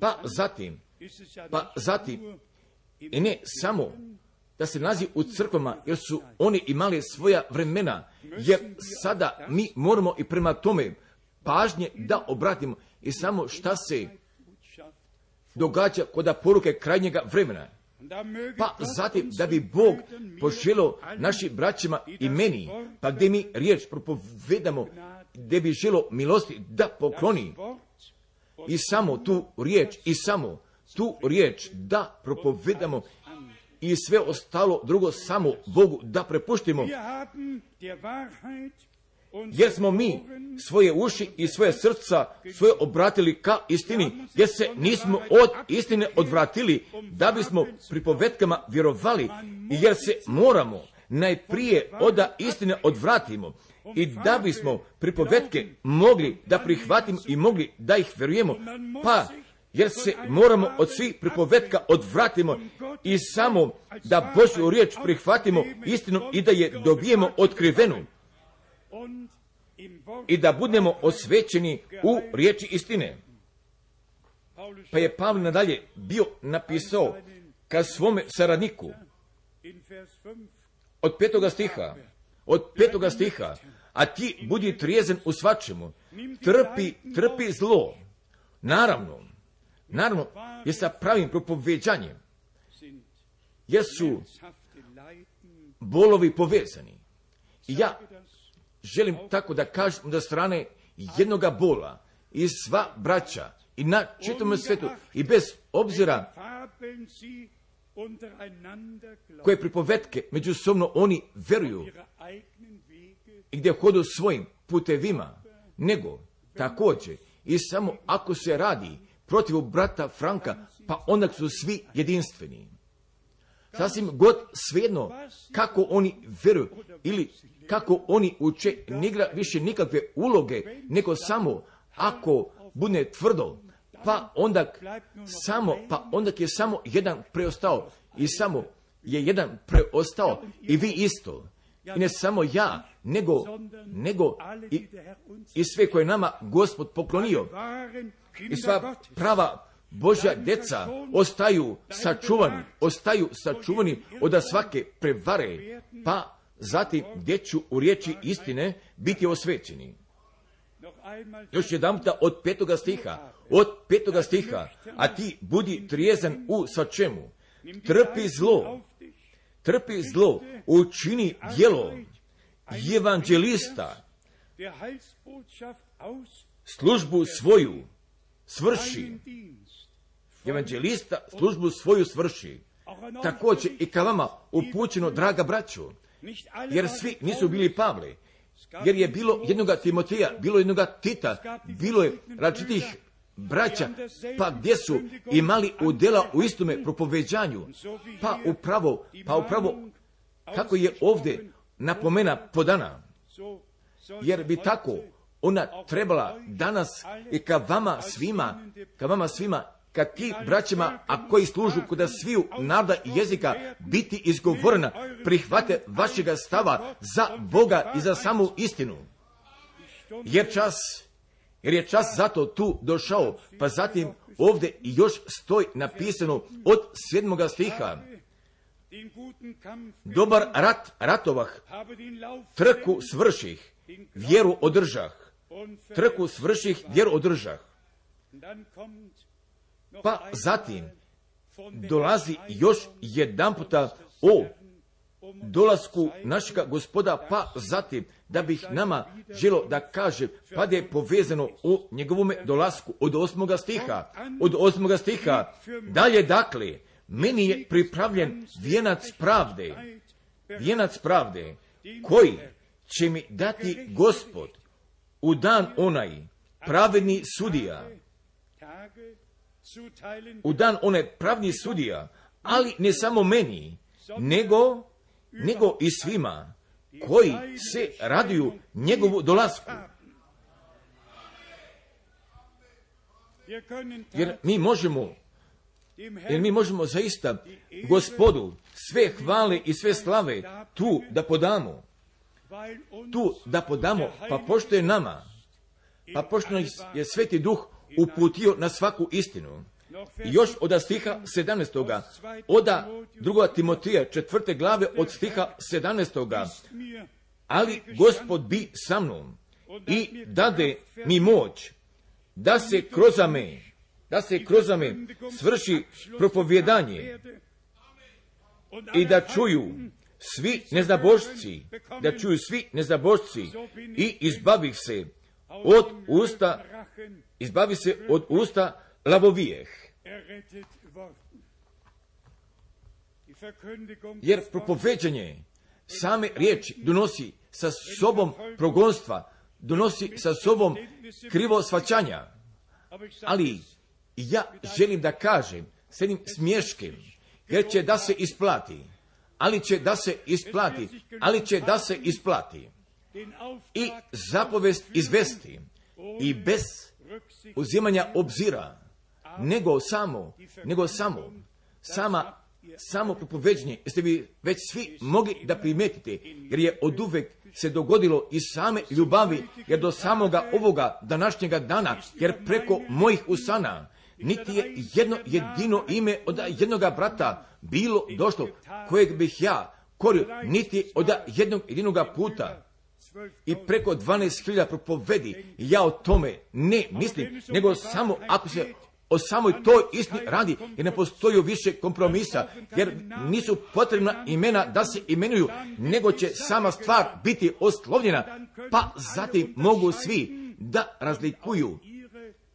Pa 0.00 0.18
zatim, 0.24 0.80
pa 1.50 1.72
zatim, 1.76 2.38
i 3.00 3.20
ne 3.20 3.40
samo 3.44 3.92
da 4.58 4.66
se 4.66 4.80
nalazi 4.80 5.06
u 5.14 5.22
crkvama, 5.22 5.76
jer 5.86 5.96
su 5.96 6.22
oni 6.38 6.64
imali 6.66 7.02
svoja 7.02 7.42
vremena, 7.50 8.08
jer 8.22 8.60
sada 9.02 9.46
mi 9.48 9.68
moramo 9.74 10.14
i 10.18 10.24
prema 10.24 10.54
tome 10.54 10.94
pažnje 11.42 11.88
da 11.94 12.24
obratimo 12.28 12.76
i 13.02 13.12
samo 13.12 13.48
šta 13.48 13.76
se 13.76 14.08
događa 15.54 16.04
kod 16.14 16.34
poruke 16.42 16.72
krajnjega 16.72 17.22
vremena. 17.32 17.68
Pa 18.58 18.76
zatim 18.96 19.30
da 19.38 19.46
bi 19.46 19.60
Bog 19.60 19.96
poželo 20.40 20.98
našim 21.16 21.56
braćima 21.56 22.00
i 22.20 22.28
meni, 22.28 22.68
pa 23.00 23.10
gdje 23.10 23.30
mi 23.30 23.46
riječ 23.54 23.82
propovedamo, 23.90 24.86
gdje 25.34 25.60
bi 25.60 25.72
želo 25.72 26.08
milosti 26.10 26.60
da 26.68 26.88
pokloni 27.00 27.54
i 28.68 28.78
samo 28.78 29.16
tu 29.16 29.44
riječ, 29.56 29.96
i 30.04 30.14
samo 30.14 30.60
tu 30.94 31.18
riječ 31.22 31.68
da 31.72 32.20
propovedamo 32.24 33.02
i 33.80 33.96
sve 33.96 34.18
ostalo 34.18 34.80
drugo 34.84 35.12
samo 35.12 35.52
Bogu 35.66 36.00
da 36.02 36.24
prepuštimo. 36.24 36.86
Jer 39.52 39.70
smo 39.70 39.90
mi 39.90 40.20
svoje 40.68 40.92
uši 40.92 41.30
i 41.36 41.46
svoje 41.46 41.72
srca 41.72 42.26
svoje 42.54 42.72
obratili 42.80 43.34
ka 43.34 43.58
istini, 43.68 44.26
jer 44.34 44.48
se 44.48 44.68
nismo 44.76 45.20
od 45.30 45.50
istine 45.68 46.06
odvratili, 46.16 46.84
da 47.10 47.32
bismo 47.32 47.66
pripovetkama 47.88 48.64
vjerovali. 48.68 49.28
Jer 49.70 49.94
se 49.94 50.18
moramo 50.26 50.82
najprije 51.08 51.90
oda 52.00 52.34
istine 52.38 52.74
odvratimo. 52.82 53.54
i 53.94 54.06
da 54.06 54.40
bismo 54.44 54.78
pripovetke 54.98 55.66
mogli 55.82 56.36
da 56.46 56.58
prihvatimo 56.58 57.18
i 57.26 57.36
mogli 57.36 57.70
da 57.78 57.96
ih 57.96 58.06
vjerujemo, 58.16 58.56
pa 59.02 59.26
jer 59.78 59.90
se 59.90 60.14
moramo 60.28 60.70
od 60.78 60.88
svih 60.96 61.14
pripovetka 61.20 61.78
odvratimo 61.88 62.60
i 63.04 63.18
samo 63.18 63.72
da 64.04 64.32
Božju 64.36 64.70
riječ 64.70 64.94
prihvatimo 65.04 65.64
istinu 65.84 66.20
i 66.32 66.42
da 66.42 66.50
je 66.50 66.70
dobijemo 66.84 67.30
otkrivenu. 67.36 68.06
I 70.26 70.36
da 70.36 70.52
budemo 70.52 70.94
osvećeni 71.02 71.80
u 72.02 72.20
riječi 72.32 72.68
istine. 72.70 73.16
Pa 74.90 74.98
je 74.98 75.16
Pavle 75.16 75.42
nadalje 75.42 75.82
bio 75.94 76.24
napisao 76.42 77.16
ka 77.68 77.84
svome 77.84 78.24
saradniku. 78.28 78.90
Od 81.02 81.16
petoga 81.18 81.50
stiha, 81.50 81.94
od 82.46 82.64
petoga 82.76 83.10
stiha, 83.10 83.56
a 83.92 84.06
ti 84.06 84.46
budi 84.48 84.78
trijezen 84.78 85.16
u 85.24 85.32
svačemu, 85.32 85.92
trpi, 86.40 86.92
trpi 87.14 87.52
zlo. 87.52 87.94
Naravno, 88.62 89.27
naravno, 89.88 90.26
je 90.64 90.72
sa 90.72 90.88
pravim 90.88 91.28
propoveđanjem, 91.28 92.16
jer 93.68 93.84
su 93.98 94.22
bolovi 95.80 96.36
povezani. 96.36 96.98
I 97.66 97.74
ja 97.78 97.98
želim 98.82 99.16
tako 99.30 99.54
da 99.54 99.64
kažem 99.64 100.10
da 100.10 100.20
strane 100.20 100.66
jednoga 100.96 101.50
bola 101.50 102.04
i 102.30 102.48
sva 102.48 102.94
braća 102.96 103.50
i 103.76 103.84
na 103.84 104.06
čitavom 104.24 104.56
svijetu 104.56 104.88
i 105.14 105.24
bez 105.24 105.42
obzira 105.72 106.32
koje 109.44 109.60
pripovetke 109.60 110.22
međusobno 110.32 110.90
oni 110.94 111.22
veruju 111.34 111.86
i 113.50 113.56
gdje 113.56 113.72
hodu 113.80 114.02
svojim 114.04 114.46
putevima, 114.66 115.42
nego 115.76 116.18
također 116.54 117.16
i 117.44 117.58
samo 117.58 117.96
ako 118.06 118.34
se 118.34 118.56
radi 118.56 118.98
protiv 119.28 119.60
brata 119.60 120.08
Franka, 120.08 120.56
pa 120.86 121.04
onda 121.06 121.28
su 121.28 121.48
svi 121.48 121.84
jedinstveni. 121.94 122.68
Sasvim 123.76 124.10
god 124.12 124.36
svejedno 124.52 125.10
kako 125.52 125.86
oni 125.88 126.14
veruju 126.44 126.68
ili 127.02 127.30
kako 127.66 128.04
oni 128.08 128.34
uče, 128.38 128.76
ne 128.88 129.06
igra 129.06 129.28
više 129.34 129.60
nikakve 129.60 130.00
uloge, 130.14 130.62
nego 130.88 131.16
samo 131.16 131.62
ako 131.96 132.50
bude 132.74 133.10
tvrdo, 133.10 133.58
pa 134.04 134.32
onda 134.36 134.72
samo, 135.46 135.76
pa 135.88 136.08
onda 136.12 136.32
je 136.38 136.48
samo 136.48 136.80
jedan 136.84 137.22
preostao 137.32 137.90
i 138.16 138.28
samo 138.28 138.64
je 139.02 139.22
jedan 139.24 139.58
preostao 139.66 140.42
i 140.62 140.76
vi 140.76 140.92
isto. 140.96 141.48
I 141.96 141.98
ne 141.98 142.08
samo 142.08 142.42
ja, 142.52 142.88
nego, 143.02 143.44
nego 143.86 144.36
i, 144.70 144.86
i 145.54 145.64
sve 145.64 145.90
koje 145.90 146.04
nama 146.04 146.32
Gospod 146.40 146.90
poklonio. 146.90 147.48
I 148.40 148.56
sva 148.56 148.94
prava 149.14 149.68
Božja 149.90 150.34
deca 150.34 150.88
ostaju 151.12 151.76
sačuvani, 151.90 152.62
ostaju 152.80 153.28
sačuvani 153.32 154.02
od 154.20 154.42
svake 154.50 154.84
prevare, 155.00 155.80
pa 156.04 156.38
zatim 156.58 157.04
gdje 157.16 157.38
ću 157.38 157.62
u 157.70 157.80
riječi 157.80 158.16
istine 158.22 158.80
biti 158.96 159.26
osvećeni. 159.26 159.94
Još 161.52 161.72
jedan 161.72 162.00
od 162.20 162.40
petoga 162.44 162.76
stiha, 162.76 163.32
od 163.50 163.66
petoga 163.88 164.22
stiha, 164.22 164.68
a 164.96 165.14
ti 165.14 165.38
budi 165.40 165.86
trijezan 165.88 166.44
u 166.48 166.66
svačemu, 166.66 167.30
trpi 167.86 168.28
zlo, 168.28 168.80
trpi 169.62 170.02
zlo, 170.02 170.40
učini 170.66 171.34
djelo 171.56 171.92
evanđelista, 172.96 174.04
službu 176.64 177.24
svoju 177.24 177.84
svrši, 178.48 179.18
evanđelista 180.44 181.16
službu 181.38 181.70
svoju 181.70 182.04
svrši. 182.04 182.60
Također 183.22 183.72
i 183.78 183.86
ka 183.86 184.02
vama 184.02 184.28
upućeno, 184.52 185.10
draga 185.10 185.44
braću, 185.44 185.82
jer 186.70 186.88
svi 186.88 187.16
nisu 187.20 187.48
bili 187.48 187.74
Pavle, 187.74 188.14
jer 188.84 188.96
je 188.96 189.08
bilo 189.08 189.42
jednoga 189.48 189.76
Timoteja, 189.76 190.30
bilo 190.38 190.58
jednoga 190.58 190.86
Tita, 190.86 191.58
bilo 191.64 192.02
je 192.02 192.12
različitih 192.38 192.84
braća, 193.36 193.88
pa 194.38 194.50
gdje 194.50 194.76
su 194.76 195.00
imali 195.32 195.72
udjela 195.80 196.30
u 196.32 196.42
istome 196.42 196.82
propoveđanju, 196.84 197.66
pa 198.20 198.38
upravo, 198.46 199.04
pa 199.26 199.36
upravo, 199.36 199.74
kako 200.54 200.76
je 200.76 200.94
ovdje 201.00 201.52
napomena 201.78 202.36
podana, 202.36 203.02
jer 204.22 204.44
bi 204.44 204.56
tako 204.56 204.96
ona 205.42 205.84
trebala 205.88 206.38
danas 206.46 206.88
i 207.30 207.38
ka 207.38 207.56
vama 207.56 208.02
svima, 208.02 208.70
ka 208.96 209.06
vama 209.06 209.28
svima 209.28 209.64
kad 209.92 210.14
ti 210.14 210.34
braćima, 210.46 210.98
a 211.06 211.28
koji 211.28 211.46
služu 211.46 211.80
kod 211.88 212.08
sviju 212.22 212.44
naroda 212.58 212.94
i 213.04 213.10
jezika, 213.14 213.54
biti 213.78 214.22
izgovorena, 214.24 214.92
prihvate 215.24 215.84
vašega 215.86 216.36
stava 216.36 216.94
za 217.00 217.28
Boga 217.38 217.92
i 217.96 218.00
za 218.00 218.14
samu 218.14 218.48
istinu. 218.56 218.96
Jer 220.24 220.52
čas, 220.52 220.74
jer 221.62 221.74
je 221.74 221.86
čas 221.86 222.06
zato 222.16 222.46
tu 222.46 222.78
došao, 222.82 223.36
pa 223.58 223.68
zatim 223.68 224.08
ovdje 224.38 224.78
još 224.82 225.12
stoji 225.26 225.66
napisano 225.74 226.42
od 226.64 226.78
sedmoga 227.10 227.48
stiha. 227.48 227.96
Dobar 230.04 230.42
rat 230.54 230.92
ratovah, 230.98 231.48
trku 232.54 232.98
svrših, 233.10 233.72
vjeru 234.14 234.56
održah, 234.60 235.27
trku 235.94 236.28
svrših, 236.28 236.84
vjeru 236.88 237.10
održah. 237.14 237.58
Pa 240.02 240.30
zatim 240.32 240.90
dolazi 241.72 242.36
još 242.48 242.78
jedan 243.00 243.54
puta 243.54 243.96
o 244.22 244.44
dolasku 245.42 246.10
našega 246.24 246.64
gospoda, 246.64 247.26
pa 247.30 247.52
zatim 247.56 248.04
da 248.28 248.42
bih 248.42 248.64
nama 248.70 249.04
želo 249.30 249.64
da 249.68 249.80
kaže, 249.80 250.28
pa 250.54 250.64
je 250.64 250.90
povezano 250.90 251.48
o 251.62 251.88
njegovome 251.90 252.36
dolasku 252.44 252.94
od 253.00 253.14
osmoga 253.14 253.56
stiha, 253.56 254.12
od 254.40 254.54
osmoga 254.58 254.98
stiha, 254.98 255.52
dalje 255.90 256.22
dakle, 256.22 256.78
meni 257.08 257.48
je 257.48 257.68
pripravljen 257.68 258.46
vijenac 258.60 259.12
pravde, 259.18 259.74
vijenac 260.48 260.98
pravde, 260.98 261.56
koji 262.02 262.38
će 262.86 263.10
mi 263.10 263.24
dati 263.28 263.86
gospod 263.90 264.57
u 265.20 265.34
dan 265.34 265.66
onaj, 265.76 266.26
pravedni 266.60 267.22
sudija, 267.38 267.90
u 270.42 270.52
dan 270.52 270.76
one 270.82 271.16
pravni 271.18 271.52
sudija, 271.52 272.08
ali 272.42 272.74
ne 272.78 272.92
samo 272.92 273.22
meni, 273.22 273.78
nego, 274.18 274.90
nego 275.32 275.76
i 275.80 275.90
svima 275.90 276.54
koji 277.06 277.34
se 277.72 277.90
raduju 278.00 278.52
njegovu 278.74 279.22
dolasku. 279.22 279.70
Jer 284.12 284.36
mi 284.42 284.58
možemo 284.58 285.14
Jer 285.98 286.40
mi 286.40 286.50
možemo 286.50 286.86
zaista 286.86 287.36
gospodu 287.88 288.52
sve 288.74 289.08
hvale 289.08 289.60
i 289.64 289.74
sve 289.74 289.94
slave 289.94 290.42
tu 290.74 291.02
da 291.10 291.22
podamo. 291.22 291.87
Tu 293.12 293.34
da 293.44 293.60
podamo, 293.60 294.10
pa 294.28 294.38
pošto 294.38 294.74
je 294.74 294.82
nama, 294.82 295.22
pa 296.14 296.22
pošto 296.22 296.56
je 296.94 297.04
Sveti 297.04 297.38
Duh 297.38 297.66
uputio 297.98 298.54
na 298.58 298.68
svaku 298.68 299.08
istinu. 299.12 299.64
I 300.24 300.32
još 300.32 300.50
od 300.60 300.82
stiha 300.82 301.20
17. 301.36 302.00
Oda 302.48 302.88
2. 303.20 303.54
Timotija 303.54 304.04
četvrte 304.04 304.54
glave 304.54 304.86
od 304.96 305.10
stiha 305.10 305.54
17. 305.72 306.48
Ali 307.46 307.82
gospod 307.98 308.40
bi 308.40 308.70
sa 308.74 309.00
mnom 309.00 309.38
i 309.86 310.24
dade 310.26 310.76
mi 311.06 311.20
moć 311.20 311.70
da 312.34 312.58
se 312.58 312.82
krozame, 312.82 313.60
da 314.10 314.22
se 314.22 314.44
krozame 314.44 314.96
svrši 315.38 315.84
propovjedanje 316.18 317.18
i 318.94 319.04
da 319.04 319.20
čuju 319.20 319.74
svi 320.18 320.62
nezabožci, 320.70 321.66
da 322.02 322.18
čuju 322.18 322.38
svi 322.38 322.68
nezabožci 322.72 323.42
i 323.96 324.16
izbavih 324.20 324.76
se 324.76 325.04
od 325.48 325.86
usta, 326.08 326.64
izbavi 327.38 327.76
se 327.76 327.96
od 328.08 328.26
usta 328.28 328.84
lavovijeh. 329.04 329.68
Jer 334.22 334.50
propoveđanje 334.50 335.44
same 335.86 336.28
riječi 336.36 336.74
donosi 336.78 337.32
sa 337.50 337.70
sobom 338.00 338.34
progonstva, 338.56 339.32
donosi 339.58 340.12
sa 340.16 340.34
sobom 340.34 340.76
krivo 341.30 341.62
svačanja. 341.62 342.26
Ali 343.22 343.60
ja 344.16 344.52
želim 344.76 345.00
da 345.00 345.12
kažem 345.12 345.66
s 345.90 346.00
jednim 346.00 346.18
smješkem, 346.36 346.96
jer 347.48 347.68
će 347.70 347.82
da 347.82 347.98
se 347.98 348.12
isplati, 348.12 348.78
ali 349.38 349.60
će 349.60 349.78
da 349.78 349.96
se 349.96 350.16
isplati, 350.26 350.88
ali 351.20 351.46
će 351.46 351.60
da 351.60 351.78
se 351.78 351.98
isplati. 352.02 352.68
I 353.74 353.90
zapovest 354.12 354.84
izvesti 354.94 355.60
i 356.20 356.34
bez 356.34 356.62
uzimanja 357.56 358.06
obzira, 358.14 358.80
nego 359.38 359.80
samo, 359.80 360.32
nego 360.64 360.88
samo, 360.88 361.32
sama, 361.80 362.36
samo 362.76 363.14
propoveđenje, 363.14 363.78
jeste 363.84 364.00
vi 364.00 364.28
već 364.42 364.58
svi 364.72 364.98
mogli 365.00 365.34
da 365.44 365.58
primetite, 365.58 366.18
jer 366.24 366.60
je 366.60 366.78
od 366.82 367.00
uvek 367.00 367.32
se 367.54 367.70
dogodilo 367.70 368.28
iz 368.32 368.42
same 368.54 368.80
ljubavi, 368.90 369.42
jer 369.66 369.80
do 369.80 369.92
samoga 369.92 370.50
ovoga 370.52 370.98
današnjega 371.02 371.58
dana, 371.58 371.96
jer 372.14 372.44
preko 372.44 372.80
mojih 372.88 373.28
usana, 373.28 373.88
niti 374.18 374.52
je 374.52 374.74
jedno 374.94 375.16
jedino 375.26 375.84
ime 375.88 376.18
od 376.26 376.40
jednoga 376.58 376.90
brata 376.90 377.47
bilo 377.60 378.06
došlo, 378.18 378.48
kojeg 378.88 379.16
bih 379.16 379.42
ja 379.42 379.74
korio, 379.98 380.26
niti 380.44 380.92
od 380.94 381.10
jednog 381.26 381.62
jedinoga 381.68 382.12
puta, 382.16 382.64
i 383.46 383.56
preko 383.66 383.94
12.000 383.94 384.66
propovedi, 384.66 385.44
ja 385.58 385.82
o 385.82 385.90
tome 385.90 386.38
ne 386.52 386.84
mislim, 386.90 387.42
nego 387.48 387.74
samo 387.74 388.16
ako 388.28 388.48
se 388.48 388.74
o 389.10 389.18
samoj 389.18 389.52
toj 389.62 389.82
istini 389.92 390.20
radi, 390.26 390.56
jer 390.76 390.84
ne 390.84 390.94
postoji 390.94 391.42
više 391.42 391.72
kompromisa, 391.72 392.48
jer 392.76 392.94
nisu 393.28 393.56
potrebna 393.74 394.24
imena 394.26 394.66
da 394.66 394.84
se 394.84 395.00
imenuju, 395.08 395.48
nego 395.78 396.12
će 396.12 396.28
sama 396.28 396.70
stvar 396.70 397.06
biti 397.24 397.52
oslovljena, 397.60 398.48
pa 398.70 398.90
zatim 399.14 399.52
mogu 399.56 399.92
svi 399.92 400.54
da 400.58 400.96
razlikuju. 401.00 401.78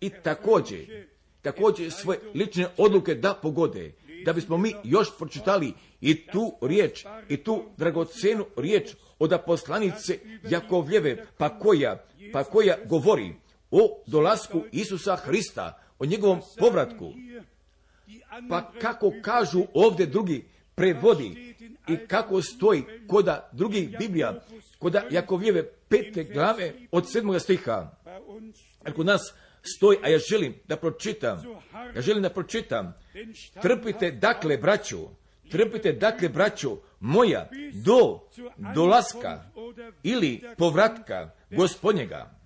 I 0.02 0.10
također, 0.10 1.08
također 1.42 1.92
svoje 1.92 2.20
lične 2.36 2.68
odluke 2.78 3.16
da 3.16 3.34
pogode, 3.34 3.92
da 4.26 4.34
bismo 4.34 4.58
mi 4.58 4.76
još 4.84 5.18
pročitali 5.18 5.74
i 6.02 6.26
tu 6.26 6.54
riječ, 6.62 7.06
i 7.30 7.38
tu 7.38 7.64
dragocenu 7.78 8.46
riječ 8.58 8.96
od 9.20 9.42
poslanice 9.46 10.20
Jakovljeve, 10.50 11.26
pa 11.38 11.60
koja, 11.60 12.06
pa 12.34 12.44
koja 12.44 12.78
govori 12.86 13.36
o 13.72 14.04
dolasku 14.08 14.64
Isusa 14.72 15.16
Hrista, 15.16 15.80
o 16.00 16.06
njegovom 16.06 16.42
povratku. 16.60 17.14
Pa 18.50 18.72
kako 18.82 19.14
kažu 19.22 19.64
ovdje 19.74 20.06
drugi 20.06 20.46
prevodi 20.76 21.56
i 21.88 21.98
kako 22.08 22.42
stoji 22.42 22.84
koda 23.08 23.50
drugih 23.52 23.98
Biblija, 24.00 24.44
koda 24.80 25.04
Jakovljeve 25.12 25.64
pete 25.90 26.24
glave 26.24 26.74
od 26.92 27.12
sedmoga 27.12 27.40
stiha. 27.40 27.92
Jer 28.86 28.94
kod 28.96 29.06
nas 29.06 29.34
stoji, 29.64 29.98
a 30.04 30.08
ja 30.08 30.20
želim 30.20 30.56
da 30.68 30.78
pročitam, 30.78 31.44
ja 31.96 32.02
želim 32.02 32.24
da 32.24 32.30
pročitam, 32.30 32.94
trpite 33.62 34.12
dakle, 34.12 34.58
braću, 34.58 34.98
trpite 35.52 35.92
dakle, 35.92 36.30
braću, 36.30 36.78
moja, 37.00 37.50
do 37.74 38.20
dolaska 38.76 39.44
ili 40.04 40.44
povratka 40.58 41.32
gospodnjega. 41.50 42.40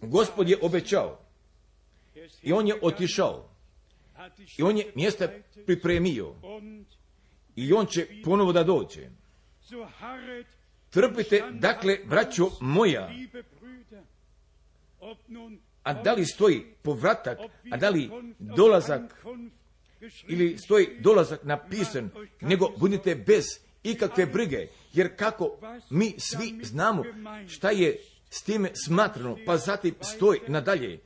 Gospod 0.00 0.48
je 0.48 0.58
obećao 0.62 1.18
i 2.42 2.52
on 2.52 2.68
je 2.68 2.74
otišao 2.82 3.50
i 4.58 4.62
on 4.62 4.76
je 4.76 4.92
mjesta 4.94 5.28
pripremio 5.66 6.34
i 7.56 7.72
on 7.72 7.86
će 7.86 8.06
ponovo 8.24 8.52
da 8.52 8.64
dođe. 8.64 9.08
Trpite, 10.90 11.42
dakle, 11.50 11.98
braćo 12.04 12.50
moja, 12.60 13.10
a 15.82 15.94
da 15.94 16.12
li 16.12 16.24
stoji 16.26 16.66
povratak, 16.82 17.38
a 17.70 17.76
da 17.76 17.88
li 17.88 18.10
dolazak 18.38 19.26
ili 20.28 20.58
stoji 20.58 20.88
dolazak 21.00 21.44
napisan, 21.44 22.10
nego 22.40 22.68
budite 22.78 23.14
bez 23.14 23.44
ikakve 23.82 24.26
brige, 24.26 24.66
jer 24.92 25.16
kako 25.16 25.58
mi 25.90 26.14
svi 26.18 26.60
znamo 26.62 27.04
šta 27.48 27.70
je 27.70 27.98
s 28.30 28.42
time 28.42 28.70
smatrano, 28.86 29.36
pa 29.46 29.56
zatim 29.56 29.94
stoji 30.00 30.40
nadalje, 30.48 30.98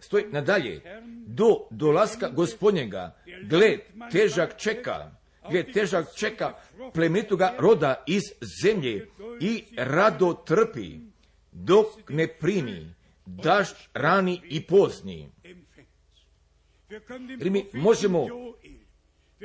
stoji 0.00 0.24
nadalje, 0.30 0.80
do 1.26 1.66
dolaska 1.70 2.28
gospodnjega, 2.28 3.16
gled, 3.42 3.80
težak 4.12 4.58
čeka, 4.58 5.10
gled, 5.50 5.72
težak 5.72 6.06
čeka 6.16 6.54
plemenitoga 6.94 7.54
roda 7.58 8.04
iz 8.06 8.22
zemlje 8.62 9.08
i 9.40 9.64
rado 9.76 10.34
trpi, 10.46 11.11
dok 11.52 11.86
ne 12.08 12.26
primi 12.28 12.94
dašt 13.26 13.76
rani 13.94 14.40
i 14.50 14.62
pozni. 14.62 15.32
Jer 17.38 17.50
mi 17.50 17.64
možemo 17.72 18.26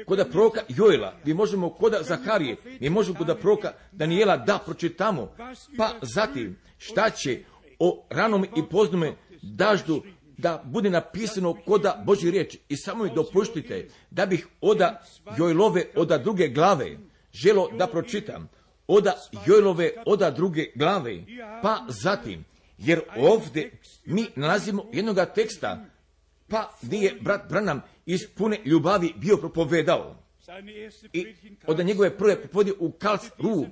koda 0.05 0.25
proka 0.25 0.61
Jojla, 0.69 1.13
mi 1.25 1.33
možemo 1.33 1.69
koda 1.69 2.03
Zaharije, 2.03 2.55
mi 2.79 2.89
možemo 2.89 3.17
koda 3.17 3.35
proka 3.35 3.73
Daniela 3.91 4.37
da 4.37 4.59
pročitamo, 4.65 5.35
pa 5.77 5.93
zatim 6.01 6.57
šta 6.77 7.09
će 7.09 7.43
o 7.79 8.05
ranom 8.09 8.43
i 8.43 8.63
poznome 8.69 9.15
daždu 9.41 10.03
da 10.37 10.63
bude 10.65 10.89
napisano 10.89 11.53
koda 11.53 12.03
Boži 12.05 12.31
riječ 12.31 12.57
i 12.69 12.77
samo 12.77 13.03
mi 13.03 13.15
dopuštite 13.15 13.87
da 14.11 14.25
bih 14.25 14.47
oda 14.61 15.03
Jojlove 15.37 15.85
oda 15.95 16.17
druge 16.17 16.47
glave 16.47 16.97
želo 17.33 17.69
da 17.77 17.87
pročitam 17.87 18.49
oda 18.87 19.13
Jojlove 19.45 19.91
oda 20.05 20.31
druge 20.31 20.65
glave 20.75 21.23
pa 21.61 21.85
zatim 21.87 22.45
jer 22.77 23.01
ovdje 23.17 23.71
mi 24.05 24.25
nalazimo 24.35 24.85
jednoga 24.93 25.25
teksta 25.25 25.85
pa 26.47 26.71
gdje 26.81 26.97
je 26.97 27.17
brat 27.21 27.49
Branam 27.49 27.81
iz 28.05 28.27
pune 28.35 28.59
ljubavi 28.65 29.13
bio 29.15 29.37
propovedao. 29.37 30.15
I 31.13 31.25
od 31.67 31.85
njegove 31.85 32.17
prve 32.17 32.41
propovedi 32.41 32.73
u 32.79 32.93
Ru, 33.37 33.65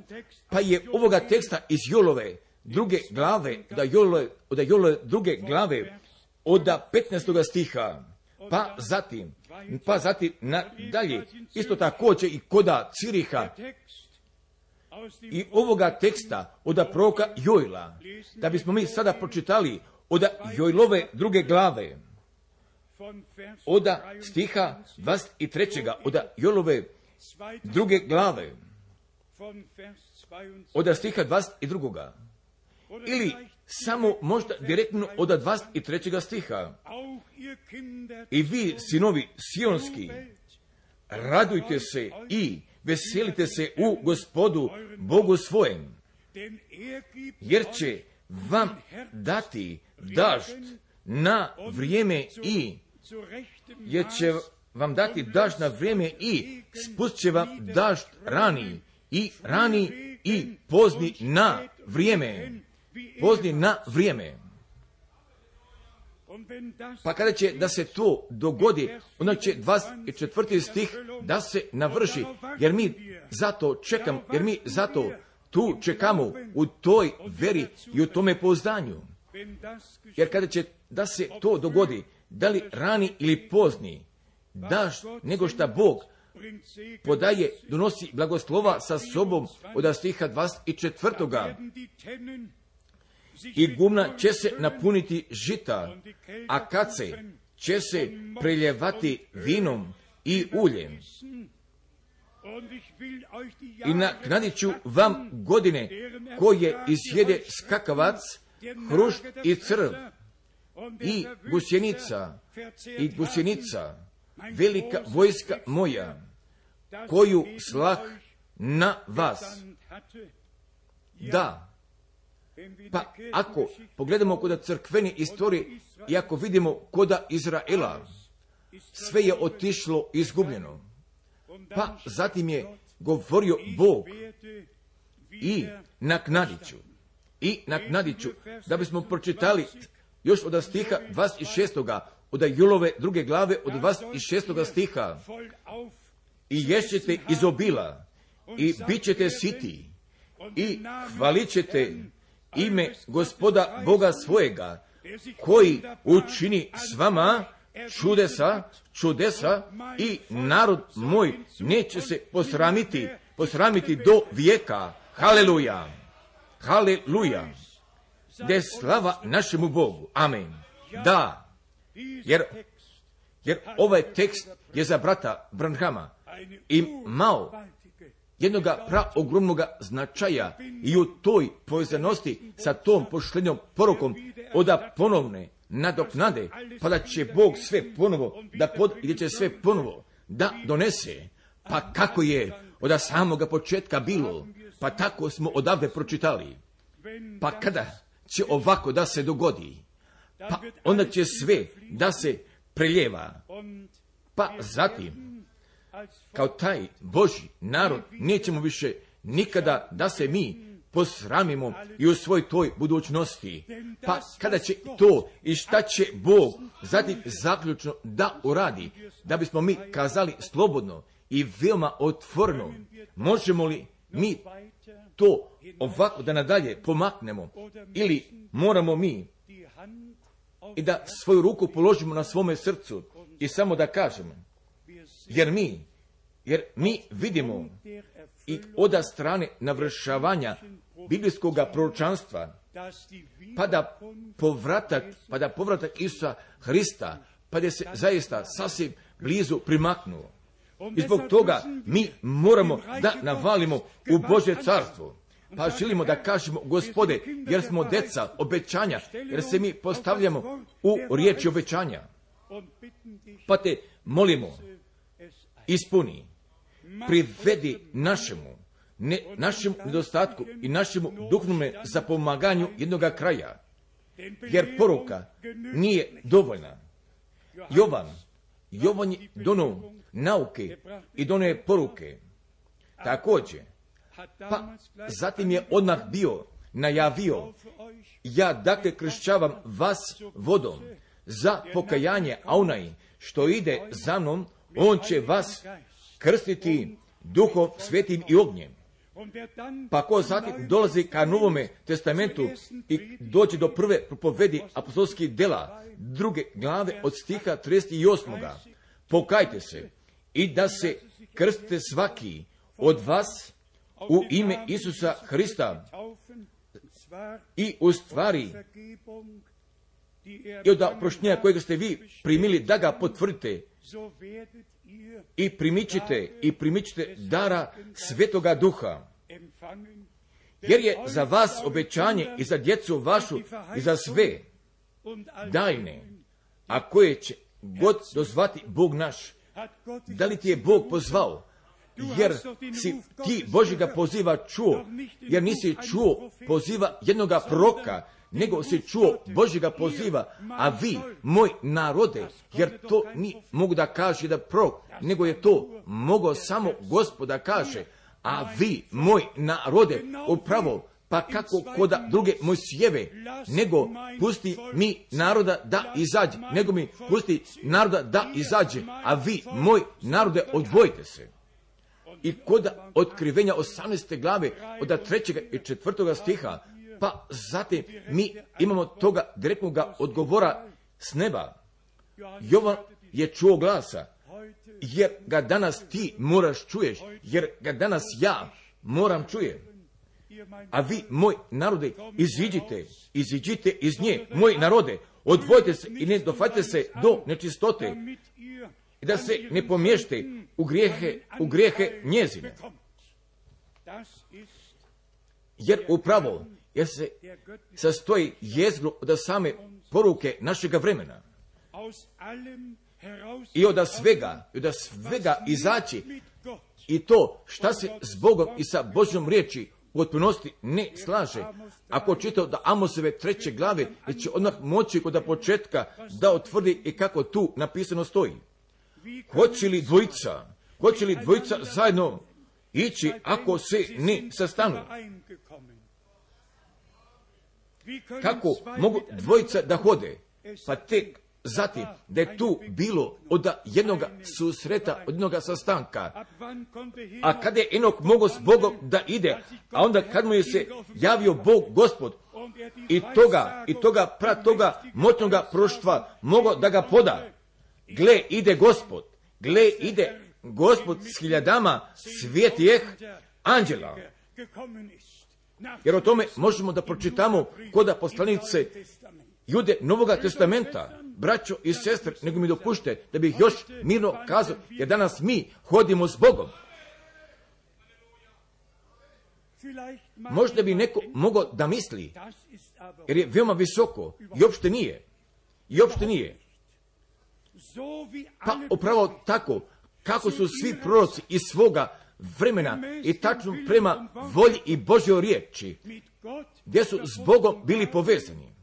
pa 0.49 0.59
je 0.59 0.81
ovoga 0.93 1.19
teksta 1.19 1.57
iz 1.69 1.79
Jolove 1.89 2.35
druge 2.63 2.99
glave, 3.11 3.57
da 3.75 3.83
Jolove, 3.83 4.27
od 4.49 4.69
Jolove 4.69 4.97
druge 5.03 5.35
glave, 5.35 5.99
od 6.45 6.67
15. 6.93 7.43
stiha, 7.49 8.03
pa 8.49 8.75
zatim, 8.79 9.35
pa 9.85 9.97
zatim 9.99 10.33
nadalje, 10.41 11.25
isto 11.53 11.75
također 11.75 12.33
i 12.33 12.39
koda 12.49 12.91
Ciriha, 12.93 13.49
i 15.21 15.45
ovoga 15.51 15.97
teksta 15.99 16.55
od 16.63 16.87
proka 16.91 17.27
Jojla, 17.37 17.97
da 18.35 18.49
bismo 18.49 18.73
mi 18.73 18.85
sada 18.85 19.13
pročitali 19.13 19.79
od 20.09 20.23
Jojlove 20.57 21.07
druge 21.13 21.41
glave, 21.43 21.97
oda 23.65 24.13
stiha 24.21 24.75
23. 24.97 25.93
oda 26.03 26.33
Jolove 26.37 26.83
druge 27.63 27.99
glave, 27.99 28.55
oda 30.73 30.95
stiha 30.95 31.23
22. 31.23 32.11
Ili 33.07 33.33
samo 33.65 34.15
možda 34.21 34.55
direktno 34.59 35.07
od 35.17 35.29
23. 35.29 36.21
stiha. 36.21 36.73
I 38.31 38.41
vi, 38.41 38.75
sinovi 38.77 39.27
sionski, 39.37 40.09
radujte 41.09 41.79
se 41.79 42.11
i 42.29 42.61
veselite 42.85 43.47
se 43.47 43.71
u 43.77 43.99
gospodu 44.03 44.69
Bogu 44.97 45.37
svojem, 45.37 45.95
jer 47.41 47.65
će 47.73 48.01
vam 48.29 48.69
dati 49.11 49.79
dažd 49.99 50.77
na 51.05 51.49
vrijeme 51.71 52.25
i, 52.43 52.77
jer 53.79 54.05
će 54.19 54.33
vam 54.73 54.95
dati 54.95 55.23
dažd 55.23 55.59
na 55.59 55.67
vrijeme 55.67 56.11
i 56.19 56.61
spust 56.85 57.17
će 57.17 57.31
vam 57.31 57.47
dažd 57.61 58.05
rani 58.25 58.79
i 59.11 59.31
rani 59.43 60.17
i 60.23 60.45
pozni 60.67 61.13
na 61.19 61.61
vrijeme. 61.85 62.51
Pozni 63.21 63.53
na 63.53 63.77
vrijeme. 63.87 64.44
Pa 67.03 67.13
kada 67.13 67.31
će 67.31 67.51
da 67.51 67.69
se 67.69 67.85
to 67.85 68.27
dogodi, 68.29 68.89
onda 69.19 69.35
će 69.35 69.55
24. 69.55 70.59
stih 70.59 70.95
da 71.21 71.41
se 71.41 71.61
navrši, 71.71 72.25
jer 72.59 72.73
mi 72.73 72.93
zato 73.29 73.75
čekam, 73.75 74.21
jer 74.33 74.43
mi 74.43 74.57
zato 74.65 75.11
tu 75.49 75.77
čekamo 75.81 76.33
u 76.53 76.65
toj 76.65 77.11
veri 77.39 77.65
i 77.93 78.01
u 78.01 78.07
tome 78.07 78.35
geschieht, 78.41 78.95
Jer 80.15 80.31
kada 80.31 80.47
će 80.47 80.63
da 80.89 81.05
se 81.05 81.29
to 81.41 81.57
dogodi, 81.57 82.03
da 82.29 82.49
li 82.49 82.61
rani 82.71 83.11
ili 83.19 83.49
pozni, 83.49 84.05
daš 84.53 85.01
nego 85.23 85.47
šta 85.47 85.67
Bog 85.67 86.03
podaje, 87.03 87.51
donosi 87.69 88.09
blagoslova 88.13 88.79
sa 88.79 88.99
sobom 88.99 89.47
od 89.75 89.95
stiha 89.95 90.29
24. 90.29 91.55
I 93.55 93.75
gumna 93.75 94.17
će 94.17 94.33
se 94.33 94.51
napuniti 94.59 95.25
žita, 95.31 95.95
a 96.47 96.69
kad 96.69 96.97
se 96.97 97.17
će 97.55 97.79
se 97.81 98.11
preljevati 98.41 99.25
vinom 99.33 99.93
i 100.25 100.45
uljem. 100.53 100.99
I 103.85 103.93
naknadit 103.93 104.55
ću 104.55 104.71
vam 104.83 105.29
godine 105.31 105.89
koje 106.39 106.85
izjede 106.87 107.41
skakavac, 107.49 108.19
hrušt 108.89 109.25
i 109.43 109.55
crv, 109.55 109.91
i 110.99 111.25
gusjenica, 111.51 112.39
i 112.99 113.09
gusjenica, 113.09 114.07
velika 114.51 115.01
vojska 115.07 115.57
moja, 115.65 116.21
koju 117.07 117.45
slah 117.71 117.99
na 118.55 118.95
vas. 119.07 119.63
Da, 121.19 121.74
pa 122.91 123.13
ako 123.33 123.67
pogledamo 123.95 124.37
kod 124.37 124.61
crkvene 124.61 125.11
istorije 125.17 125.79
i 126.07 126.17
ako 126.17 126.35
vidimo 126.35 126.73
koda 126.91 127.25
Izraela, 127.29 128.07
sve 128.93 129.21
je 129.21 129.33
otišlo 129.39 130.09
izgubljeno. 130.13 130.81
Pa 131.75 131.97
zatim 132.05 132.49
je 132.49 132.77
govorio 132.99 133.57
Bog 133.77 134.05
i 135.31 135.65
naknadit 135.99 136.67
ću. 136.67 136.75
I 137.41 137.59
naknadit 137.67 138.19
ću, 138.19 138.29
da 138.65 138.77
bismo 138.77 139.01
pročitali 139.01 139.65
još 140.23 140.43
od 140.43 140.63
stiha 140.63 140.95
26. 141.09 141.99
od 142.31 142.41
Julove 142.57 142.91
druge 142.99 143.23
glave 143.23 143.57
od 143.65 143.73
26. 143.73 144.65
stiha. 144.65 145.19
I 146.49 146.69
ješćete 146.69 147.17
iz 147.29 147.43
obila 147.43 148.05
i 148.57 148.73
bit 148.87 149.03
ćete 149.03 149.29
siti 149.29 149.85
i 150.55 150.79
hvalit 151.17 151.49
ćete 151.49 151.93
ime 152.55 152.93
gospoda 153.07 153.81
Boga 153.85 154.13
svojega, 154.13 154.83
koji 155.41 155.81
učini 156.03 156.71
s 156.75 156.97
vama 156.97 157.43
čudesa, 157.91 158.63
čudesa 158.93 159.61
i 159.97 160.19
narod 160.29 160.79
moj 160.95 161.39
neće 161.59 162.01
se 162.01 162.19
posramiti, 162.31 163.07
posramiti 163.37 163.95
do 163.95 164.21
vijeka. 164.31 164.93
Haleluja! 165.13 165.87
Haleluja! 166.59 167.45
Je 168.47 168.61
slava 168.61 169.21
našemu 169.23 169.69
Bogu. 169.69 170.07
Amen. 170.13 170.53
Da, 171.03 171.49
jer, 172.25 172.43
jer 173.43 173.59
ovaj 173.77 174.01
tekst 174.01 174.49
je 174.73 174.83
za 174.83 174.97
brata 174.97 175.49
Branhama 175.51 176.09
imao 176.69 177.65
jednoga 178.45 178.85
praogromnoga 178.87 179.77
značaja 179.79 180.57
i 180.83 180.97
u 180.97 181.05
toj 181.05 181.47
povezanosti 181.65 182.51
sa 182.57 182.73
tom 182.73 183.05
poštenjom 183.11 183.57
porukom 183.73 184.15
oda 184.53 184.93
ponovne 184.97 185.49
nadoknade, 185.69 186.49
pa 186.81 186.89
da 186.89 186.99
će 186.99 187.25
Bog 187.25 187.53
sve 187.57 187.95
ponovo, 187.95 188.43
da 188.53 188.67
pod, 188.67 188.91
i 189.03 189.07
da 189.07 189.13
će 189.13 189.29
sve 189.29 189.61
ponovo 189.61 190.03
da 190.27 190.51
donese. 190.65 191.29
Pa 191.63 191.93
kako 191.93 192.21
je 192.21 192.51
od 192.79 192.91
samoga 193.01 193.47
početka 193.47 193.99
bilo, 193.99 194.47
pa 194.79 194.89
tako 194.89 195.29
smo 195.29 195.49
odavde 195.49 195.89
pročitali. 195.89 196.57
Pa 197.41 197.59
kada 197.59 197.99
će 198.27 198.43
ovako 198.49 198.91
da 198.91 199.05
se 199.05 199.23
dogodi, 199.23 199.77
pa 200.37 200.61
onda 200.83 201.05
će 201.05 201.25
sve 201.25 201.65
da 201.91 202.11
se 202.11 202.37
preljeva. 202.73 203.41
Pa 204.35 204.49
zatim, 204.59 205.34
kao 206.33 206.47
taj 206.47 206.87
Boži 206.99 207.47
narod, 207.61 208.01
nećemo 208.11 208.61
više 208.61 208.93
nikada 209.23 209.87
da 209.91 210.09
se 210.09 210.27
mi 210.27 210.75
posramimo 210.91 211.73
i 211.99 212.07
u 212.07 212.15
svoj 212.15 212.49
toj 212.49 212.71
budućnosti. 212.77 213.63
Pa 214.01 214.19
kada 214.37 214.59
će 214.59 214.73
to 214.97 215.29
i 215.43 215.55
šta 215.55 215.81
će 215.81 216.05
Bog 216.13 216.53
zatim 216.81 217.21
zaključno 217.25 217.93
da 218.03 218.39
uradi, 218.43 218.91
da 219.23 219.37
bismo 219.37 219.61
mi 219.61 219.77
kazali 219.91 220.33
slobodno 220.39 221.03
i 221.29 221.45
veoma 221.61 221.91
otvorno, 221.99 222.73
možemo 223.15 223.65
li 223.65 223.85
mi 224.11 224.37
to 225.15 225.57
ovako 225.79 226.23
da 226.23 226.33
nadalje 226.33 226.81
pomaknemo 226.83 227.49
ili 227.93 228.25
moramo 228.51 228.95
mi 228.95 229.27
i 230.75 230.81
da 230.81 231.03
svoju 231.23 231.41
ruku 231.41 231.67
položimo 231.67 232.15
na 232.15 232.23
svome 232.23 232.55
srcu 232.55 233.03
i 233.39 233.47
samo 233.47 233.75
da 233.75 233.87
kažemo, 233.87 234.35
jer 235.27 235.51
mi, 235.51 235.85
jer 236.45 236.63
mi 236.75 237.01
vidimo 237.11 237.69
i 238.47 238.59
oda 238.77 239.03
strane 239.03 239.47
navršavanja 239.59 240.55
biblijskog 241.09 241.55
proročanstva, 241.73 242.59
pa 243.55 243.67
da 243.67 243.99
povratak, 244.37 245.03
pa 245.29 245.37
da 245.37 245.49
povratak 245.49 246.01
Isusa 246.01 246.35
Hrista, 246.59 247.23
pa 247.49 247.59
da 247.59 247.71
se 247.71 247.85
zaista 247.93 248.45
sasvim 248.45 248.93
blizu 249.19 249.59
primaknuo. 249.59 250.31
I 250.95 251.01
zbog 251.01 251.21
toga 251.29 251.63
mi 251.85 252.09
moramo 252.21 252.81
da 253.01 253.13
navalimo 253.21 253.75
u 254.11 254.19
Božje 254.29 254.55
carstvo. 254.63 255.15
Pa 255.57 255.69
želimo 255.69 256.05
da 256.05 256.23
kažemo, 256.23 256.61
gospode, 256.65 257.19
jer 257.47 257.61
smo 257.61 257.83
deca 257.83 258.29
obećanja, 258.37 258.99
jer 259.31 259.43
se 259.43 259.59
mi 259.59 259.73
postavljamo 259.73 260.65
u 260.83 261.15
riječi 261.15 261.47
obećanja. 261.47 262.01
Pa 263.47 263.57
te 263.57 263.77
molimo, 264.05 264.57
ispuni, 265.67 266.25
privedi 267.07 267.79
našemu, 267.93 268.57
ne, 268.97 269.19
našem 269.37 269.73
nedostatku 269.85 270.45
i 270.61 270.69
našemu 270.69 271.11
duhovnome 271.29 271.73
zapomaganju 271.83 272.67
jednoga 272.77 273.15
kraja. 273.15 273.61
Jer 274.41 274.77
poruka 274.77 275.25
nije 275.73 276.21
dovoljna. 276.23 276.77
Jovan, 277.69 278.07
Jovan 278.71 279.11
je 279.11 279.17
nauke 280.11 280.77
i 281.15 281.25
donio 281.25 281.47
je 281.47 281.61
poruke. 281.61 282.17
Također, 283.03 283.61
pa 284.37 284.75
zatim 285.07 285.51
je 285.51 285.65
odmah 285.69 285.99
bio 286.11 286.45
najavio, 286.73 287.53
ja 288.23 288.53
dakle 288.53 288.91
kršćavam 288.91 289.51
vas 289.65 290.21
vodom 290.35 290.79
za 291.25 291.61
pokajanje, 291.73 292.37
a 292.43 292.57
onaj 292.57 292.89
što 293.17 293.49
ide 293.49 293.81
za 293.91 294.19
mnom, 294.19 294.45
on 294.77 294.99
će 294.99 295.19
vas 295.19 295.65
krstiti 296.17 296.97
duhom 297.23 297.69
svetim 297.77 298.23
i 298.27 298.35
ognjem. 298.35 298.75
Pa 299.89 300.01
ko 300.01 300.21
zatim 300.21 300.67
dolazi 300.67 301.03
ka 301.03 301.25
novome 301.25 301.67
testamentu 301.85 302.49
i 302.89 303.17
dođe 303.19 303.57
do 303.57 303.67
prve 303.67 304.01
propovedi 304.07 304.61
apostolskih 304.73 305.35
dela, 305.35 305.83
druge 305.97 306.43
glave 306.55 307.01
od 307.03 307.13
stiha 307.23 307.57
38. 307.65 308.49
Pokajte 309.07 309.59
se 309.59 309.89
i 310.33 310.53
da 310.53 310.69
se 310.69 310.97
krstite 311.33 311.79
svaki 311.79 312.43
od 312.77 313.01
vas 313.05 313.53
u 314.09 314.23
ime 314.29 314.65
Isusa 314.67 315.13
Hrista 315.23 315.85
i 317.57 317.75
u 317.79 317.91
stvari 317.91 318.53
i 320.63 320.69
od 320.69 320.81
oproštenja 320.81 321.41
kojega 321.41 321.59
ste 321.59 321.75
vi 321.75 322.09
primili 322.23 322.59
da 322.59 322.77
ga 322.77 322.91
potvrdite 322.91 323.61
i 325.37 325.49
primičite 325.49 326.39
i 326.41 326.51
primičite 326.51 327.15
dara 327.17 327.73
Svetoga 327.93 328.55
Duha. 328.55 329.07
Jer 330.61 330.79
je 330.79 330.97
za 331.05 331.23
vas 331.23 331.61
obećanje 331.65 332.27
i 332.37 332.43
za 332.43 332.57
djecu 332.57 332.97
vašu 332.97 333.39
i 333.77 333.81
za 333.81 333.97
sve 333.97 334.41
dajne, 335.51 336.01
a 336.67 336.89
koje 336.89 337.21
će 337.21 337.35
god 337.61 337.97
dozvati 338.13 338.63
Bog 338.67 338.95
naš. 338.95 339.33
Da 340.07 340.25
li 340.25 340.37
ti 340.37 340.49
je 340.49 340.55
Bog 340.55 340.87
pozvao? 340.89 341.45
jer 342.17 342.33
si 342.81 342.95
ti 343.25 343.45
Božjega 343.47 343.87
poziva 343.87 344.37
čuo, 344.47 344.85
jer 345.21 345.43
nisi 345.43 345.75
čuo 345.91 346.29
poziva 346.47 346.99
jednoga 347.01 347.39
proka, 347.39 348.07
nego 348.35 348.63
si 348.63 348.81
čuo 348.81 349.17
Božjega 349.25 349.71
poziva, 349.71 350.25
a 350.57 350.69
vi, 350.81 350.99
moj 351.23 351.49
narode, 351.61 352.27
jer 352.53 352.77
to 352.89 353.03
ni 353.15 353.35
mogu 353.51 353.75
da 353.75 353.85
kaže 353.85 354.27
da 354.27 354.37
prok, 354.37 354.73
nego 355.01 355.25
je 355.25 355.41
to 355.41 355.67
mogao 355.85 356.35
samo 356.35 356.71
gospoda 356.81 357.39
kaže, 357.39 357.85
a 358.23 358.47
vi, 358.57 358.85
moj 358.91 359.23
narode, 359.35 360.03
upravo, 360.27 360.85
pa 361.09 361.21
kako 361.21 361.61
koda 361.75 362.07
druge 362.11 362.33
sjeve, 362.55 363.07
nego 363.47 363.89
pusti 364.19 364.57
mi 364.73 365.05
naroda 365.11 365.61
da 365.63 365.93
izađe, 365.95 366.37
nego 366.53 366.71
mi 366.71 366.87
pusti 367.09 367.43
naroda 367.63 368.03
da 368.03 368.25
izađe, 368.35 368.81
a 369.03 369.13
vi, 369.13 369.43
moj 369.53 369.81
narode, 370.01 370.43
odvojite 370.53 371.03
se. 371.03 371.29
I 372.23 372.33
kod 372.45 372.67
otkrivenja 372.95 373.53
18. 373.53 374.21
glave 374.21 374.51
od 374.81 375.03
trećega 375.03 375.39
i 375.51 375.59
četvrtoga 375.59 376.15
stiha, 376.15 376.59
pa 376.99 377.27
zatim 377.51 377.83
mi 378.09 378.35
imamo 378.59 378.85
toga 378.85 379.33
direktnog 379.35 379.77
odgovora 379.99 380.65
s 380.99 381.13
neba. 381.13 381.53
Jovan 382.41 382.77
je 383.11 383.27
čuo 383.27 383.57
glasa, 383.57 384.05
jer 384.81 385.11
ga 385.27 385.41
danas 385.41 385.83
ti 385.89 386.13
moraš 386.17 386.65
čuješ, 386.65 386.99
jer 387.23 387.47
ga 387.59 387.71
danas 387.71 388.03
ja 388.19 388.51
moram 388.81 389.25
čujem. 389.31 389.57
A 390.71 390.81
vi, 390.81 391.03
moj 391.09 391.35
narode, 391.51 391.91
iziđite, 392.17 392.85
iziđite 393.13 393.69
iz 393.81 393.99
nje, 393.99 394.27
moj 394.33 394.57
narode, 394.57 394.97
odvojite 395.23 395.73
se 395.73 395.87
i 395.99 396.05
ne 396.05 396.19
dofajte 396.19 396.63
se 396.63 396.85
do 397.01 397.23
nečistote 397.25 397.95
da 399.01 399.17
se 399.17 399.39
ne 399.51 399.67
pomješte 399.67 400.25
u 400.57 400.63
grijehe, 400.63 401.19
u 401.39 401.47
grijehe 401.47 402.01
njezine. 402.03 402.55
Jer 405.57 405.85
upravo, 405.87 406.45
jer 406.75 406.87
se 406.87 407.09
sastoji 407.75 408.33
jezgro 408.41 408.91
od 409.01 409.17
same 409.25 409.53
poruke 409.91 410.37
našega 410.41 410.77
vremena. 410.77 411.21
I 413.53 413.65
od 413.65 413.87
svega, 413.87 414.49
i 414.53 414.57
od 414.57 414.75
svega 414.75 415.43
izaći 415.47 416.21
i 416.87 416.99
to 416.99 417.43
šta 417.45 417.73
se 417.73 417.89
s 418.01 418.15
Bogom 418.21 418.47
i 418.57 418.63
sa 418.63 418.83
Božjom 418.83 419.29
riječi 419.29 419.69
u 419.93 419.97
potpunosti 419.97 420.53
ne 420.61 420.91
slaže. 420.95 421.45
Ako 421.89 422.15
čitao 422.15 422.45
da 422.45 422.61
Amosove 422.63 423.17
treće 423.17 423.51
glave, 423.51 423.85
da 424.07 424.13
će 424.13 424.29
odmah 424.33 424.53
moći 424.61 425.01
kod 425.01 425.23
početka 425.25 425.85
da 426.19 426.31
otvrdi 426.31 426.81
i 426.83 426.97
kako 426.97 427.23
tu 427.23 427.53
napisano 427.55 428.03
stoji. 428.03 428.31
Hoće 429.33 429.69
li 429.69 429.81
dvojica, 429.81 430.45
hoće 430.81 431.05
li 431.05 431.15
dvojica 431.15 431.57
zajedno 431.61 432.19
ići 432.73 433.11
ako 433.23 433.57
se 433.57 433.85
ne 433.97 434.29
sastanu? 434.31 434.79
Kako 438.21 438.55
mogu 438.77 439.01
dvojica 439.11 439.61
da 439.61 439.75
hode? 439.75 440.17
Pa 440.65 440.75
tek 440.75 441.19
zatim 441.45 441.85
da 442.07 442.21
je 442.21 442.37
tu 442.37 442.59
bilo 442.69 443.17
od 443.29 443.47
jednog 443.65 443.99
susreta, 444.37 445.03
od 445.07 445.13
jednog 445.13 445.33
sastanka. 445.41 446.25
A 447.23 447.39
kada 447.39 447.59
je 447.59 447.67
Enok 447.71 447.99
mogao 447.99 448.29
s 448.29 448.39
Bogom 448.39 448.77
da 448.81 449.01
ide, 449.07 449.37
a 449.71 449.85
onda 449.85 450.01
kad 450.01 450.25
mu 450.25 450.33
je 450.33 450.43
se 450.43 450.67
javio 450.95 451.33
Bog 451.33 451.63
gospod 451.69 452.15
i 452.89 453.01
toga, 453.15 453.63
i 453.67 453.73
toga, 453.73 454.17
pra 454.19 454.35
toga 454.35 454.81
moćnoga 454.93 455.49
proštva 455.51 456.09
mogao 456.21 456.55
da 456.55 456.69
ga 456.69 456.81
poda. 456.81 457.27
Gle, 457.87 458.21
ide 458.29 458.55
gospod, 458.55 459.03
gle, 459.39 459.69
ide 459.69 460.21
gospod 460.43 460.97
s 461.01 461.19
hiljadama 461.19 461.81
svijetijeh 461.95 462.81
anđela. 463.43 463.97
Jer 465.83 465.95
o 465.95 466.01
tome 466.01 466.27
možemo 466.35 466.71
da 466.71 466.81
pročitamo 466.81 467.45
koda 467.73 467.95
poslanice 467.95 468.65
Jude 469.47 469.77
Novoga 469.81 470.15
testamenta, 470.15 470.99
braćo 471.17 471.55
i 471.63 471.73
sestre, 471.73 472.13
nego 472.21 472.39
mi 472.39 472.47
dopušte 472.47 472.95
da 473.13 473.19
bih 473.19 473.35
još 473.39 473.53
mirno 473.83 474.15
kazao, 474.27 474.55
jer 474.69 474.87
danas 474.87 475.19
mi 475.19 475.49
hodimo 475.63 476.07
s 476.07 476.17
Bogom. 476.17 476.49
Možda 480.15 480.63
bi 480.63 480.75
neko 480.75 481.01
mogao 481.13 481.43
da 481.53 481.67
misli, 481.67 482.13
jer 483.07 483.17
je 483.17 483.25
veoma 483.25 483.53
visoko, 483.53 484.17
i 484.35 484.43
uopšte 484.43 484.69
nije. 484.69 485.05
I 485.69 485.81
uopšte 485.81 486.05
nije. 486.05 486.37
Pa 488.45 488.57
upravo 488.69 489.21
tako, 489.25 489.61
kako 490.03 490.31
su 490.31 490.47
svi 490.47 490.75
proroci 490.83 491.21
iz 491.29 491.41
svoga 491.51 492.04
vremena 492.19 492.79
i 493.03 493.13
tačno 493.13 493.55
prema 493.67 494.07
volji 494.13 494.59
i 494.65 494.77
Božjoj 494.77 495.21
riječi, 495.21 495.77
gdje 496.65 496.83
su 496.83 496.99
s 497.03 497.25
Bogom 497.25 497.61
bili 497.65 497.91
povezani. 497.91 498.53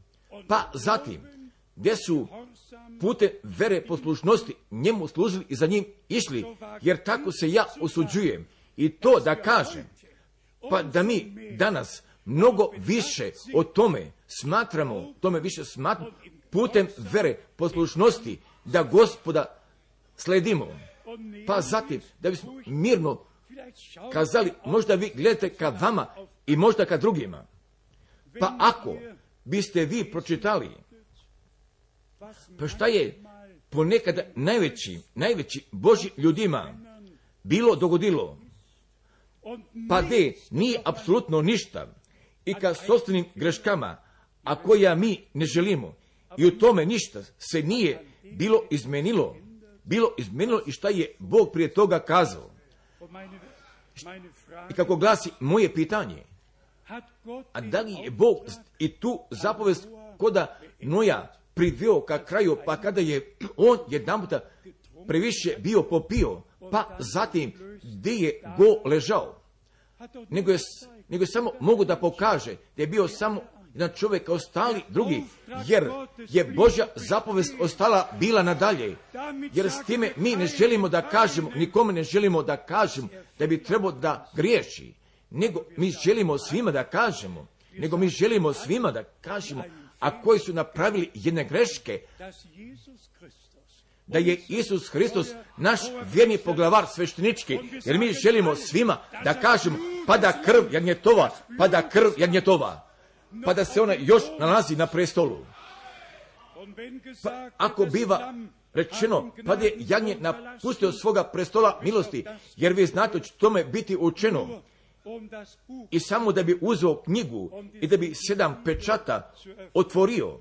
Pa 0.47 0.71
zatim, 0.73 1.21
gdje 1.75 1.95
su 1.95 2.27
putem 3.01 3.29
vere 3.43 3.81
poslušnosti 3.81 4.53
njemu 4.71 5.07
služili 5.07 5.45
i 5.49 5.55
za 5.55 5.67
njim 5.67 5.85
išli, 6.09 6.45
jer 6.81 7.03
tako 7.03 7.31
se 7.31 7.49
ja 7.49 7.65
osuđujem. 7.79 8.47
I 8.77 8.89
to 8.89 9.19
da 9.19 9.41
kažem, 9.41 9.89
pa 10.69 10.83
da 10.83 11.03
mi 11.03 11.33
danas 11.57 12.03
mnogo 12.25 12.71
više 12.77 13.31
o 13.53 13.63
tome 13.63 14.11
smatramo, 14.27 15.13
tome 15.19 15.39
više 15.39 15.65
smatramo, 15.65 16.11
putem 16.49 16.87
vere 16.97 17.37
poslušnosti, 17.55 18.39
da 18.65 18.83
gospoda 18.83 19.45
sledimo. 20.15 20.67
Pa 21.47 21.61
zatim, 21.61 22.01
da 22.19 22.29
bismo 22.29 22.61
mirno 22.65 23.21
kazali, 24.13 24.51
možda 24.65 24.95
vi 24.95 25.11
gledate 25.15 25.49
ka 25.49 25.69
vama 25.69 26.07
i 26.47 26.55
možda 26.55 26.85
ka 26.85 26.97
drugima. 26.97 27.45
Pa 28.39 28.55
ako 28.59 28.97
biste 29.45 29.85
vi 29.85 30.11
pročitali, 30.11 30.69
pa 32.59 32.67
šta 32.67 32.87
je 32.87 33.23
ponekad 33.69 34.19
najveći, 34.35 34.99
najveći 35.15 35.65
Boži 35.71 36.09
ljudima 36.17 36.73
bilo 37.43 37.75
dogodilo, 37.75 38.37
pa 39.89 40.01
de 40.01 40.33
nije 40.51 40.79
apsolutno 40.85 41.41
ništa 41.41 41.93
i 42.45 42.53
ka 42.53 42.73
sobstvenim 42.73 43.25
greškama, 43.35 43.97
a 44.43 44.55
koja 44.55 44.95
mi 44.95 45.23
ne 45.33 45.45
želimo, 45.45 45.95
i 46.37 46.45
u 46.45 46.57
tome 46.57 46.85
ništa 46.85 47.23
se 47.37 47.61
nije 47.61 48.05
bilo 48.23 48.63
izmenilo, 48.71 49.35
bilo 49.83 50.15
izmenilo 50.17 50.61
i 50.67 50.71
šta 50.71 50.89
je 50.89 51.15
Bog 51.19 51.49
prije 51.53 51.73
toga 51.73 51.99
kazao. 51.99 52.52
I 54.69 54.73
kako 54.73 54.95
glasi 54.95 55.29
moje 55.39 55.73
pitanje, 55.73 56.23
a 57.53 57.61
da 57.61 57.81
li 57.81 57.93
je 57.93 58.11
Bog 58.11 58.37
i 58.79 58.99
tu 58.99 59.19
zapovest 59.31 59.87
koda 60.17 60.59
Noja 60.81 61.35
priveo 61.53 62.01
ka 62.01 62.25
kraju, 62.25 62.57
pa 62.65 62.77
kada 62.77 63.01
je 63.01 63.35
on 63.57 63.77
jedan 63.89 64.21
puta 64.21 64.39
previše 65.07 65.55
bio 65.59 65.83
popio, 65.83 66.41
pa 66.71 66.97
zatim 66.99 67.53
gdje 67.83 68.11
je 68.11 68.41
go 68.57 68.89
ležao, 68.89 69.41
nego 70.29 70.51
je, 70.51 70.57
nego 71.07 71.23
je 71.23 71.27
samo 71.27 71.51
mogu 71.59 71.85
da 71.85 71.95
pokaže 71.95 72.55
da 72.75 72.83
je 72.83 72.87
bio 72.87 73.07
samo 73.07 73.41
jedan 73.73 73.89
čovjek 73.95 74.29
ostali 74.29 74.81
drugi, 74.89 75.23
jer 75.65 75.89
je 76.29 76.43
Božja 76.43 76.87
zapovest 76.95 77.53
ostala 77.59 78.09
bila 78.19 78.43
nadalje. 78.43 78.95
Jer 79.53 79.71
s 79.71 79.85
time 79.85 80.11
mi 80.15 80.35
ne 80.35 80.47
želimo 80.47 80.89
da 80.89 81.01
kažemo, 81.01 81.49
nikome 81.55 81.93
ne 81.93 82.03
želimo 82.03 82.43
da 82.43 82.57
kažemo 82.57 83.07
da 83.39 83.47
bi 83.47 83.63
trebao 83.63 83.91
da 83.91 84.31
griješi, 84.35 84.93
nego 85.29 85.63
mi 85.77 85.91
želimo 86.05 86.37
svima 86.37 86.71
da 86.71 86.83
kažemo, 86.83 87.47
nego 87.77 87.97
mi 87.97 88.09
želimo 88.09 88.53
svima 88.53 88.91
da 88.91 89.03
kažemo, 89.03 89.63
a 89.99 90.21
koji 90.21 90.39
su 90.39 90.53
napravili 90.53 91.11
jedne 91.13 91.43
greške, 91.43 92.01
da 94.07 94.19
je 94.19 94.41
Isus 94.47 94.89
Hristos 94.89 95.27
naš 95.57 95.79
vjerni 96.13 96.37
poglavar 96.37 96.85
sveštenički, 96.87 97.59
jer 97.85 97.97
mi 97.97 98.13
želimo 98.13 98.55
svima 98.55 98.97
da 99.23 99.33
kažemo, 99.33 99.77
pa 100.07 100.17
da 100.17 100.41
krv 100.45 100.73
jagnjetova, 100.73 101.29
pa 101.57 101.67
da 101.67 101.89
krv 101.89 102.09
jagnjetova 102.17 102.92
pa 103.45 103.53
da 103.53 103.65
se 103.65 103.81
ona 103.81 103.93
još 103.93 104.23
nalazi 104.39 104.75
na 104.75 104.87
prestolu. 104.87 105.45
Pa 107.23 107.49
ako 107.57 107.85
biva 107.85 108.33
rečeno, 108.73 109.31
pa 109.45 109.53
je 109.53 109.75
jagnje 109.79 110.17
napustio 110.19 110.91
svoga 110.91 111.23
prestola 111.23 111.79
milosti, 111.83 112.25
jer 112.55 112.73
vi 112.73 112.85
znate 112.85 113.19
će 113.19 113.33
tome 113.33 113.63
biti 113.63 113.97
učeno. 113.99 114.61
I 115.91 115.99
samo 115.99 116.31
da 116.31 116.43
bi 116.43 116.57
uzeo 116.61 117.01
knjigu 117.01 117.63
i 117.81 117.87
da 117.87 117.97
bi 117.97 118.13
sedam 118.15 118.61
pečata 118.65 119.33
otvorio. 119.73 120.39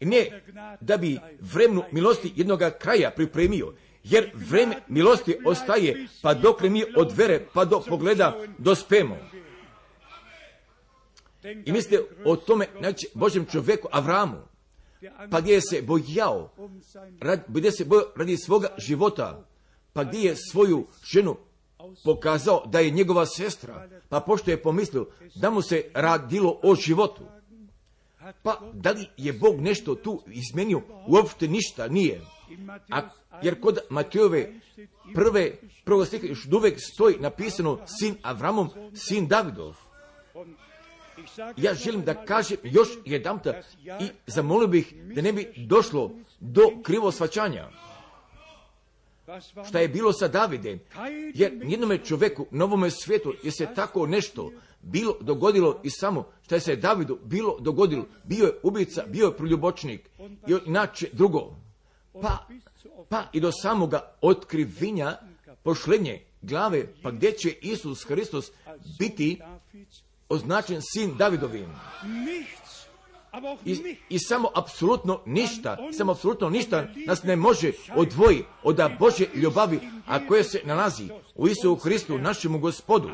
Ne 0.00 0.42
da 0.80 0.96
bi 0.96 1.18
vremenu 1.40 1.82
milosti 1.92 2.32
jednoga 2.36 2.70
kraja 2.70 3.10
pripremio, 3.10 3.72
jer 4.04 4.30
vreme 4.34 4.76
milosti 4.88 5.38
ostaje 5.46 6.06
pa 6.22 6.34
dok 6.34 6.60
mi 6.60 6.84
od 6.96 7.12
vere 7.16 7.46
pa 7.54 7.64
do 7.64 7.80
pogleda 7.88 8.36
dospemo. 8.58 9.16
I 11.64 11.72
mislite 11.72 12.02
o 12.24 12.36
tome, 12.36 12.66
znači, 12.78 13.08
Božem 13.14 13.46
čovjeku 13.46 13.88
Avramu, 13.92 14.38
pa 15.30 15.40
gdje 15.40 15.52
je 15.52 15.60
se 15.60 15.82
bojao, 15.82 16.50
rad, 17.20 17.40
gdje 17.48 17.72
se 17.72 17.84
bojao 17.84 18.06
radi 18.16 18.36
svoga 18.36 18.68
života, 18.78 19.44
pa 19.92 20.04
gdje 20.04 20.18
je 20.18 20.36
svoju 20.52 20.86
ženu 21.12 21.36
pokazao 22.04 22.62
da 22.66 22.80
je 22.80 22.90
njegova 22.90 23.26
sestra, 23.26 23.88
pa 24.08 24.20
pošto 24.20 24.50
je 24.50 24.62
pomislio 24.62 25.06
da 25.34 25.50
mu 25.50 25.62
se 25.62 25.84
radilo 25.94 26.60
o 26.62 26.74
životu. 26.74 27.22
Pa 28.42 28.60
da 28.72 28.90
li 28.90 29.06
je 29.16 29.32
Bog 29.32 29.60
nešto 29.60 29.94
tu 29.94 30.22
izmenio? 30.26 30.82
Uopšte 31.08 31.48
ništa 31.48 31.88
nije. 31.88 32.20
A, 32.90 33.08
jer 33.42 33.60
kod 33.60 33.78
Matejove 33.90 34.52
prve, 35.14 35.52
prvog 35.84 36.06
stiha 36.06 36.26
još 36.26 36.46
uvijek 36.52 36.80
stoji 36.80 37.16
napisano 37.20 37.78
sin 37.98 38.16
Avramom, 38.22 38.70
sin 38.94 39.28
Davidov. 39.28 39.87
Ja 41.56 41.74
želim 41.74 42.04
da 42.04 42.24
kažem 42.24 42.56
još 42.62 42.88
jedan 43.04 43.40
i 44.00 44.08
zamolio 44.26 44.68
bih 44.68 44.94
da 45.14 45.22
ne 45.22 45.32
bi 45.32 45.52
došlo 45.56 46.10
do 46.40 46.62
krivo 46.82 47.12
svačanja. 47.12 47.68
Šta 49.68 49.78
je 49.78 49.88
bilo 49.88 50.12
sa 50.12 50.28
Davidem? 50.28 50.80
Jer 51.34 51.52
jednome 51.64 51.98
čovjeku, 52.04 52.46
novome 52.50 52.90
svijetu, 52.90 53.34
je 53.42 53.50
se 53.50 53.66
tako 53.74 54.06
nešto 54.06 54.52
bilo 54.82 55.16
dogodilo 55.20 55.80
i 55.82 55.90
samo 55.90 56.26
šta 56.42 56.54
je 56.54 56.60
se 56.60 56.76
Davidu 56.76 57.18
bilo 57.24 57.58
dogodilo. 57.60 58.06
Bio 58.24 58.44
je 58.44 58.58
ubica, 58.62 59.04
bio 59.06 59.26
je 59.26 59.36
proljubočnik 59.36 60.10
i 60.48 60.54
inače 60.66 61.08
drugo. 61.12 61.56
Pa, 62.22 62.46
pa 63.08 63.24
i 63.32 63.40
do 63.40 63.50
samoga 63.62 64.16
otkrivinja 64.20 65.16
pošlenje 65.62 66.22
glave, 66.42 66.86
pa 67.02 67.10
gdje 67.10 67.32
će 67.32 67.50
Isus 67.60 68.04
Hristos 68.04 68.50
biti 68.98 69.40
označen 70.28 70.80
sin 70.94 71.16
Davidovim. 71.16 71.68
I, 73.64 73.96
I 74.08 74.18
samo 74.18 74.50
apsolutno 74.54 75.20
ništa, 75.26 75.76
samo 75.96 76.12
apsolutno 76.12 76.50
ništa 76.50 76.86
nas 77.06 77.22
ne 77.22 77.36
može 77.36 77.72
odvoji 77.94 78.44
od 78.62 78.80
Bože 78.98 79.26
ljubavi, 79.34 79.80
a 80.06 80.26
koje 80.26 80.44
se 80.44 80.60
nalazi 80.64 81.08
u 81.34 81.48
Isu 81.48 81.76
Hristu, 81.76 82.18
našemu 82.18 82.58
gospodu. 82.58 83.10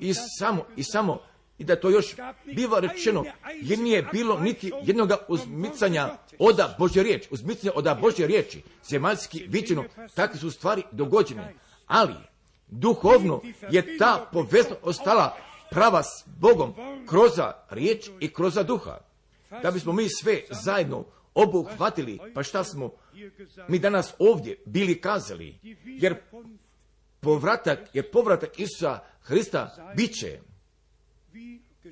I 0.00 0.14
samo, 0.38 0.64
i 0.76 0.82
samo, 0.84 1.20
i 1.58 1.64
da 1.64 1.76
to 1.76 1.90
još 1.90 2.14
biva 2.44 2.80
rečeno, 2.80 3.24
jer 3.62 3.78
nije 3.78 4.08
bilo 4.12 4.40
niti 4.40 4.72
jednoga 4.82 5.16
uzmicanja 5.28 6.08
oda 6.38 6.76
Bože 6.78 7.02
riječ, 7.02 7.26
uzmicanja 7.30 7.72
oda 7.74 7.94
Bože 7.94 8.26
riječi, 8.26 8.62
zemaljski 8.88 9.46
viđeno, 9.48 9.84
takve 10.14 10.40
su 10.40 10.50
stvari 10.50 10.82
dogođene. 10.92 11.54
Ali, 11.86 12.14
duhovno 12.68 13.40
je 13.70 13.98
ta 13.98 14.28
poveznost 14.32 14.80
ostala 14.82 15.36
prava 15.70 16.02
s 16.02 16.24
Bogom 16.26 16.74
kroz 17.08 17.32
riječ 17.70 18.10
i 18.20 18.32
kroz 18.32 18.54
duha. 18.66 18.98
Da 19.62 19.70
bismo 19.70 19.92
mi 19.92 20.08
sve 20.08 20.42
zajedno 20.50 21.04
obuhvatili, 21.34 22.18
pa 22.34 22.42
šta 22.42 22.64
smo 22.64 22.90
mi 23.68 23.78
danas 23.78 24.14
ovdje 24.18 24.58
bili 24.66 25.00
kazali, 25.00 25.58
jer 25.84 26.16
povratak, 27.20 27.78
jer 27.92 28.10
povratak 28.10 28.58
Isusa 28.58 28.98
Hrista 29.20 29.92
bit 29.96 30.18
će 30.18 30.40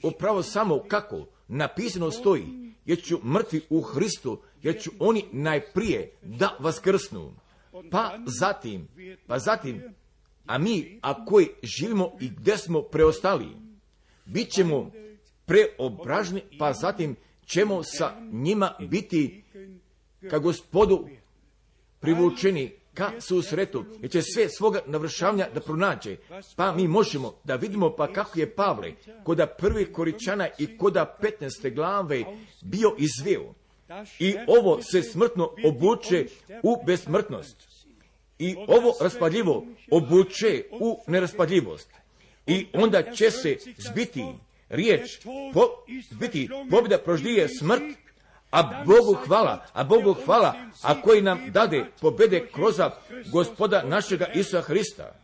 upravo 0.03 0.43
samo 0.43 0.85
kako 0.89 1.27
napisano 1.49 2.11
stoji, 2.11 2.75
jer 2.85 3.03
ću 3.03 3.19
mrtvi 3.25 3.61
u 3.71 3.83
Hristu, 3.83 4.43
jer 4.63 4.83
ću 4.83 4.91
oni 4.99 5.25
najprije 5.33 6.13
da 6.23 6.57
vaskrsnu. 6.61 7.35
Pa 7.91 8.19
zatim, 8.27 8.89
pa 9.27 9.39
zatim, 9.39 9.83
a 10.47 10.59
mi, 10.59 10.99
a 11.03 11.25
koji 11.25 11.49
živimo 11.63 12.13
i 12.21 12.29
gdje 12.29 12.59
smo 12.59 12.83
preostali, 12.83 13.66
bit 14.27 14.51
ćemo 14.51 14.91
preobražni, 15.47 16.43
pa 16.59 16.73
zatim 16.73 17.17
ćemo 17.47 17.83
sa 17.83 18.13
njima 18.33 18.75
biti 18.81 19.43
ka 20.31 20.39
gospodu 20.39 21.09
privučeni 22.01 22.73
ka 22.95 23.13
susretu, 23.21 23.85
jer 24.01 24.11
će 24.11 24.23
sve 24.23 24.49
svoga 24.49 24.81
navršavanja 24.87 25.49
da 25.55 25.61
pronađe. 25.61 26.17
Pa 26.57 26.73
mi 26.73 26.89
možemo 26.89 27.35
da 27.45 27.57
vidimo 27.57 27.97
pa 27.97 28.13
kako 28.13 28.41
je 28.41 28.55
Pavle 28.55 28.93
koda 29.25 29.47
prvi 29.47 29.93
koričana 29.93 30.49
i 30.59 30.79
koda 30.79 31.17
15. 31.41 31.75
glave 31.75 32.25
bio 32.63 32.97
izveo. 32.99 33.55
I 34.19 34.35
ovo 34.47 34.83
se 34.83 35.03
smrtno 35.03 35.51
obuče 35.65 36.27
u 36.63 36.77
besmrtnost. 36.87 37.57
I 38.39 38.57
ovo 38.69 38.95
raspadljivo 39.01 39.67
obuče 39.91 40.65
u 40.81 40.99
neraspadljivost. 41.07 41.91
I 42.47 42.67
onda 42.73 43.13
će 43.13 43.31
se 43.31 43.57
zbiti 43.77 44.25
riječ, 44.69 45.19
po, 45.55 45.61
zbiti 46.11 46.49
pobjeda 46.71 46.99
proždije 46.99 47.49
smrt, 47.49 47.83
a 48.51 48.85
Bogu 48.87 49.15
hvala, 49.27 49.67
a 49.73 49.85
Bogu 49.85 50.17
hvala, 50.25 50.55
a 50.83 51.03
koji 51.03 51.23
nam 51.23 51.51
dade 51.51 51.87
pobjede 52.01 52.47
kroz 52.53 52.75
gospoda 53.33 53.83
našega 53.83 54.27
Isusa 54.35 54.61
Hrista. 54.61 55.15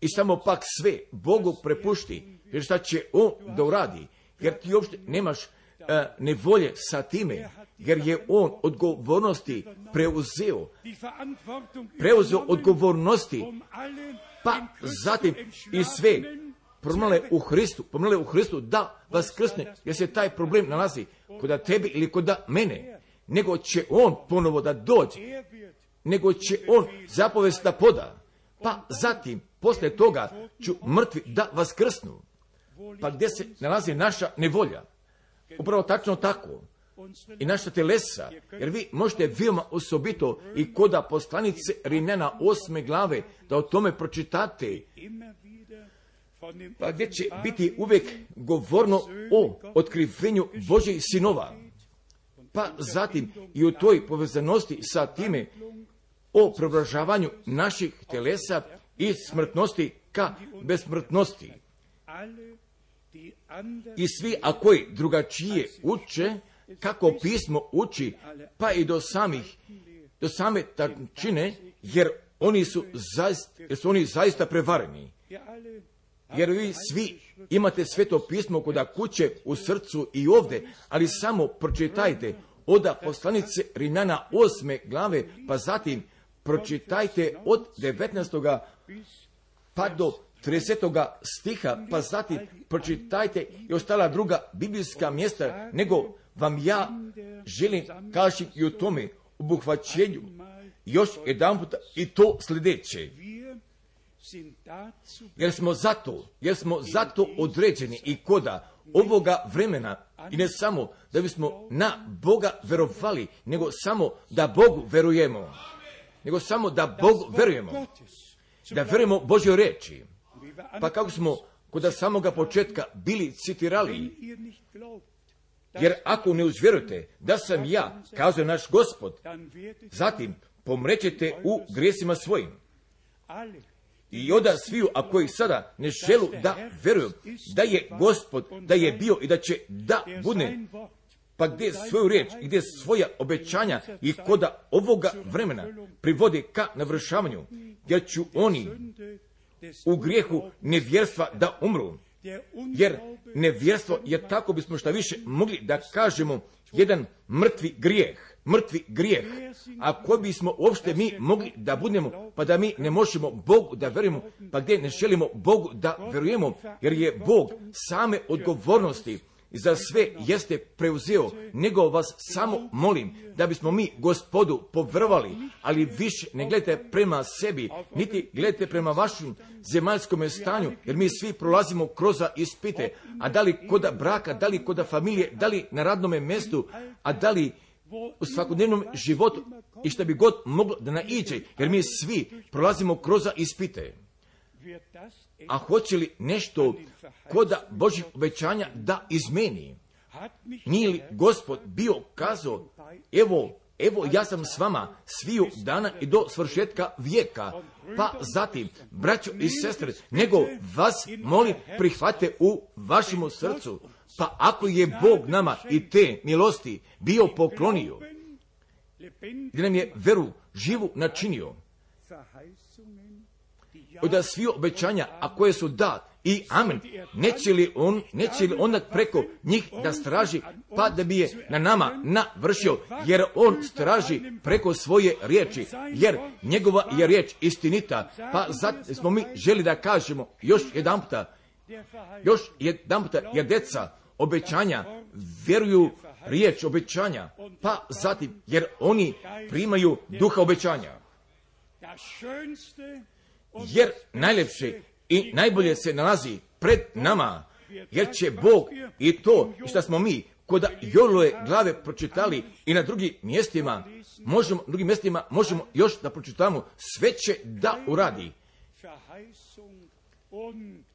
I 0.00 0.08
samo 0.08 0.40
pak 0.44 0.62
sve 0.80 0.98
Bogu 1.10 1.56
prepušti, 1.62 2.38
jer 2.44 2.62
šta 2.62 2.78
će 2.78 3.04
On 3.12 3.32
da 3.56 3.64
uradi, 3.64 4.06
jer 4.40 4.58
ti 4.58 4.74
uopšte 4.74 4.98
nemaš 5.06 5.38
uh, 5.44 5.86
nevolje 6.18 6.72
sa 6.74 7.02
time, 7.02 7.50
jer 7.78 7.98
je 8.08 8.24
On 8.28 8.52
odgovornosti 8.62 9.64
preuzeo, 9.92 10.68
preuzeo 11.98 12.38
odgovornosti, 12.38 13.44
pa 14.44 14.66
zatim 15.04 15.34
i 15.72 15.84
sve 15.84 16.22
promale 16.80 17.20
u 17.30 17.38
Hristu, 17.38 17.82
promale 17.82 18.16
u 18.16 18.24
Hristu 18.24 18.60
da 18.60 19.04
vas 19.10 19.30
krsne, 19.30 19.74
jer 19.84 19.96
se 19.96 20.06
taj 20.06 20.30
problem 20.30 20.68
nalazi 20.68 21.06
kod 21.40 21.64
tebi 21.64 21.88
ili 21.88 22.12
kod 22.12 22.30
mene, 22.48 23.00
nego 23.26 23.58
će 23.58 23.84
on 23.90 24.16
ponovo 24.28 24.60
da 24.60 24.72
dođe, 24.72 25.20
nego 26.04 26.32
će 26.32 26.58
on 26.68 26.86
zapovest 27.08 27.64
da 27.64 27.72
poda, 27.72 28.16
pa 28.62 28.86
zatim, 28.88 29.40
posle 29.60 29.90
toga, 29.96 30.48
ću 30.64 30.74
mrtvi 30.86 31.22
da 31.26 31.50
vas 31.52 31.72
krsnu. 31.72 32.22
Pa 33.00 33.10
gdje 33.10 33.28
se 33.28 33.46
nalazi 33.60 33.94
naša 33.94 34.30
nevolja? 34.36 34.82
Upravo 35.58 35.82
tačno 35.82 36.16
tako. 36.16 36.60
I 37.38 37.46
naša 37.46 37.70
telesa, 37.70 38.30
jer 38.52 38.70
vi 38.70 38.88
možete 38.92 39.26
veoma 39.38 39.64
osobito 39.70 40.40
i 40.56 40.74
koda 40.74 41.02
poslanice 41.02 41.72
Rimljana 41.84 42.38
osme 42.40 42.82
glave, 42.82 43.22
da 43.48 43.56
o 43.56 43.62
tome 43.62 43.98
pročitate 43.98 44.82
pa 46.78 46.92
gdje 46.92 47.10
će 47.10 47.24
biti 47.42 47.74
uvijek 47.78 48.04
govorno 48.36 49.00
o 49.32 49.60
otkrivenju 49.74 50.48
Božih 50.68 50.96
sinova. 51.00 51.56
Pa 52.52 52.68
zatim 52.78 53.32
i 53.54 53.64
u 53.64 53.72
toj 53.72 54.06
povezanosti 54.06 54.78
sa 54.82 55.06
time 55.06 55.46
o 56.32 56.52
preobražavanju 56.56 57.30
naših 57.46 57.94
telesa 58.10 58.62
i 58.98 59.14
smrtnosti 59.14 59.90
ka 60.12 60.34
besmrtnosti. 60.62 61.52
I 63.96 64.08
svi, 64.08 64.36
a 64.42 64.60
koji 64.60 64.86
drugačije 64.90 65.68
uče, 65.82 66.40
kako 66.80 67.12
pismo 67.22 67.60
uči, 67.72 68.14
pa 68.58 68.72
i 68.72 68.84
do 68.84 69.00
samih, 69.00 69.56
do 70.20 70.28
same 70.28 70.62
tančine, 70.62 71.54
jer 71.82 72.08
oni 72.40 72.64
su 72.64 72.84
zaista, 73.16 73.62
jer 73.62 73.78
su 73.78 73.90
oni 73.90 74.04
zaista 74.04 74.46
prevareni 74.46 75.10
jer 76.36 76.50
vi 76.50 76.72
svi 76.90 77.20
imate 77.50 77.84
sveto 77.84 78.26
pismo 78.28 78.60
kod 78.60 78.76
kuće 78.94 79.30
u 79.44 79.56
srcu 79.56 80.08
i 80.12 80.28
ovdje, 80.28 80.68
ali 80.88 81.08
samo 81.08 81.46
pročitajte 81.46 82.34
oda 82.66 82.94
poslanice 82.94 83.62
Rimljana 83.74 84.28
osme 84.32 84.78
glave, 84.84 85.24
pa 85.48 85.58
zatim 85.58 86.02
pročitajte 86.42 87.34
od 87.44 87.66
19. 87.78 88.58
pa 89.74 89.88
do 89.88 90.12
30. 90.44 91.06
stiha, 91.22 91.78
pa 91.90 92.00
zatim 92.00 92.38
pročitajte 92.68 93.46
i 93.68 93.74
ostala 93.74 94.08
druga 94.08 94.50
biblijska 94.52 95.10
mjesta, 95.10 95.70
nego 95.72 96.14
vam 96.40 96.58
ja 96.62 96.88
želim 97.46 97.84
kaži 98.12 98.46
i 98.54 98.64
u 98.64 98.70
tome 98.70 99.08
obuhvaćenju 99.38 100.20
još 100.84 101.08
jedan 101.26 101.58
puta 101.58 101.76
i 101.94 102.06
to 102.06 102.38
sljedeće. 102.40 103.10
Jer 105.36 105.52
smo 105.52 105.74
zato, 105.74 106.28
jer 106.40 106.56
smo 106.56 106.82
zato 106.82 107.26
određeni 107.38 108.00
i 108.04 108.16
koda 108.16 108.72
ovoga 108.94 109.50
vremena 109.52 109.96
i 110.30 110.36
ne 110.36 110.48
samo 110.48 110.88
da 111.12 111.20
bismo 111.20 111.68
na 111.70 112.06
Boga 112.22 112.60
verovali, 112.62 113.26
nego 113.44 113.68
samo 113.72 114.10
da 114.30 114.48
Bogu 114.48 114.86
verujemo. 114.90 115.54
Nego 116.24 116.40
samo 116.40 116.70
da 116.70 116.96
Bogu 117.00 117.32
verujemo. 117.36 117.86
Da 118.70 118.82
verujemo 118.82 119.20
Božoj 119.20 119.56
reči. 119.56 120.02
Pa 120.80 120.90
kako 120.90 121.10
smo 121.10 121.36
kod 121.70 121.94
samoga 121.94 122.30
početka 122.30 122.84
bili 122.94 123.32
citirali, 123.32 124.16
jer 125.74 125.94
ako 126.04 126.34
ne 126.34 126.44
uzvjerujete 126.44 127.08
da 127.20 127.38
sam 127.38 127.64
ja, 127.64 128.02
kazuje 128.16 128.44
naš 128.44 128.70
gospod, 128.70 129.20
zatim 129.92 130.34
pomrećete 130.64 131.32
u 131.44 131.60
grijesima 131.74 132.14
svojim 132.14 132.50
i 134.10 134.32
oda 134.32 134.56
sviju, 134.56 134.88
a 134.94 135.10
koji 135.10 135.28
sada 135.28 135.74
ne 135.78 135.90
želu 136.06 136.28
da 136.42 136.56
veruju 136.82 137.10
da 137.56 137.62
je 137.62 137.88
gospod, 137.98 138.46
da 138.60 138.74
je 138.74 138.92
bio 138.92 139.18
i 139.22 139.26
da 139.26 139.36
će 139.36 139.58
da 139.68 140.04
bude, 140.22 140.58
pa 141.36 141.48
gdje 141.48 141.72
svoju 141.72 142.08
riječ, 142.08 142.28
gdje 142.42 142.62
svoja 142.62 143.06
obećanja 143.18 143.80
i 144.02 144.12
koda 144.12 144.68
ovoga 144.70 145.12
vremena 145.24 145.66
privode 146.00 146.42
ka 146.42 146.66
navršavanju, 146.74 147.46
jer 147.88 148.06
ću 148.06 148.24
oni 148.34 148.68
u 149.86 149.96
grijehu 149.96 150.50
nevjerstva 150.60 151.30
da 151.34 151.58
umru. 151.60 151.98
Jer 152.74 152.98
nevjerstvo 153.34 153.98
je 154.04 154.28
tako 154.28 154.52
bismo 154.52 154.78
šta 154.78 154.90
više 154.90 155.16
mogli 155.26 155.58
da 155.62 155.80
kažemo 155.94 156.40
jedan 156.72 157.06
mrtvi 157.28 157.74
grijeh, 157.78 158.18
mrtvi 158.46 158.84
grijeh. 158.88 159.24
A 159.80 160.02
koji 160.02 160.20
bismo 160.22 160.54
uopšte 160.58 160.94
mi 160.94 161.12
mogli 161.18 161.52
da 161.56 161.76
budemo, 161.76 162.32
pa 162.34 162.44
da 162.44 162.58
mi 162.58 162.74
ne 162.78 162.90
možemo 162.90 163.30
Bogu 163.30 163.76
da 163.76 163.88
verujemo, 163.88 164.22
pa 164.52 164.60
gdje 164.60 164.78
ne 164.78 164.88
želimo 164.88 165.28
Bogu 165.34 165.70
da 165.74 165.96
verujemo, 166.12 166.52
jer 166.80 166.92
je 166.92 167.22
Bog 167.26 167.50
same 167.88 168.18
odgovornosti 168.28 169.18
za 169.50 169.76
sve 169.76 170.08
jeste 170.18 170.58
preuzeo, 170.58 171.30
nego 171.52 171.88
vas 171.88 172.06
samo 172.18 172.68
molim 172.72 173.16
da 173.36 173.46
bismo 173.46 173.70
mi 173.70 173.92
gospodu 173.98 174.62
povrvali, 174.72 175.30
ali 175.62 175.84
više 175.84 176.26
ne 176.34 176.48
gledajte 176.48 176.90
prema 176.90 177.24
sebi, 177.24 177.68
niti 177.94 178.30
gledajte 178.32 178.66
prema 178.66 178.90
vašem 178.90 179.36
zemaljskom 179.72 180.30
stanju, 180.30 180.72
jer 180.84 180.96
mi 180.96 181.08
svi 181.08 181.32
prolazimo 181.32 181.86
kroz 181.86 182.16
ispite, 182.36 182.88
a 183.20 183.28
da 183.28 183.42
li 183.42 183.68
koda 183.68 183.90
braka, 183.90 184.34
da 184.34 184.48
li 184.48 184.64
koda 184.64 184.84
familije, 184.84 185.30
da 185.32 185.46
li 185.46 185.66
na 185.70 185.82
radnom 185.82 186.26
mjestu, 186.26 186.68
a 187.02 187.12
da 187.12 187.30
li 187.30 187.52
u 188.20 188.26
svakodnevnom 188.26 188.84
životu 188.94 189.44
i 189.84 189.90
što 189.90 190.04
bi 190.04 190.14
god 190.14 190.34
moglo 190.44 190.76
da 190.80 190.90
naiđe, 190.90 191.40
jer 191.58 191.68
mi 191.68 191.82
svi 191.82 192.30
prolazimo 192.50 192.98
kroz 192.98 193.22
ispite. 193.36 193.94
A 195.48 195.58
hoće 195.58 195.96
li 195.96 196.14
nešto 196.18 196.74
koda 197.32 197.66
Božih 197.70 198.04
obećanja 198.14 198.68
da 198.74 199.06
izmeni? 199.10 199.76
Nije 200.66 200.88
li 200.88 201.02
gospod 201.10 201.60
bio 201.64 201.94
kazao, 202.14 202.68
evo, 203.12 203.60
evo 203.78 204.08
ja 204.12 204.24
sam 204.24 204.44
s 204.44 204.58
vama 204.58 204.96
sviju 205.04 205.46
dana 205.64 205.90
i 206.00 206.06
do 206.06 206.28
svršetka 206.28 206.90
vijeka. 206.98 207.52
Pa 207.96 208.12
zatim, 208.34 208.68
braćo 208.90 209.30
i 209.40 209.48
sestre, 209.48 209.92
nego 210.10 210.38
vas 210.76 211.06
molim 211.18 211.54
prihvate 211.78 212.36
u 212.38 212.62
vašemu 212.76 213.30
srcu. 213.30 213.80
Pa 214.18 214.36
ako 214.38 214.66
je 214.66 214.86
Bog 215.02 215.28
nama 215.28 215.56
i 215.70 215.90
te 215.90 216.20
milosti 216.24 216.80
bio 216.98 217.26
poklonio, 217.36 217.98
gdje 219.52 219.62
nam 219.62 219.74
je 219.74 219.92
veru 219.94 220.26
živu 220.54 220.90
načinio, 220.94 221.54
od 224.02 224.24
svi 224.24 224.46
obećanja, 224.46 225.06
a 225.20 225.34
koje 225.34 225.52
su 225.52 225.68
da 225.68 226.10
i 226.24 226.44
amen, 226.48 226.80
neće 227.14 227.52
li 227.52 227.72
on, 227.74 228.02
neće 228.12 228.44
li 228.44 228.56
onda 228.58 228.80
preko 228.80 229.24
njih 229.42 229.68
da 229.82 229.92
straži, 229.92 230.40
pa 230.76 230.90
da 230.90 231.04
bi 231.04 231.18
je 231.18 231.46
na 231.48 231.58
nama 231.58 232.00
navršio, 232.04 232.78
jer 233.06 233.24
on 233.34 233.62
straži 233.62 234.20
preko 234.42 234.74
svoje 234.74 235.14
riječi, 235.22 235.66
jer 235.94 236.18
njegova 236.42 236.84
je 236.98 237.06
riječ 237.06 237.34
istinita, 237.40 238.10
pa 238.32 238.46
zato 238.48 238.94
smo 238.94 239.10
mi 239.10 239.24
želi 239.34 239.62
da 239.62 239.80
kažemo 239.80 240.28
još 240.42 240.62
jedan 240.74 241.00
puta, 241.00 241.34
još 242.24 242.40
jedan 242.58 243.02
puta, 243.02 243.20
jer 243.34 243.46
deca 243.46 243.90
obećanja 244.18 244.84
vjeruju 245.46 245.90
riječ 246.26 246.64
obećanja, 246.64 247.30
pa 247.62 247.86
zatim, 247.88 248.42
jer 248.46 248.64
oni 248.80 249.14
primaju 249.48 249.96
duha 250.08 250.40
obećanja. 250.40 250.92
Jer 253.54 253.90
najljepše 254.12 254.80
i 255.08 255.32
najbolje 255.32 255.76
se 255.76 255.94
nalazi 255.94 256.38
pred 256.58 256.80
nama, 256.94 257.46
jer 257.90 258.08
će 258.14 258.30
Bog 258.30 258.68
i 258.98 259.22
to 259.22 259.52
što 259.66 259.82
smo 259.82 259.98
mi 259.98 260.24
kod 260.46 260.64
Jolove 260.80 261.32
glave 261.46 261.84
pročitali 261.84 262.42
i 262.66 262.74
na 262.74 262.82
drugim 262.82 263.14
mjestima, 263.22 263.84
možemo, 264.18 264.62
drugim 264.66 264.86
mjestima 264.86 265.22
možemo 265.30 265.66
još 265.74 266.00
da 266.02 266.10
pročitamo, 266.10 266.64
sve 266.76 267.12
će 267.12 267.36
da 267.44 267.78
uradi. 267.86 268.32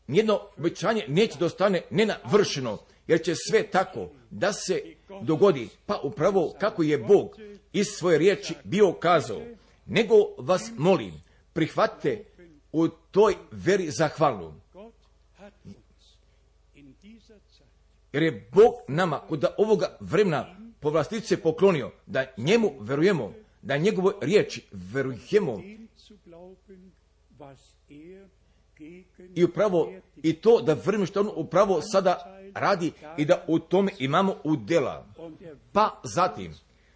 Nijedno 0.07 0.39
obećanje 0.57 1.05
neće 1.07 1.39
da 1.39 1.45
ostane 1.45 1.81
nenavršeno, 1.89 2.77
jer 3.07 3.21
će 3.21 3.33
sve 3.49 3.63
tako 3.63 4.09
da 4.29 4.53
se 4.53 4.81
dogodi, 5.21 5.69
pa 5.85 5.99
upravo 6.03 6.55
kako 6.59 6.83
je 6.83 6.97
Bog 6.97 7.35
iz 7.73 7.87
svoje 7.87 8.17
riječi 8.17 8.53
bio 8.63 8.93
kazao. 8.93 9.41
Nego 9.85 10.15
vas 10.37 10.71
molim, 10.77 11.13
prihvatite 11.53 12.23
u 12.75 12.87
toj 12.87 13.35
veri 13.51 13.91
zahvalnu. 13.91 14.53
Jer 18.13 18.23
je 18.23 18.49
Bog 18.53 18.73
nama 18.87 19.19
kod 19.19 19.45
ovoga 19.57 19.97
vremena 19.99 20.55
povlastice 20.79 21.41
poklonio 21.41 21.91
da 22.05 22.25
njemu 22.37 22.71
verujemo, 22.79 23.33
da 23.61 23.77
njegovoj 23.77 24.13
riječi 24.21 24.65
verujemo 24.71 25.61
i 29.35 29.43
upravo 29.43 29.91
i 30.23 30.33
to 30.33 30.61
da 30.61 30.73
vreme 30.73 31.05
što 31.05 31.19
on 31.19 31.29
upravo 31.35 31.81
sada 31.81 32.39
radi 32.55 32.91
i 33.17 33.25
da 33.25 33.45
u 33.47 33.59
tome 33.59 33.91
imamo 33.99 34.35
udjela. 34.43 35.07
Pa 35.71 36.01
zatim, 36.03 36.53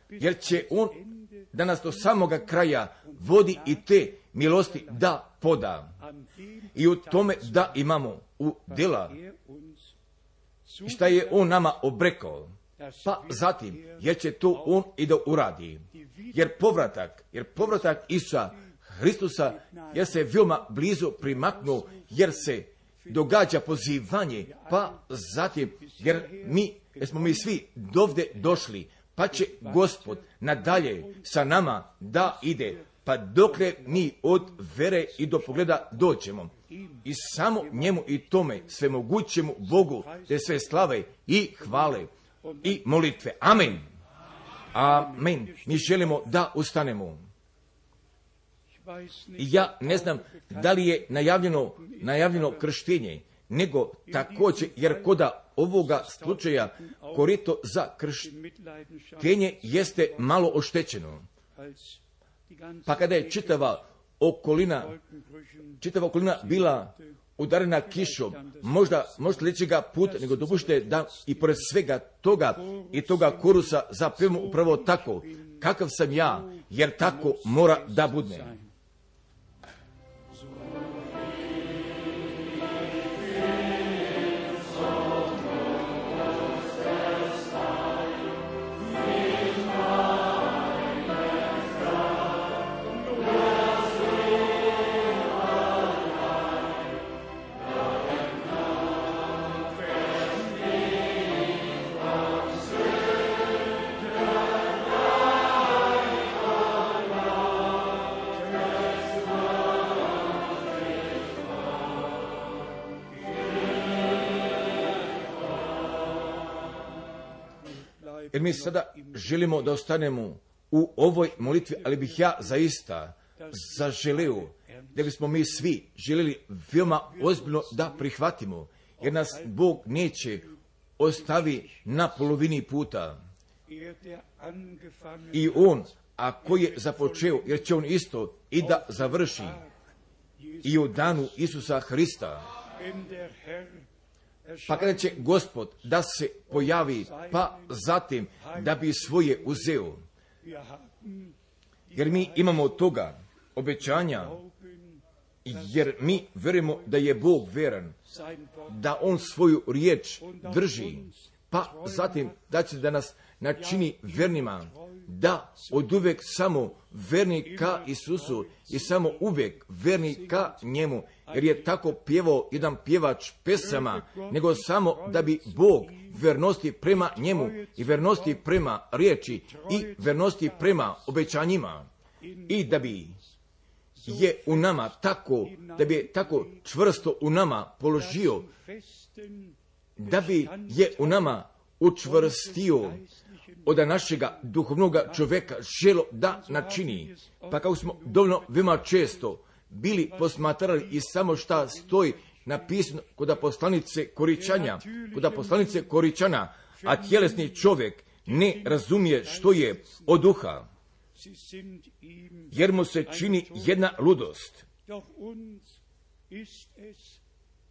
jer 0.10 0.40
će 0.40 0.66
on 0.70 0.90
da 1.54 1.66
nas 1.66 1.82
do 1.84 1.92
samoga 1.92 2.46
kraja 2.46 2.94
vodi 3.20 3.60
i 3.66 3.76
te 3.86 4.14
milosti 4.34 4.86
da 4.92 5.29
poda. 5.40 5.94
I 6.76 6.88
u 6.88 6.96
tome 6.96 7.36
da 7.52 7.72
imamo 7.76 8.18
u 8.40 8.56
djela 8.68 9.12
šta 10.88 11.08
je 11.08 11.28
on 11.32 11.48
nama 11.48 11.74
obrekao. 11.82 12.50
Pa 13.06 13.24
zatim, 13.30 13.86
jer 14.00 14.18
će 14.18 14.32
to 14.32 14.64
on 14.66 14.84
i 14.98 15.06
da 15.06 15.16
uradi. 15.26 15.80
Jer 16.16 16.58
povratak, 16.60 17.24
jer 17.32 17.44
povratak 17.44 18.06
Isusa 18.08 18.50
Hristusa, 19.00 19.54
jer 19.94 20.08
se 20.08 20.24
veoma 20.24 20.66
blizu 20.70 21.12
primaknuo, 21.12 21.84
jer 22.10 22.32
se 22.46 22.64
događa 23.06 23.60
pozivanje, 23.60 24.46
pa 24.70 25.04
zatim, 25.36 25.72
jer 25.98 26.28
mi, 26.46 26.74
jer 26.96 27.08
smo 27.08 27.20
mi 27.20 27.34
svi 27.34 27.68
dovde 27.76 28.26
došli, 28.34 28.90
pa 29.16 29.28
će 29.28 29.46
gospod 29.62 30.20
nadalje 30.40 31.04
sa 31.24 31.44
nama 31.44 31.94
da 32.00 32.40
ide, 32.44 32.86
pa 33.10 33.18
dokle 33.18 33.74
mi 33.86 34.12
od 34.24 34.42
vere 34.78 35.06
i 35.18 35.26
do 35.26 35.40
pogleda 35.40 35.90
doćemo. 35.92 36.50
I 37.06 37.14
samo 37.36 37.64
njemu 37.72 38.04
i 38.08 38.20
tome 38.20 38.60
svemogućemu 38.68 39.56
Bogu 39.58 40.04
te 40.28 40.40
sve 40.40 40.60
slave 40.60 41.04
i 41.28 41.52
hvale 41.58 42.06
i 42.64 42.82
molitve. 42.86 43.32
Amen. 43.40 43.80
Amen. 44.74 45.48
Mi 45.66 45.78
želimo 45.78 46.22
da 46.26 46.52
ustanemo. 46.56 47.18
I 49.38 49.48
ja 49.52 49.78
ne 49.82 49.98
znam 49.98 50.20
da 50.50 50.72
li 50.72 50.88
je 50.88 51.06
najavljeno, 51.10 51.74
najavljeno 52.02 52.52
krštenje, 52.52 53.22
nego 53.50 53.92
također, 54.12 54.70
jer 54.76 55.04
koda 55.04 55.52
ovoga 55.56 56.04
slučaja 56.08 56.78
korito 57.16 57.60
za 57.64 57.94
krštenje 57.98 59.60
jeste 59.62 60.08
malo 60.18 60.52
oštećeno. 60.54 61.22
Pa 62.86 62.96
kada 62.96 63.16
je 63.16 63.30
čitava 63.30 63.86
okolina, 64.20 64.84
čitava 65.80 66.08
okolina 66.08 66.36
bila 66.44 66.96
udarena 67.38 67.82
kišom, 67.82 68.34
možda, 68.62 69.06
možda 69.18 69.40
sljedećega 69.40 69.82
puta, 69.82 70.20
nego 70.20 70.36
dopušte 70.36 70.80
da 70.80 71.06
i 71.26 71.36
pored 71.36 71.56
svega 71.72 72.00
toga 72.00 72.56
i 72.92 73.02
toga 73.02 73.40
kurusa 73.42 73.82
zapevamo 73.90 74.40
upravo 74.40 74.78
tako, 74.78 75.22
kakav 75.60 75.88
sam 75.92 76.12
ja, 76.12 76.44
jer 76.70 76.98
tako 76.98 77.34
mora 77.46 77.80
da 77.88 78.08
budne. 78.08 78.69
Jer 118.40 118.44
mi 118.44 118.54
sada 118.54 118.94
želimo 119.16 119.62
da 119.62 119.72
ostanemo 119.72 120.40
u 120.72 120.94
ovoj 120.96 121.30
molitvi, 121.38 121.76
ali 121.84 121.98
bih 121.98 122.20
ja 122.20 122.38
zaista 122.40 123.14
zaželio 123.78 124.36
da 124.96 125.04
bismo 125.04 125.28
mi 125.28 125.46
svi 125.46 125.86
željeli 125.96 126.40
veoma 126.72 127.02
ozbiljno 127.22 127.62
da 127.72 127.96
prihvatimo, 127.98 128.68
jer 129.02 129.14
nas 129.14 129.28
Bog 129.46 129.82
neće 129.86 130.42
ostavi 130.98 131.70
na 131.86 132.10
polovini 132.18 132.62
puta. 132.62 133.22
i 135.34 135.50
on, 135.56 135.84
a 136.18 136.42
koji 136.42 136.64
je 136.64 136.74
započeo, 136.78 137.42
jer 137.46 137.64
će 137.64 137.76
on 137.76 137.86
isto 137.86 138.36
i 138.52 138.62
da 138.62 138.86
završi 138.90 139.44
i 140.64 140.78
u 140.78 140.88
danu 140.88 141.28
Isusa 141.38 141.80
Hrista. 141.80 142.44
Pa 144.68 144.78
kada 144.78 144.94
će 144.94 145.12
gospod 145.18 145.76
da 145.84 146.02
se 146.04 146.30
pojavi, 146.52 147.06
pa 147.32 147.60
zatim 147.70 148.28
da 148.62 148.76
bi 148.76 148.94
svoje 148.94 149.42
uzeo. 149.46 149.96
Jer 151.90 152.10
mi 152.10 152.30
imamo 152.36 152.70
toga 152.70 153.20
obećanja, 153.56 154.30
jer 155.46 155.96
mi 156.00 156.28
verujemo 156.36 156.80
da 156.86 156.98
je 156.98 157.16
Bog 157.16 157.50
veran, 157.54 157.94
da 158.70 159.00
On 159.02 159.20
svoju 159.20 159.64
riječ 159.68 160.22
drži, 160.54 160.98
pa 161.50 161.74
zatim 161.86 162.30
da 162.50 162.64
će 162.64 162.78
da 162.78 162.92
nas 162.92 163.14
načini 163.40 163.96
vernima, 164.04 164.66
da 165.08 165.54
od 165.72 165.94
uvek 165.94 166.20
samo 166.24 166.74
verni 166.92 167.56
ka 167.56 167.84
Isusu 167.88 168.46
i 168.70 168.80
samo 168.80 169.12
uvek 169.20 169.66
verni 169.70 170.28
ka 170.28 170.56
njemu, 170.62 171.04
jer 171.36 171.44
je 171.44 171.64
tako 171.64 171.92
pjevao 171.92 172.50
jedan 172.52 172.76
pjevač 172.86 173.32
pesama, 173.44 174.02
nego 174.32 174.56
samo 174.56 174.96
da 175.08 175.22
bi 175.22 175.40
Bog 175.56 175.86
vernosti 176.22 176.72
prema 176.72 177.10
njemu 177.18 177.50
i 177.78 177.84
vernosti 177.84 178.36
prema 178.36 178.80
riječi 178.92 179.42
i 179.72 179.86
vernosti 179.98 180.50
prema 180.60 180.96
obećanjima. 181.08 181.86
I 182.48 182.64
da 182.64 182.80
bi 182.80 183.08
je 184.06 184.44
u 184.46 184.56
nama 184.56 184.90
tako, 184.90 185.48
da 185.78 185.86
bi 185.86 185.94
je 185.94 186.08
tako 186.08 186.46
čvrsto 186.64 187.18
u 187.22 187.30
nama 187.30 187.72
položio, 187.80 188.42
da 189.98 190.22
bi 190.22 190.48
je 190.70 190.94
u 191.00 191.08
nama 191.08 191.44
učvrstio 191.80 192.92
od 193.66 193.78
našega 193.88 194.40
duhovnog 194.44 194.96
čovjeka 195.16 195.56
želo 195.82 196.04
da 196.12 196.44
načini. 196.48 197.16
Pa 197.52 197.60
kao 197.60 197.76
smo 197.76 198.00
dovoljno 198.06 198.42
veoma 198.48 198.78
često 198.78 199.44
bili 199.70 200.12
posmatrali 200.20 200.88
i 200.92 201.02
samo 201.02 201.36
šta 201.36 201.68
stoji 201.68 202.14
napisano 202.46 203.02
kod 203.16 203.38
poslanice 203.42 204.08
Koričanja, 204.08 204.80
kod 205.14 205.34
poslanice 205.36 205.88
Koričana, 205.88 206.54
a 206.84 207.02
tjelesni 207.02 207.56
čovjek 207.56 208.04
ne 208.26 208.62
razumije 208.66 209.26
što 209.26 209.52
je 209.52 209.84
od 210.08 210.22
duha, 210.22 210.68
jer 212.52 212.72
mu 212.72 212.86
se 212.86 213.04
čini 213.20 213.46
jedna 213.54 213.92
ludost. 214.00 214.66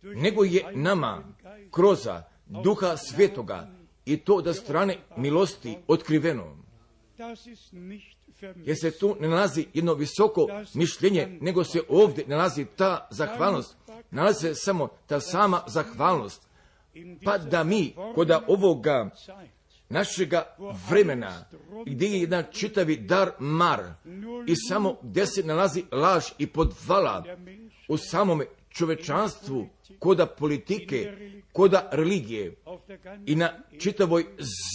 nego 0.03 0.45
je 0.45 0.65
nama 0.75 1.25
kroza 1.71 2.23
duha 2.47 2.97
svetoga 2.97 3.78
i 4.09 4.17
to 4.17 4.43
da 4.43 4.55
strane 4.55 4.99
milosti 5.17 5.77
otkriveno. 5.87 6.57
Jer 8.57 8.77
se 8.81 8.91
tu 8.91 9.17
ne 9.21 9.29
nalazi 9.29 9.67
jedno 9.75 9.95
visoko 9.95 10.47
mišljenje, 10.75 11.39
nego 11.41 11.65
se 11.65 11.83
ovdje 11.89 12.25
nalazi 12.27 12.67
ta 12.77 13.09
zahvalnost. 13.11 13.77
Nalazi 14.11 14.41
se 14.41 14.55
samo 14.55 14.89
ta 15.07 15.21
sama 15.21 15.63
zahvalnost. 15.67 16.43
Pa 17.25 17.39
da 17.39 17.65
mi 17.65 17.95
kod 18.15 18.31
ovoga 18.47 19.11
našega 19.89 20.57
vremena, 20.89 21.45
gdje 21.87 22.07
je 22.09 22.21
jedan 22.21 22.45
čitavi 22.53 22.97
dar 22.97 23.31
mar 23.39 23.85
i 24.47 24.55
samo 24.69 24.97
gdje 25.03 25.27
se 25.27 25.43
nalazi 25.43 25.85
laž 25.93 26.25
i 26.39 26.47
podvala 26.47 27.25
u 27.89 27.97
samome 27.97 28.47
čovečanstvu, 28.71 29.69
koda 29.99 30.27
politike, 30.27 31.17
koda 31.53 31.89
religije 31.93 32.55
i 33.27 33.35
na 33.37 33.53
čitavoj 33.79 34.27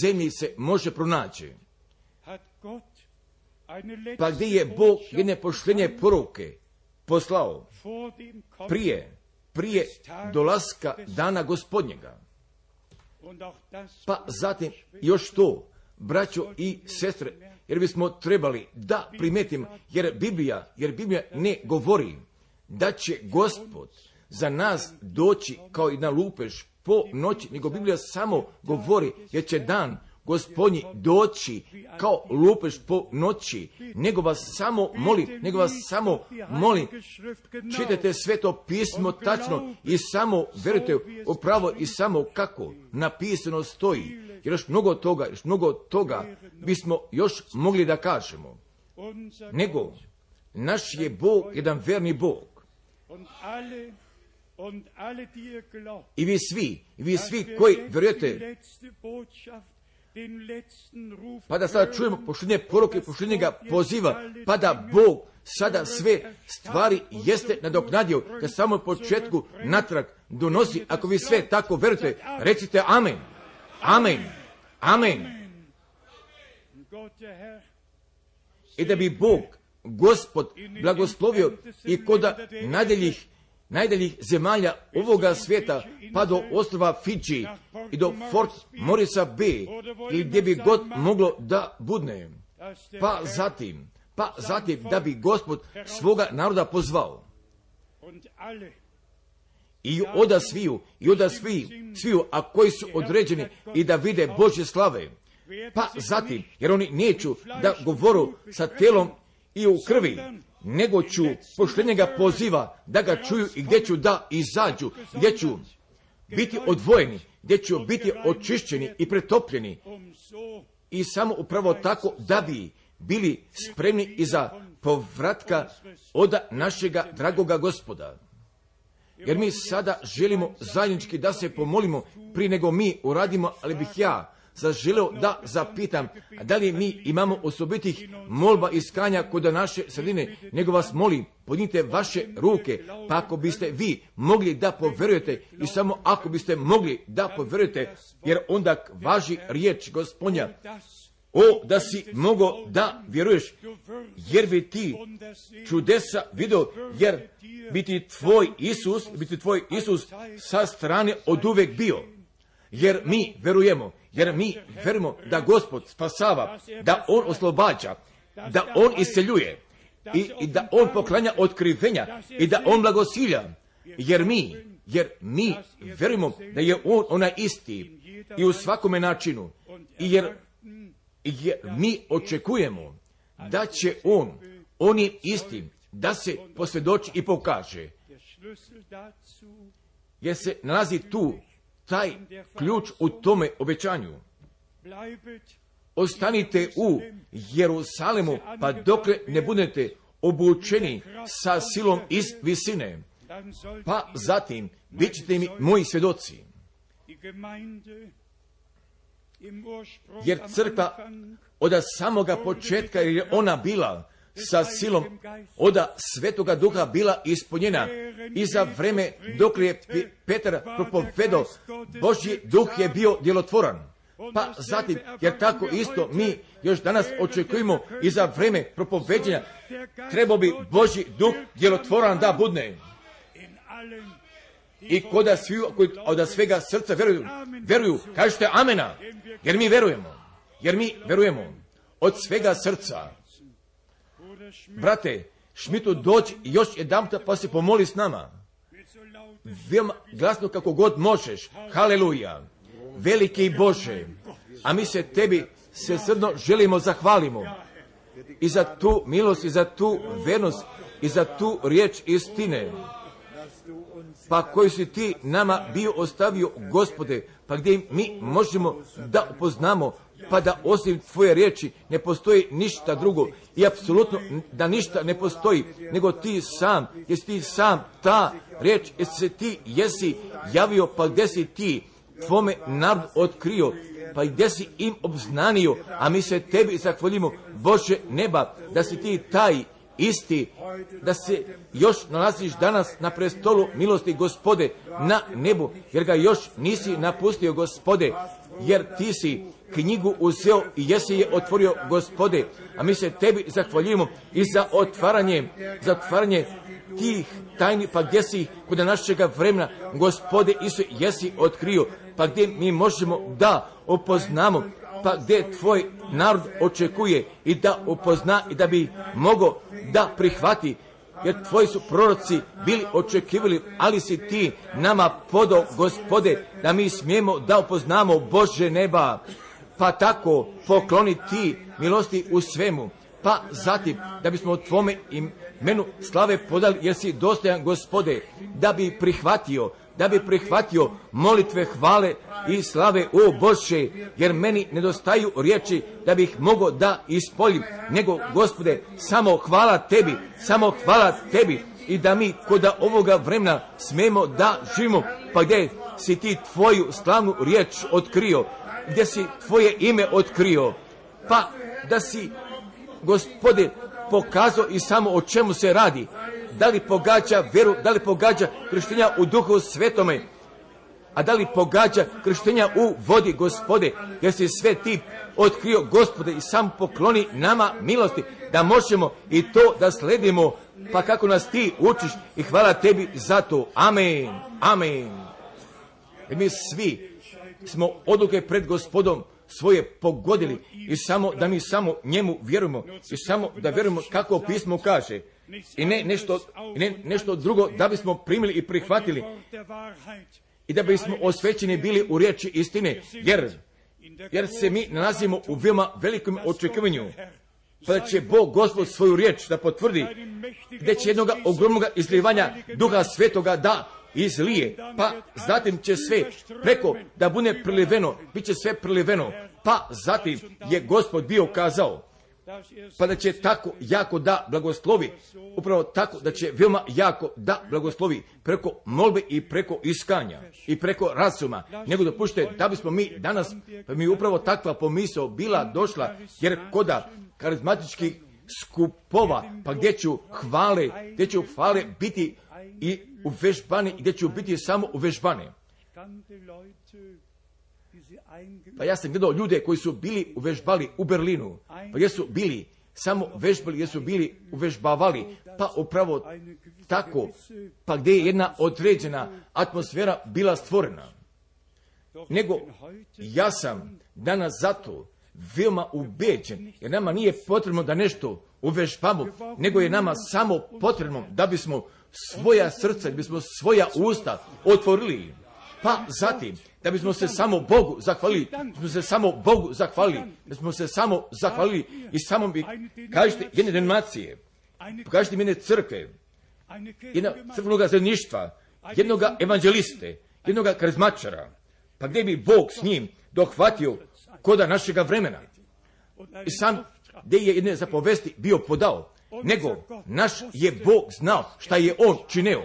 zemlji 0.01 0.31
se 0.31 0.53
može 0.57 0.91
pronaći. 0.91 1.51
Pa 4.17 4.31
gdje 4.31 4.45
je 4.45 4.65
Bog 4.65 4.99
jedne 5.11 5.35
poštenje 5.35 5.97
poruke 6.01 6.57
poslao 7.05 7.67
prije, 8.69 9.17
prije 9.53 9.87
dolaska 10.33 10.95
dana 11.07 11.43
gospodnjega. 11.43 12.19
Pa 14.05 14.25
zatim 14.27 14.71
još 15.01 15.31
to, 15.31 15.67
braćo 15.97 16.53
i 16.57 16.79
sestre, 16.85 17.33
jer 17.67 17.79
bismo 17.79 18.09
trebali 18.09 18.67
da 18.73 19.11
primetim, 19.17 19.65
jer 19.91 20.13
Biblija, 20.19 20.73
jer 20.77 20.91
Biblija 20.91 21.21
ne 21.33 21.59
govori 21.63 22.15
da 22.73 22.91
će 22.91 23.19
gospod 23.23 23.89
za 24.29 24.49
nas 24.49 24.93
doći 25.01 25.59
kao 25.71 25.91
i 25.91 25.97
na 25.97 26.09
lupež 26.09 26.53
po 26.83 27.03
noći, 27.13 27.47
nego 27.51 27.69
Biblija 27.69 27.97
samo 27.97 28.45
govori 28.63 29.11
jer 29.31 29.45
će 29.45 29.59
dan 29.59 29.97
gospodnji 30.25 30.83
doći 30.93 31.63
kao 31.97 32.25
lupež 32.29 32.77
po 32.87 33.07
noći, 33.11 33.69
nego 33.95 34.21
vas 34.21 34.39
samo 34.57 34.89
moli, 34.95 35.39
nego 35.41 35.57
vas 35.57 35.71
samo 35.89 36.19
moli, 36.49 36.87
čitajte 37.77 38.13
sveto 38.13 38.63
pismo 38.67 39.11
tačno 39.11 39.75
i 39.83 39.97
samo 39.97 40.45
verujte 40.63 40.97
upravo 41.27 41.71
i 41.79 41.85
samo 41.85 42.25
kako 42.33 42.73
napisano 42.91 43.63
stoji. 43.63 44.03
Jer 44.43 44.53
još 44.53 44.67
mnogo 44.67 44.95
toga, 44.95 45.25
još 45.29 45.43
mnogo 45.43 45.73
toga 45.73 46.35
bismo 46.65 46.99
još 47.11 47.43
mogli 47.53 47.85
da 47.85 47.97
kažemo. 47.97 48.57
Nego, 49.51 49.93
naš 50.53 50.81
je 50.99 51.09
Bog 51.09 51.45
jedan 51.53 51.81
verni 51.85 52.13
Bog. 52.13 52.52
I 56.15 56.25
vi 56.25 56.37
svi, 56.39 56.83
i 56.97 57.03
vi 57.03 57.17
svi 57.17 57.55
koji 57.57 57.77
Ruf 61.11 61.43
pa 61.47 61.57
da 61.57 61.67
sada 61.67 61.91
čujemo 61.91 62.23
poštenje 62.25 62.57
poruke, 62.57 63.01
Gott 63.01 63.37
jetzt 63.37 63.51
poziva, 63.69 64.21
pa 64.45 64.57
da 64.57 64.89
Bog 64.93 65.21
sada 65.43 65.85
sve 65.85 66.33
stvari 66.45 67.01
jeste 67.11 67.57
nadoknadio, 67.61 68.23
da 68.41 68.47
samo 68.47 68.77
početku 68.77 69.43
natrag 69.63 70.05
donosi, 70.29 70.85
ako 70.87 71.07
vi 71.07 71.19
sve 71.19 71.49
tako 71.49 71.75
verujete, 71.75 72.17
recite 72.39 72.83
amen, 72.87 73.17
amen, 73.81 74.19
amen. 74.79 75.43
I 78.77 78.85
da 78.85 78.95
bi 78.95 79.09
Bog, 79.09 79.41
gospod, 79.83 80.49
blagoslovio 80.81 81.51
i 81.83 82.05
koda 82.05 82.37
najdeljih, 82.61 83.25
najdeljih 83.69 84.15
zemalja 84.21 84.73
ovoga 84.95 85.35
svijeta, 85.35 85.83
pa 86.13 86.25
do 86.25 86.43
ostrova 86.51 87.01
Fidži 87.03 87.45
i 87.91 87.97
do 87.97 88.13
Fort 88.31 88.51
Morisa 88.71 89.25
B, 89.25 89.45
ili 90.11 90.23
gdje 90.23 90.41
bi 90.41 90.55
god 90.55 90.81
moglo 90.97 91.35
da 91.39 91.75
budne. 91.79 92.29
Pa 92.99 93.21
zatim, 93.23 93.91
pa 94.15 94.33
zatim 94.37 94.83
da 94.89 94.99
bi 94.99 95.13
gospod 95.13 95.63
svoga 95.85 96.27
naroda 96.31 96.65
pozvao. 96.65 97.23
I 99.83 100.01
oda 100.15 100.39
sviju, 100.39 100.79
i 100.99 101.09
oda 101.09 101.29
svi, 101.29 101.67
sviju, 102.01 102.25
a 102.31 102.41
koji 102.41 102.71
su 102.71 102.87
određeni 102.93 103.45
i 103.75 103.83
da 103.83 103.95
vide 103.95 104.27
Božje 104.37 104.65
slave. 104.65 105.11
Pa 105.73 105.87
zatim, 105.95 106.43
jer 106.59 106.71
oni 106.71 106.89
neću 106.91 107.35
da 107.61 107.75
govoru 107.85 108.33
sa 108.51 108.67
telom 108.67 109.09
i 109.55 109.67
u 109.67 109.77
krvi, 109.87 110.19
nego 110.63 111.03
ću 111.03 111.23
poštenjega 111.57 112.15
poziva 112.17 112.77
da 112.85 113.01
ga 113.01 113.23
čuju 113.23 113.47
i 113.55 113.61
gdje 113.61 113.85
ću 113.85 113.95
da 113.95 114.27
izađu, 114.31 114.91
gdje 115.13 115.37
ću 115.37 115.59
biti 116.27 116.59
odvojeni, 116.67 117.19
gdje 117.43 117.57
ću 117.57 117.79
biti 117.79 118.11
očišćeni 118.25 118.93
i 118.97 119.09
pretopljeni 119.09 119.79
i 120.91 121.03
samo 121.03 121.35
upravo 121.37 121.73
tako 121.73 122.13
da 122.17 122.41
bi 122.41 122.71
bili 122.99 123.43
spremni 123.71 124.03
i 124.17 124.25
za 124.25 124.49
povratka 124.81 125.69
od 126.13 126.33
našega 126.51 127.05
dragoga 127.11 127.57
gospoda. 127.57 128.17
Jer 129.17 129.37
mi 129.37 129.51
sada 129.51 129.99
želimo 130.03 130.55
zajednički 130.59 131.17
da 131.17 131.33
se 131.33 131.55
pomolimo 131.55 132.03
prije 132.33 132.49
nego 132.49 132.71
mi 132.71 132.97
uradimo, 133.03 133.53
ali 133.61 133.75
bih 133.75 133.87
ja 133.95 134.33
zaželeo 134.55 135.11
da 135.11 135.41
zapitam 135.43 136.07
da 136.43 136.57
li 136.57 136.71
mi 136.71 137.01
imamo 137.05 137.39
osobitih 137.43 138.09
molba 138.27 138.69
i 138.71 138.81
skanja 138.81 139.23
kod 139.23 139.43
naše 139.43 139.83
sredine, 139.87 140.35
nego 140.51 140.71
vas 140.71 140.93
molim, 140.93 141.25
podnite 141.45 141.83
vaše 141.83 142.25
ruke, 142.37 142.83
pa 143.09 143.17
ako 143.17 143.37
biste 143.37 143.71
vi 143.71 144.01
mogli 144.15 144.53
da 144.53 144.71
poverujete 144.71 145.41
i 145.61 145.67
samo 145.67 146.01
ako 146.03 146.29
biste 146.29 146.55
mogli 146.55 147.01
da 147.07 147.33
poverujete, 147.37 147.95
jer 148.25 148.37
onda 148.47 148.85
važi 148.93 149.37
riječ 149.49 149.91
gospodnja, 149.91 150.49
o 151.33 151.65
da 151.65 151.79
si 151.79 152.05
mogo 152.13 152.51
da 152.67 153.03
vjeruješ, 153.07 153.53
jer 154.17 154.47
bi 154.47 154.69
ti 154.69 154.95
čudesa 155.67 156.21
video, 156.33 156.67
jer 156.99 157.27
bi 157.71 157.83
ti 157.83 158.07
tvoj 158.19 158.47
Isus, 158.59 159.03
bi 159.17 159.25
ti 159.25 159.39
tvoj 159.39 159.61
Isus 159.71 160.07
sa 160.39 160.65
strane 160.65 161.15
od 161.25 161.45
uvek 161.45 161.77
bio. 161.77 161.99
Jer 162.71 163.01
mi 163.05 163.35
verujemo, 163.43 163.91
jer 164.13 164.35
mi 164.35 164.55
verujemo 164.85 165.17
da 165.29 165.39
Gospod 165.39 165.83
spasava, 165.87 166.59
da 166.81 167.05
On 167.07 167.23
oslobađa, 167.27 167.95
da 168.35 168.73
On 168.75 168.93
isceljuje 168.97 169.59
i, 170.13 170.29
i 170.41 170.47
da 170.47 170.67
On 170.71 170.89
poklanja 170.93 171.33
otkrivenja 171.37 172.21
i 172.29 172.47
da 172.47 172.61
On 172.65 172.81
blagosilja. 172.81 173.43
Jer 173.85 174.25
mi, 174.25 174.55
jer 174.85 175.09
mi 175.21 175.55
verujemo 175.81 176.31
da 176.53 176.61
je 176.61 176.75
On 176.83 177.05
onaj 177.09 177.33
isti 177.37 177.99
i 178.37 178.43
u 178.43 178.53
svakome 178.53 178.99
načinu. 178.99 179.49
I 179.99 180.11
jer 180.11 180.33
jer 181.23 181.55
mi 181.77 181.99
očekujemo 182.09 182.99
da 183.49 183.65
će 183.65 183.95
on 184.03 184.31
onim 184.79 185.11
istim 185.23 185.71
da 185.91 186.13
se 186.13 186.35
posvjedoči 186.55 187.11
i 187.13 187.25
pokaže. 187.25 187.89
Jer 190.21 190.35
se 190.35 190.55
nalazi 190.63 190.99
tu 190.99 191.33
taj 191.85 192.13
ključ 192.57 192.89
u 192.99 193.09
tome 193.09 193.49
obećanju. 193.59 194.19
Ostanite 195.95 196.69
u 196.75 197.01
Jerusalemu, 197.31 198.37
pa 198.61 198.71
dokle 198.71 199.19
ne 199.27 199.41
budete 199.41 199.89
obučeni 200.21 201.01
sa 201.27 201.61
silom 201.61 201.99
iz 202.09 202.25
visine. 202.41 203.03
Pa 203.85 204.11
zatim 204.13 204.69
bit 204.89 205.13
ćete 205.13 205.39
mi 205.39 205.47
moji 205.59 205.83
svjedoci. 205.83 206.43
Jer 210.25 210.39
crkva 210.47 211.09
od 211.59 211.73
samoga 211.97 212.37
početka, 212.43 212.99
jer 213.01 213.15
je 213.15 213.29
ona 213.31 213.57
bila 213.57 214.12
sa 214.35 214.65
silom 214.65 215.19
oda 215.57 215.95
svetoga 215.97 216.55
duha 216.55 216.85
bila 216.85 217.21
ispunjena 217.25 217.87
i 218.35 218.45
za 218.45 218.67
vreme 218.77 219.11
dok 219.37 219.57
je 219.57 219.81
Pe- 219.87 220.09
Petar 220.25 220.61
propovedao, 220.75 221.45
Božji 222.01 222.39
duh 222.43 222.69
je 222.77 222.89
bio 222.89 223.17
djelotvoran. 223.21 223.93
Pa 224.33 224.53
zatim, 224.57 224.99
jer 225.21 225.37
tako 225.39 225.67
isto 225.67 226.09
mi 226.13 226.37
još 226.63 226.81
danas 226.81 227.05
očekujemo 227.19 227.79
i 228.01 228.09
za 228.09 228.25
vreme 228.37 228.63
propoveđenja, 228.63 229.41
trebao 230.11 230.37
bi 230.37 230.53
Božji 230.71 231.05
duh 231.17 231.33
djelotvoran 231.55 232.19
da 232.19 232.33
budne. 232.39 232.77
I 234.81 235.01
koda 235.01 235.37
svi 235.37 235.59
koji 235.75 235.89
od 236.05 236.29
svega 236.29 236.59
srca 236.71 236.93
veruju, 236.93 237.25
veruju, 237.67 237.99
kažete 238.15 238.49
amena, 238.51 238.95
jer 239.43 239.57
mi 239.57 239.69
verujemo, 239.69 240.15
jer 240.61 240.75
mi 240.75 240.95
verujemo 241.05 241.53
od 241.99 242.13
svega 242.27 242.55
srca. 242.55 243.09
Brate, 244.67 245.23
Šmitu 245.53 245.93
dođi 245.93 246.33
još 246.43 246.67
jedan 246.77 247.07
pa 247.25 247.35
se 247.35 247.47
pomoli 247.47 247.85
s 247.85 247.95
nama. 247.95 248.31
Veoma 249.69 249.93
glasno 250.13 250.47
kako 250.47 250.73
god 250.73 250.99
možeš. 250.99 251.49
Haleluja. 251.73 252.41
Veliki 252.97 253.49
Bože, 253.57 254.07
a 254.63 254.73
mi 254.73 254.85
se 254.85 255.03
tebi 255.03 255.45
se 255.73 255.97
srdno 255.97 256.31
želimo 256.35 256.79
zahvalimo 256.79 257.43
i 258.39 258.49
za 258.49 258.63
tu 258.63 259.03
milost 259.05 259.43
i 259.43 259.49
za 259.49 259.65
tu 259.65 259.99
vernost 260.25 260.65
i 261.01 261.09
za 261.09 261.25
tu 261.25 261.59
riječ 261.63 262.01
istine. 262.05 262.71
Pa 264.29 264.51
koju 264.51 264.69
si 264.69 264.85
ti 264.85 265.13
nama 265.23 265.65
bio 265.73 265.93
ostavio, 265.95 266.51
gospode, 266.71 267.27
pa 267.47 267.57
gdje 267.57 267.81
mi 267.91 268.17
možemo 268.21 268.81
da 268.97 269.27
upoznamo, 269.35 269.93
pa 270.29 270.41
da 270.41 270.59
osim 270.63 270.99
tvoje 271.11 271.33
riječi 271.33 271.71
ne 271.89 271.99
postoji 271.99 272.47
ništa 272.51 272.95
drugo 272.95 273.27
i 273.55 273.65
apsolutno 273.65 274.19
da 274.51 274.67
ništa 274.67 275.03
ne 275.03 275.19
postoji, 275.19 275.63
nego 275.91 276.11
ti 276.11 276.41
sam, 276.41 276.87
jesi 277.07 277.25
ti 277.25 277.41
sam 277.41 277.85
ta 278.03 278.33
riječ, 278.59 278.91
jesi 278.97 279.19
se 279.19 279.29
ti 279.29 279.59
jesi 279.65 280.15
javio, 280.53 280.87
pa 280.87 281.07
gdje 281.07 281.27
si 281.27 281.45
ti? 281.45 281.81
Tvome 282.27 282.55
narod 282.67 283.03
otkrio, 283.15 283.73
pa 284.15 284.25
gdje 284.25 284.49
si 284.49 284.67
im 284.77 284.95
obznanio, 285.01 285.75
a 285.99 286.09
mi 286.09 286.21
se 286.21 286.39
tebi 286.39 286.77
zahvalimo, 286.77 287.31
Bože 287.53 287.97
neba, 288.09 288.55
da 288.73 288.83
si 288.83 288.97
ti 288.97 289.17
taj 289.31 289.63
isti, 289.97 290.49
da 291.01 291.13
se 291.13 291.43
još 291.73 291.97
nalaziš 292.09 292.53
danas 292.59 292.87
na 292.99 293.09
prestolu 293.09 293.67
milosti 293.75 294.13
gospode 294.13 294.69
na 294.99 295.21
nebu, 295.35 295.69
jer 295.91 296.03
ga 296.03 296.13
još 296.13 296.39
nisi 296.57 296.97
napustio 296.97 297.53
gospode, 297.53 298.13
jer 298.59 298.95
ti 298.97 299.13
si 299.13 299.43
knjigu 299.73 300.15
uzeo 300.19 300.63
i 300.75 300.89
jesi 300.89 301.15
je 301.15 301.29
otvorio 301.31 301.73
gospode, 301.89 302.45
a 302.77 302.83
mi 302.83 302.95
se 302.95 303.09
tebi 303.09 303.45
zahvaljujemo 303.47 304.07
i 304.33 304.43
za 304.53 304.65
otvaranje, 304.71 305.49
za 305.81 305.91
otvaranje 305.91 306.45
tih 306.97 307.25
tajni, 307.57 307.87
pa 307.87 308.03
gdje 308.03 308.23
si 308.23 308.45
kod 308.69 308.77
našega 308.77 309.29
vremena, 309.37 309.69
gospode 309.93 310.53
Isu, 310.61 310.83
jesi 310.89 311.31
otkrio, 311.37 311.85
pa 312.15 312.27
gdje 312.27 312.47
mi 312.47 312.71
možemo 312.71 313.35
da 313.39 313.69
opoznamo, 313.87 314.63
pa 315.03 315.15
gdje 315.15 315.51
tvoj 315.51 315.85
narod 316.11 316.41
očekuje 316.61 317.25
i 317.45 317.55
da 317.55 317.79
upozna 317.87 318.41
i 318.49 318.55
da 318.55 318.67
bi 318.67 318.89
mogao 319.15 319.59
da 319.91 320.13
prihvati, 320.17 320.75
jer 321.25 321.43
tvoji 321.49 321.67
su 321.67 321.81
proroci 321.89 322.39
bili 322.65 322.85
očekivali, 322.93 323.61
ali 323.77 323.99
si 323.99 324.17
ti 324.17 324.51
nama 324.75 325.09
podo, 325.31 325.65
gospode, 325.77 326.47
da 326.61 326.73
mi 326.73 326.89
smijemo 326.89 327.39
da 327.39 327.59
upoznamo 327.59 328.19
Bože 328.19 328.69
neba, 328.69 329.19
pa 329.77 329.91
tako 329.91 330.47
pokloni 330.67 331.17
ti 331.29 331.55
milosti 331.79 332.25
u 332.31 332.41
svemu, 332.41 332.89
pa 333.23 333.41
zatim 333.51 333.97
da 334.23 334.29
bismo 334.29 334.57
tvome 334.57 334.97
imenu 335.11 335.85
slave 336.01 336.37
podali, 336.37 336.77
jer 336.81 336.95
si 336.95 337.13
dostojan 337.13 337.63
gospode, 337.63 338.21
da 338.55 338.73
bi 338.73 338.97
prihvatio, 338.99 339.71
da 339.97 340.07
bi 340.07 340.25
prihvatio 340.25 340.91
molitve 341.11 341.65
hvale 341.65 342.13
i 342.47 342.63
slave 342.63 343.07
o 343.13 343.39
Bože, 343.39 343.87
jer 344.17 344.33
meni 344.33 344.67
nedostaju 344.71 345.31
riječi 345.35 345.81
da 346.05 346.15
bih 346.15 346.39
mogao 346.39 346.71
da 346.71 347.03
ispoljim, 347.07 347.63
nego 347.89 348.19
gospode, 348.33 348.83
samo 348.97 349.37
hvala 349.37 349.77
tebi, 349.77 350.13
samo 350.39 350.73
hvala 350.85 351.13
tebi. 351.31 351.65
I 351.87 351.97
da 351.97 352.15
mi 352.15 352.33
kod 352.47 352.65
ovoga 352.79 353.15
vremena 353.15 353.59
smemo 353.77 354.27
da 354.27 354.59
živimo, 354.77 355.03
pa 355.33 355.43
gdje 355.43 355.69
si 355.97 356.15
ti 356.15 356.37
tvoju 356.53 356.91
slavnu 356.91 357.35
riječ 357.39 357.75
otkrio, 357.91 358.45
gdje 358.89 359.05
si 359.05 359.25
tvoje 359.47 359.75
ime 359.79 360.07
otkrio, 360.11 360.73
pa 361.27 361.49
da 361.89 361.99
si 361.99 362.29
gospode 363.01 363.69
pokazao 364.09 364.65
i 364.69 364.79
samo 364.79 365.09
o 365.09 365.21
čemu 365.21 365.53
se 365.53 365.73
radi, 365.73 366.07
da 366.63 366.69
li 366.69 366.79
pogađa 366.79 367.43
vjeru, 367.53 367.75
da 367.83 367.91
li 367.91 367.99
pogađa 367.99 368.47
krštenja 368.69 369.09
u 369.17 369.25
duhu 369.25 369.59
svetome, 369.59 370.21
a 371.13 371.23
da 371.23 371.33
li 371.33 371.47
pogađa 371.55 372.05
krštenja 372.23 372.69
u 372.75 372.95
vodi 373.07 373.33
gospode, 373.33 373.91
jer 374.21 374.33
si 374.33 374.47
sve 374.61 374.75
ti 374.75 374.99
otkrio 375.37 375.83
gospode 375.91 376.31
i 376.31 376.41
sam 376.41 376.71
pokloni 376.77 377.27
nama 377.33 377.73
milosti, 377.81 378.23
da 378.51 378.63
možemo 378.63 379.11
i 379.29 379.51
to 379.51 379.75
da 379.79 379.91
sledimo, 379.91 380.51
pa 380.91 381.01
kako 381.01 381.27
nas 381.27 381.47
ti 381.47 381.73
učiš 381.79 382.11
i 382.35 382.43
hvala 382.43 382.73
tebi 382.73 383.09
za 383.13 383.41
to. 383.41 383.67
Amen, 383.73 384.29
amen. 384.59 385.11
I 386.29 386.35
mi 386.35 386.49
svi 386.49 387.19
smo 387.65 387.89
odluke 388.05 388.41
pred 388.41 388.67
gospodom 388.67 389.23
svoje 389.59 389.83
pogodili 389.83 390.57
i 390.89 390.97
samo 390.97 391.35
da 391.35 391.47
mi 391.47 391.59
samo 391.59 391.95
njemu 392.03 392.39
vjerujemo 392.41 392.83
i 393.11 393.17
samo 393.17 393.51
da 393.61 393.69
vjerujemo 393.69 394.01
kako 394.11 394.39
pismo 394.39 394.77
kaže. 394.77 395.21
I 395.77 395.85
ne 395.85 396.03
nešto, 396.03 396.39
ne 396.75 396.93
nešto 397.03 397.35
drugo 397.35 397.67
da 397.67 397.87
bismo 397.87 398.17
primili 398.17 398.53
i 398.53 398.61
prihvatili 398.61 399.23
i 400.67 400.73
da 400.73 400.83
bismo 400.83 401.17
osvećeni 401.21 401.77
bili 401.77 402.05
u 402.09 402.17
riječi 402.17 402.51
istine, 402.53 403.01
jer, 403.13 403.51
jer 404.31 404.47
se 404.47 404.69
mi 404.69 404.87
nalazimo 404.89 405.41
u 405.47 405.55
veoma 405.55 405.91
velikom 406.01 406.39
očekivanju, 406.45 407.11
pa 407.87 407.93
da 407.93 407.99
će 407.99 408.21
Bog 408.21 408.53
Gospod 408.53 408.87
svoju 408.87 409.15
riječ 409.15 409.47
da 409.47 409.57
potvrdi, 409.57 410.05
gdje 410.71 410.95
će 410.95 411.09
jednog 411.09 411.29
ogromnog 411.45 411.83
izlivanja 411.95 412.55
duha 412.75 413.03
svetoga 413.03 413.55
da 413.55 414.02
izlije, 414.15 414.75
pa 414.97 415.11
zatim 415.47 415.77
će 415.77 415.95
sve 415.95 416.23
preko 416.63 416.95
da 417.15 417.29
bude 417.29 417.61
priliveno, 417.63 418.15
bit 418.33 418.45
će 418.45 418.53
sve 418.53 418.73
priliveno, 418.73 419.31
pa 419.63 419.87
zatim 420.05 420.39
je 420.69 420.79
Gospod 420.79 421.27
bio 421.27 421.47
kazao, 421.53 422.13
pa 422.97 423.07
da 423.07 423.15
će 423.15 423.33
tako 423.33 423.71
jako 423.79 424.19
da 424.19 424.47
blagoslovi, 424.49 425.11
upravo 425.57 425.83
tako 425.83 426.19
da 426.19 426.31
će 426.31 426.51
veoma 426.53 426.85
jako 426.95 427.29
da 427.35 427.63
blagoslovi 427.69 428.23
preko 428.43 428.71
molbe 428.85 429.21
i 429.29 429.49
preko 429.49 429.79
iskanja 429.83 430.41
i 430.67 430.79
preko 430.79 431.11
razuma, 431.15 431.63
nego 431.87 432.03
dopušte 432.03 432.49
da 432.57 432.69
bismo 432.69 432.91
mi 432.91 433.19
danas, 433.19 433.55
pa 433.87 433.93
mi 433.93 434.07
upravo 434.07 434.37
takva 434.37 434.73
pomisao 434.73 435.27
bila 435.27 435.63
došla, 435.63 436.15
jer 436.41 436.59
koda 436.71 437.09
karizmatičkih 437.37 438.13
skupova, 438.61 439.43
pa 439.65 439.73
gdje 439.73 439.91
ću 439.91 440.17
hvale, 440.29 440.89
gdje 441.13 441.25
ću 441.25 441.43
hvale 441.55 441.83
biti 441.99 442.35
i 442.81 442.99
uvežbane, 443.23 443.89
i 443.89 444.01
gdje 444.01 444.13
ću 444.13 444.29
biti 444.29 444.57
samo 444.57 444.87
eingeübt 448.31 448.77
Pa 448.77 448.83
ja 448.83 448.95
sam 448.95 449.11
gledao 449.11 449.31
ljude 449.31 449.63
koji 449.63 449.77
su 449.77 449.91
bili 449.91 450.33
uvežbali 450.35 450.89
u 450.97 451.03
Berlinu. 451.03 451.59
Pa 451.67 451.99
jesu 451.99 452.27
bili 452.29 452.65
samo 452.93 453.27
vežbali, 453.35 453.79
jesu 453.79 454.01
bili 454.01 454.35
uvežbavali. 454.51 455.25
Pa 455.57 455.71
upravo 455.75 456.25
tako, 456.87 457.29
pa 457.85 457.97
gdje 457.97 458.11
je 458.11 458.25
jedna 458.25 458.55
određena 458.57 459.41
atmosfera 459.53 460.21
bila 460.25 460.55
stvorena. 460.55 461.13
Nego 462.29 462.59
ja 463.17 463.51
sam 463.51 463.99
danas 464.15 464.53
zato 464.61 465.07
veoma 465.55 465.89
ubeđen, 465.93 466.73
jer 466.79 466.91
nama 466.91 467.11
nije 467.11 467.33
potrebno 467.47 467.83
da 467.83 467.95
nešto 467.95 468.45
uvežbamo, 468.61 469.27
nego 469.57 469.81
je 469.81 469.89
nama 469.89 470.15
samo 470.15 470.59
potrebno 470.81 471.23
da 471.31 471.47
bismo 471.47 471.85
svoja 472.13 472.71
srca, 472.71 473.09
da 473.09 473.15
bismo 473.15 473.41
svoja 473.41 473.87
usta 473.95 474.43
otvorili. 474.63 475.33
Pa 475.81 476.05
zatim, 476.19 476.55
da 476.83 476.91
bismo 476.91 477.13
se 477.13 477.27
samo 477.27 477.59
Bogu 477.59 478.01
zahvalili, 478.01 478.47
da 478.51 478.63
bismo 478.63 478.89
se 478.89 479.01
samo 479.01 479.31
Bogu 479.31 479.73
zahvalili, 479.73 480.19
da 480.19 480.49
bismo 480.49 480.71
se 480.71 480.87
samo 480.87 481.27
zahvalili 481.41 482.09
i 482.11 482.19
samo 482.19 482.47
bi, 482.47 482.65
kažete, 483.13 483.49
jedne 483.53 483.71
denominacije, 483.71 484.37
pokažite 485.05 485.37
mi 485.37 485.41
jedne 485.41 485.53
crkve, 485.53 486.09
jedna 487.13 487.33
crkvenog 487.55 487.87
zajedništva, 487.87 488.57
jednog 488.95 489.21
evanđeliste, 489.39 490.19
jednog 490.47 490.67
karizmačara, 490.79 491.51
pa 491.97 492.07
gdje 492.07 492.23
bi 492.23 492.37
Bog 492.37 492.71
s 492.71 492.83
njim 492.83 493.07
dohvatio 493.31 493.97
koda 494.41 494.67
našega 494.67 495.01
vremena. 495.01 495.41
I 496.45 496.51
sam 496.51 496.83
gdje 497.23 497.37
je 497.37 497.55
jedne 497.55 497.75
zapovesti 497.75 498.33
bio 498.37 498.59
podao, 498.59 499.12
nego 499.43 499.75
naš 500.05 500.31
je 500.53 500.71
Bog 500.71 501.03
znao 501.19 501.45
šta 501.59 501.77
je 501.77 501.95
on 501.97 502.17
činio. 502.27 502.61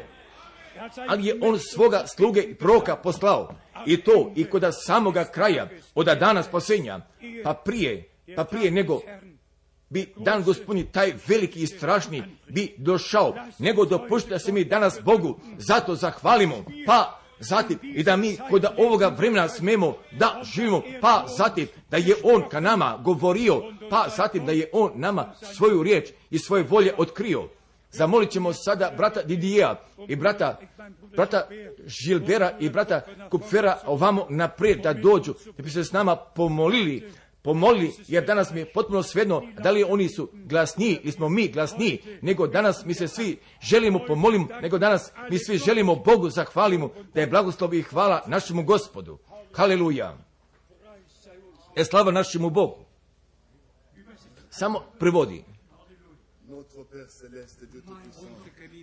Ali 1.09 1.27
je 1.27 1.39
on 1.43 1.59
svoga 1.59 2.07
sluge 2.17 2.41
i 2.41 2.55
proka 2.55 2.97
poslao. 2.97 3.55
I 3.87 3.97
to 3.97 4.33
i 4.37 4.45
kod 4.45 4.65
samoga 4.87 5.25
kraja, 5.25 5.69
od 5.95 6.07
dana 6.07 6.43
spasenja, 6.43 7.01
pa 7.45 7.55
prije, 7.55 8.09
pa 8.37 8.45
prije 8.45 8.71
nego 8.71 9.01
bi 9.91 10.15
dan 10.17 10.43
gospodin 10.43 10.87
taj 10.93 11.15
veliki 11.27 11.63
i 11.63 11.67
strašni 11.67 12.23
bi 12.49 12.75
došao, 12.79 13.35
nego 13.59 13.85
dopušta 13.85 14.39
se 14.39 14.53
mi 14.53 14.65
danas 14.65 14.99
Bogu 15.05 15.41
zato 15.59 15.95
zahvalimo, 15.95 16.65
pa 16.87 17.21
zatim 17.41 17.79
i 17.83 18.03
da 18.03 18.17
mi 18.17 18.37
kod 18.51 18.65
ovoga 18.77 19.09
vremena 19.09 19.49
smemo 19.49 19.97
da 20.13 20.43
živimo, 20.55 20.83
pa 21.01 21.25
zatim 21.37 21.67
da 21.91 21.97
je 21.97 22.15
On 22.23 22.49
ka 22.49 22.61
nama 22.61 23.01
govorio, 23.05 23.63
pa 23.91 24.07
zatim 24.17 24.47
da 24.47 24.53
je 24.53 24.71
On 24.73 24.93
nama 24.95 25.35
svoju 25.55 25.83
riječ 25.83 26.09
i 26.31 26.39
svoje 26.39 26.63
volje 26.63 26.95
otkrio. 26.99 27.49
Zamolit 27.91 28.31
ćemo 28.31 28.53
sada 28.53 28.93
brata 28.97 29.23
Didija 29.23 29.81
i 30.09 30.17
brata, 30.17 30.59
brata 31.17 31.49
Žilbera 31.87 32.57
i 32.61 32.71
brata 32.71 33.01
Kupfera 33.31 33.79
ovamo 33.87 34.27
naprijed 34.31 34.81
da 34.81 34.93
dođu, 34.93 35.35
da 35.57 35.63
bi 35.63 35.71
se 35.71 35.85
s 35.85 35.93
nama 35.93 36.17
pomolili 36.17 37.11
pomolili, 37.49 37.93
jer 38.09 38.25
danas 38.25 38.51
mi 38.51 38.61
je 38.61 38.73
potpuno 38.73 39.03
svedno 39.03 39.43
da 39.63 39.71
li 39.71 39.85
oni 39.85 40.09
su 40.09 40.29
glasniji 40.33 40.99
ili 41.03 41.13
smo 41.13 41.29
mi 41.29 41.49
glasniji, 41.49 42.03
nego 42.23 42.47
danas 42.47 42.85
mi 42.85 42.95
se 42.95 43.09
svi 43.09 43.39
želimo 43.61 44.01
pomolimo, 44.07 44.49
nego 44.63 44.79
danas 44.79 45.13
mi 45.31 45.39
svi 45.39 45.59
želimo 45.59 45.95
Bogu 45.95 46.31
zahvalimo 46.31 46.91
da 47.15 47.21
je 47.21 47.27
blagoslov 47.27 47.75
i 47.75 47.83
hvala 47.83 48.25
našemu 48.27 48.63
gospodu. 48.63 49.19
Haleluja. 49.53 50.19
E 51.77 51.85
slava 51.85 52.13
našemu 52.13 52.51
Bogu. 52.51 52.85
Samo 54.51 54.85
prevodi. 54.99 55.45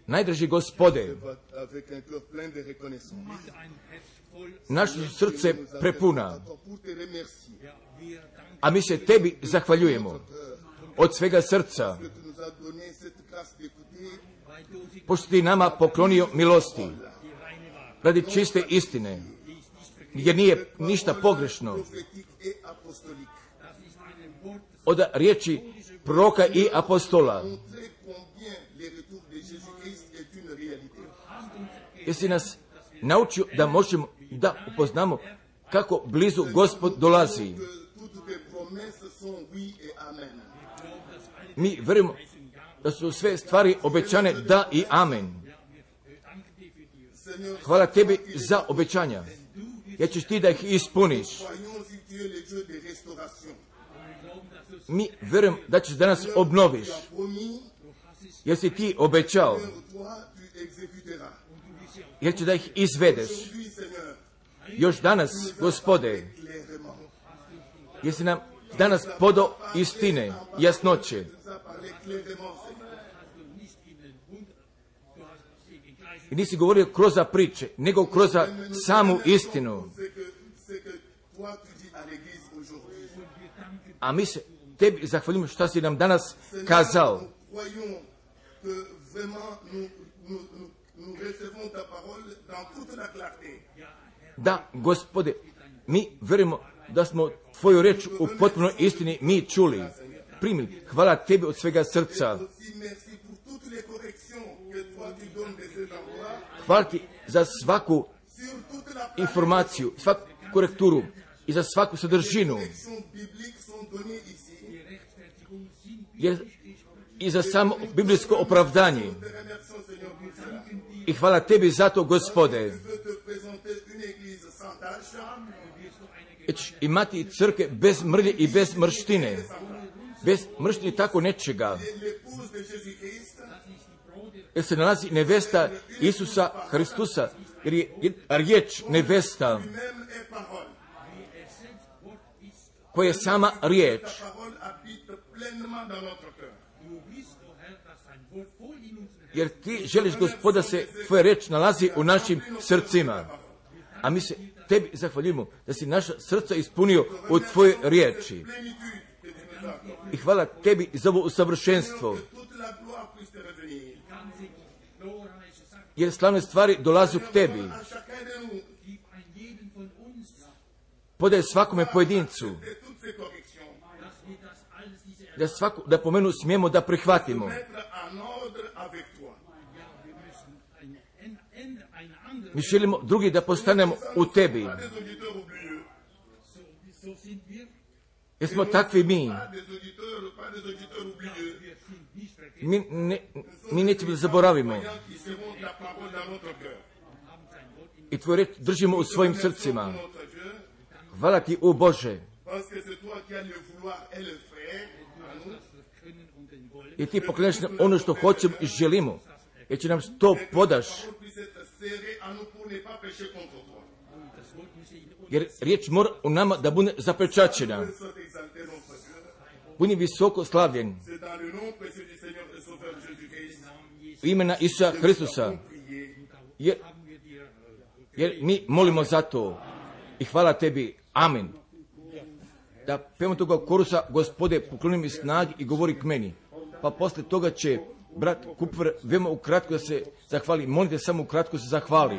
Najdraži 0.08 0.48
gospode, 0.48 1.16
naše 4.70 5.10
srce 5.10 5.56
prepuna 5.80 6.40
a 8.62 8.72
mi 8.72 8.82
se 8.82 8.98
tebi 8.98 9.38
zahvaljujemo 9.42 10.20
od 10.98 11.16
svega 11.16 11.42
srca, 11.42 11.98
pošto 15.08 15.30
ti 15.30 15.42
nama 15.42 15.70
poklonio 15.70 16.28
milosti, 16.34 16.88
radi 18.04 18.24
čiste 18.32 18.64
istine, 18.70 19.24
jer 20.14 20.36
nije 20.36 20.74
ništa 20.80 21.14
pogrešno 21.14 21.78
od 24.86 25.00
riječi 25.14 25.62
proka 26.04 26.48
i 26.48 26.68
apostola. 26.74 27.44
Jesi 32.06 32.30
nas 32.30 32.58
naučio 33.02 33.46
da 33.58 33.68
možemo 33.68 34.08
da 34.32 34.56
upoznamo 34.74 35.18
kako 35.72 36.02
blizu 36.06 36.46
gospod 36.54 36.98
dolazi. 36.98 37.56
Mi 41.56 41.80
vjerujemo 41.82 42.16
da 42.84 42.92
su 42.92 43.12
sve 43.12 43.38
stvari 43.38 43.76
obećane 43.84 44.34
da 44.34 44.70
i 44.72 44.84
amen. 44.90 45.46
Hvala 47.64 47.86
tebi 47.86 48.20
za 48.36 48.66
obećanja. 48.68 49.24
Ja 50.00 50.08
ćeš 50.08 50.24
ti 50.24 50.40
da 50.40 50.50
ih 50.50 50.64
ispuniš. 50.64 51.28
Mi 54.88 55.10
vjerujem 55.22 55.58
da 55.68 55.80
ćeš 55.80 55.96
danas 55.96 56.28
obnoviš. 56.36 56.88
Jer 58.46 58.58
si 58.58 58.70
ti 58.70 58.96
obećao. 58.98 59.60
Jer 62.22 62.38
će 62.38 62.46
da 62.46 62.54
ih 62.54 62.72
izvedeš. 62.76 63.30
Još 64.68 65.02
danas, 65.02 65.32
gospode, 65.60 66.28
jesi 68.04 68.24
nam 68.24 68.55
danas 68.78 69.08
podo 69.20 69.56
istine, 69.76 70.34
jasnoće. 70.58 71.26
I 76.30 76.36
nisi 76.36 76.58
govorio 76.58 76.86
kroz 76.94 77.14
priče, 77.32 77.70
nego 77.78 78.06
kroz 78.06 78.30
samu 78.86 79.20
istinu. 79.26 79.90
A 84.00 84.12
mi 84.12 84.26
se 84.26 84.44
tebi 84.78 85.08
zahvaljujemo 85.08 85.48
što 85.48 85.68
si 85.68 85.82
nam 85.82 85.98
danas 85.98 86.36
kazao. 86.68 87.22
Da, 94.38 94.70
gospode, 94.74 95.34
mi 95.88 96.18
verujemo 96.22 96.60
da 96.90 97.06
smo 97.06 97.30
tvoju 97.60 97.82
reč 97.82 98.08
u 98.20 98.28
potpunoj 98.40 98.74
istini 98.80 99.18
mi 99.22 99.42
čuli. 99.42 99.84
Primi, 100.42 100.82
hvala 100.88 101.16
tebi 101.16 101.46
od 101.46 101.58
svega 101.58 101.84
srca. 101.84 102.40
Hvala 106.66 106.84
ti 106.84 107.02
za 107.28 107.46
svaku 107.46 108.06
informaciju, 109.18 109.94
svaku 109.98 110.22
korekturu 110.54 111.04
i 111.48 111.54
za 111.54 111.64
svaku 111.64 111.98
sadržinu. 111.98 112.60
Jer 116.14 116.38
i 117.20 117.32
za 117.32 117.44
samo 117.44 117.78
biblijsko 117.96 118.36
opravdanje. 118.36 119.14
I 121.08 121.14
hvala 121.14 121.40
tebi 121.40 121.72
za 121.72 121.90
to, 121.90 122.04
gospode 122.04 122.74
imati 126.82 127.30
crke 127.38 127.68
bez 127.72 128.04
mrlje 128.04 128.32
i 128.32 128.48
bez 128.48 128.76
mrštine. 128.78 129.38
Bez 130.26 130.40
mrštine 130.60 130.96
tako 130.96 131.22
nečega. 131.22 131.80
Jer 134.56 134.66
se 134.66 134.76
nalazi 134.76 135.10
nevesta 135.12 135.70
Isusa 136.00 136.52
Hristusa, 136.70 137.30
jer 137.64 137.74
je 137.74 138.14
riječ 138.30 138.84
nevesta 138.90 139.62
koja 142.92 143.08
je 143.08 143.14
sama 143.14 143.52
riječ. 143.62 144.02
Jer 149.34 149.50
ti 149.50 149.82
želiš 149.86 150.18
gospoda 150.18 150.62
se 150.62 150.88
tvoja 151.08 151.24
reč 151.24 151.50
nalazi 151.50 151.90
u 151.96 152.04
našim 152.04 152.42
srcima. 152.60 153.26
A 154.02 154.10
mi 154.10 154.22
se 154.22 154.36
tebi 154.68 154.90
zahvaljujemo 154.94 155.48
da 155.68 155.74
si 155.74 155.86
naša 155.86 156.14
srca 156.20 156.56
ispunio 156.56 157.06
od 157.30 157.44
tvoje 157.54 157.78
riječi. 157.84 158.46
I 160.12 160.18
hvala 160.18 160.46
tebi 160.46 160.90
za 160.94 161.10
ovo 161.10 161.20
usavršenstvo. 161.20 162.18
Jer 165.96 166.12
slavne 166.12 166.42
stvari 166.42 166.78
dolazu 166.80 167.20
k 167.20 167.34
tebi. 167.34 167.64
Podaj 171.18 171.44
svakome 171.44 171.86
pojedincu. 171.94 172.56
Da, 175.38 175.48
svaku, 175.48 175.82
da 175.88 175.98
pomenu 175.98 176.32
smijemo 176.32 176.70
da 176.70 176.82
prihvatimo. 176.82 177.52
Mi 182.56 182.62
želimo 182.62 183.02
drugi 183.04 183.32
da 183.32 183.42
postanemo 183.42 183.96
u 184.16 184.26
tebi. 184.26 184.68
Jesmo 188.40 188.66
takvi 188.66 189.04
mi. 189.04 189.32
Mi, 192.62 192.80
ne, 192.90 193.22
mi 193.72 193.84
nećemo 193.84 194.12
da 194.12 194.18
zaboravimo. 194.18 194.82
I 198.12 198.18
tvoj 198.18 198.38
reč 198.38 198.50
držimo 198.58 198.98
u 198.98 199.04
svojim 199.04 199.36
srcima. 199.36 199.94
Hvala 201.20 201.40
ti, 201.40 201.58
o 201.62 201.74
Bože. 201.74 202.20
I 206.98 207.06
ti 207.06 207.22
pokreneš 207.22 207.56
ono 207.80 208.00
što 208.00 208.14
hoćemo 208.14 208.54
i 208.62 208.66
želimo. 208.66 209.20
Jer 209.70 209.80
će 209.80 209.88
nam 209.88 210.00
to 210.20 210.38
podaš 210.52 210.88
jer 215.30 215.48
riječ 215.62 215.88
mora 215.88 216.10
u 216.24 216.30
nama 216.30 216.58
da 216.58 216.72
bude 216.72 216.94
zapečačena. 216.98 217.88
Bude 219.78 219.96
visoko 219.96 220.46
slavljen 220.46 220.96
u 224.24 224.28
imena 224.28 224.58
Isusa 224.60 224.92
Hristusa, 225.02 225.54
jer, 226.60 226.78
jer 228.16 228.38
mi 228.42 228.66
molimo 228.68 229.04
za 229.04 229.22
to 229.22 229.62
i 230.20 230.26
hvala 230.26 230.54
tebi. 230.54 230.96
Amen. 231.14 231.50
Da 232.88 232.98
pevamo 232.98 233.36
toga 233.36 233.66
korusa, 233.66 234.02
gospode, 234.10 234.60
pokloni 234.60 234.98
mi 234.98 235.10
snagi 235.10 235.54
i 235.58 235.66
govori 235.66 236.00
k 236.00 236.04
meni. 236.04 236.34
Pa 236.82 236.90
poslije 236.92 237.30
toga 237.30 237.50
će 237.50 237.80
brat 238.16 238.46
Kupver 238.60 238.92
veoma 239.04 239.30
ukratko 239.30 239.74
da 239.74 239.80
se 239.80 240.04
zahvali. 240.30 240.68
Molite 240.68 241.00
samo 241.00 241.24
ukratko 241.24 241.58
se 241.58 241.68
zahvali. 241.70 242.18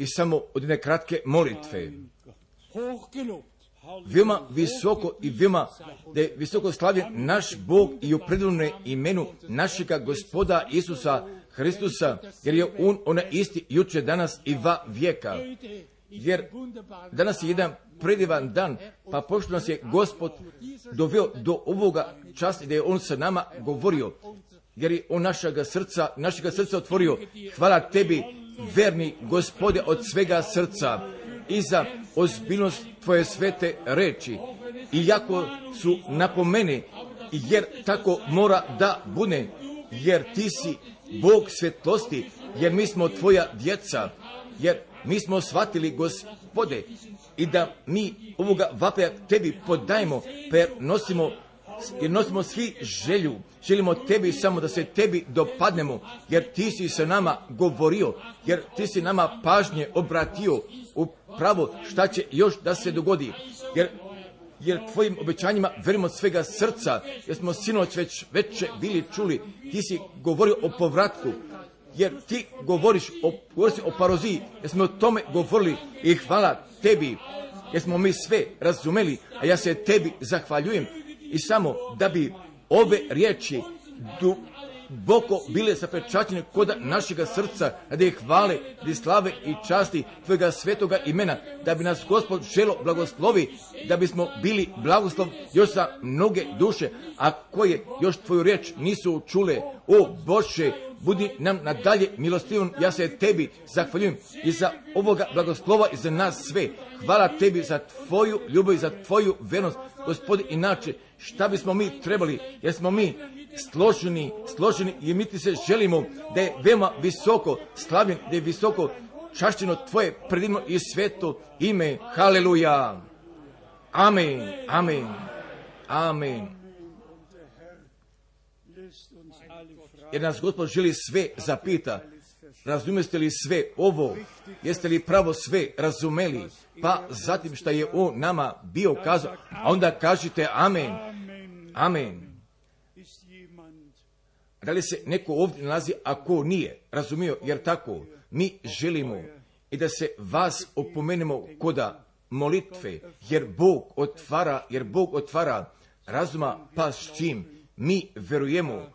I 0.00 0.06
samo 0.06 0.36
od 0.54 0.62
jedne 0.62 0.80
kratke 0.80 1.20
molitve. 1.24 1.92
Veoma 4.06 4.40
visoko 4.50 5.12
i 5.22 5.30
veoma 5.30 5.66
da 6.14 6.20
je 6.20 6.34
visoko 6.36 6.72
slavljen 6.72 7.06
naš 7.10 7.56
Bog 7.56 7.90
i 8.02 8.14
u 8.14 8.18
predivnom 8.18 8.70
imenu 8.84 9.26
našega 9.48 9.98
gospoda 9.98 10.68
Isusa 10.72 11.26
Hristusa, 11.50 12.18
jer 12.42 12.54
je 12.54 12.66
on 12.78 12.98
ona 13.06 13.22
isti 13.30 13.64
juče, 13.68 14.02
danas 14.02 14.40
i 14.44 14.54
va 14.54 14.84
vijeka. 14.86 15.36
Jer 16.10 16.46
danas 17.12 17.42
je 17.42 17.48
jedan 17.48 17.74
predivan 18.00 18.52
dan, 18.52 18.76
pa 19.10 19.20
pošto 19.20 19.52
nas 19.52 19.68
je 19.68 19.80
Gospod 19.92 20.32
doveo 20.92 21.28
do 21.34 21.62
ovoga 21.66 22.14
časti 22.34 22.66
da 22.66 22.74
je 22.74 22.82
on 22.82 23.00
sa 23.00 23.16
nama 23.16 23.44
govorio, 23.60 24.12
jer 24.76 24.92
je 24.92 25.06
on 25.08 25.22
našega 25.22 25.64
srca, 25.64 26.08
našega 26.16 26.50
srca 26.50 26.76
otvorio. 26.76 27.18
Hvala 27.56 27.80
tebi, 27.80 28.22
verni 28.74 29.14
gospode, 29.20 29.82
od 29.86 29.98
svega 30.12 30.42
srca 30.42 31.00
i 31.48 31.62
za 31.62 31.84
ozbiljnost 32.16 32.86
tvoje 33.04 33.24
svete 33.24 33.76
reči. 33.84 34.38
Iako 34.92 35.44
su 35.80 35.98
napomene, 36.08 36.82
jer 37.32 37.64
tako 37.84 38.20
mora 38.28 38.62
da 38.78 39.02
bude, 39.06 39.46
jer 39.90 40.34
ti 40.34 40.50
si 40.50 40.76
Bog 41.20 41.44
svetlosti, 41.48 42.30
jer 42.56 42.72
mi 42.72 42.86
smo 42.86 43.08
tvoja 43.08 43.46
djeca, 43.52 44.10
jer 44.58 44.76
mi 45.04 45.20
smo 45.20 45.40
shvatili, 45.40 45.90
gospode, 45.90 46.82
i 47.36 47.46
da 47.46 47.74
mi 47.86 48.34
ovoga 48.38 48.70
vapaja 48.72 49.10
tebi 49.28 49.58
podajemo, 49.66 50.22
pa 50.50 50.56
jer 52.00 52.10
nosimo, 52.10 52.42
svi 52.42 52.74
želju, 52.80 53.34
želimo 53.62 53.94
tebi 53.94 54.32
samo 54.32 54.60
da 54.60 54.68
se 54.68 54.84
tebi 54.84 55.24
dopadnemo, 55.28 56.00
jer 56.28 56.52
ti 56.52 56.70
si 56.70 56.88
sa 56.88 57.06
nama 57.06 57.36
govorio, 57.48 58.14
jer 58.46 58.62
ti 58.76 58.86
si 58.86 59.02
nama 59.02 59.40
pažnje 59.44 59.88
obratio. 59.94 60.60
Upravo 60.94 61.74
šta 61.90 62.06
će 62.06 62.24
još 62.30 62.60
da 62.64 62.74
se 62.74 62.92
dogodi, 62.92 63.32
jer 63.74 63.88
jer 64.60 64.80
tvojim 64.92 65.16
obećanjima 65.20 65.70
verimo 65.84 66.08
svega 66.08 66.44
srca, 66.44 67.00
jer 67.26 67.36
smo 67.36 67.52
sinoć 67.52 67.96
već 67.96 68.24
veće 68.32 68.68
bili 68.80 69.04
čuli, 69.14 69.40
ti 69.72 69.82
si 69.82 69.98
govorio 70.22 70.56
o 70.62 70.70
povratku, 70.78 71.28
jer 71.96 72.20
ti 72.28 72.46
govoriš 72.62 73.08
o, 73.22 73.32
govoriš 73.54 73.78
o 73.84 73.92
paroziji, 73.98 74.40
jer 74.60 74.70
smo 74.70 74.84
o 74.84 74.88
tome 74.88 75.22
govorili. 75.32 75.76
I 76.02 76.14
hvala 76.14 76.66
tebi, 76.82 77.16
jer 77.72 77.82
smo 77.82 77.98
mi 77.98 78.12
sve 78.12 78.44
razumeli, 78.60 79.16
a 79.42 79.46
ja 79.46 79.56
se 79.56 79.74
tebi 79.74 80.12
zahvaljujem 80.20 80.86
i 81.30 81.38
samo 81.38 81.74
da 81.98 82.08
bi 82.08 82.32
ove 82.68 83.00
riječi 83.10 83.60
duboko 84.90 85.40
bile 85.48 85.74
zapečaćene 85.74 86.42
koda 86.52 86.74
našega 86.78 87.26
srca, 87.26 87.72
da 87.90 88.04
ih 88.04 88.18
hvale, 88.26 88.58
da 88.86 88.94
slave 88.94 89.32
i 89.46 89.54
časti 89.68 90.04
Tvojega 90.24 90.50
svetoga 90.50 90.98
imena, 91.06 91.36
da 91.64 91.74
bi 91.74 91.84
nas 91.84 92.04
Gospod 92.08 92.42
želo 92.42 92.76
blagoslovi, 92.84 93.48
da 93.88 93.96
bismo 93.96 94.28
bili 94.42 94.68
blagoslov 94.76 95.28
još 95.52 95.74
za 95.74 95.88
mnoge 96.02 96.44
duše, 96.58 96.90
a 97.18 97.32
koje 97.32 97.84
još 98.02 98.16
Tvoju 98.16 98.42
riječ 98.42 98.72
nisu 98.76 99.20
čule. 99.26 99.60
O 99.86 100.08
Bože, 100.26 100.72
budi 101.00 101.30
nam 101.38 101.58
nadalje 101.62 102.08
milostivom, 102.16 102.72
ja 102.80 102.92
se 102.92 103.08
tebi 103.08 103.50
zahvaljujem 103.74 104.16
i 104.44 104.52
za 104.52 104.70
ovoga 104.94 105.26
blagoslova 105.34 105.88
i 105.92 105.96
za 105.96 106.10
nas 106.10 106.42
sve. 106.50 106.68
Hvala 107.06 107.28
tebi 107.28 107.62
za 107.62 107.78
tvoju 107.78 108.40
ljubav 108.48 108.74
i 108.74 108.78
za 108.78 108.90
tvoju 109.06 109.36
vernost, 109.40 109.78
gospodi, 110.06 110.44
inače 110.50 110.92
šta 111.18 111.48
bismo 111.48 111.74
mi 111.74 112.00
trebali, 112.00 112.38
jer 112.62 112.72
smo 112.72 112.90
mi 112.90 113.14
složeni, 113.56 114.32
složeni 114.56 114.94
i 115.00 115.14
mi 115.14 115.24
ti 115.24 115.38
se 115.38 115.54
želimo 115.68 116.04
da 116.34 116.40
je 116.40 116.52
veoma 116.62 116.92
visoko 117.02 117.58
slavljen, 117.74 118.18
da 118.30 118.36
je 118.36 118.40
visoko 118.40 118.90
čašćeno 119.38 119.76
tvoje 119.90 120.14
predivno 120.28 120.60
i 120.68 120.78
sveto 120.78 121.40
ime. 121.58 121.98
Haleluja. 122.14 123.00
Amen, 123.92 124.52
amen, 124.68 125.06
amen. 125.86 126.48
Jer 130.12 130.22
nas 130.22 130.40
Gospod 130.40 130.68
želi 130.68 130.92
sve 130.94 131.28
zapita. 131.36 132.00
Razumeste 132.64 133.18
li 133.18 133.30
sve 133.30 133.64
ovo? 133.76 134.16
Jeste 134.62 134.88
li 134.88 134.98
pravo 134.98 135.34
sve 135.34 135.68
razumeli? 135.78 136.42
Pa 136.82 137.02
zatim 137.08 137.56
što 137.56 137.70
je 137.70 137.86
on 137.92 138.18
nama 138.18 138.54
bio 138.62 138.94
kazao, 139.04 139.32
a 139.32 139.70
onda 139.70 139.98
kažite 139.98 140.46
amen, 140.52 140.90
Amen. 141.74 142.29
Da 144.62 144.72
li 144.72 144.82
se 144.82 145.02
neko 145.06 145.32
ovdje 145.32 145.64
nalazi, 145.64 145.92
a 146.04 146.24
ko 146.24 146.44
nije? 146.44 146.78
Razumio, 146.90 147.38
jer 147.44 147.62
tako 147.62 148.06
mi 148.30 148.58
želimo 148.64 149.22
i 149.70 149.76
da 149.76 149.88
se 149.88 150.08
vas 150.18 150.66
opomenemo 150.74 151.46
koda 151.58 152.04
molitve, 152.30 153.00
jer 153.28 153.46
Bog 153.58 153.92
otvara, 153.96 154.66
jer 154.70 154.84
Bog 154.84 155.14
otvara 155.14 155.72
razuma, 156.06 156.68
pa 156.74 156.92
s 156.92 157.16
čim 157.16 157.44
mi 157.76 158.08
verujemo, 158.14 158.92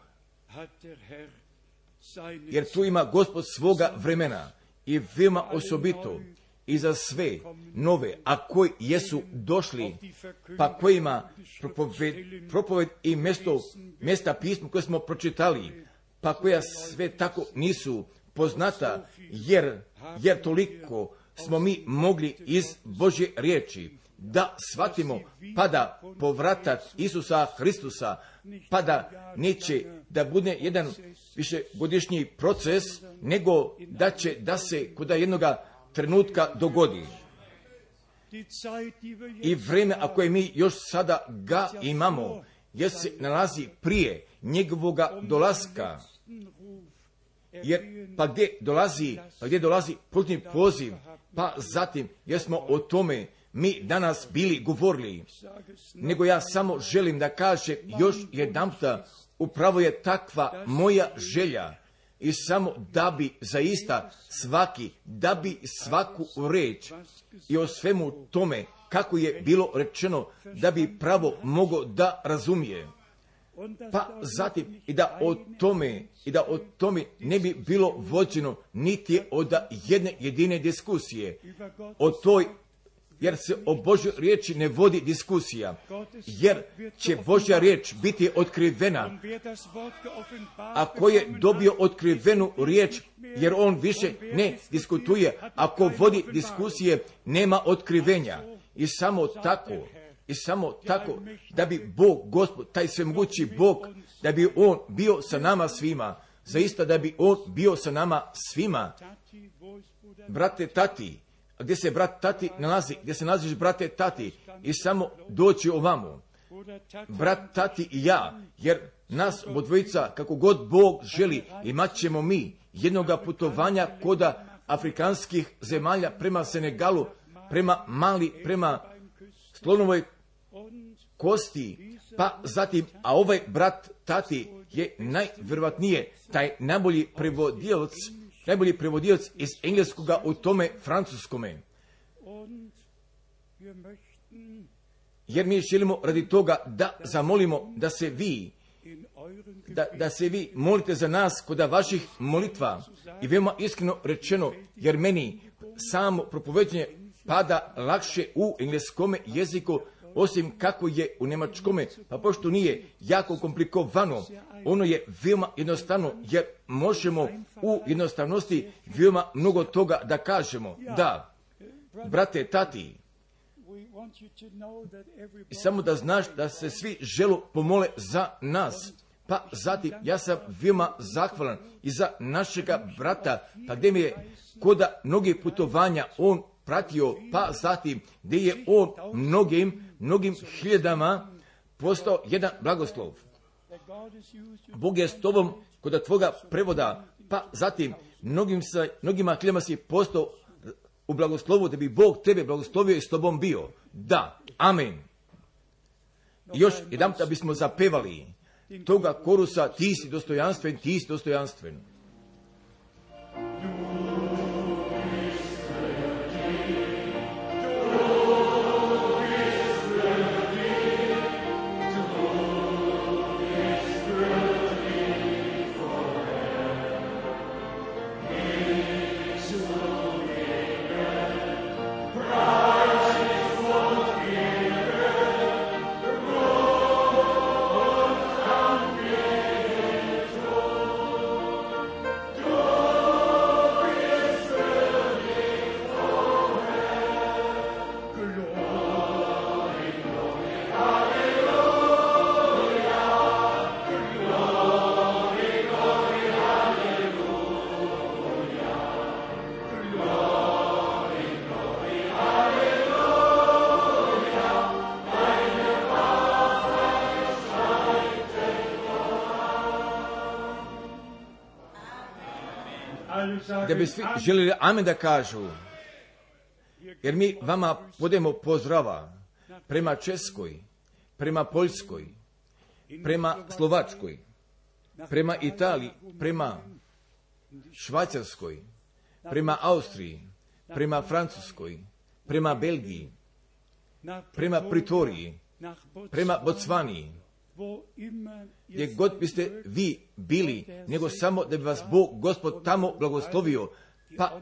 jer 2.50 2.72
tu 2.74 2.86
ima 2.86 3.04
gospod 3.04 3.44
svoga 3.56 3.94
vremena 3.98 4.52
i 4.86 5.02
veoma 5.16 5.44
osobito 5.52 6.20
i 6.68 6.78
za 6.78 6.94
sve 6.94 7.40
nove, 7.74 8.18
a 8.24 8.48
koji 8.48 8.70
jesu 8.80 9.22
došli, 9.32 9.96
pa 10.58 10.78
kojima 10.78 11.30
propoved, 11.60 12.16
propoved 12.50 12.88
i 13.04 13.16
mjesto, 13.16 13.60
mjesta 14.00 14.34
pisma 14.34 14.70
koje 14.70 14.82
smo 14.82 15.00
pročitali, 15.00 15.86
pa 16.22 16.34
koja 16.34 16.62
sve 16.62 17.18
tako 17.18 17.46
nisu 17.56 18.06
poznata, 18.34 19.08
jer, 19.30 19.82
jer 20.20 20.42
toliko 20.42 21.16
smo 21.36 21.60
mi 21.60 21.84
mogli 21.86 22.36
iz 22.46 22.66
Božje 22.84 23.32
riječi 23.36 23.98
da 24.18 24.56
shvatimo, 24.72 25.20
pa 25.56 25.68
da 25.68 26.02
povratak 26.20 26.80
Isusa 26.98 27.48
Hristusa, 27.58 28.16
pa 28.70 28.82
da 28.82 29.12
neće 29.36 29.86
da 30.10 30.24
bude 30.24 30.58
jedan 30.62 30.88
višegodišnji 31.36 32.26
proces, 32.26 32.84
nego 33.22 33.78
da 33.88 34.10
će 34.10 34.36
da 34.40 34.58
se 34.58 34.96
kod 34.96 35.10
jednoga 35.10 35.66
trenutka 35.96 36.52
dogodi. 36.56 37.06
I 38.32 38.38
jetzt 39.50 39.68
vreme, 39.68 39.96
ako 40.00 40.22
je 40.22 40.30
mi 40.30 40.52
još 40.56 40.74
sada 40.78 41.26
ga 41.30 41.70
imamo, 41.82 42.44
jer 42.74 42.92
se 42.92 43.12
nalazi 43.20 43.68
prije 43.82 44.26
njegovoga 44.42 45.20
dolaska, 45.22 46.00
jer 47.52 48.08
pa 48.18 48.28
gdje 48.28 48.58
dolazi, 48.62 49.18
pa 49.40 49.46
gdje 49.46 49.60
dolazi 49.60 49.96
putni 50.10 50.40
poziv, 50.54 50.94
pa 51.36 51.54
zatim, 51.58 52.10
jer 52.26 52.40
smo 52.40 52.58
o 52.58 52.78
tome 52.78 53.28
mi 53.54 53.80
danas 53.84 54.28
bili 54.32 54.60
govorili, 54.60 55.24
nego 55.94 56.26
ja 56.26 56.42
samo 56.42 56.80
želim 56.80 57.20
da 57.20 57.30
kažem 57.30 57.76
još 58.00 58.16
jedanputa, 58.32 59.06
upravo 59.40 59.80
je 59.80 60.02
takva 60.02 60.64
moja 60.66 61.12
želja 61.18 61.85
i 62.26 62.34
samo 62.34 62.73
da 62.93 63.15
bi 63.18 63.30
zaista 63.41 64.10
svaki, 64.30 64.89
da 65.06 65.35
bi 65.35 65.60
svaku 65.84 66.26
reč 66.49 66.91
i 67.47 67.57
o 67.57 67.68
svemu 67.68 68.11
tome 68.31 68.65
kako 68.89 69.18
je 69.18 69.41
bilo 69.41 69.72
rečeno 69.76 70.27
da 70.53 70.72
bi 70.72 70.99
pravo 70.99 71.34
mogao 71.43 71.85
da 71.85 72.22
razumije. 72.23 72.88
Pa 73.91 74.19
zatim 74.22 74.81
i 74.88 74.93
da 74.93 75.19
o 75.22 75.35
tome 75.60 76.07
i 76.26 76.31
da 76.31 76.43
o 76.47 76.57
tome 76.57 77.03
ne 77.19 77.39
bi 77.39 77.53
bilo 77.68 77.93
vođeno 77.97 78.56
niti 78.73 79.19
od 79.31 79.53
jedne 79.88 80.15
jedine 80.19 80.60
diskusije 80.60 81.39
o 81.99 82.11
toj 82.11 82.45
jer 83.20 83.38
se 83.38 83.56
o 83.66 83.76
Božoj 83.76 84.12
riječi 84.18 84.56
ne 84.56 84.68
vodi 84.68 85.02
diskusija, 85.02 85.76
jer 86.26 86.64
će 86.98 87.18
Božja 87.26 87.60
riječ 87.60 87.94
biti 88.02 88.30
otkrivena. 88.36 89.20
Ako 90.58 91.10
je 91.10 91.26
dobio 91.42 91.76
otkrivenu 91.80 92.52
riječ, 92.58 93.02
jer 93.18 93.54
on 93.58 93.80
više 93.82 94.12
ne 94.34 94.58
diskutuje, 94.72 95.40
ako 95.56 95.92
vodi 95.98 96.24
diskusije, 96.34 97.04
nema 97.26 97.62
otkrivenja. 97.66 98.44
I 98.76 98.88
samo 98.88 99.28
tako, 99.28 99.74
i 100.28 100.36
samo 100.36 100.72
tako 100.72 101.20
da 101.50 101.66
bi 101.66 101.92
Bog, 101.98 102.30
Gospod, 102.30 102.72
taj 102.72 102.88
svemogući 102.88 103.46
Bog, 103.58 103.78
da 104.24 104.32
bi 104.32 104.48
On 104.56 104.80
bio 104.88 105.22
sa 105.22 105.40
nama 105.40 105.68
svima, 105.68 106.22
zaista 106.46 106.86
da 106.86 106.98
bi 106.98 107.16
On 107.18 107.38
bio 107.48 107.76
sa 107.76 107.92
nama 107.92 108.22
svima. 108.34 108.94
Brate, 110.28 110.68
tati, 110.68 111.20
a 111.20 111.24
gdje 111.60 111.76
se 111.76 111.91
brat 111.91 112.22
tati 112.22 112.49
nalazi, 112.60 112.95
gdje 113.03 113.14
se 113.14 113.26
nalaziš 113.26 113.56
brate 113.56 113.88
tati 113.88 114.34
i 114.64 114.73
samo 114.73 115.10
doći 115.30 115.69
ovamo. 115.69 116.22
Brat 117.07 117.40
tati 117.53 117.88
i 117.91 118.06
ja, 118.06 118.40
jer 118.57 118.80
nas 119.10 119.45
dvojica, 119.65 120.11
kako 120.15 120.36
god 120.36 120.69
Bog 120.69 120.99
želi, 121.03 121.44
imat 121.64 121.94
ćemo 121.94 122.22
mi 122.22 122.56
jednoga 122.73 123.18
putovanja 123.18 123.88
koda 124.03 124.45
afrikanskih 124.68 125.49
zemalja 125.61 126.11
prema 126.11 126.44
Senegalu, 126.44 127.06
prema 127.49 127.86
Mali, 127.88 128.32
prema 128.44 128.80
slonovoj 129.53 130.03
kosti, 131.18 131.98
pa 132.18 132.40
zatim, 132.44 132.86
a 133.03 133.15
ovaj 133.15 133.40
brat 133.48 133.90
tati 134.06 134.49
je 134.72 134.95
najvjerojatnije 134.99 136.11
taj 136.32 136.56
najbolji 136.60 137.07
prevodilac 137.15 137.94
najbolji 138.46 138.78
prevodilac 138.78 139.22
iz 139.36 139.50
engleskoga 139.64 140.22
u 140.24 140.34
tome 140.34 140.70
francuskome. 140.84 141.62
Jer 145.28 145.46
mi 145.46 145.62
želimo 145.62 146.02
radi 146.04 146.30
toga 146.30 146.58
da 146.66 146.98
zamolimo 147.04 147.74
da 147.76 147.90
se 147.90 148.10
vi 148.10 148.52
da, 149.68 149.86
da 149.94 150.10
se 150.10 150.30
vi 150.30 150.52
molite 150.54 150.96
za 150.96 151.08
nas 151.08 151.44
kod 151.48 151.60
vaših 151.60 152.08
molitva 152.20 152.84
i 153.22 153.28
veoma 153.28 153.56
iskreno 153.60 153.98
rečeno, 154.04 154.54
jer 154.76 154.98
meni 154.98 155.40
samo 155.92 156.24
propoveđenje 156.24 156.88
pada 157.26 157.74
lakše 157.78 158.28
u 158.36 158.56
engleskome 158.60 159.20
jeziku 159.26 159.80
osim 160.16 160.52
kako 160.58 160.88
je 160.88 161.18
u 161.20 161.28
njemačkome, 161.28 161.88
pa 162.10 162.18
pošto 162.18 162.50
nije 162.50 162.86
jako 163.00 163.38
komplikovano, 163.38 164.24
ono 164.66 164.84
je 164.84 165.06
veoma 165.24 165.50
jednostavno, 165.58 166.12
jer 166.32 166.44
možemo 166.68 167.28
u 167.62 167.82
jednostavnosti 167.88 168.72
veoma 168.86 169.24
mnogo 169.34 169.64
toga 169.64 170.02
da 170.04 170.18
kažemo. 170.18 170.78
Da, 170.98 171.36
brate, 172.06 172.48
tati, 172.48 172.96
samo 175.52 175.82
da 175.82 175.96
znaš 175.96 176.26
da 176.36 176.50
se 176.50 176.70
svi 176.70 176.98
želu 177.02 177.42
pomole 177.54 177.88
za 177.96 178.30
nas. 178.42 178.94
Pa 179.28 179.48
zatim, 179.52 179.94
ja 180.04 180.18
sam 180.18 180.38
veoma 180.62 180.94
zahvalan 181.00 181.58
i 181.84 181.92
za 181.92 182.10
našega 182.20 182.88
brata, 182.98 183.48
pa 183.68 183.76
gdje 183.76 183.92
mi 183.92 184.00
je 184.00 184.16
koda 184.60 185.02
mnogih 185.04 185.36
putovanja 185.44 186.06
on 186.18 186.44
pratio, 186.66 187.16
pa 187.32 187.52
zatim 187.62 188.02
gdje 188.24 188.38
je 188.38 188.64
on 188.68 188.92
mnogim, 189.14 189.94
mnogim 190.00 190.36
hiljadama 190.62 191.32
postao 191.78 192.22
jedan 192.28 192.52
blagoslov. 192.62 193.14
Bog 194.76 194.98
je 194.98 195.08
s 195.08 195.22
tobom 195.22 195.54
kod 195.82 196.06
tvoga 196.06 196.32
prevoda, 196.50 197.06
pa 197.30 197.50
zatim 197.54 197.94
mnogim 198.22 198.62
sa, 198.62 198.88
mnogima 199.02 199.38
hiljadama 199.42 199.62
si 199.62 199.76
postao 199.76 200.30
u 201.08 201.14
blagoslovu 201.14 201.70
da 201.70 201.78
bi 201.78 201.90
Bog 201.90 202.18
tebe 202.24 202.44
blagoslovio 202.44 202.96
i 202.96 203.02
s 203.02 203.10
tobom 203.10 203.40
bio. 203.40 203.70
Da, 203.94 204.40
amen. 204.58 205.04
Još 206.54 206.74
jedan 206.92 207.14
da 207.20 207.26
bismo 207.26 207.54
zapevali 207.54 208.26
toga 208.86 209.14
korusa, 209.14 209.68
ti 209.68 209.94
si 209.96 210.10
dostojanstven, 210.10 210.78
ti 210.78 211.00
si 211.00 211.08
dostojanstven. 211.08 211.95
Bi 273.86 273.91
svi 273.91 274.03
željeli 274.26 274.52
amen 274.60 274.86
da 274.86 274.94
kažu. 274.94 275.48
Jer 277.03 277.16
mi 277.16 277.38
vama 277.41 277.78
podemo 277.99 278.34
pozdrava 278.34 279.14
prema 279.68 279.95
Českoj, 279.95 280.60
prema 281.18 281.45
Poljskoj, 281.45 282.06
prema 283.03 283.36
Slovačkoj, 283.56 284.20
prema 285.10 285.36
Italiji, 285.41 285.91
prema 286.20 286.57
Švacarskoj, 287.74 288.64
prema 289.30 289.57
Austriji, 289.62 290.22
prema 290.68 291.02
Francuskoj, 291.02 291.80
prema 292.28 292.56
Belgiji, 292.56 293.12
prema 294.34 294.62
Pritoriji, 294.70 295.40
prema 296.12 296.38
Bocvaniji, 296.45 297.12
gdje 298.68 298.88
god 298.88 299.19
biste 299.19 299.61
vi 299.65 299.99
bili, 300.15 300.65
nego 300.88 301.10
samo 301.10 301.45
da 301.45 301.57
bi 301.57 301.64
vas 301.64 301.84
Bog, 301.91 302.19
Gospod, 302.19 302.64
tamo 302.64 302.94
blagoslovio, 302.99 303.69
pa 304.18 304.41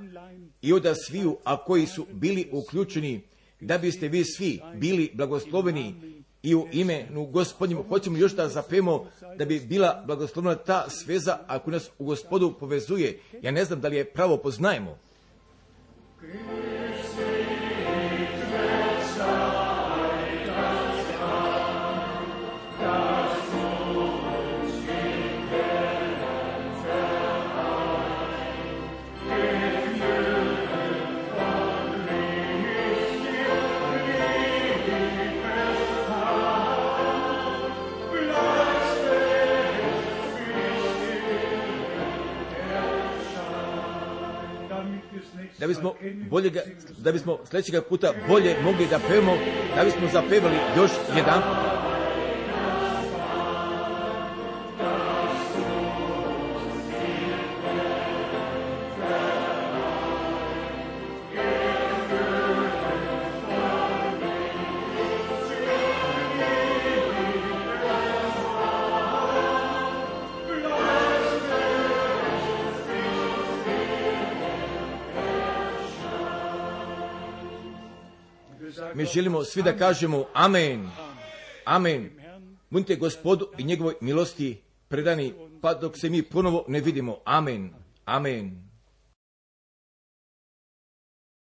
i 0.61 0.73
od 0.73 0.85
sviju, 1.07 1.37
a 1.43 1.63
koji 1.63 1.85
su 1.85 2.05
bili 2.11 2.49
uključeni, 2.51 3.21
da 3.59 3.77
biste 3.77 4.07
vi 4.07 4.23
svi 4.25 4.61
bili 4.75 5.11
blagosloveni 5.13 5.95
i 6.43 6.55
u 6.55 6.67
imenu 6.71 7.25
gospodinu. 7.25 7.83
Hoćemo 7.89 8.17
još 8.17 8.35
da 8.35 8.49
zapemo 8.49 9.07
da 9.37 9.45
bi 9.45 9.59
bila 9.59 10.03
blagoslovena 10.07 10.55
ta 10.55 10.89
sveza 10.89 11.39
ako 11.47 11.71
nas 11.71 11.89
u 11.99 12.05
gospodu 12.05 12.53
povezuje. 12.59 13.19
Ja 13.41 13.51
ne 13.51 13.65
znam 13.65 13.81
da 13.81 13.87
li 13.87 13.95
je 13.95 14.05
pravo 14.05 14.37
poznajemo. 14.37 14.97
Da 45.63 45.67
bismo 45.67 45.93
bolje 46.29 46.49
ga, 46.49 46.61
da 46.97 47.11
bismo 47.11 47.37
sljedećega 47.49 47.81
puta 47.81 48.13
bolje 48.27 48.55
mogli 48.63 48.87
da 48.87 48.99
pevamo, 49.07 49.37
da 49.75 49.83
bismo 49.83 50.07
zapevali 50.13 50.55
još 50.77 50.91
jedan 51.15 51.41
želimo 79.13 79.43
svi 79.43 79.63
da 79.63 79.77
kažemo 79.77 80.25
amen, 80.33 80.89
amen. 81.65 82.09
Budite 82.69 82.95
gospodu 82.95 83.47
i 83.57 83.63
njegovoj 83.63 83.93
milosti 84.01 84.61
predani, 84.87 85.33
pa 85.61 85.73
dok 85.73 85.97
se 85.97 86.09
mi 86.09 86.21
ponovo 86.21 86.65
ne 86.67 86.81
vidimo. 86.81 87.17
Amen, 87.25 87.73
amen. 88.05 88.72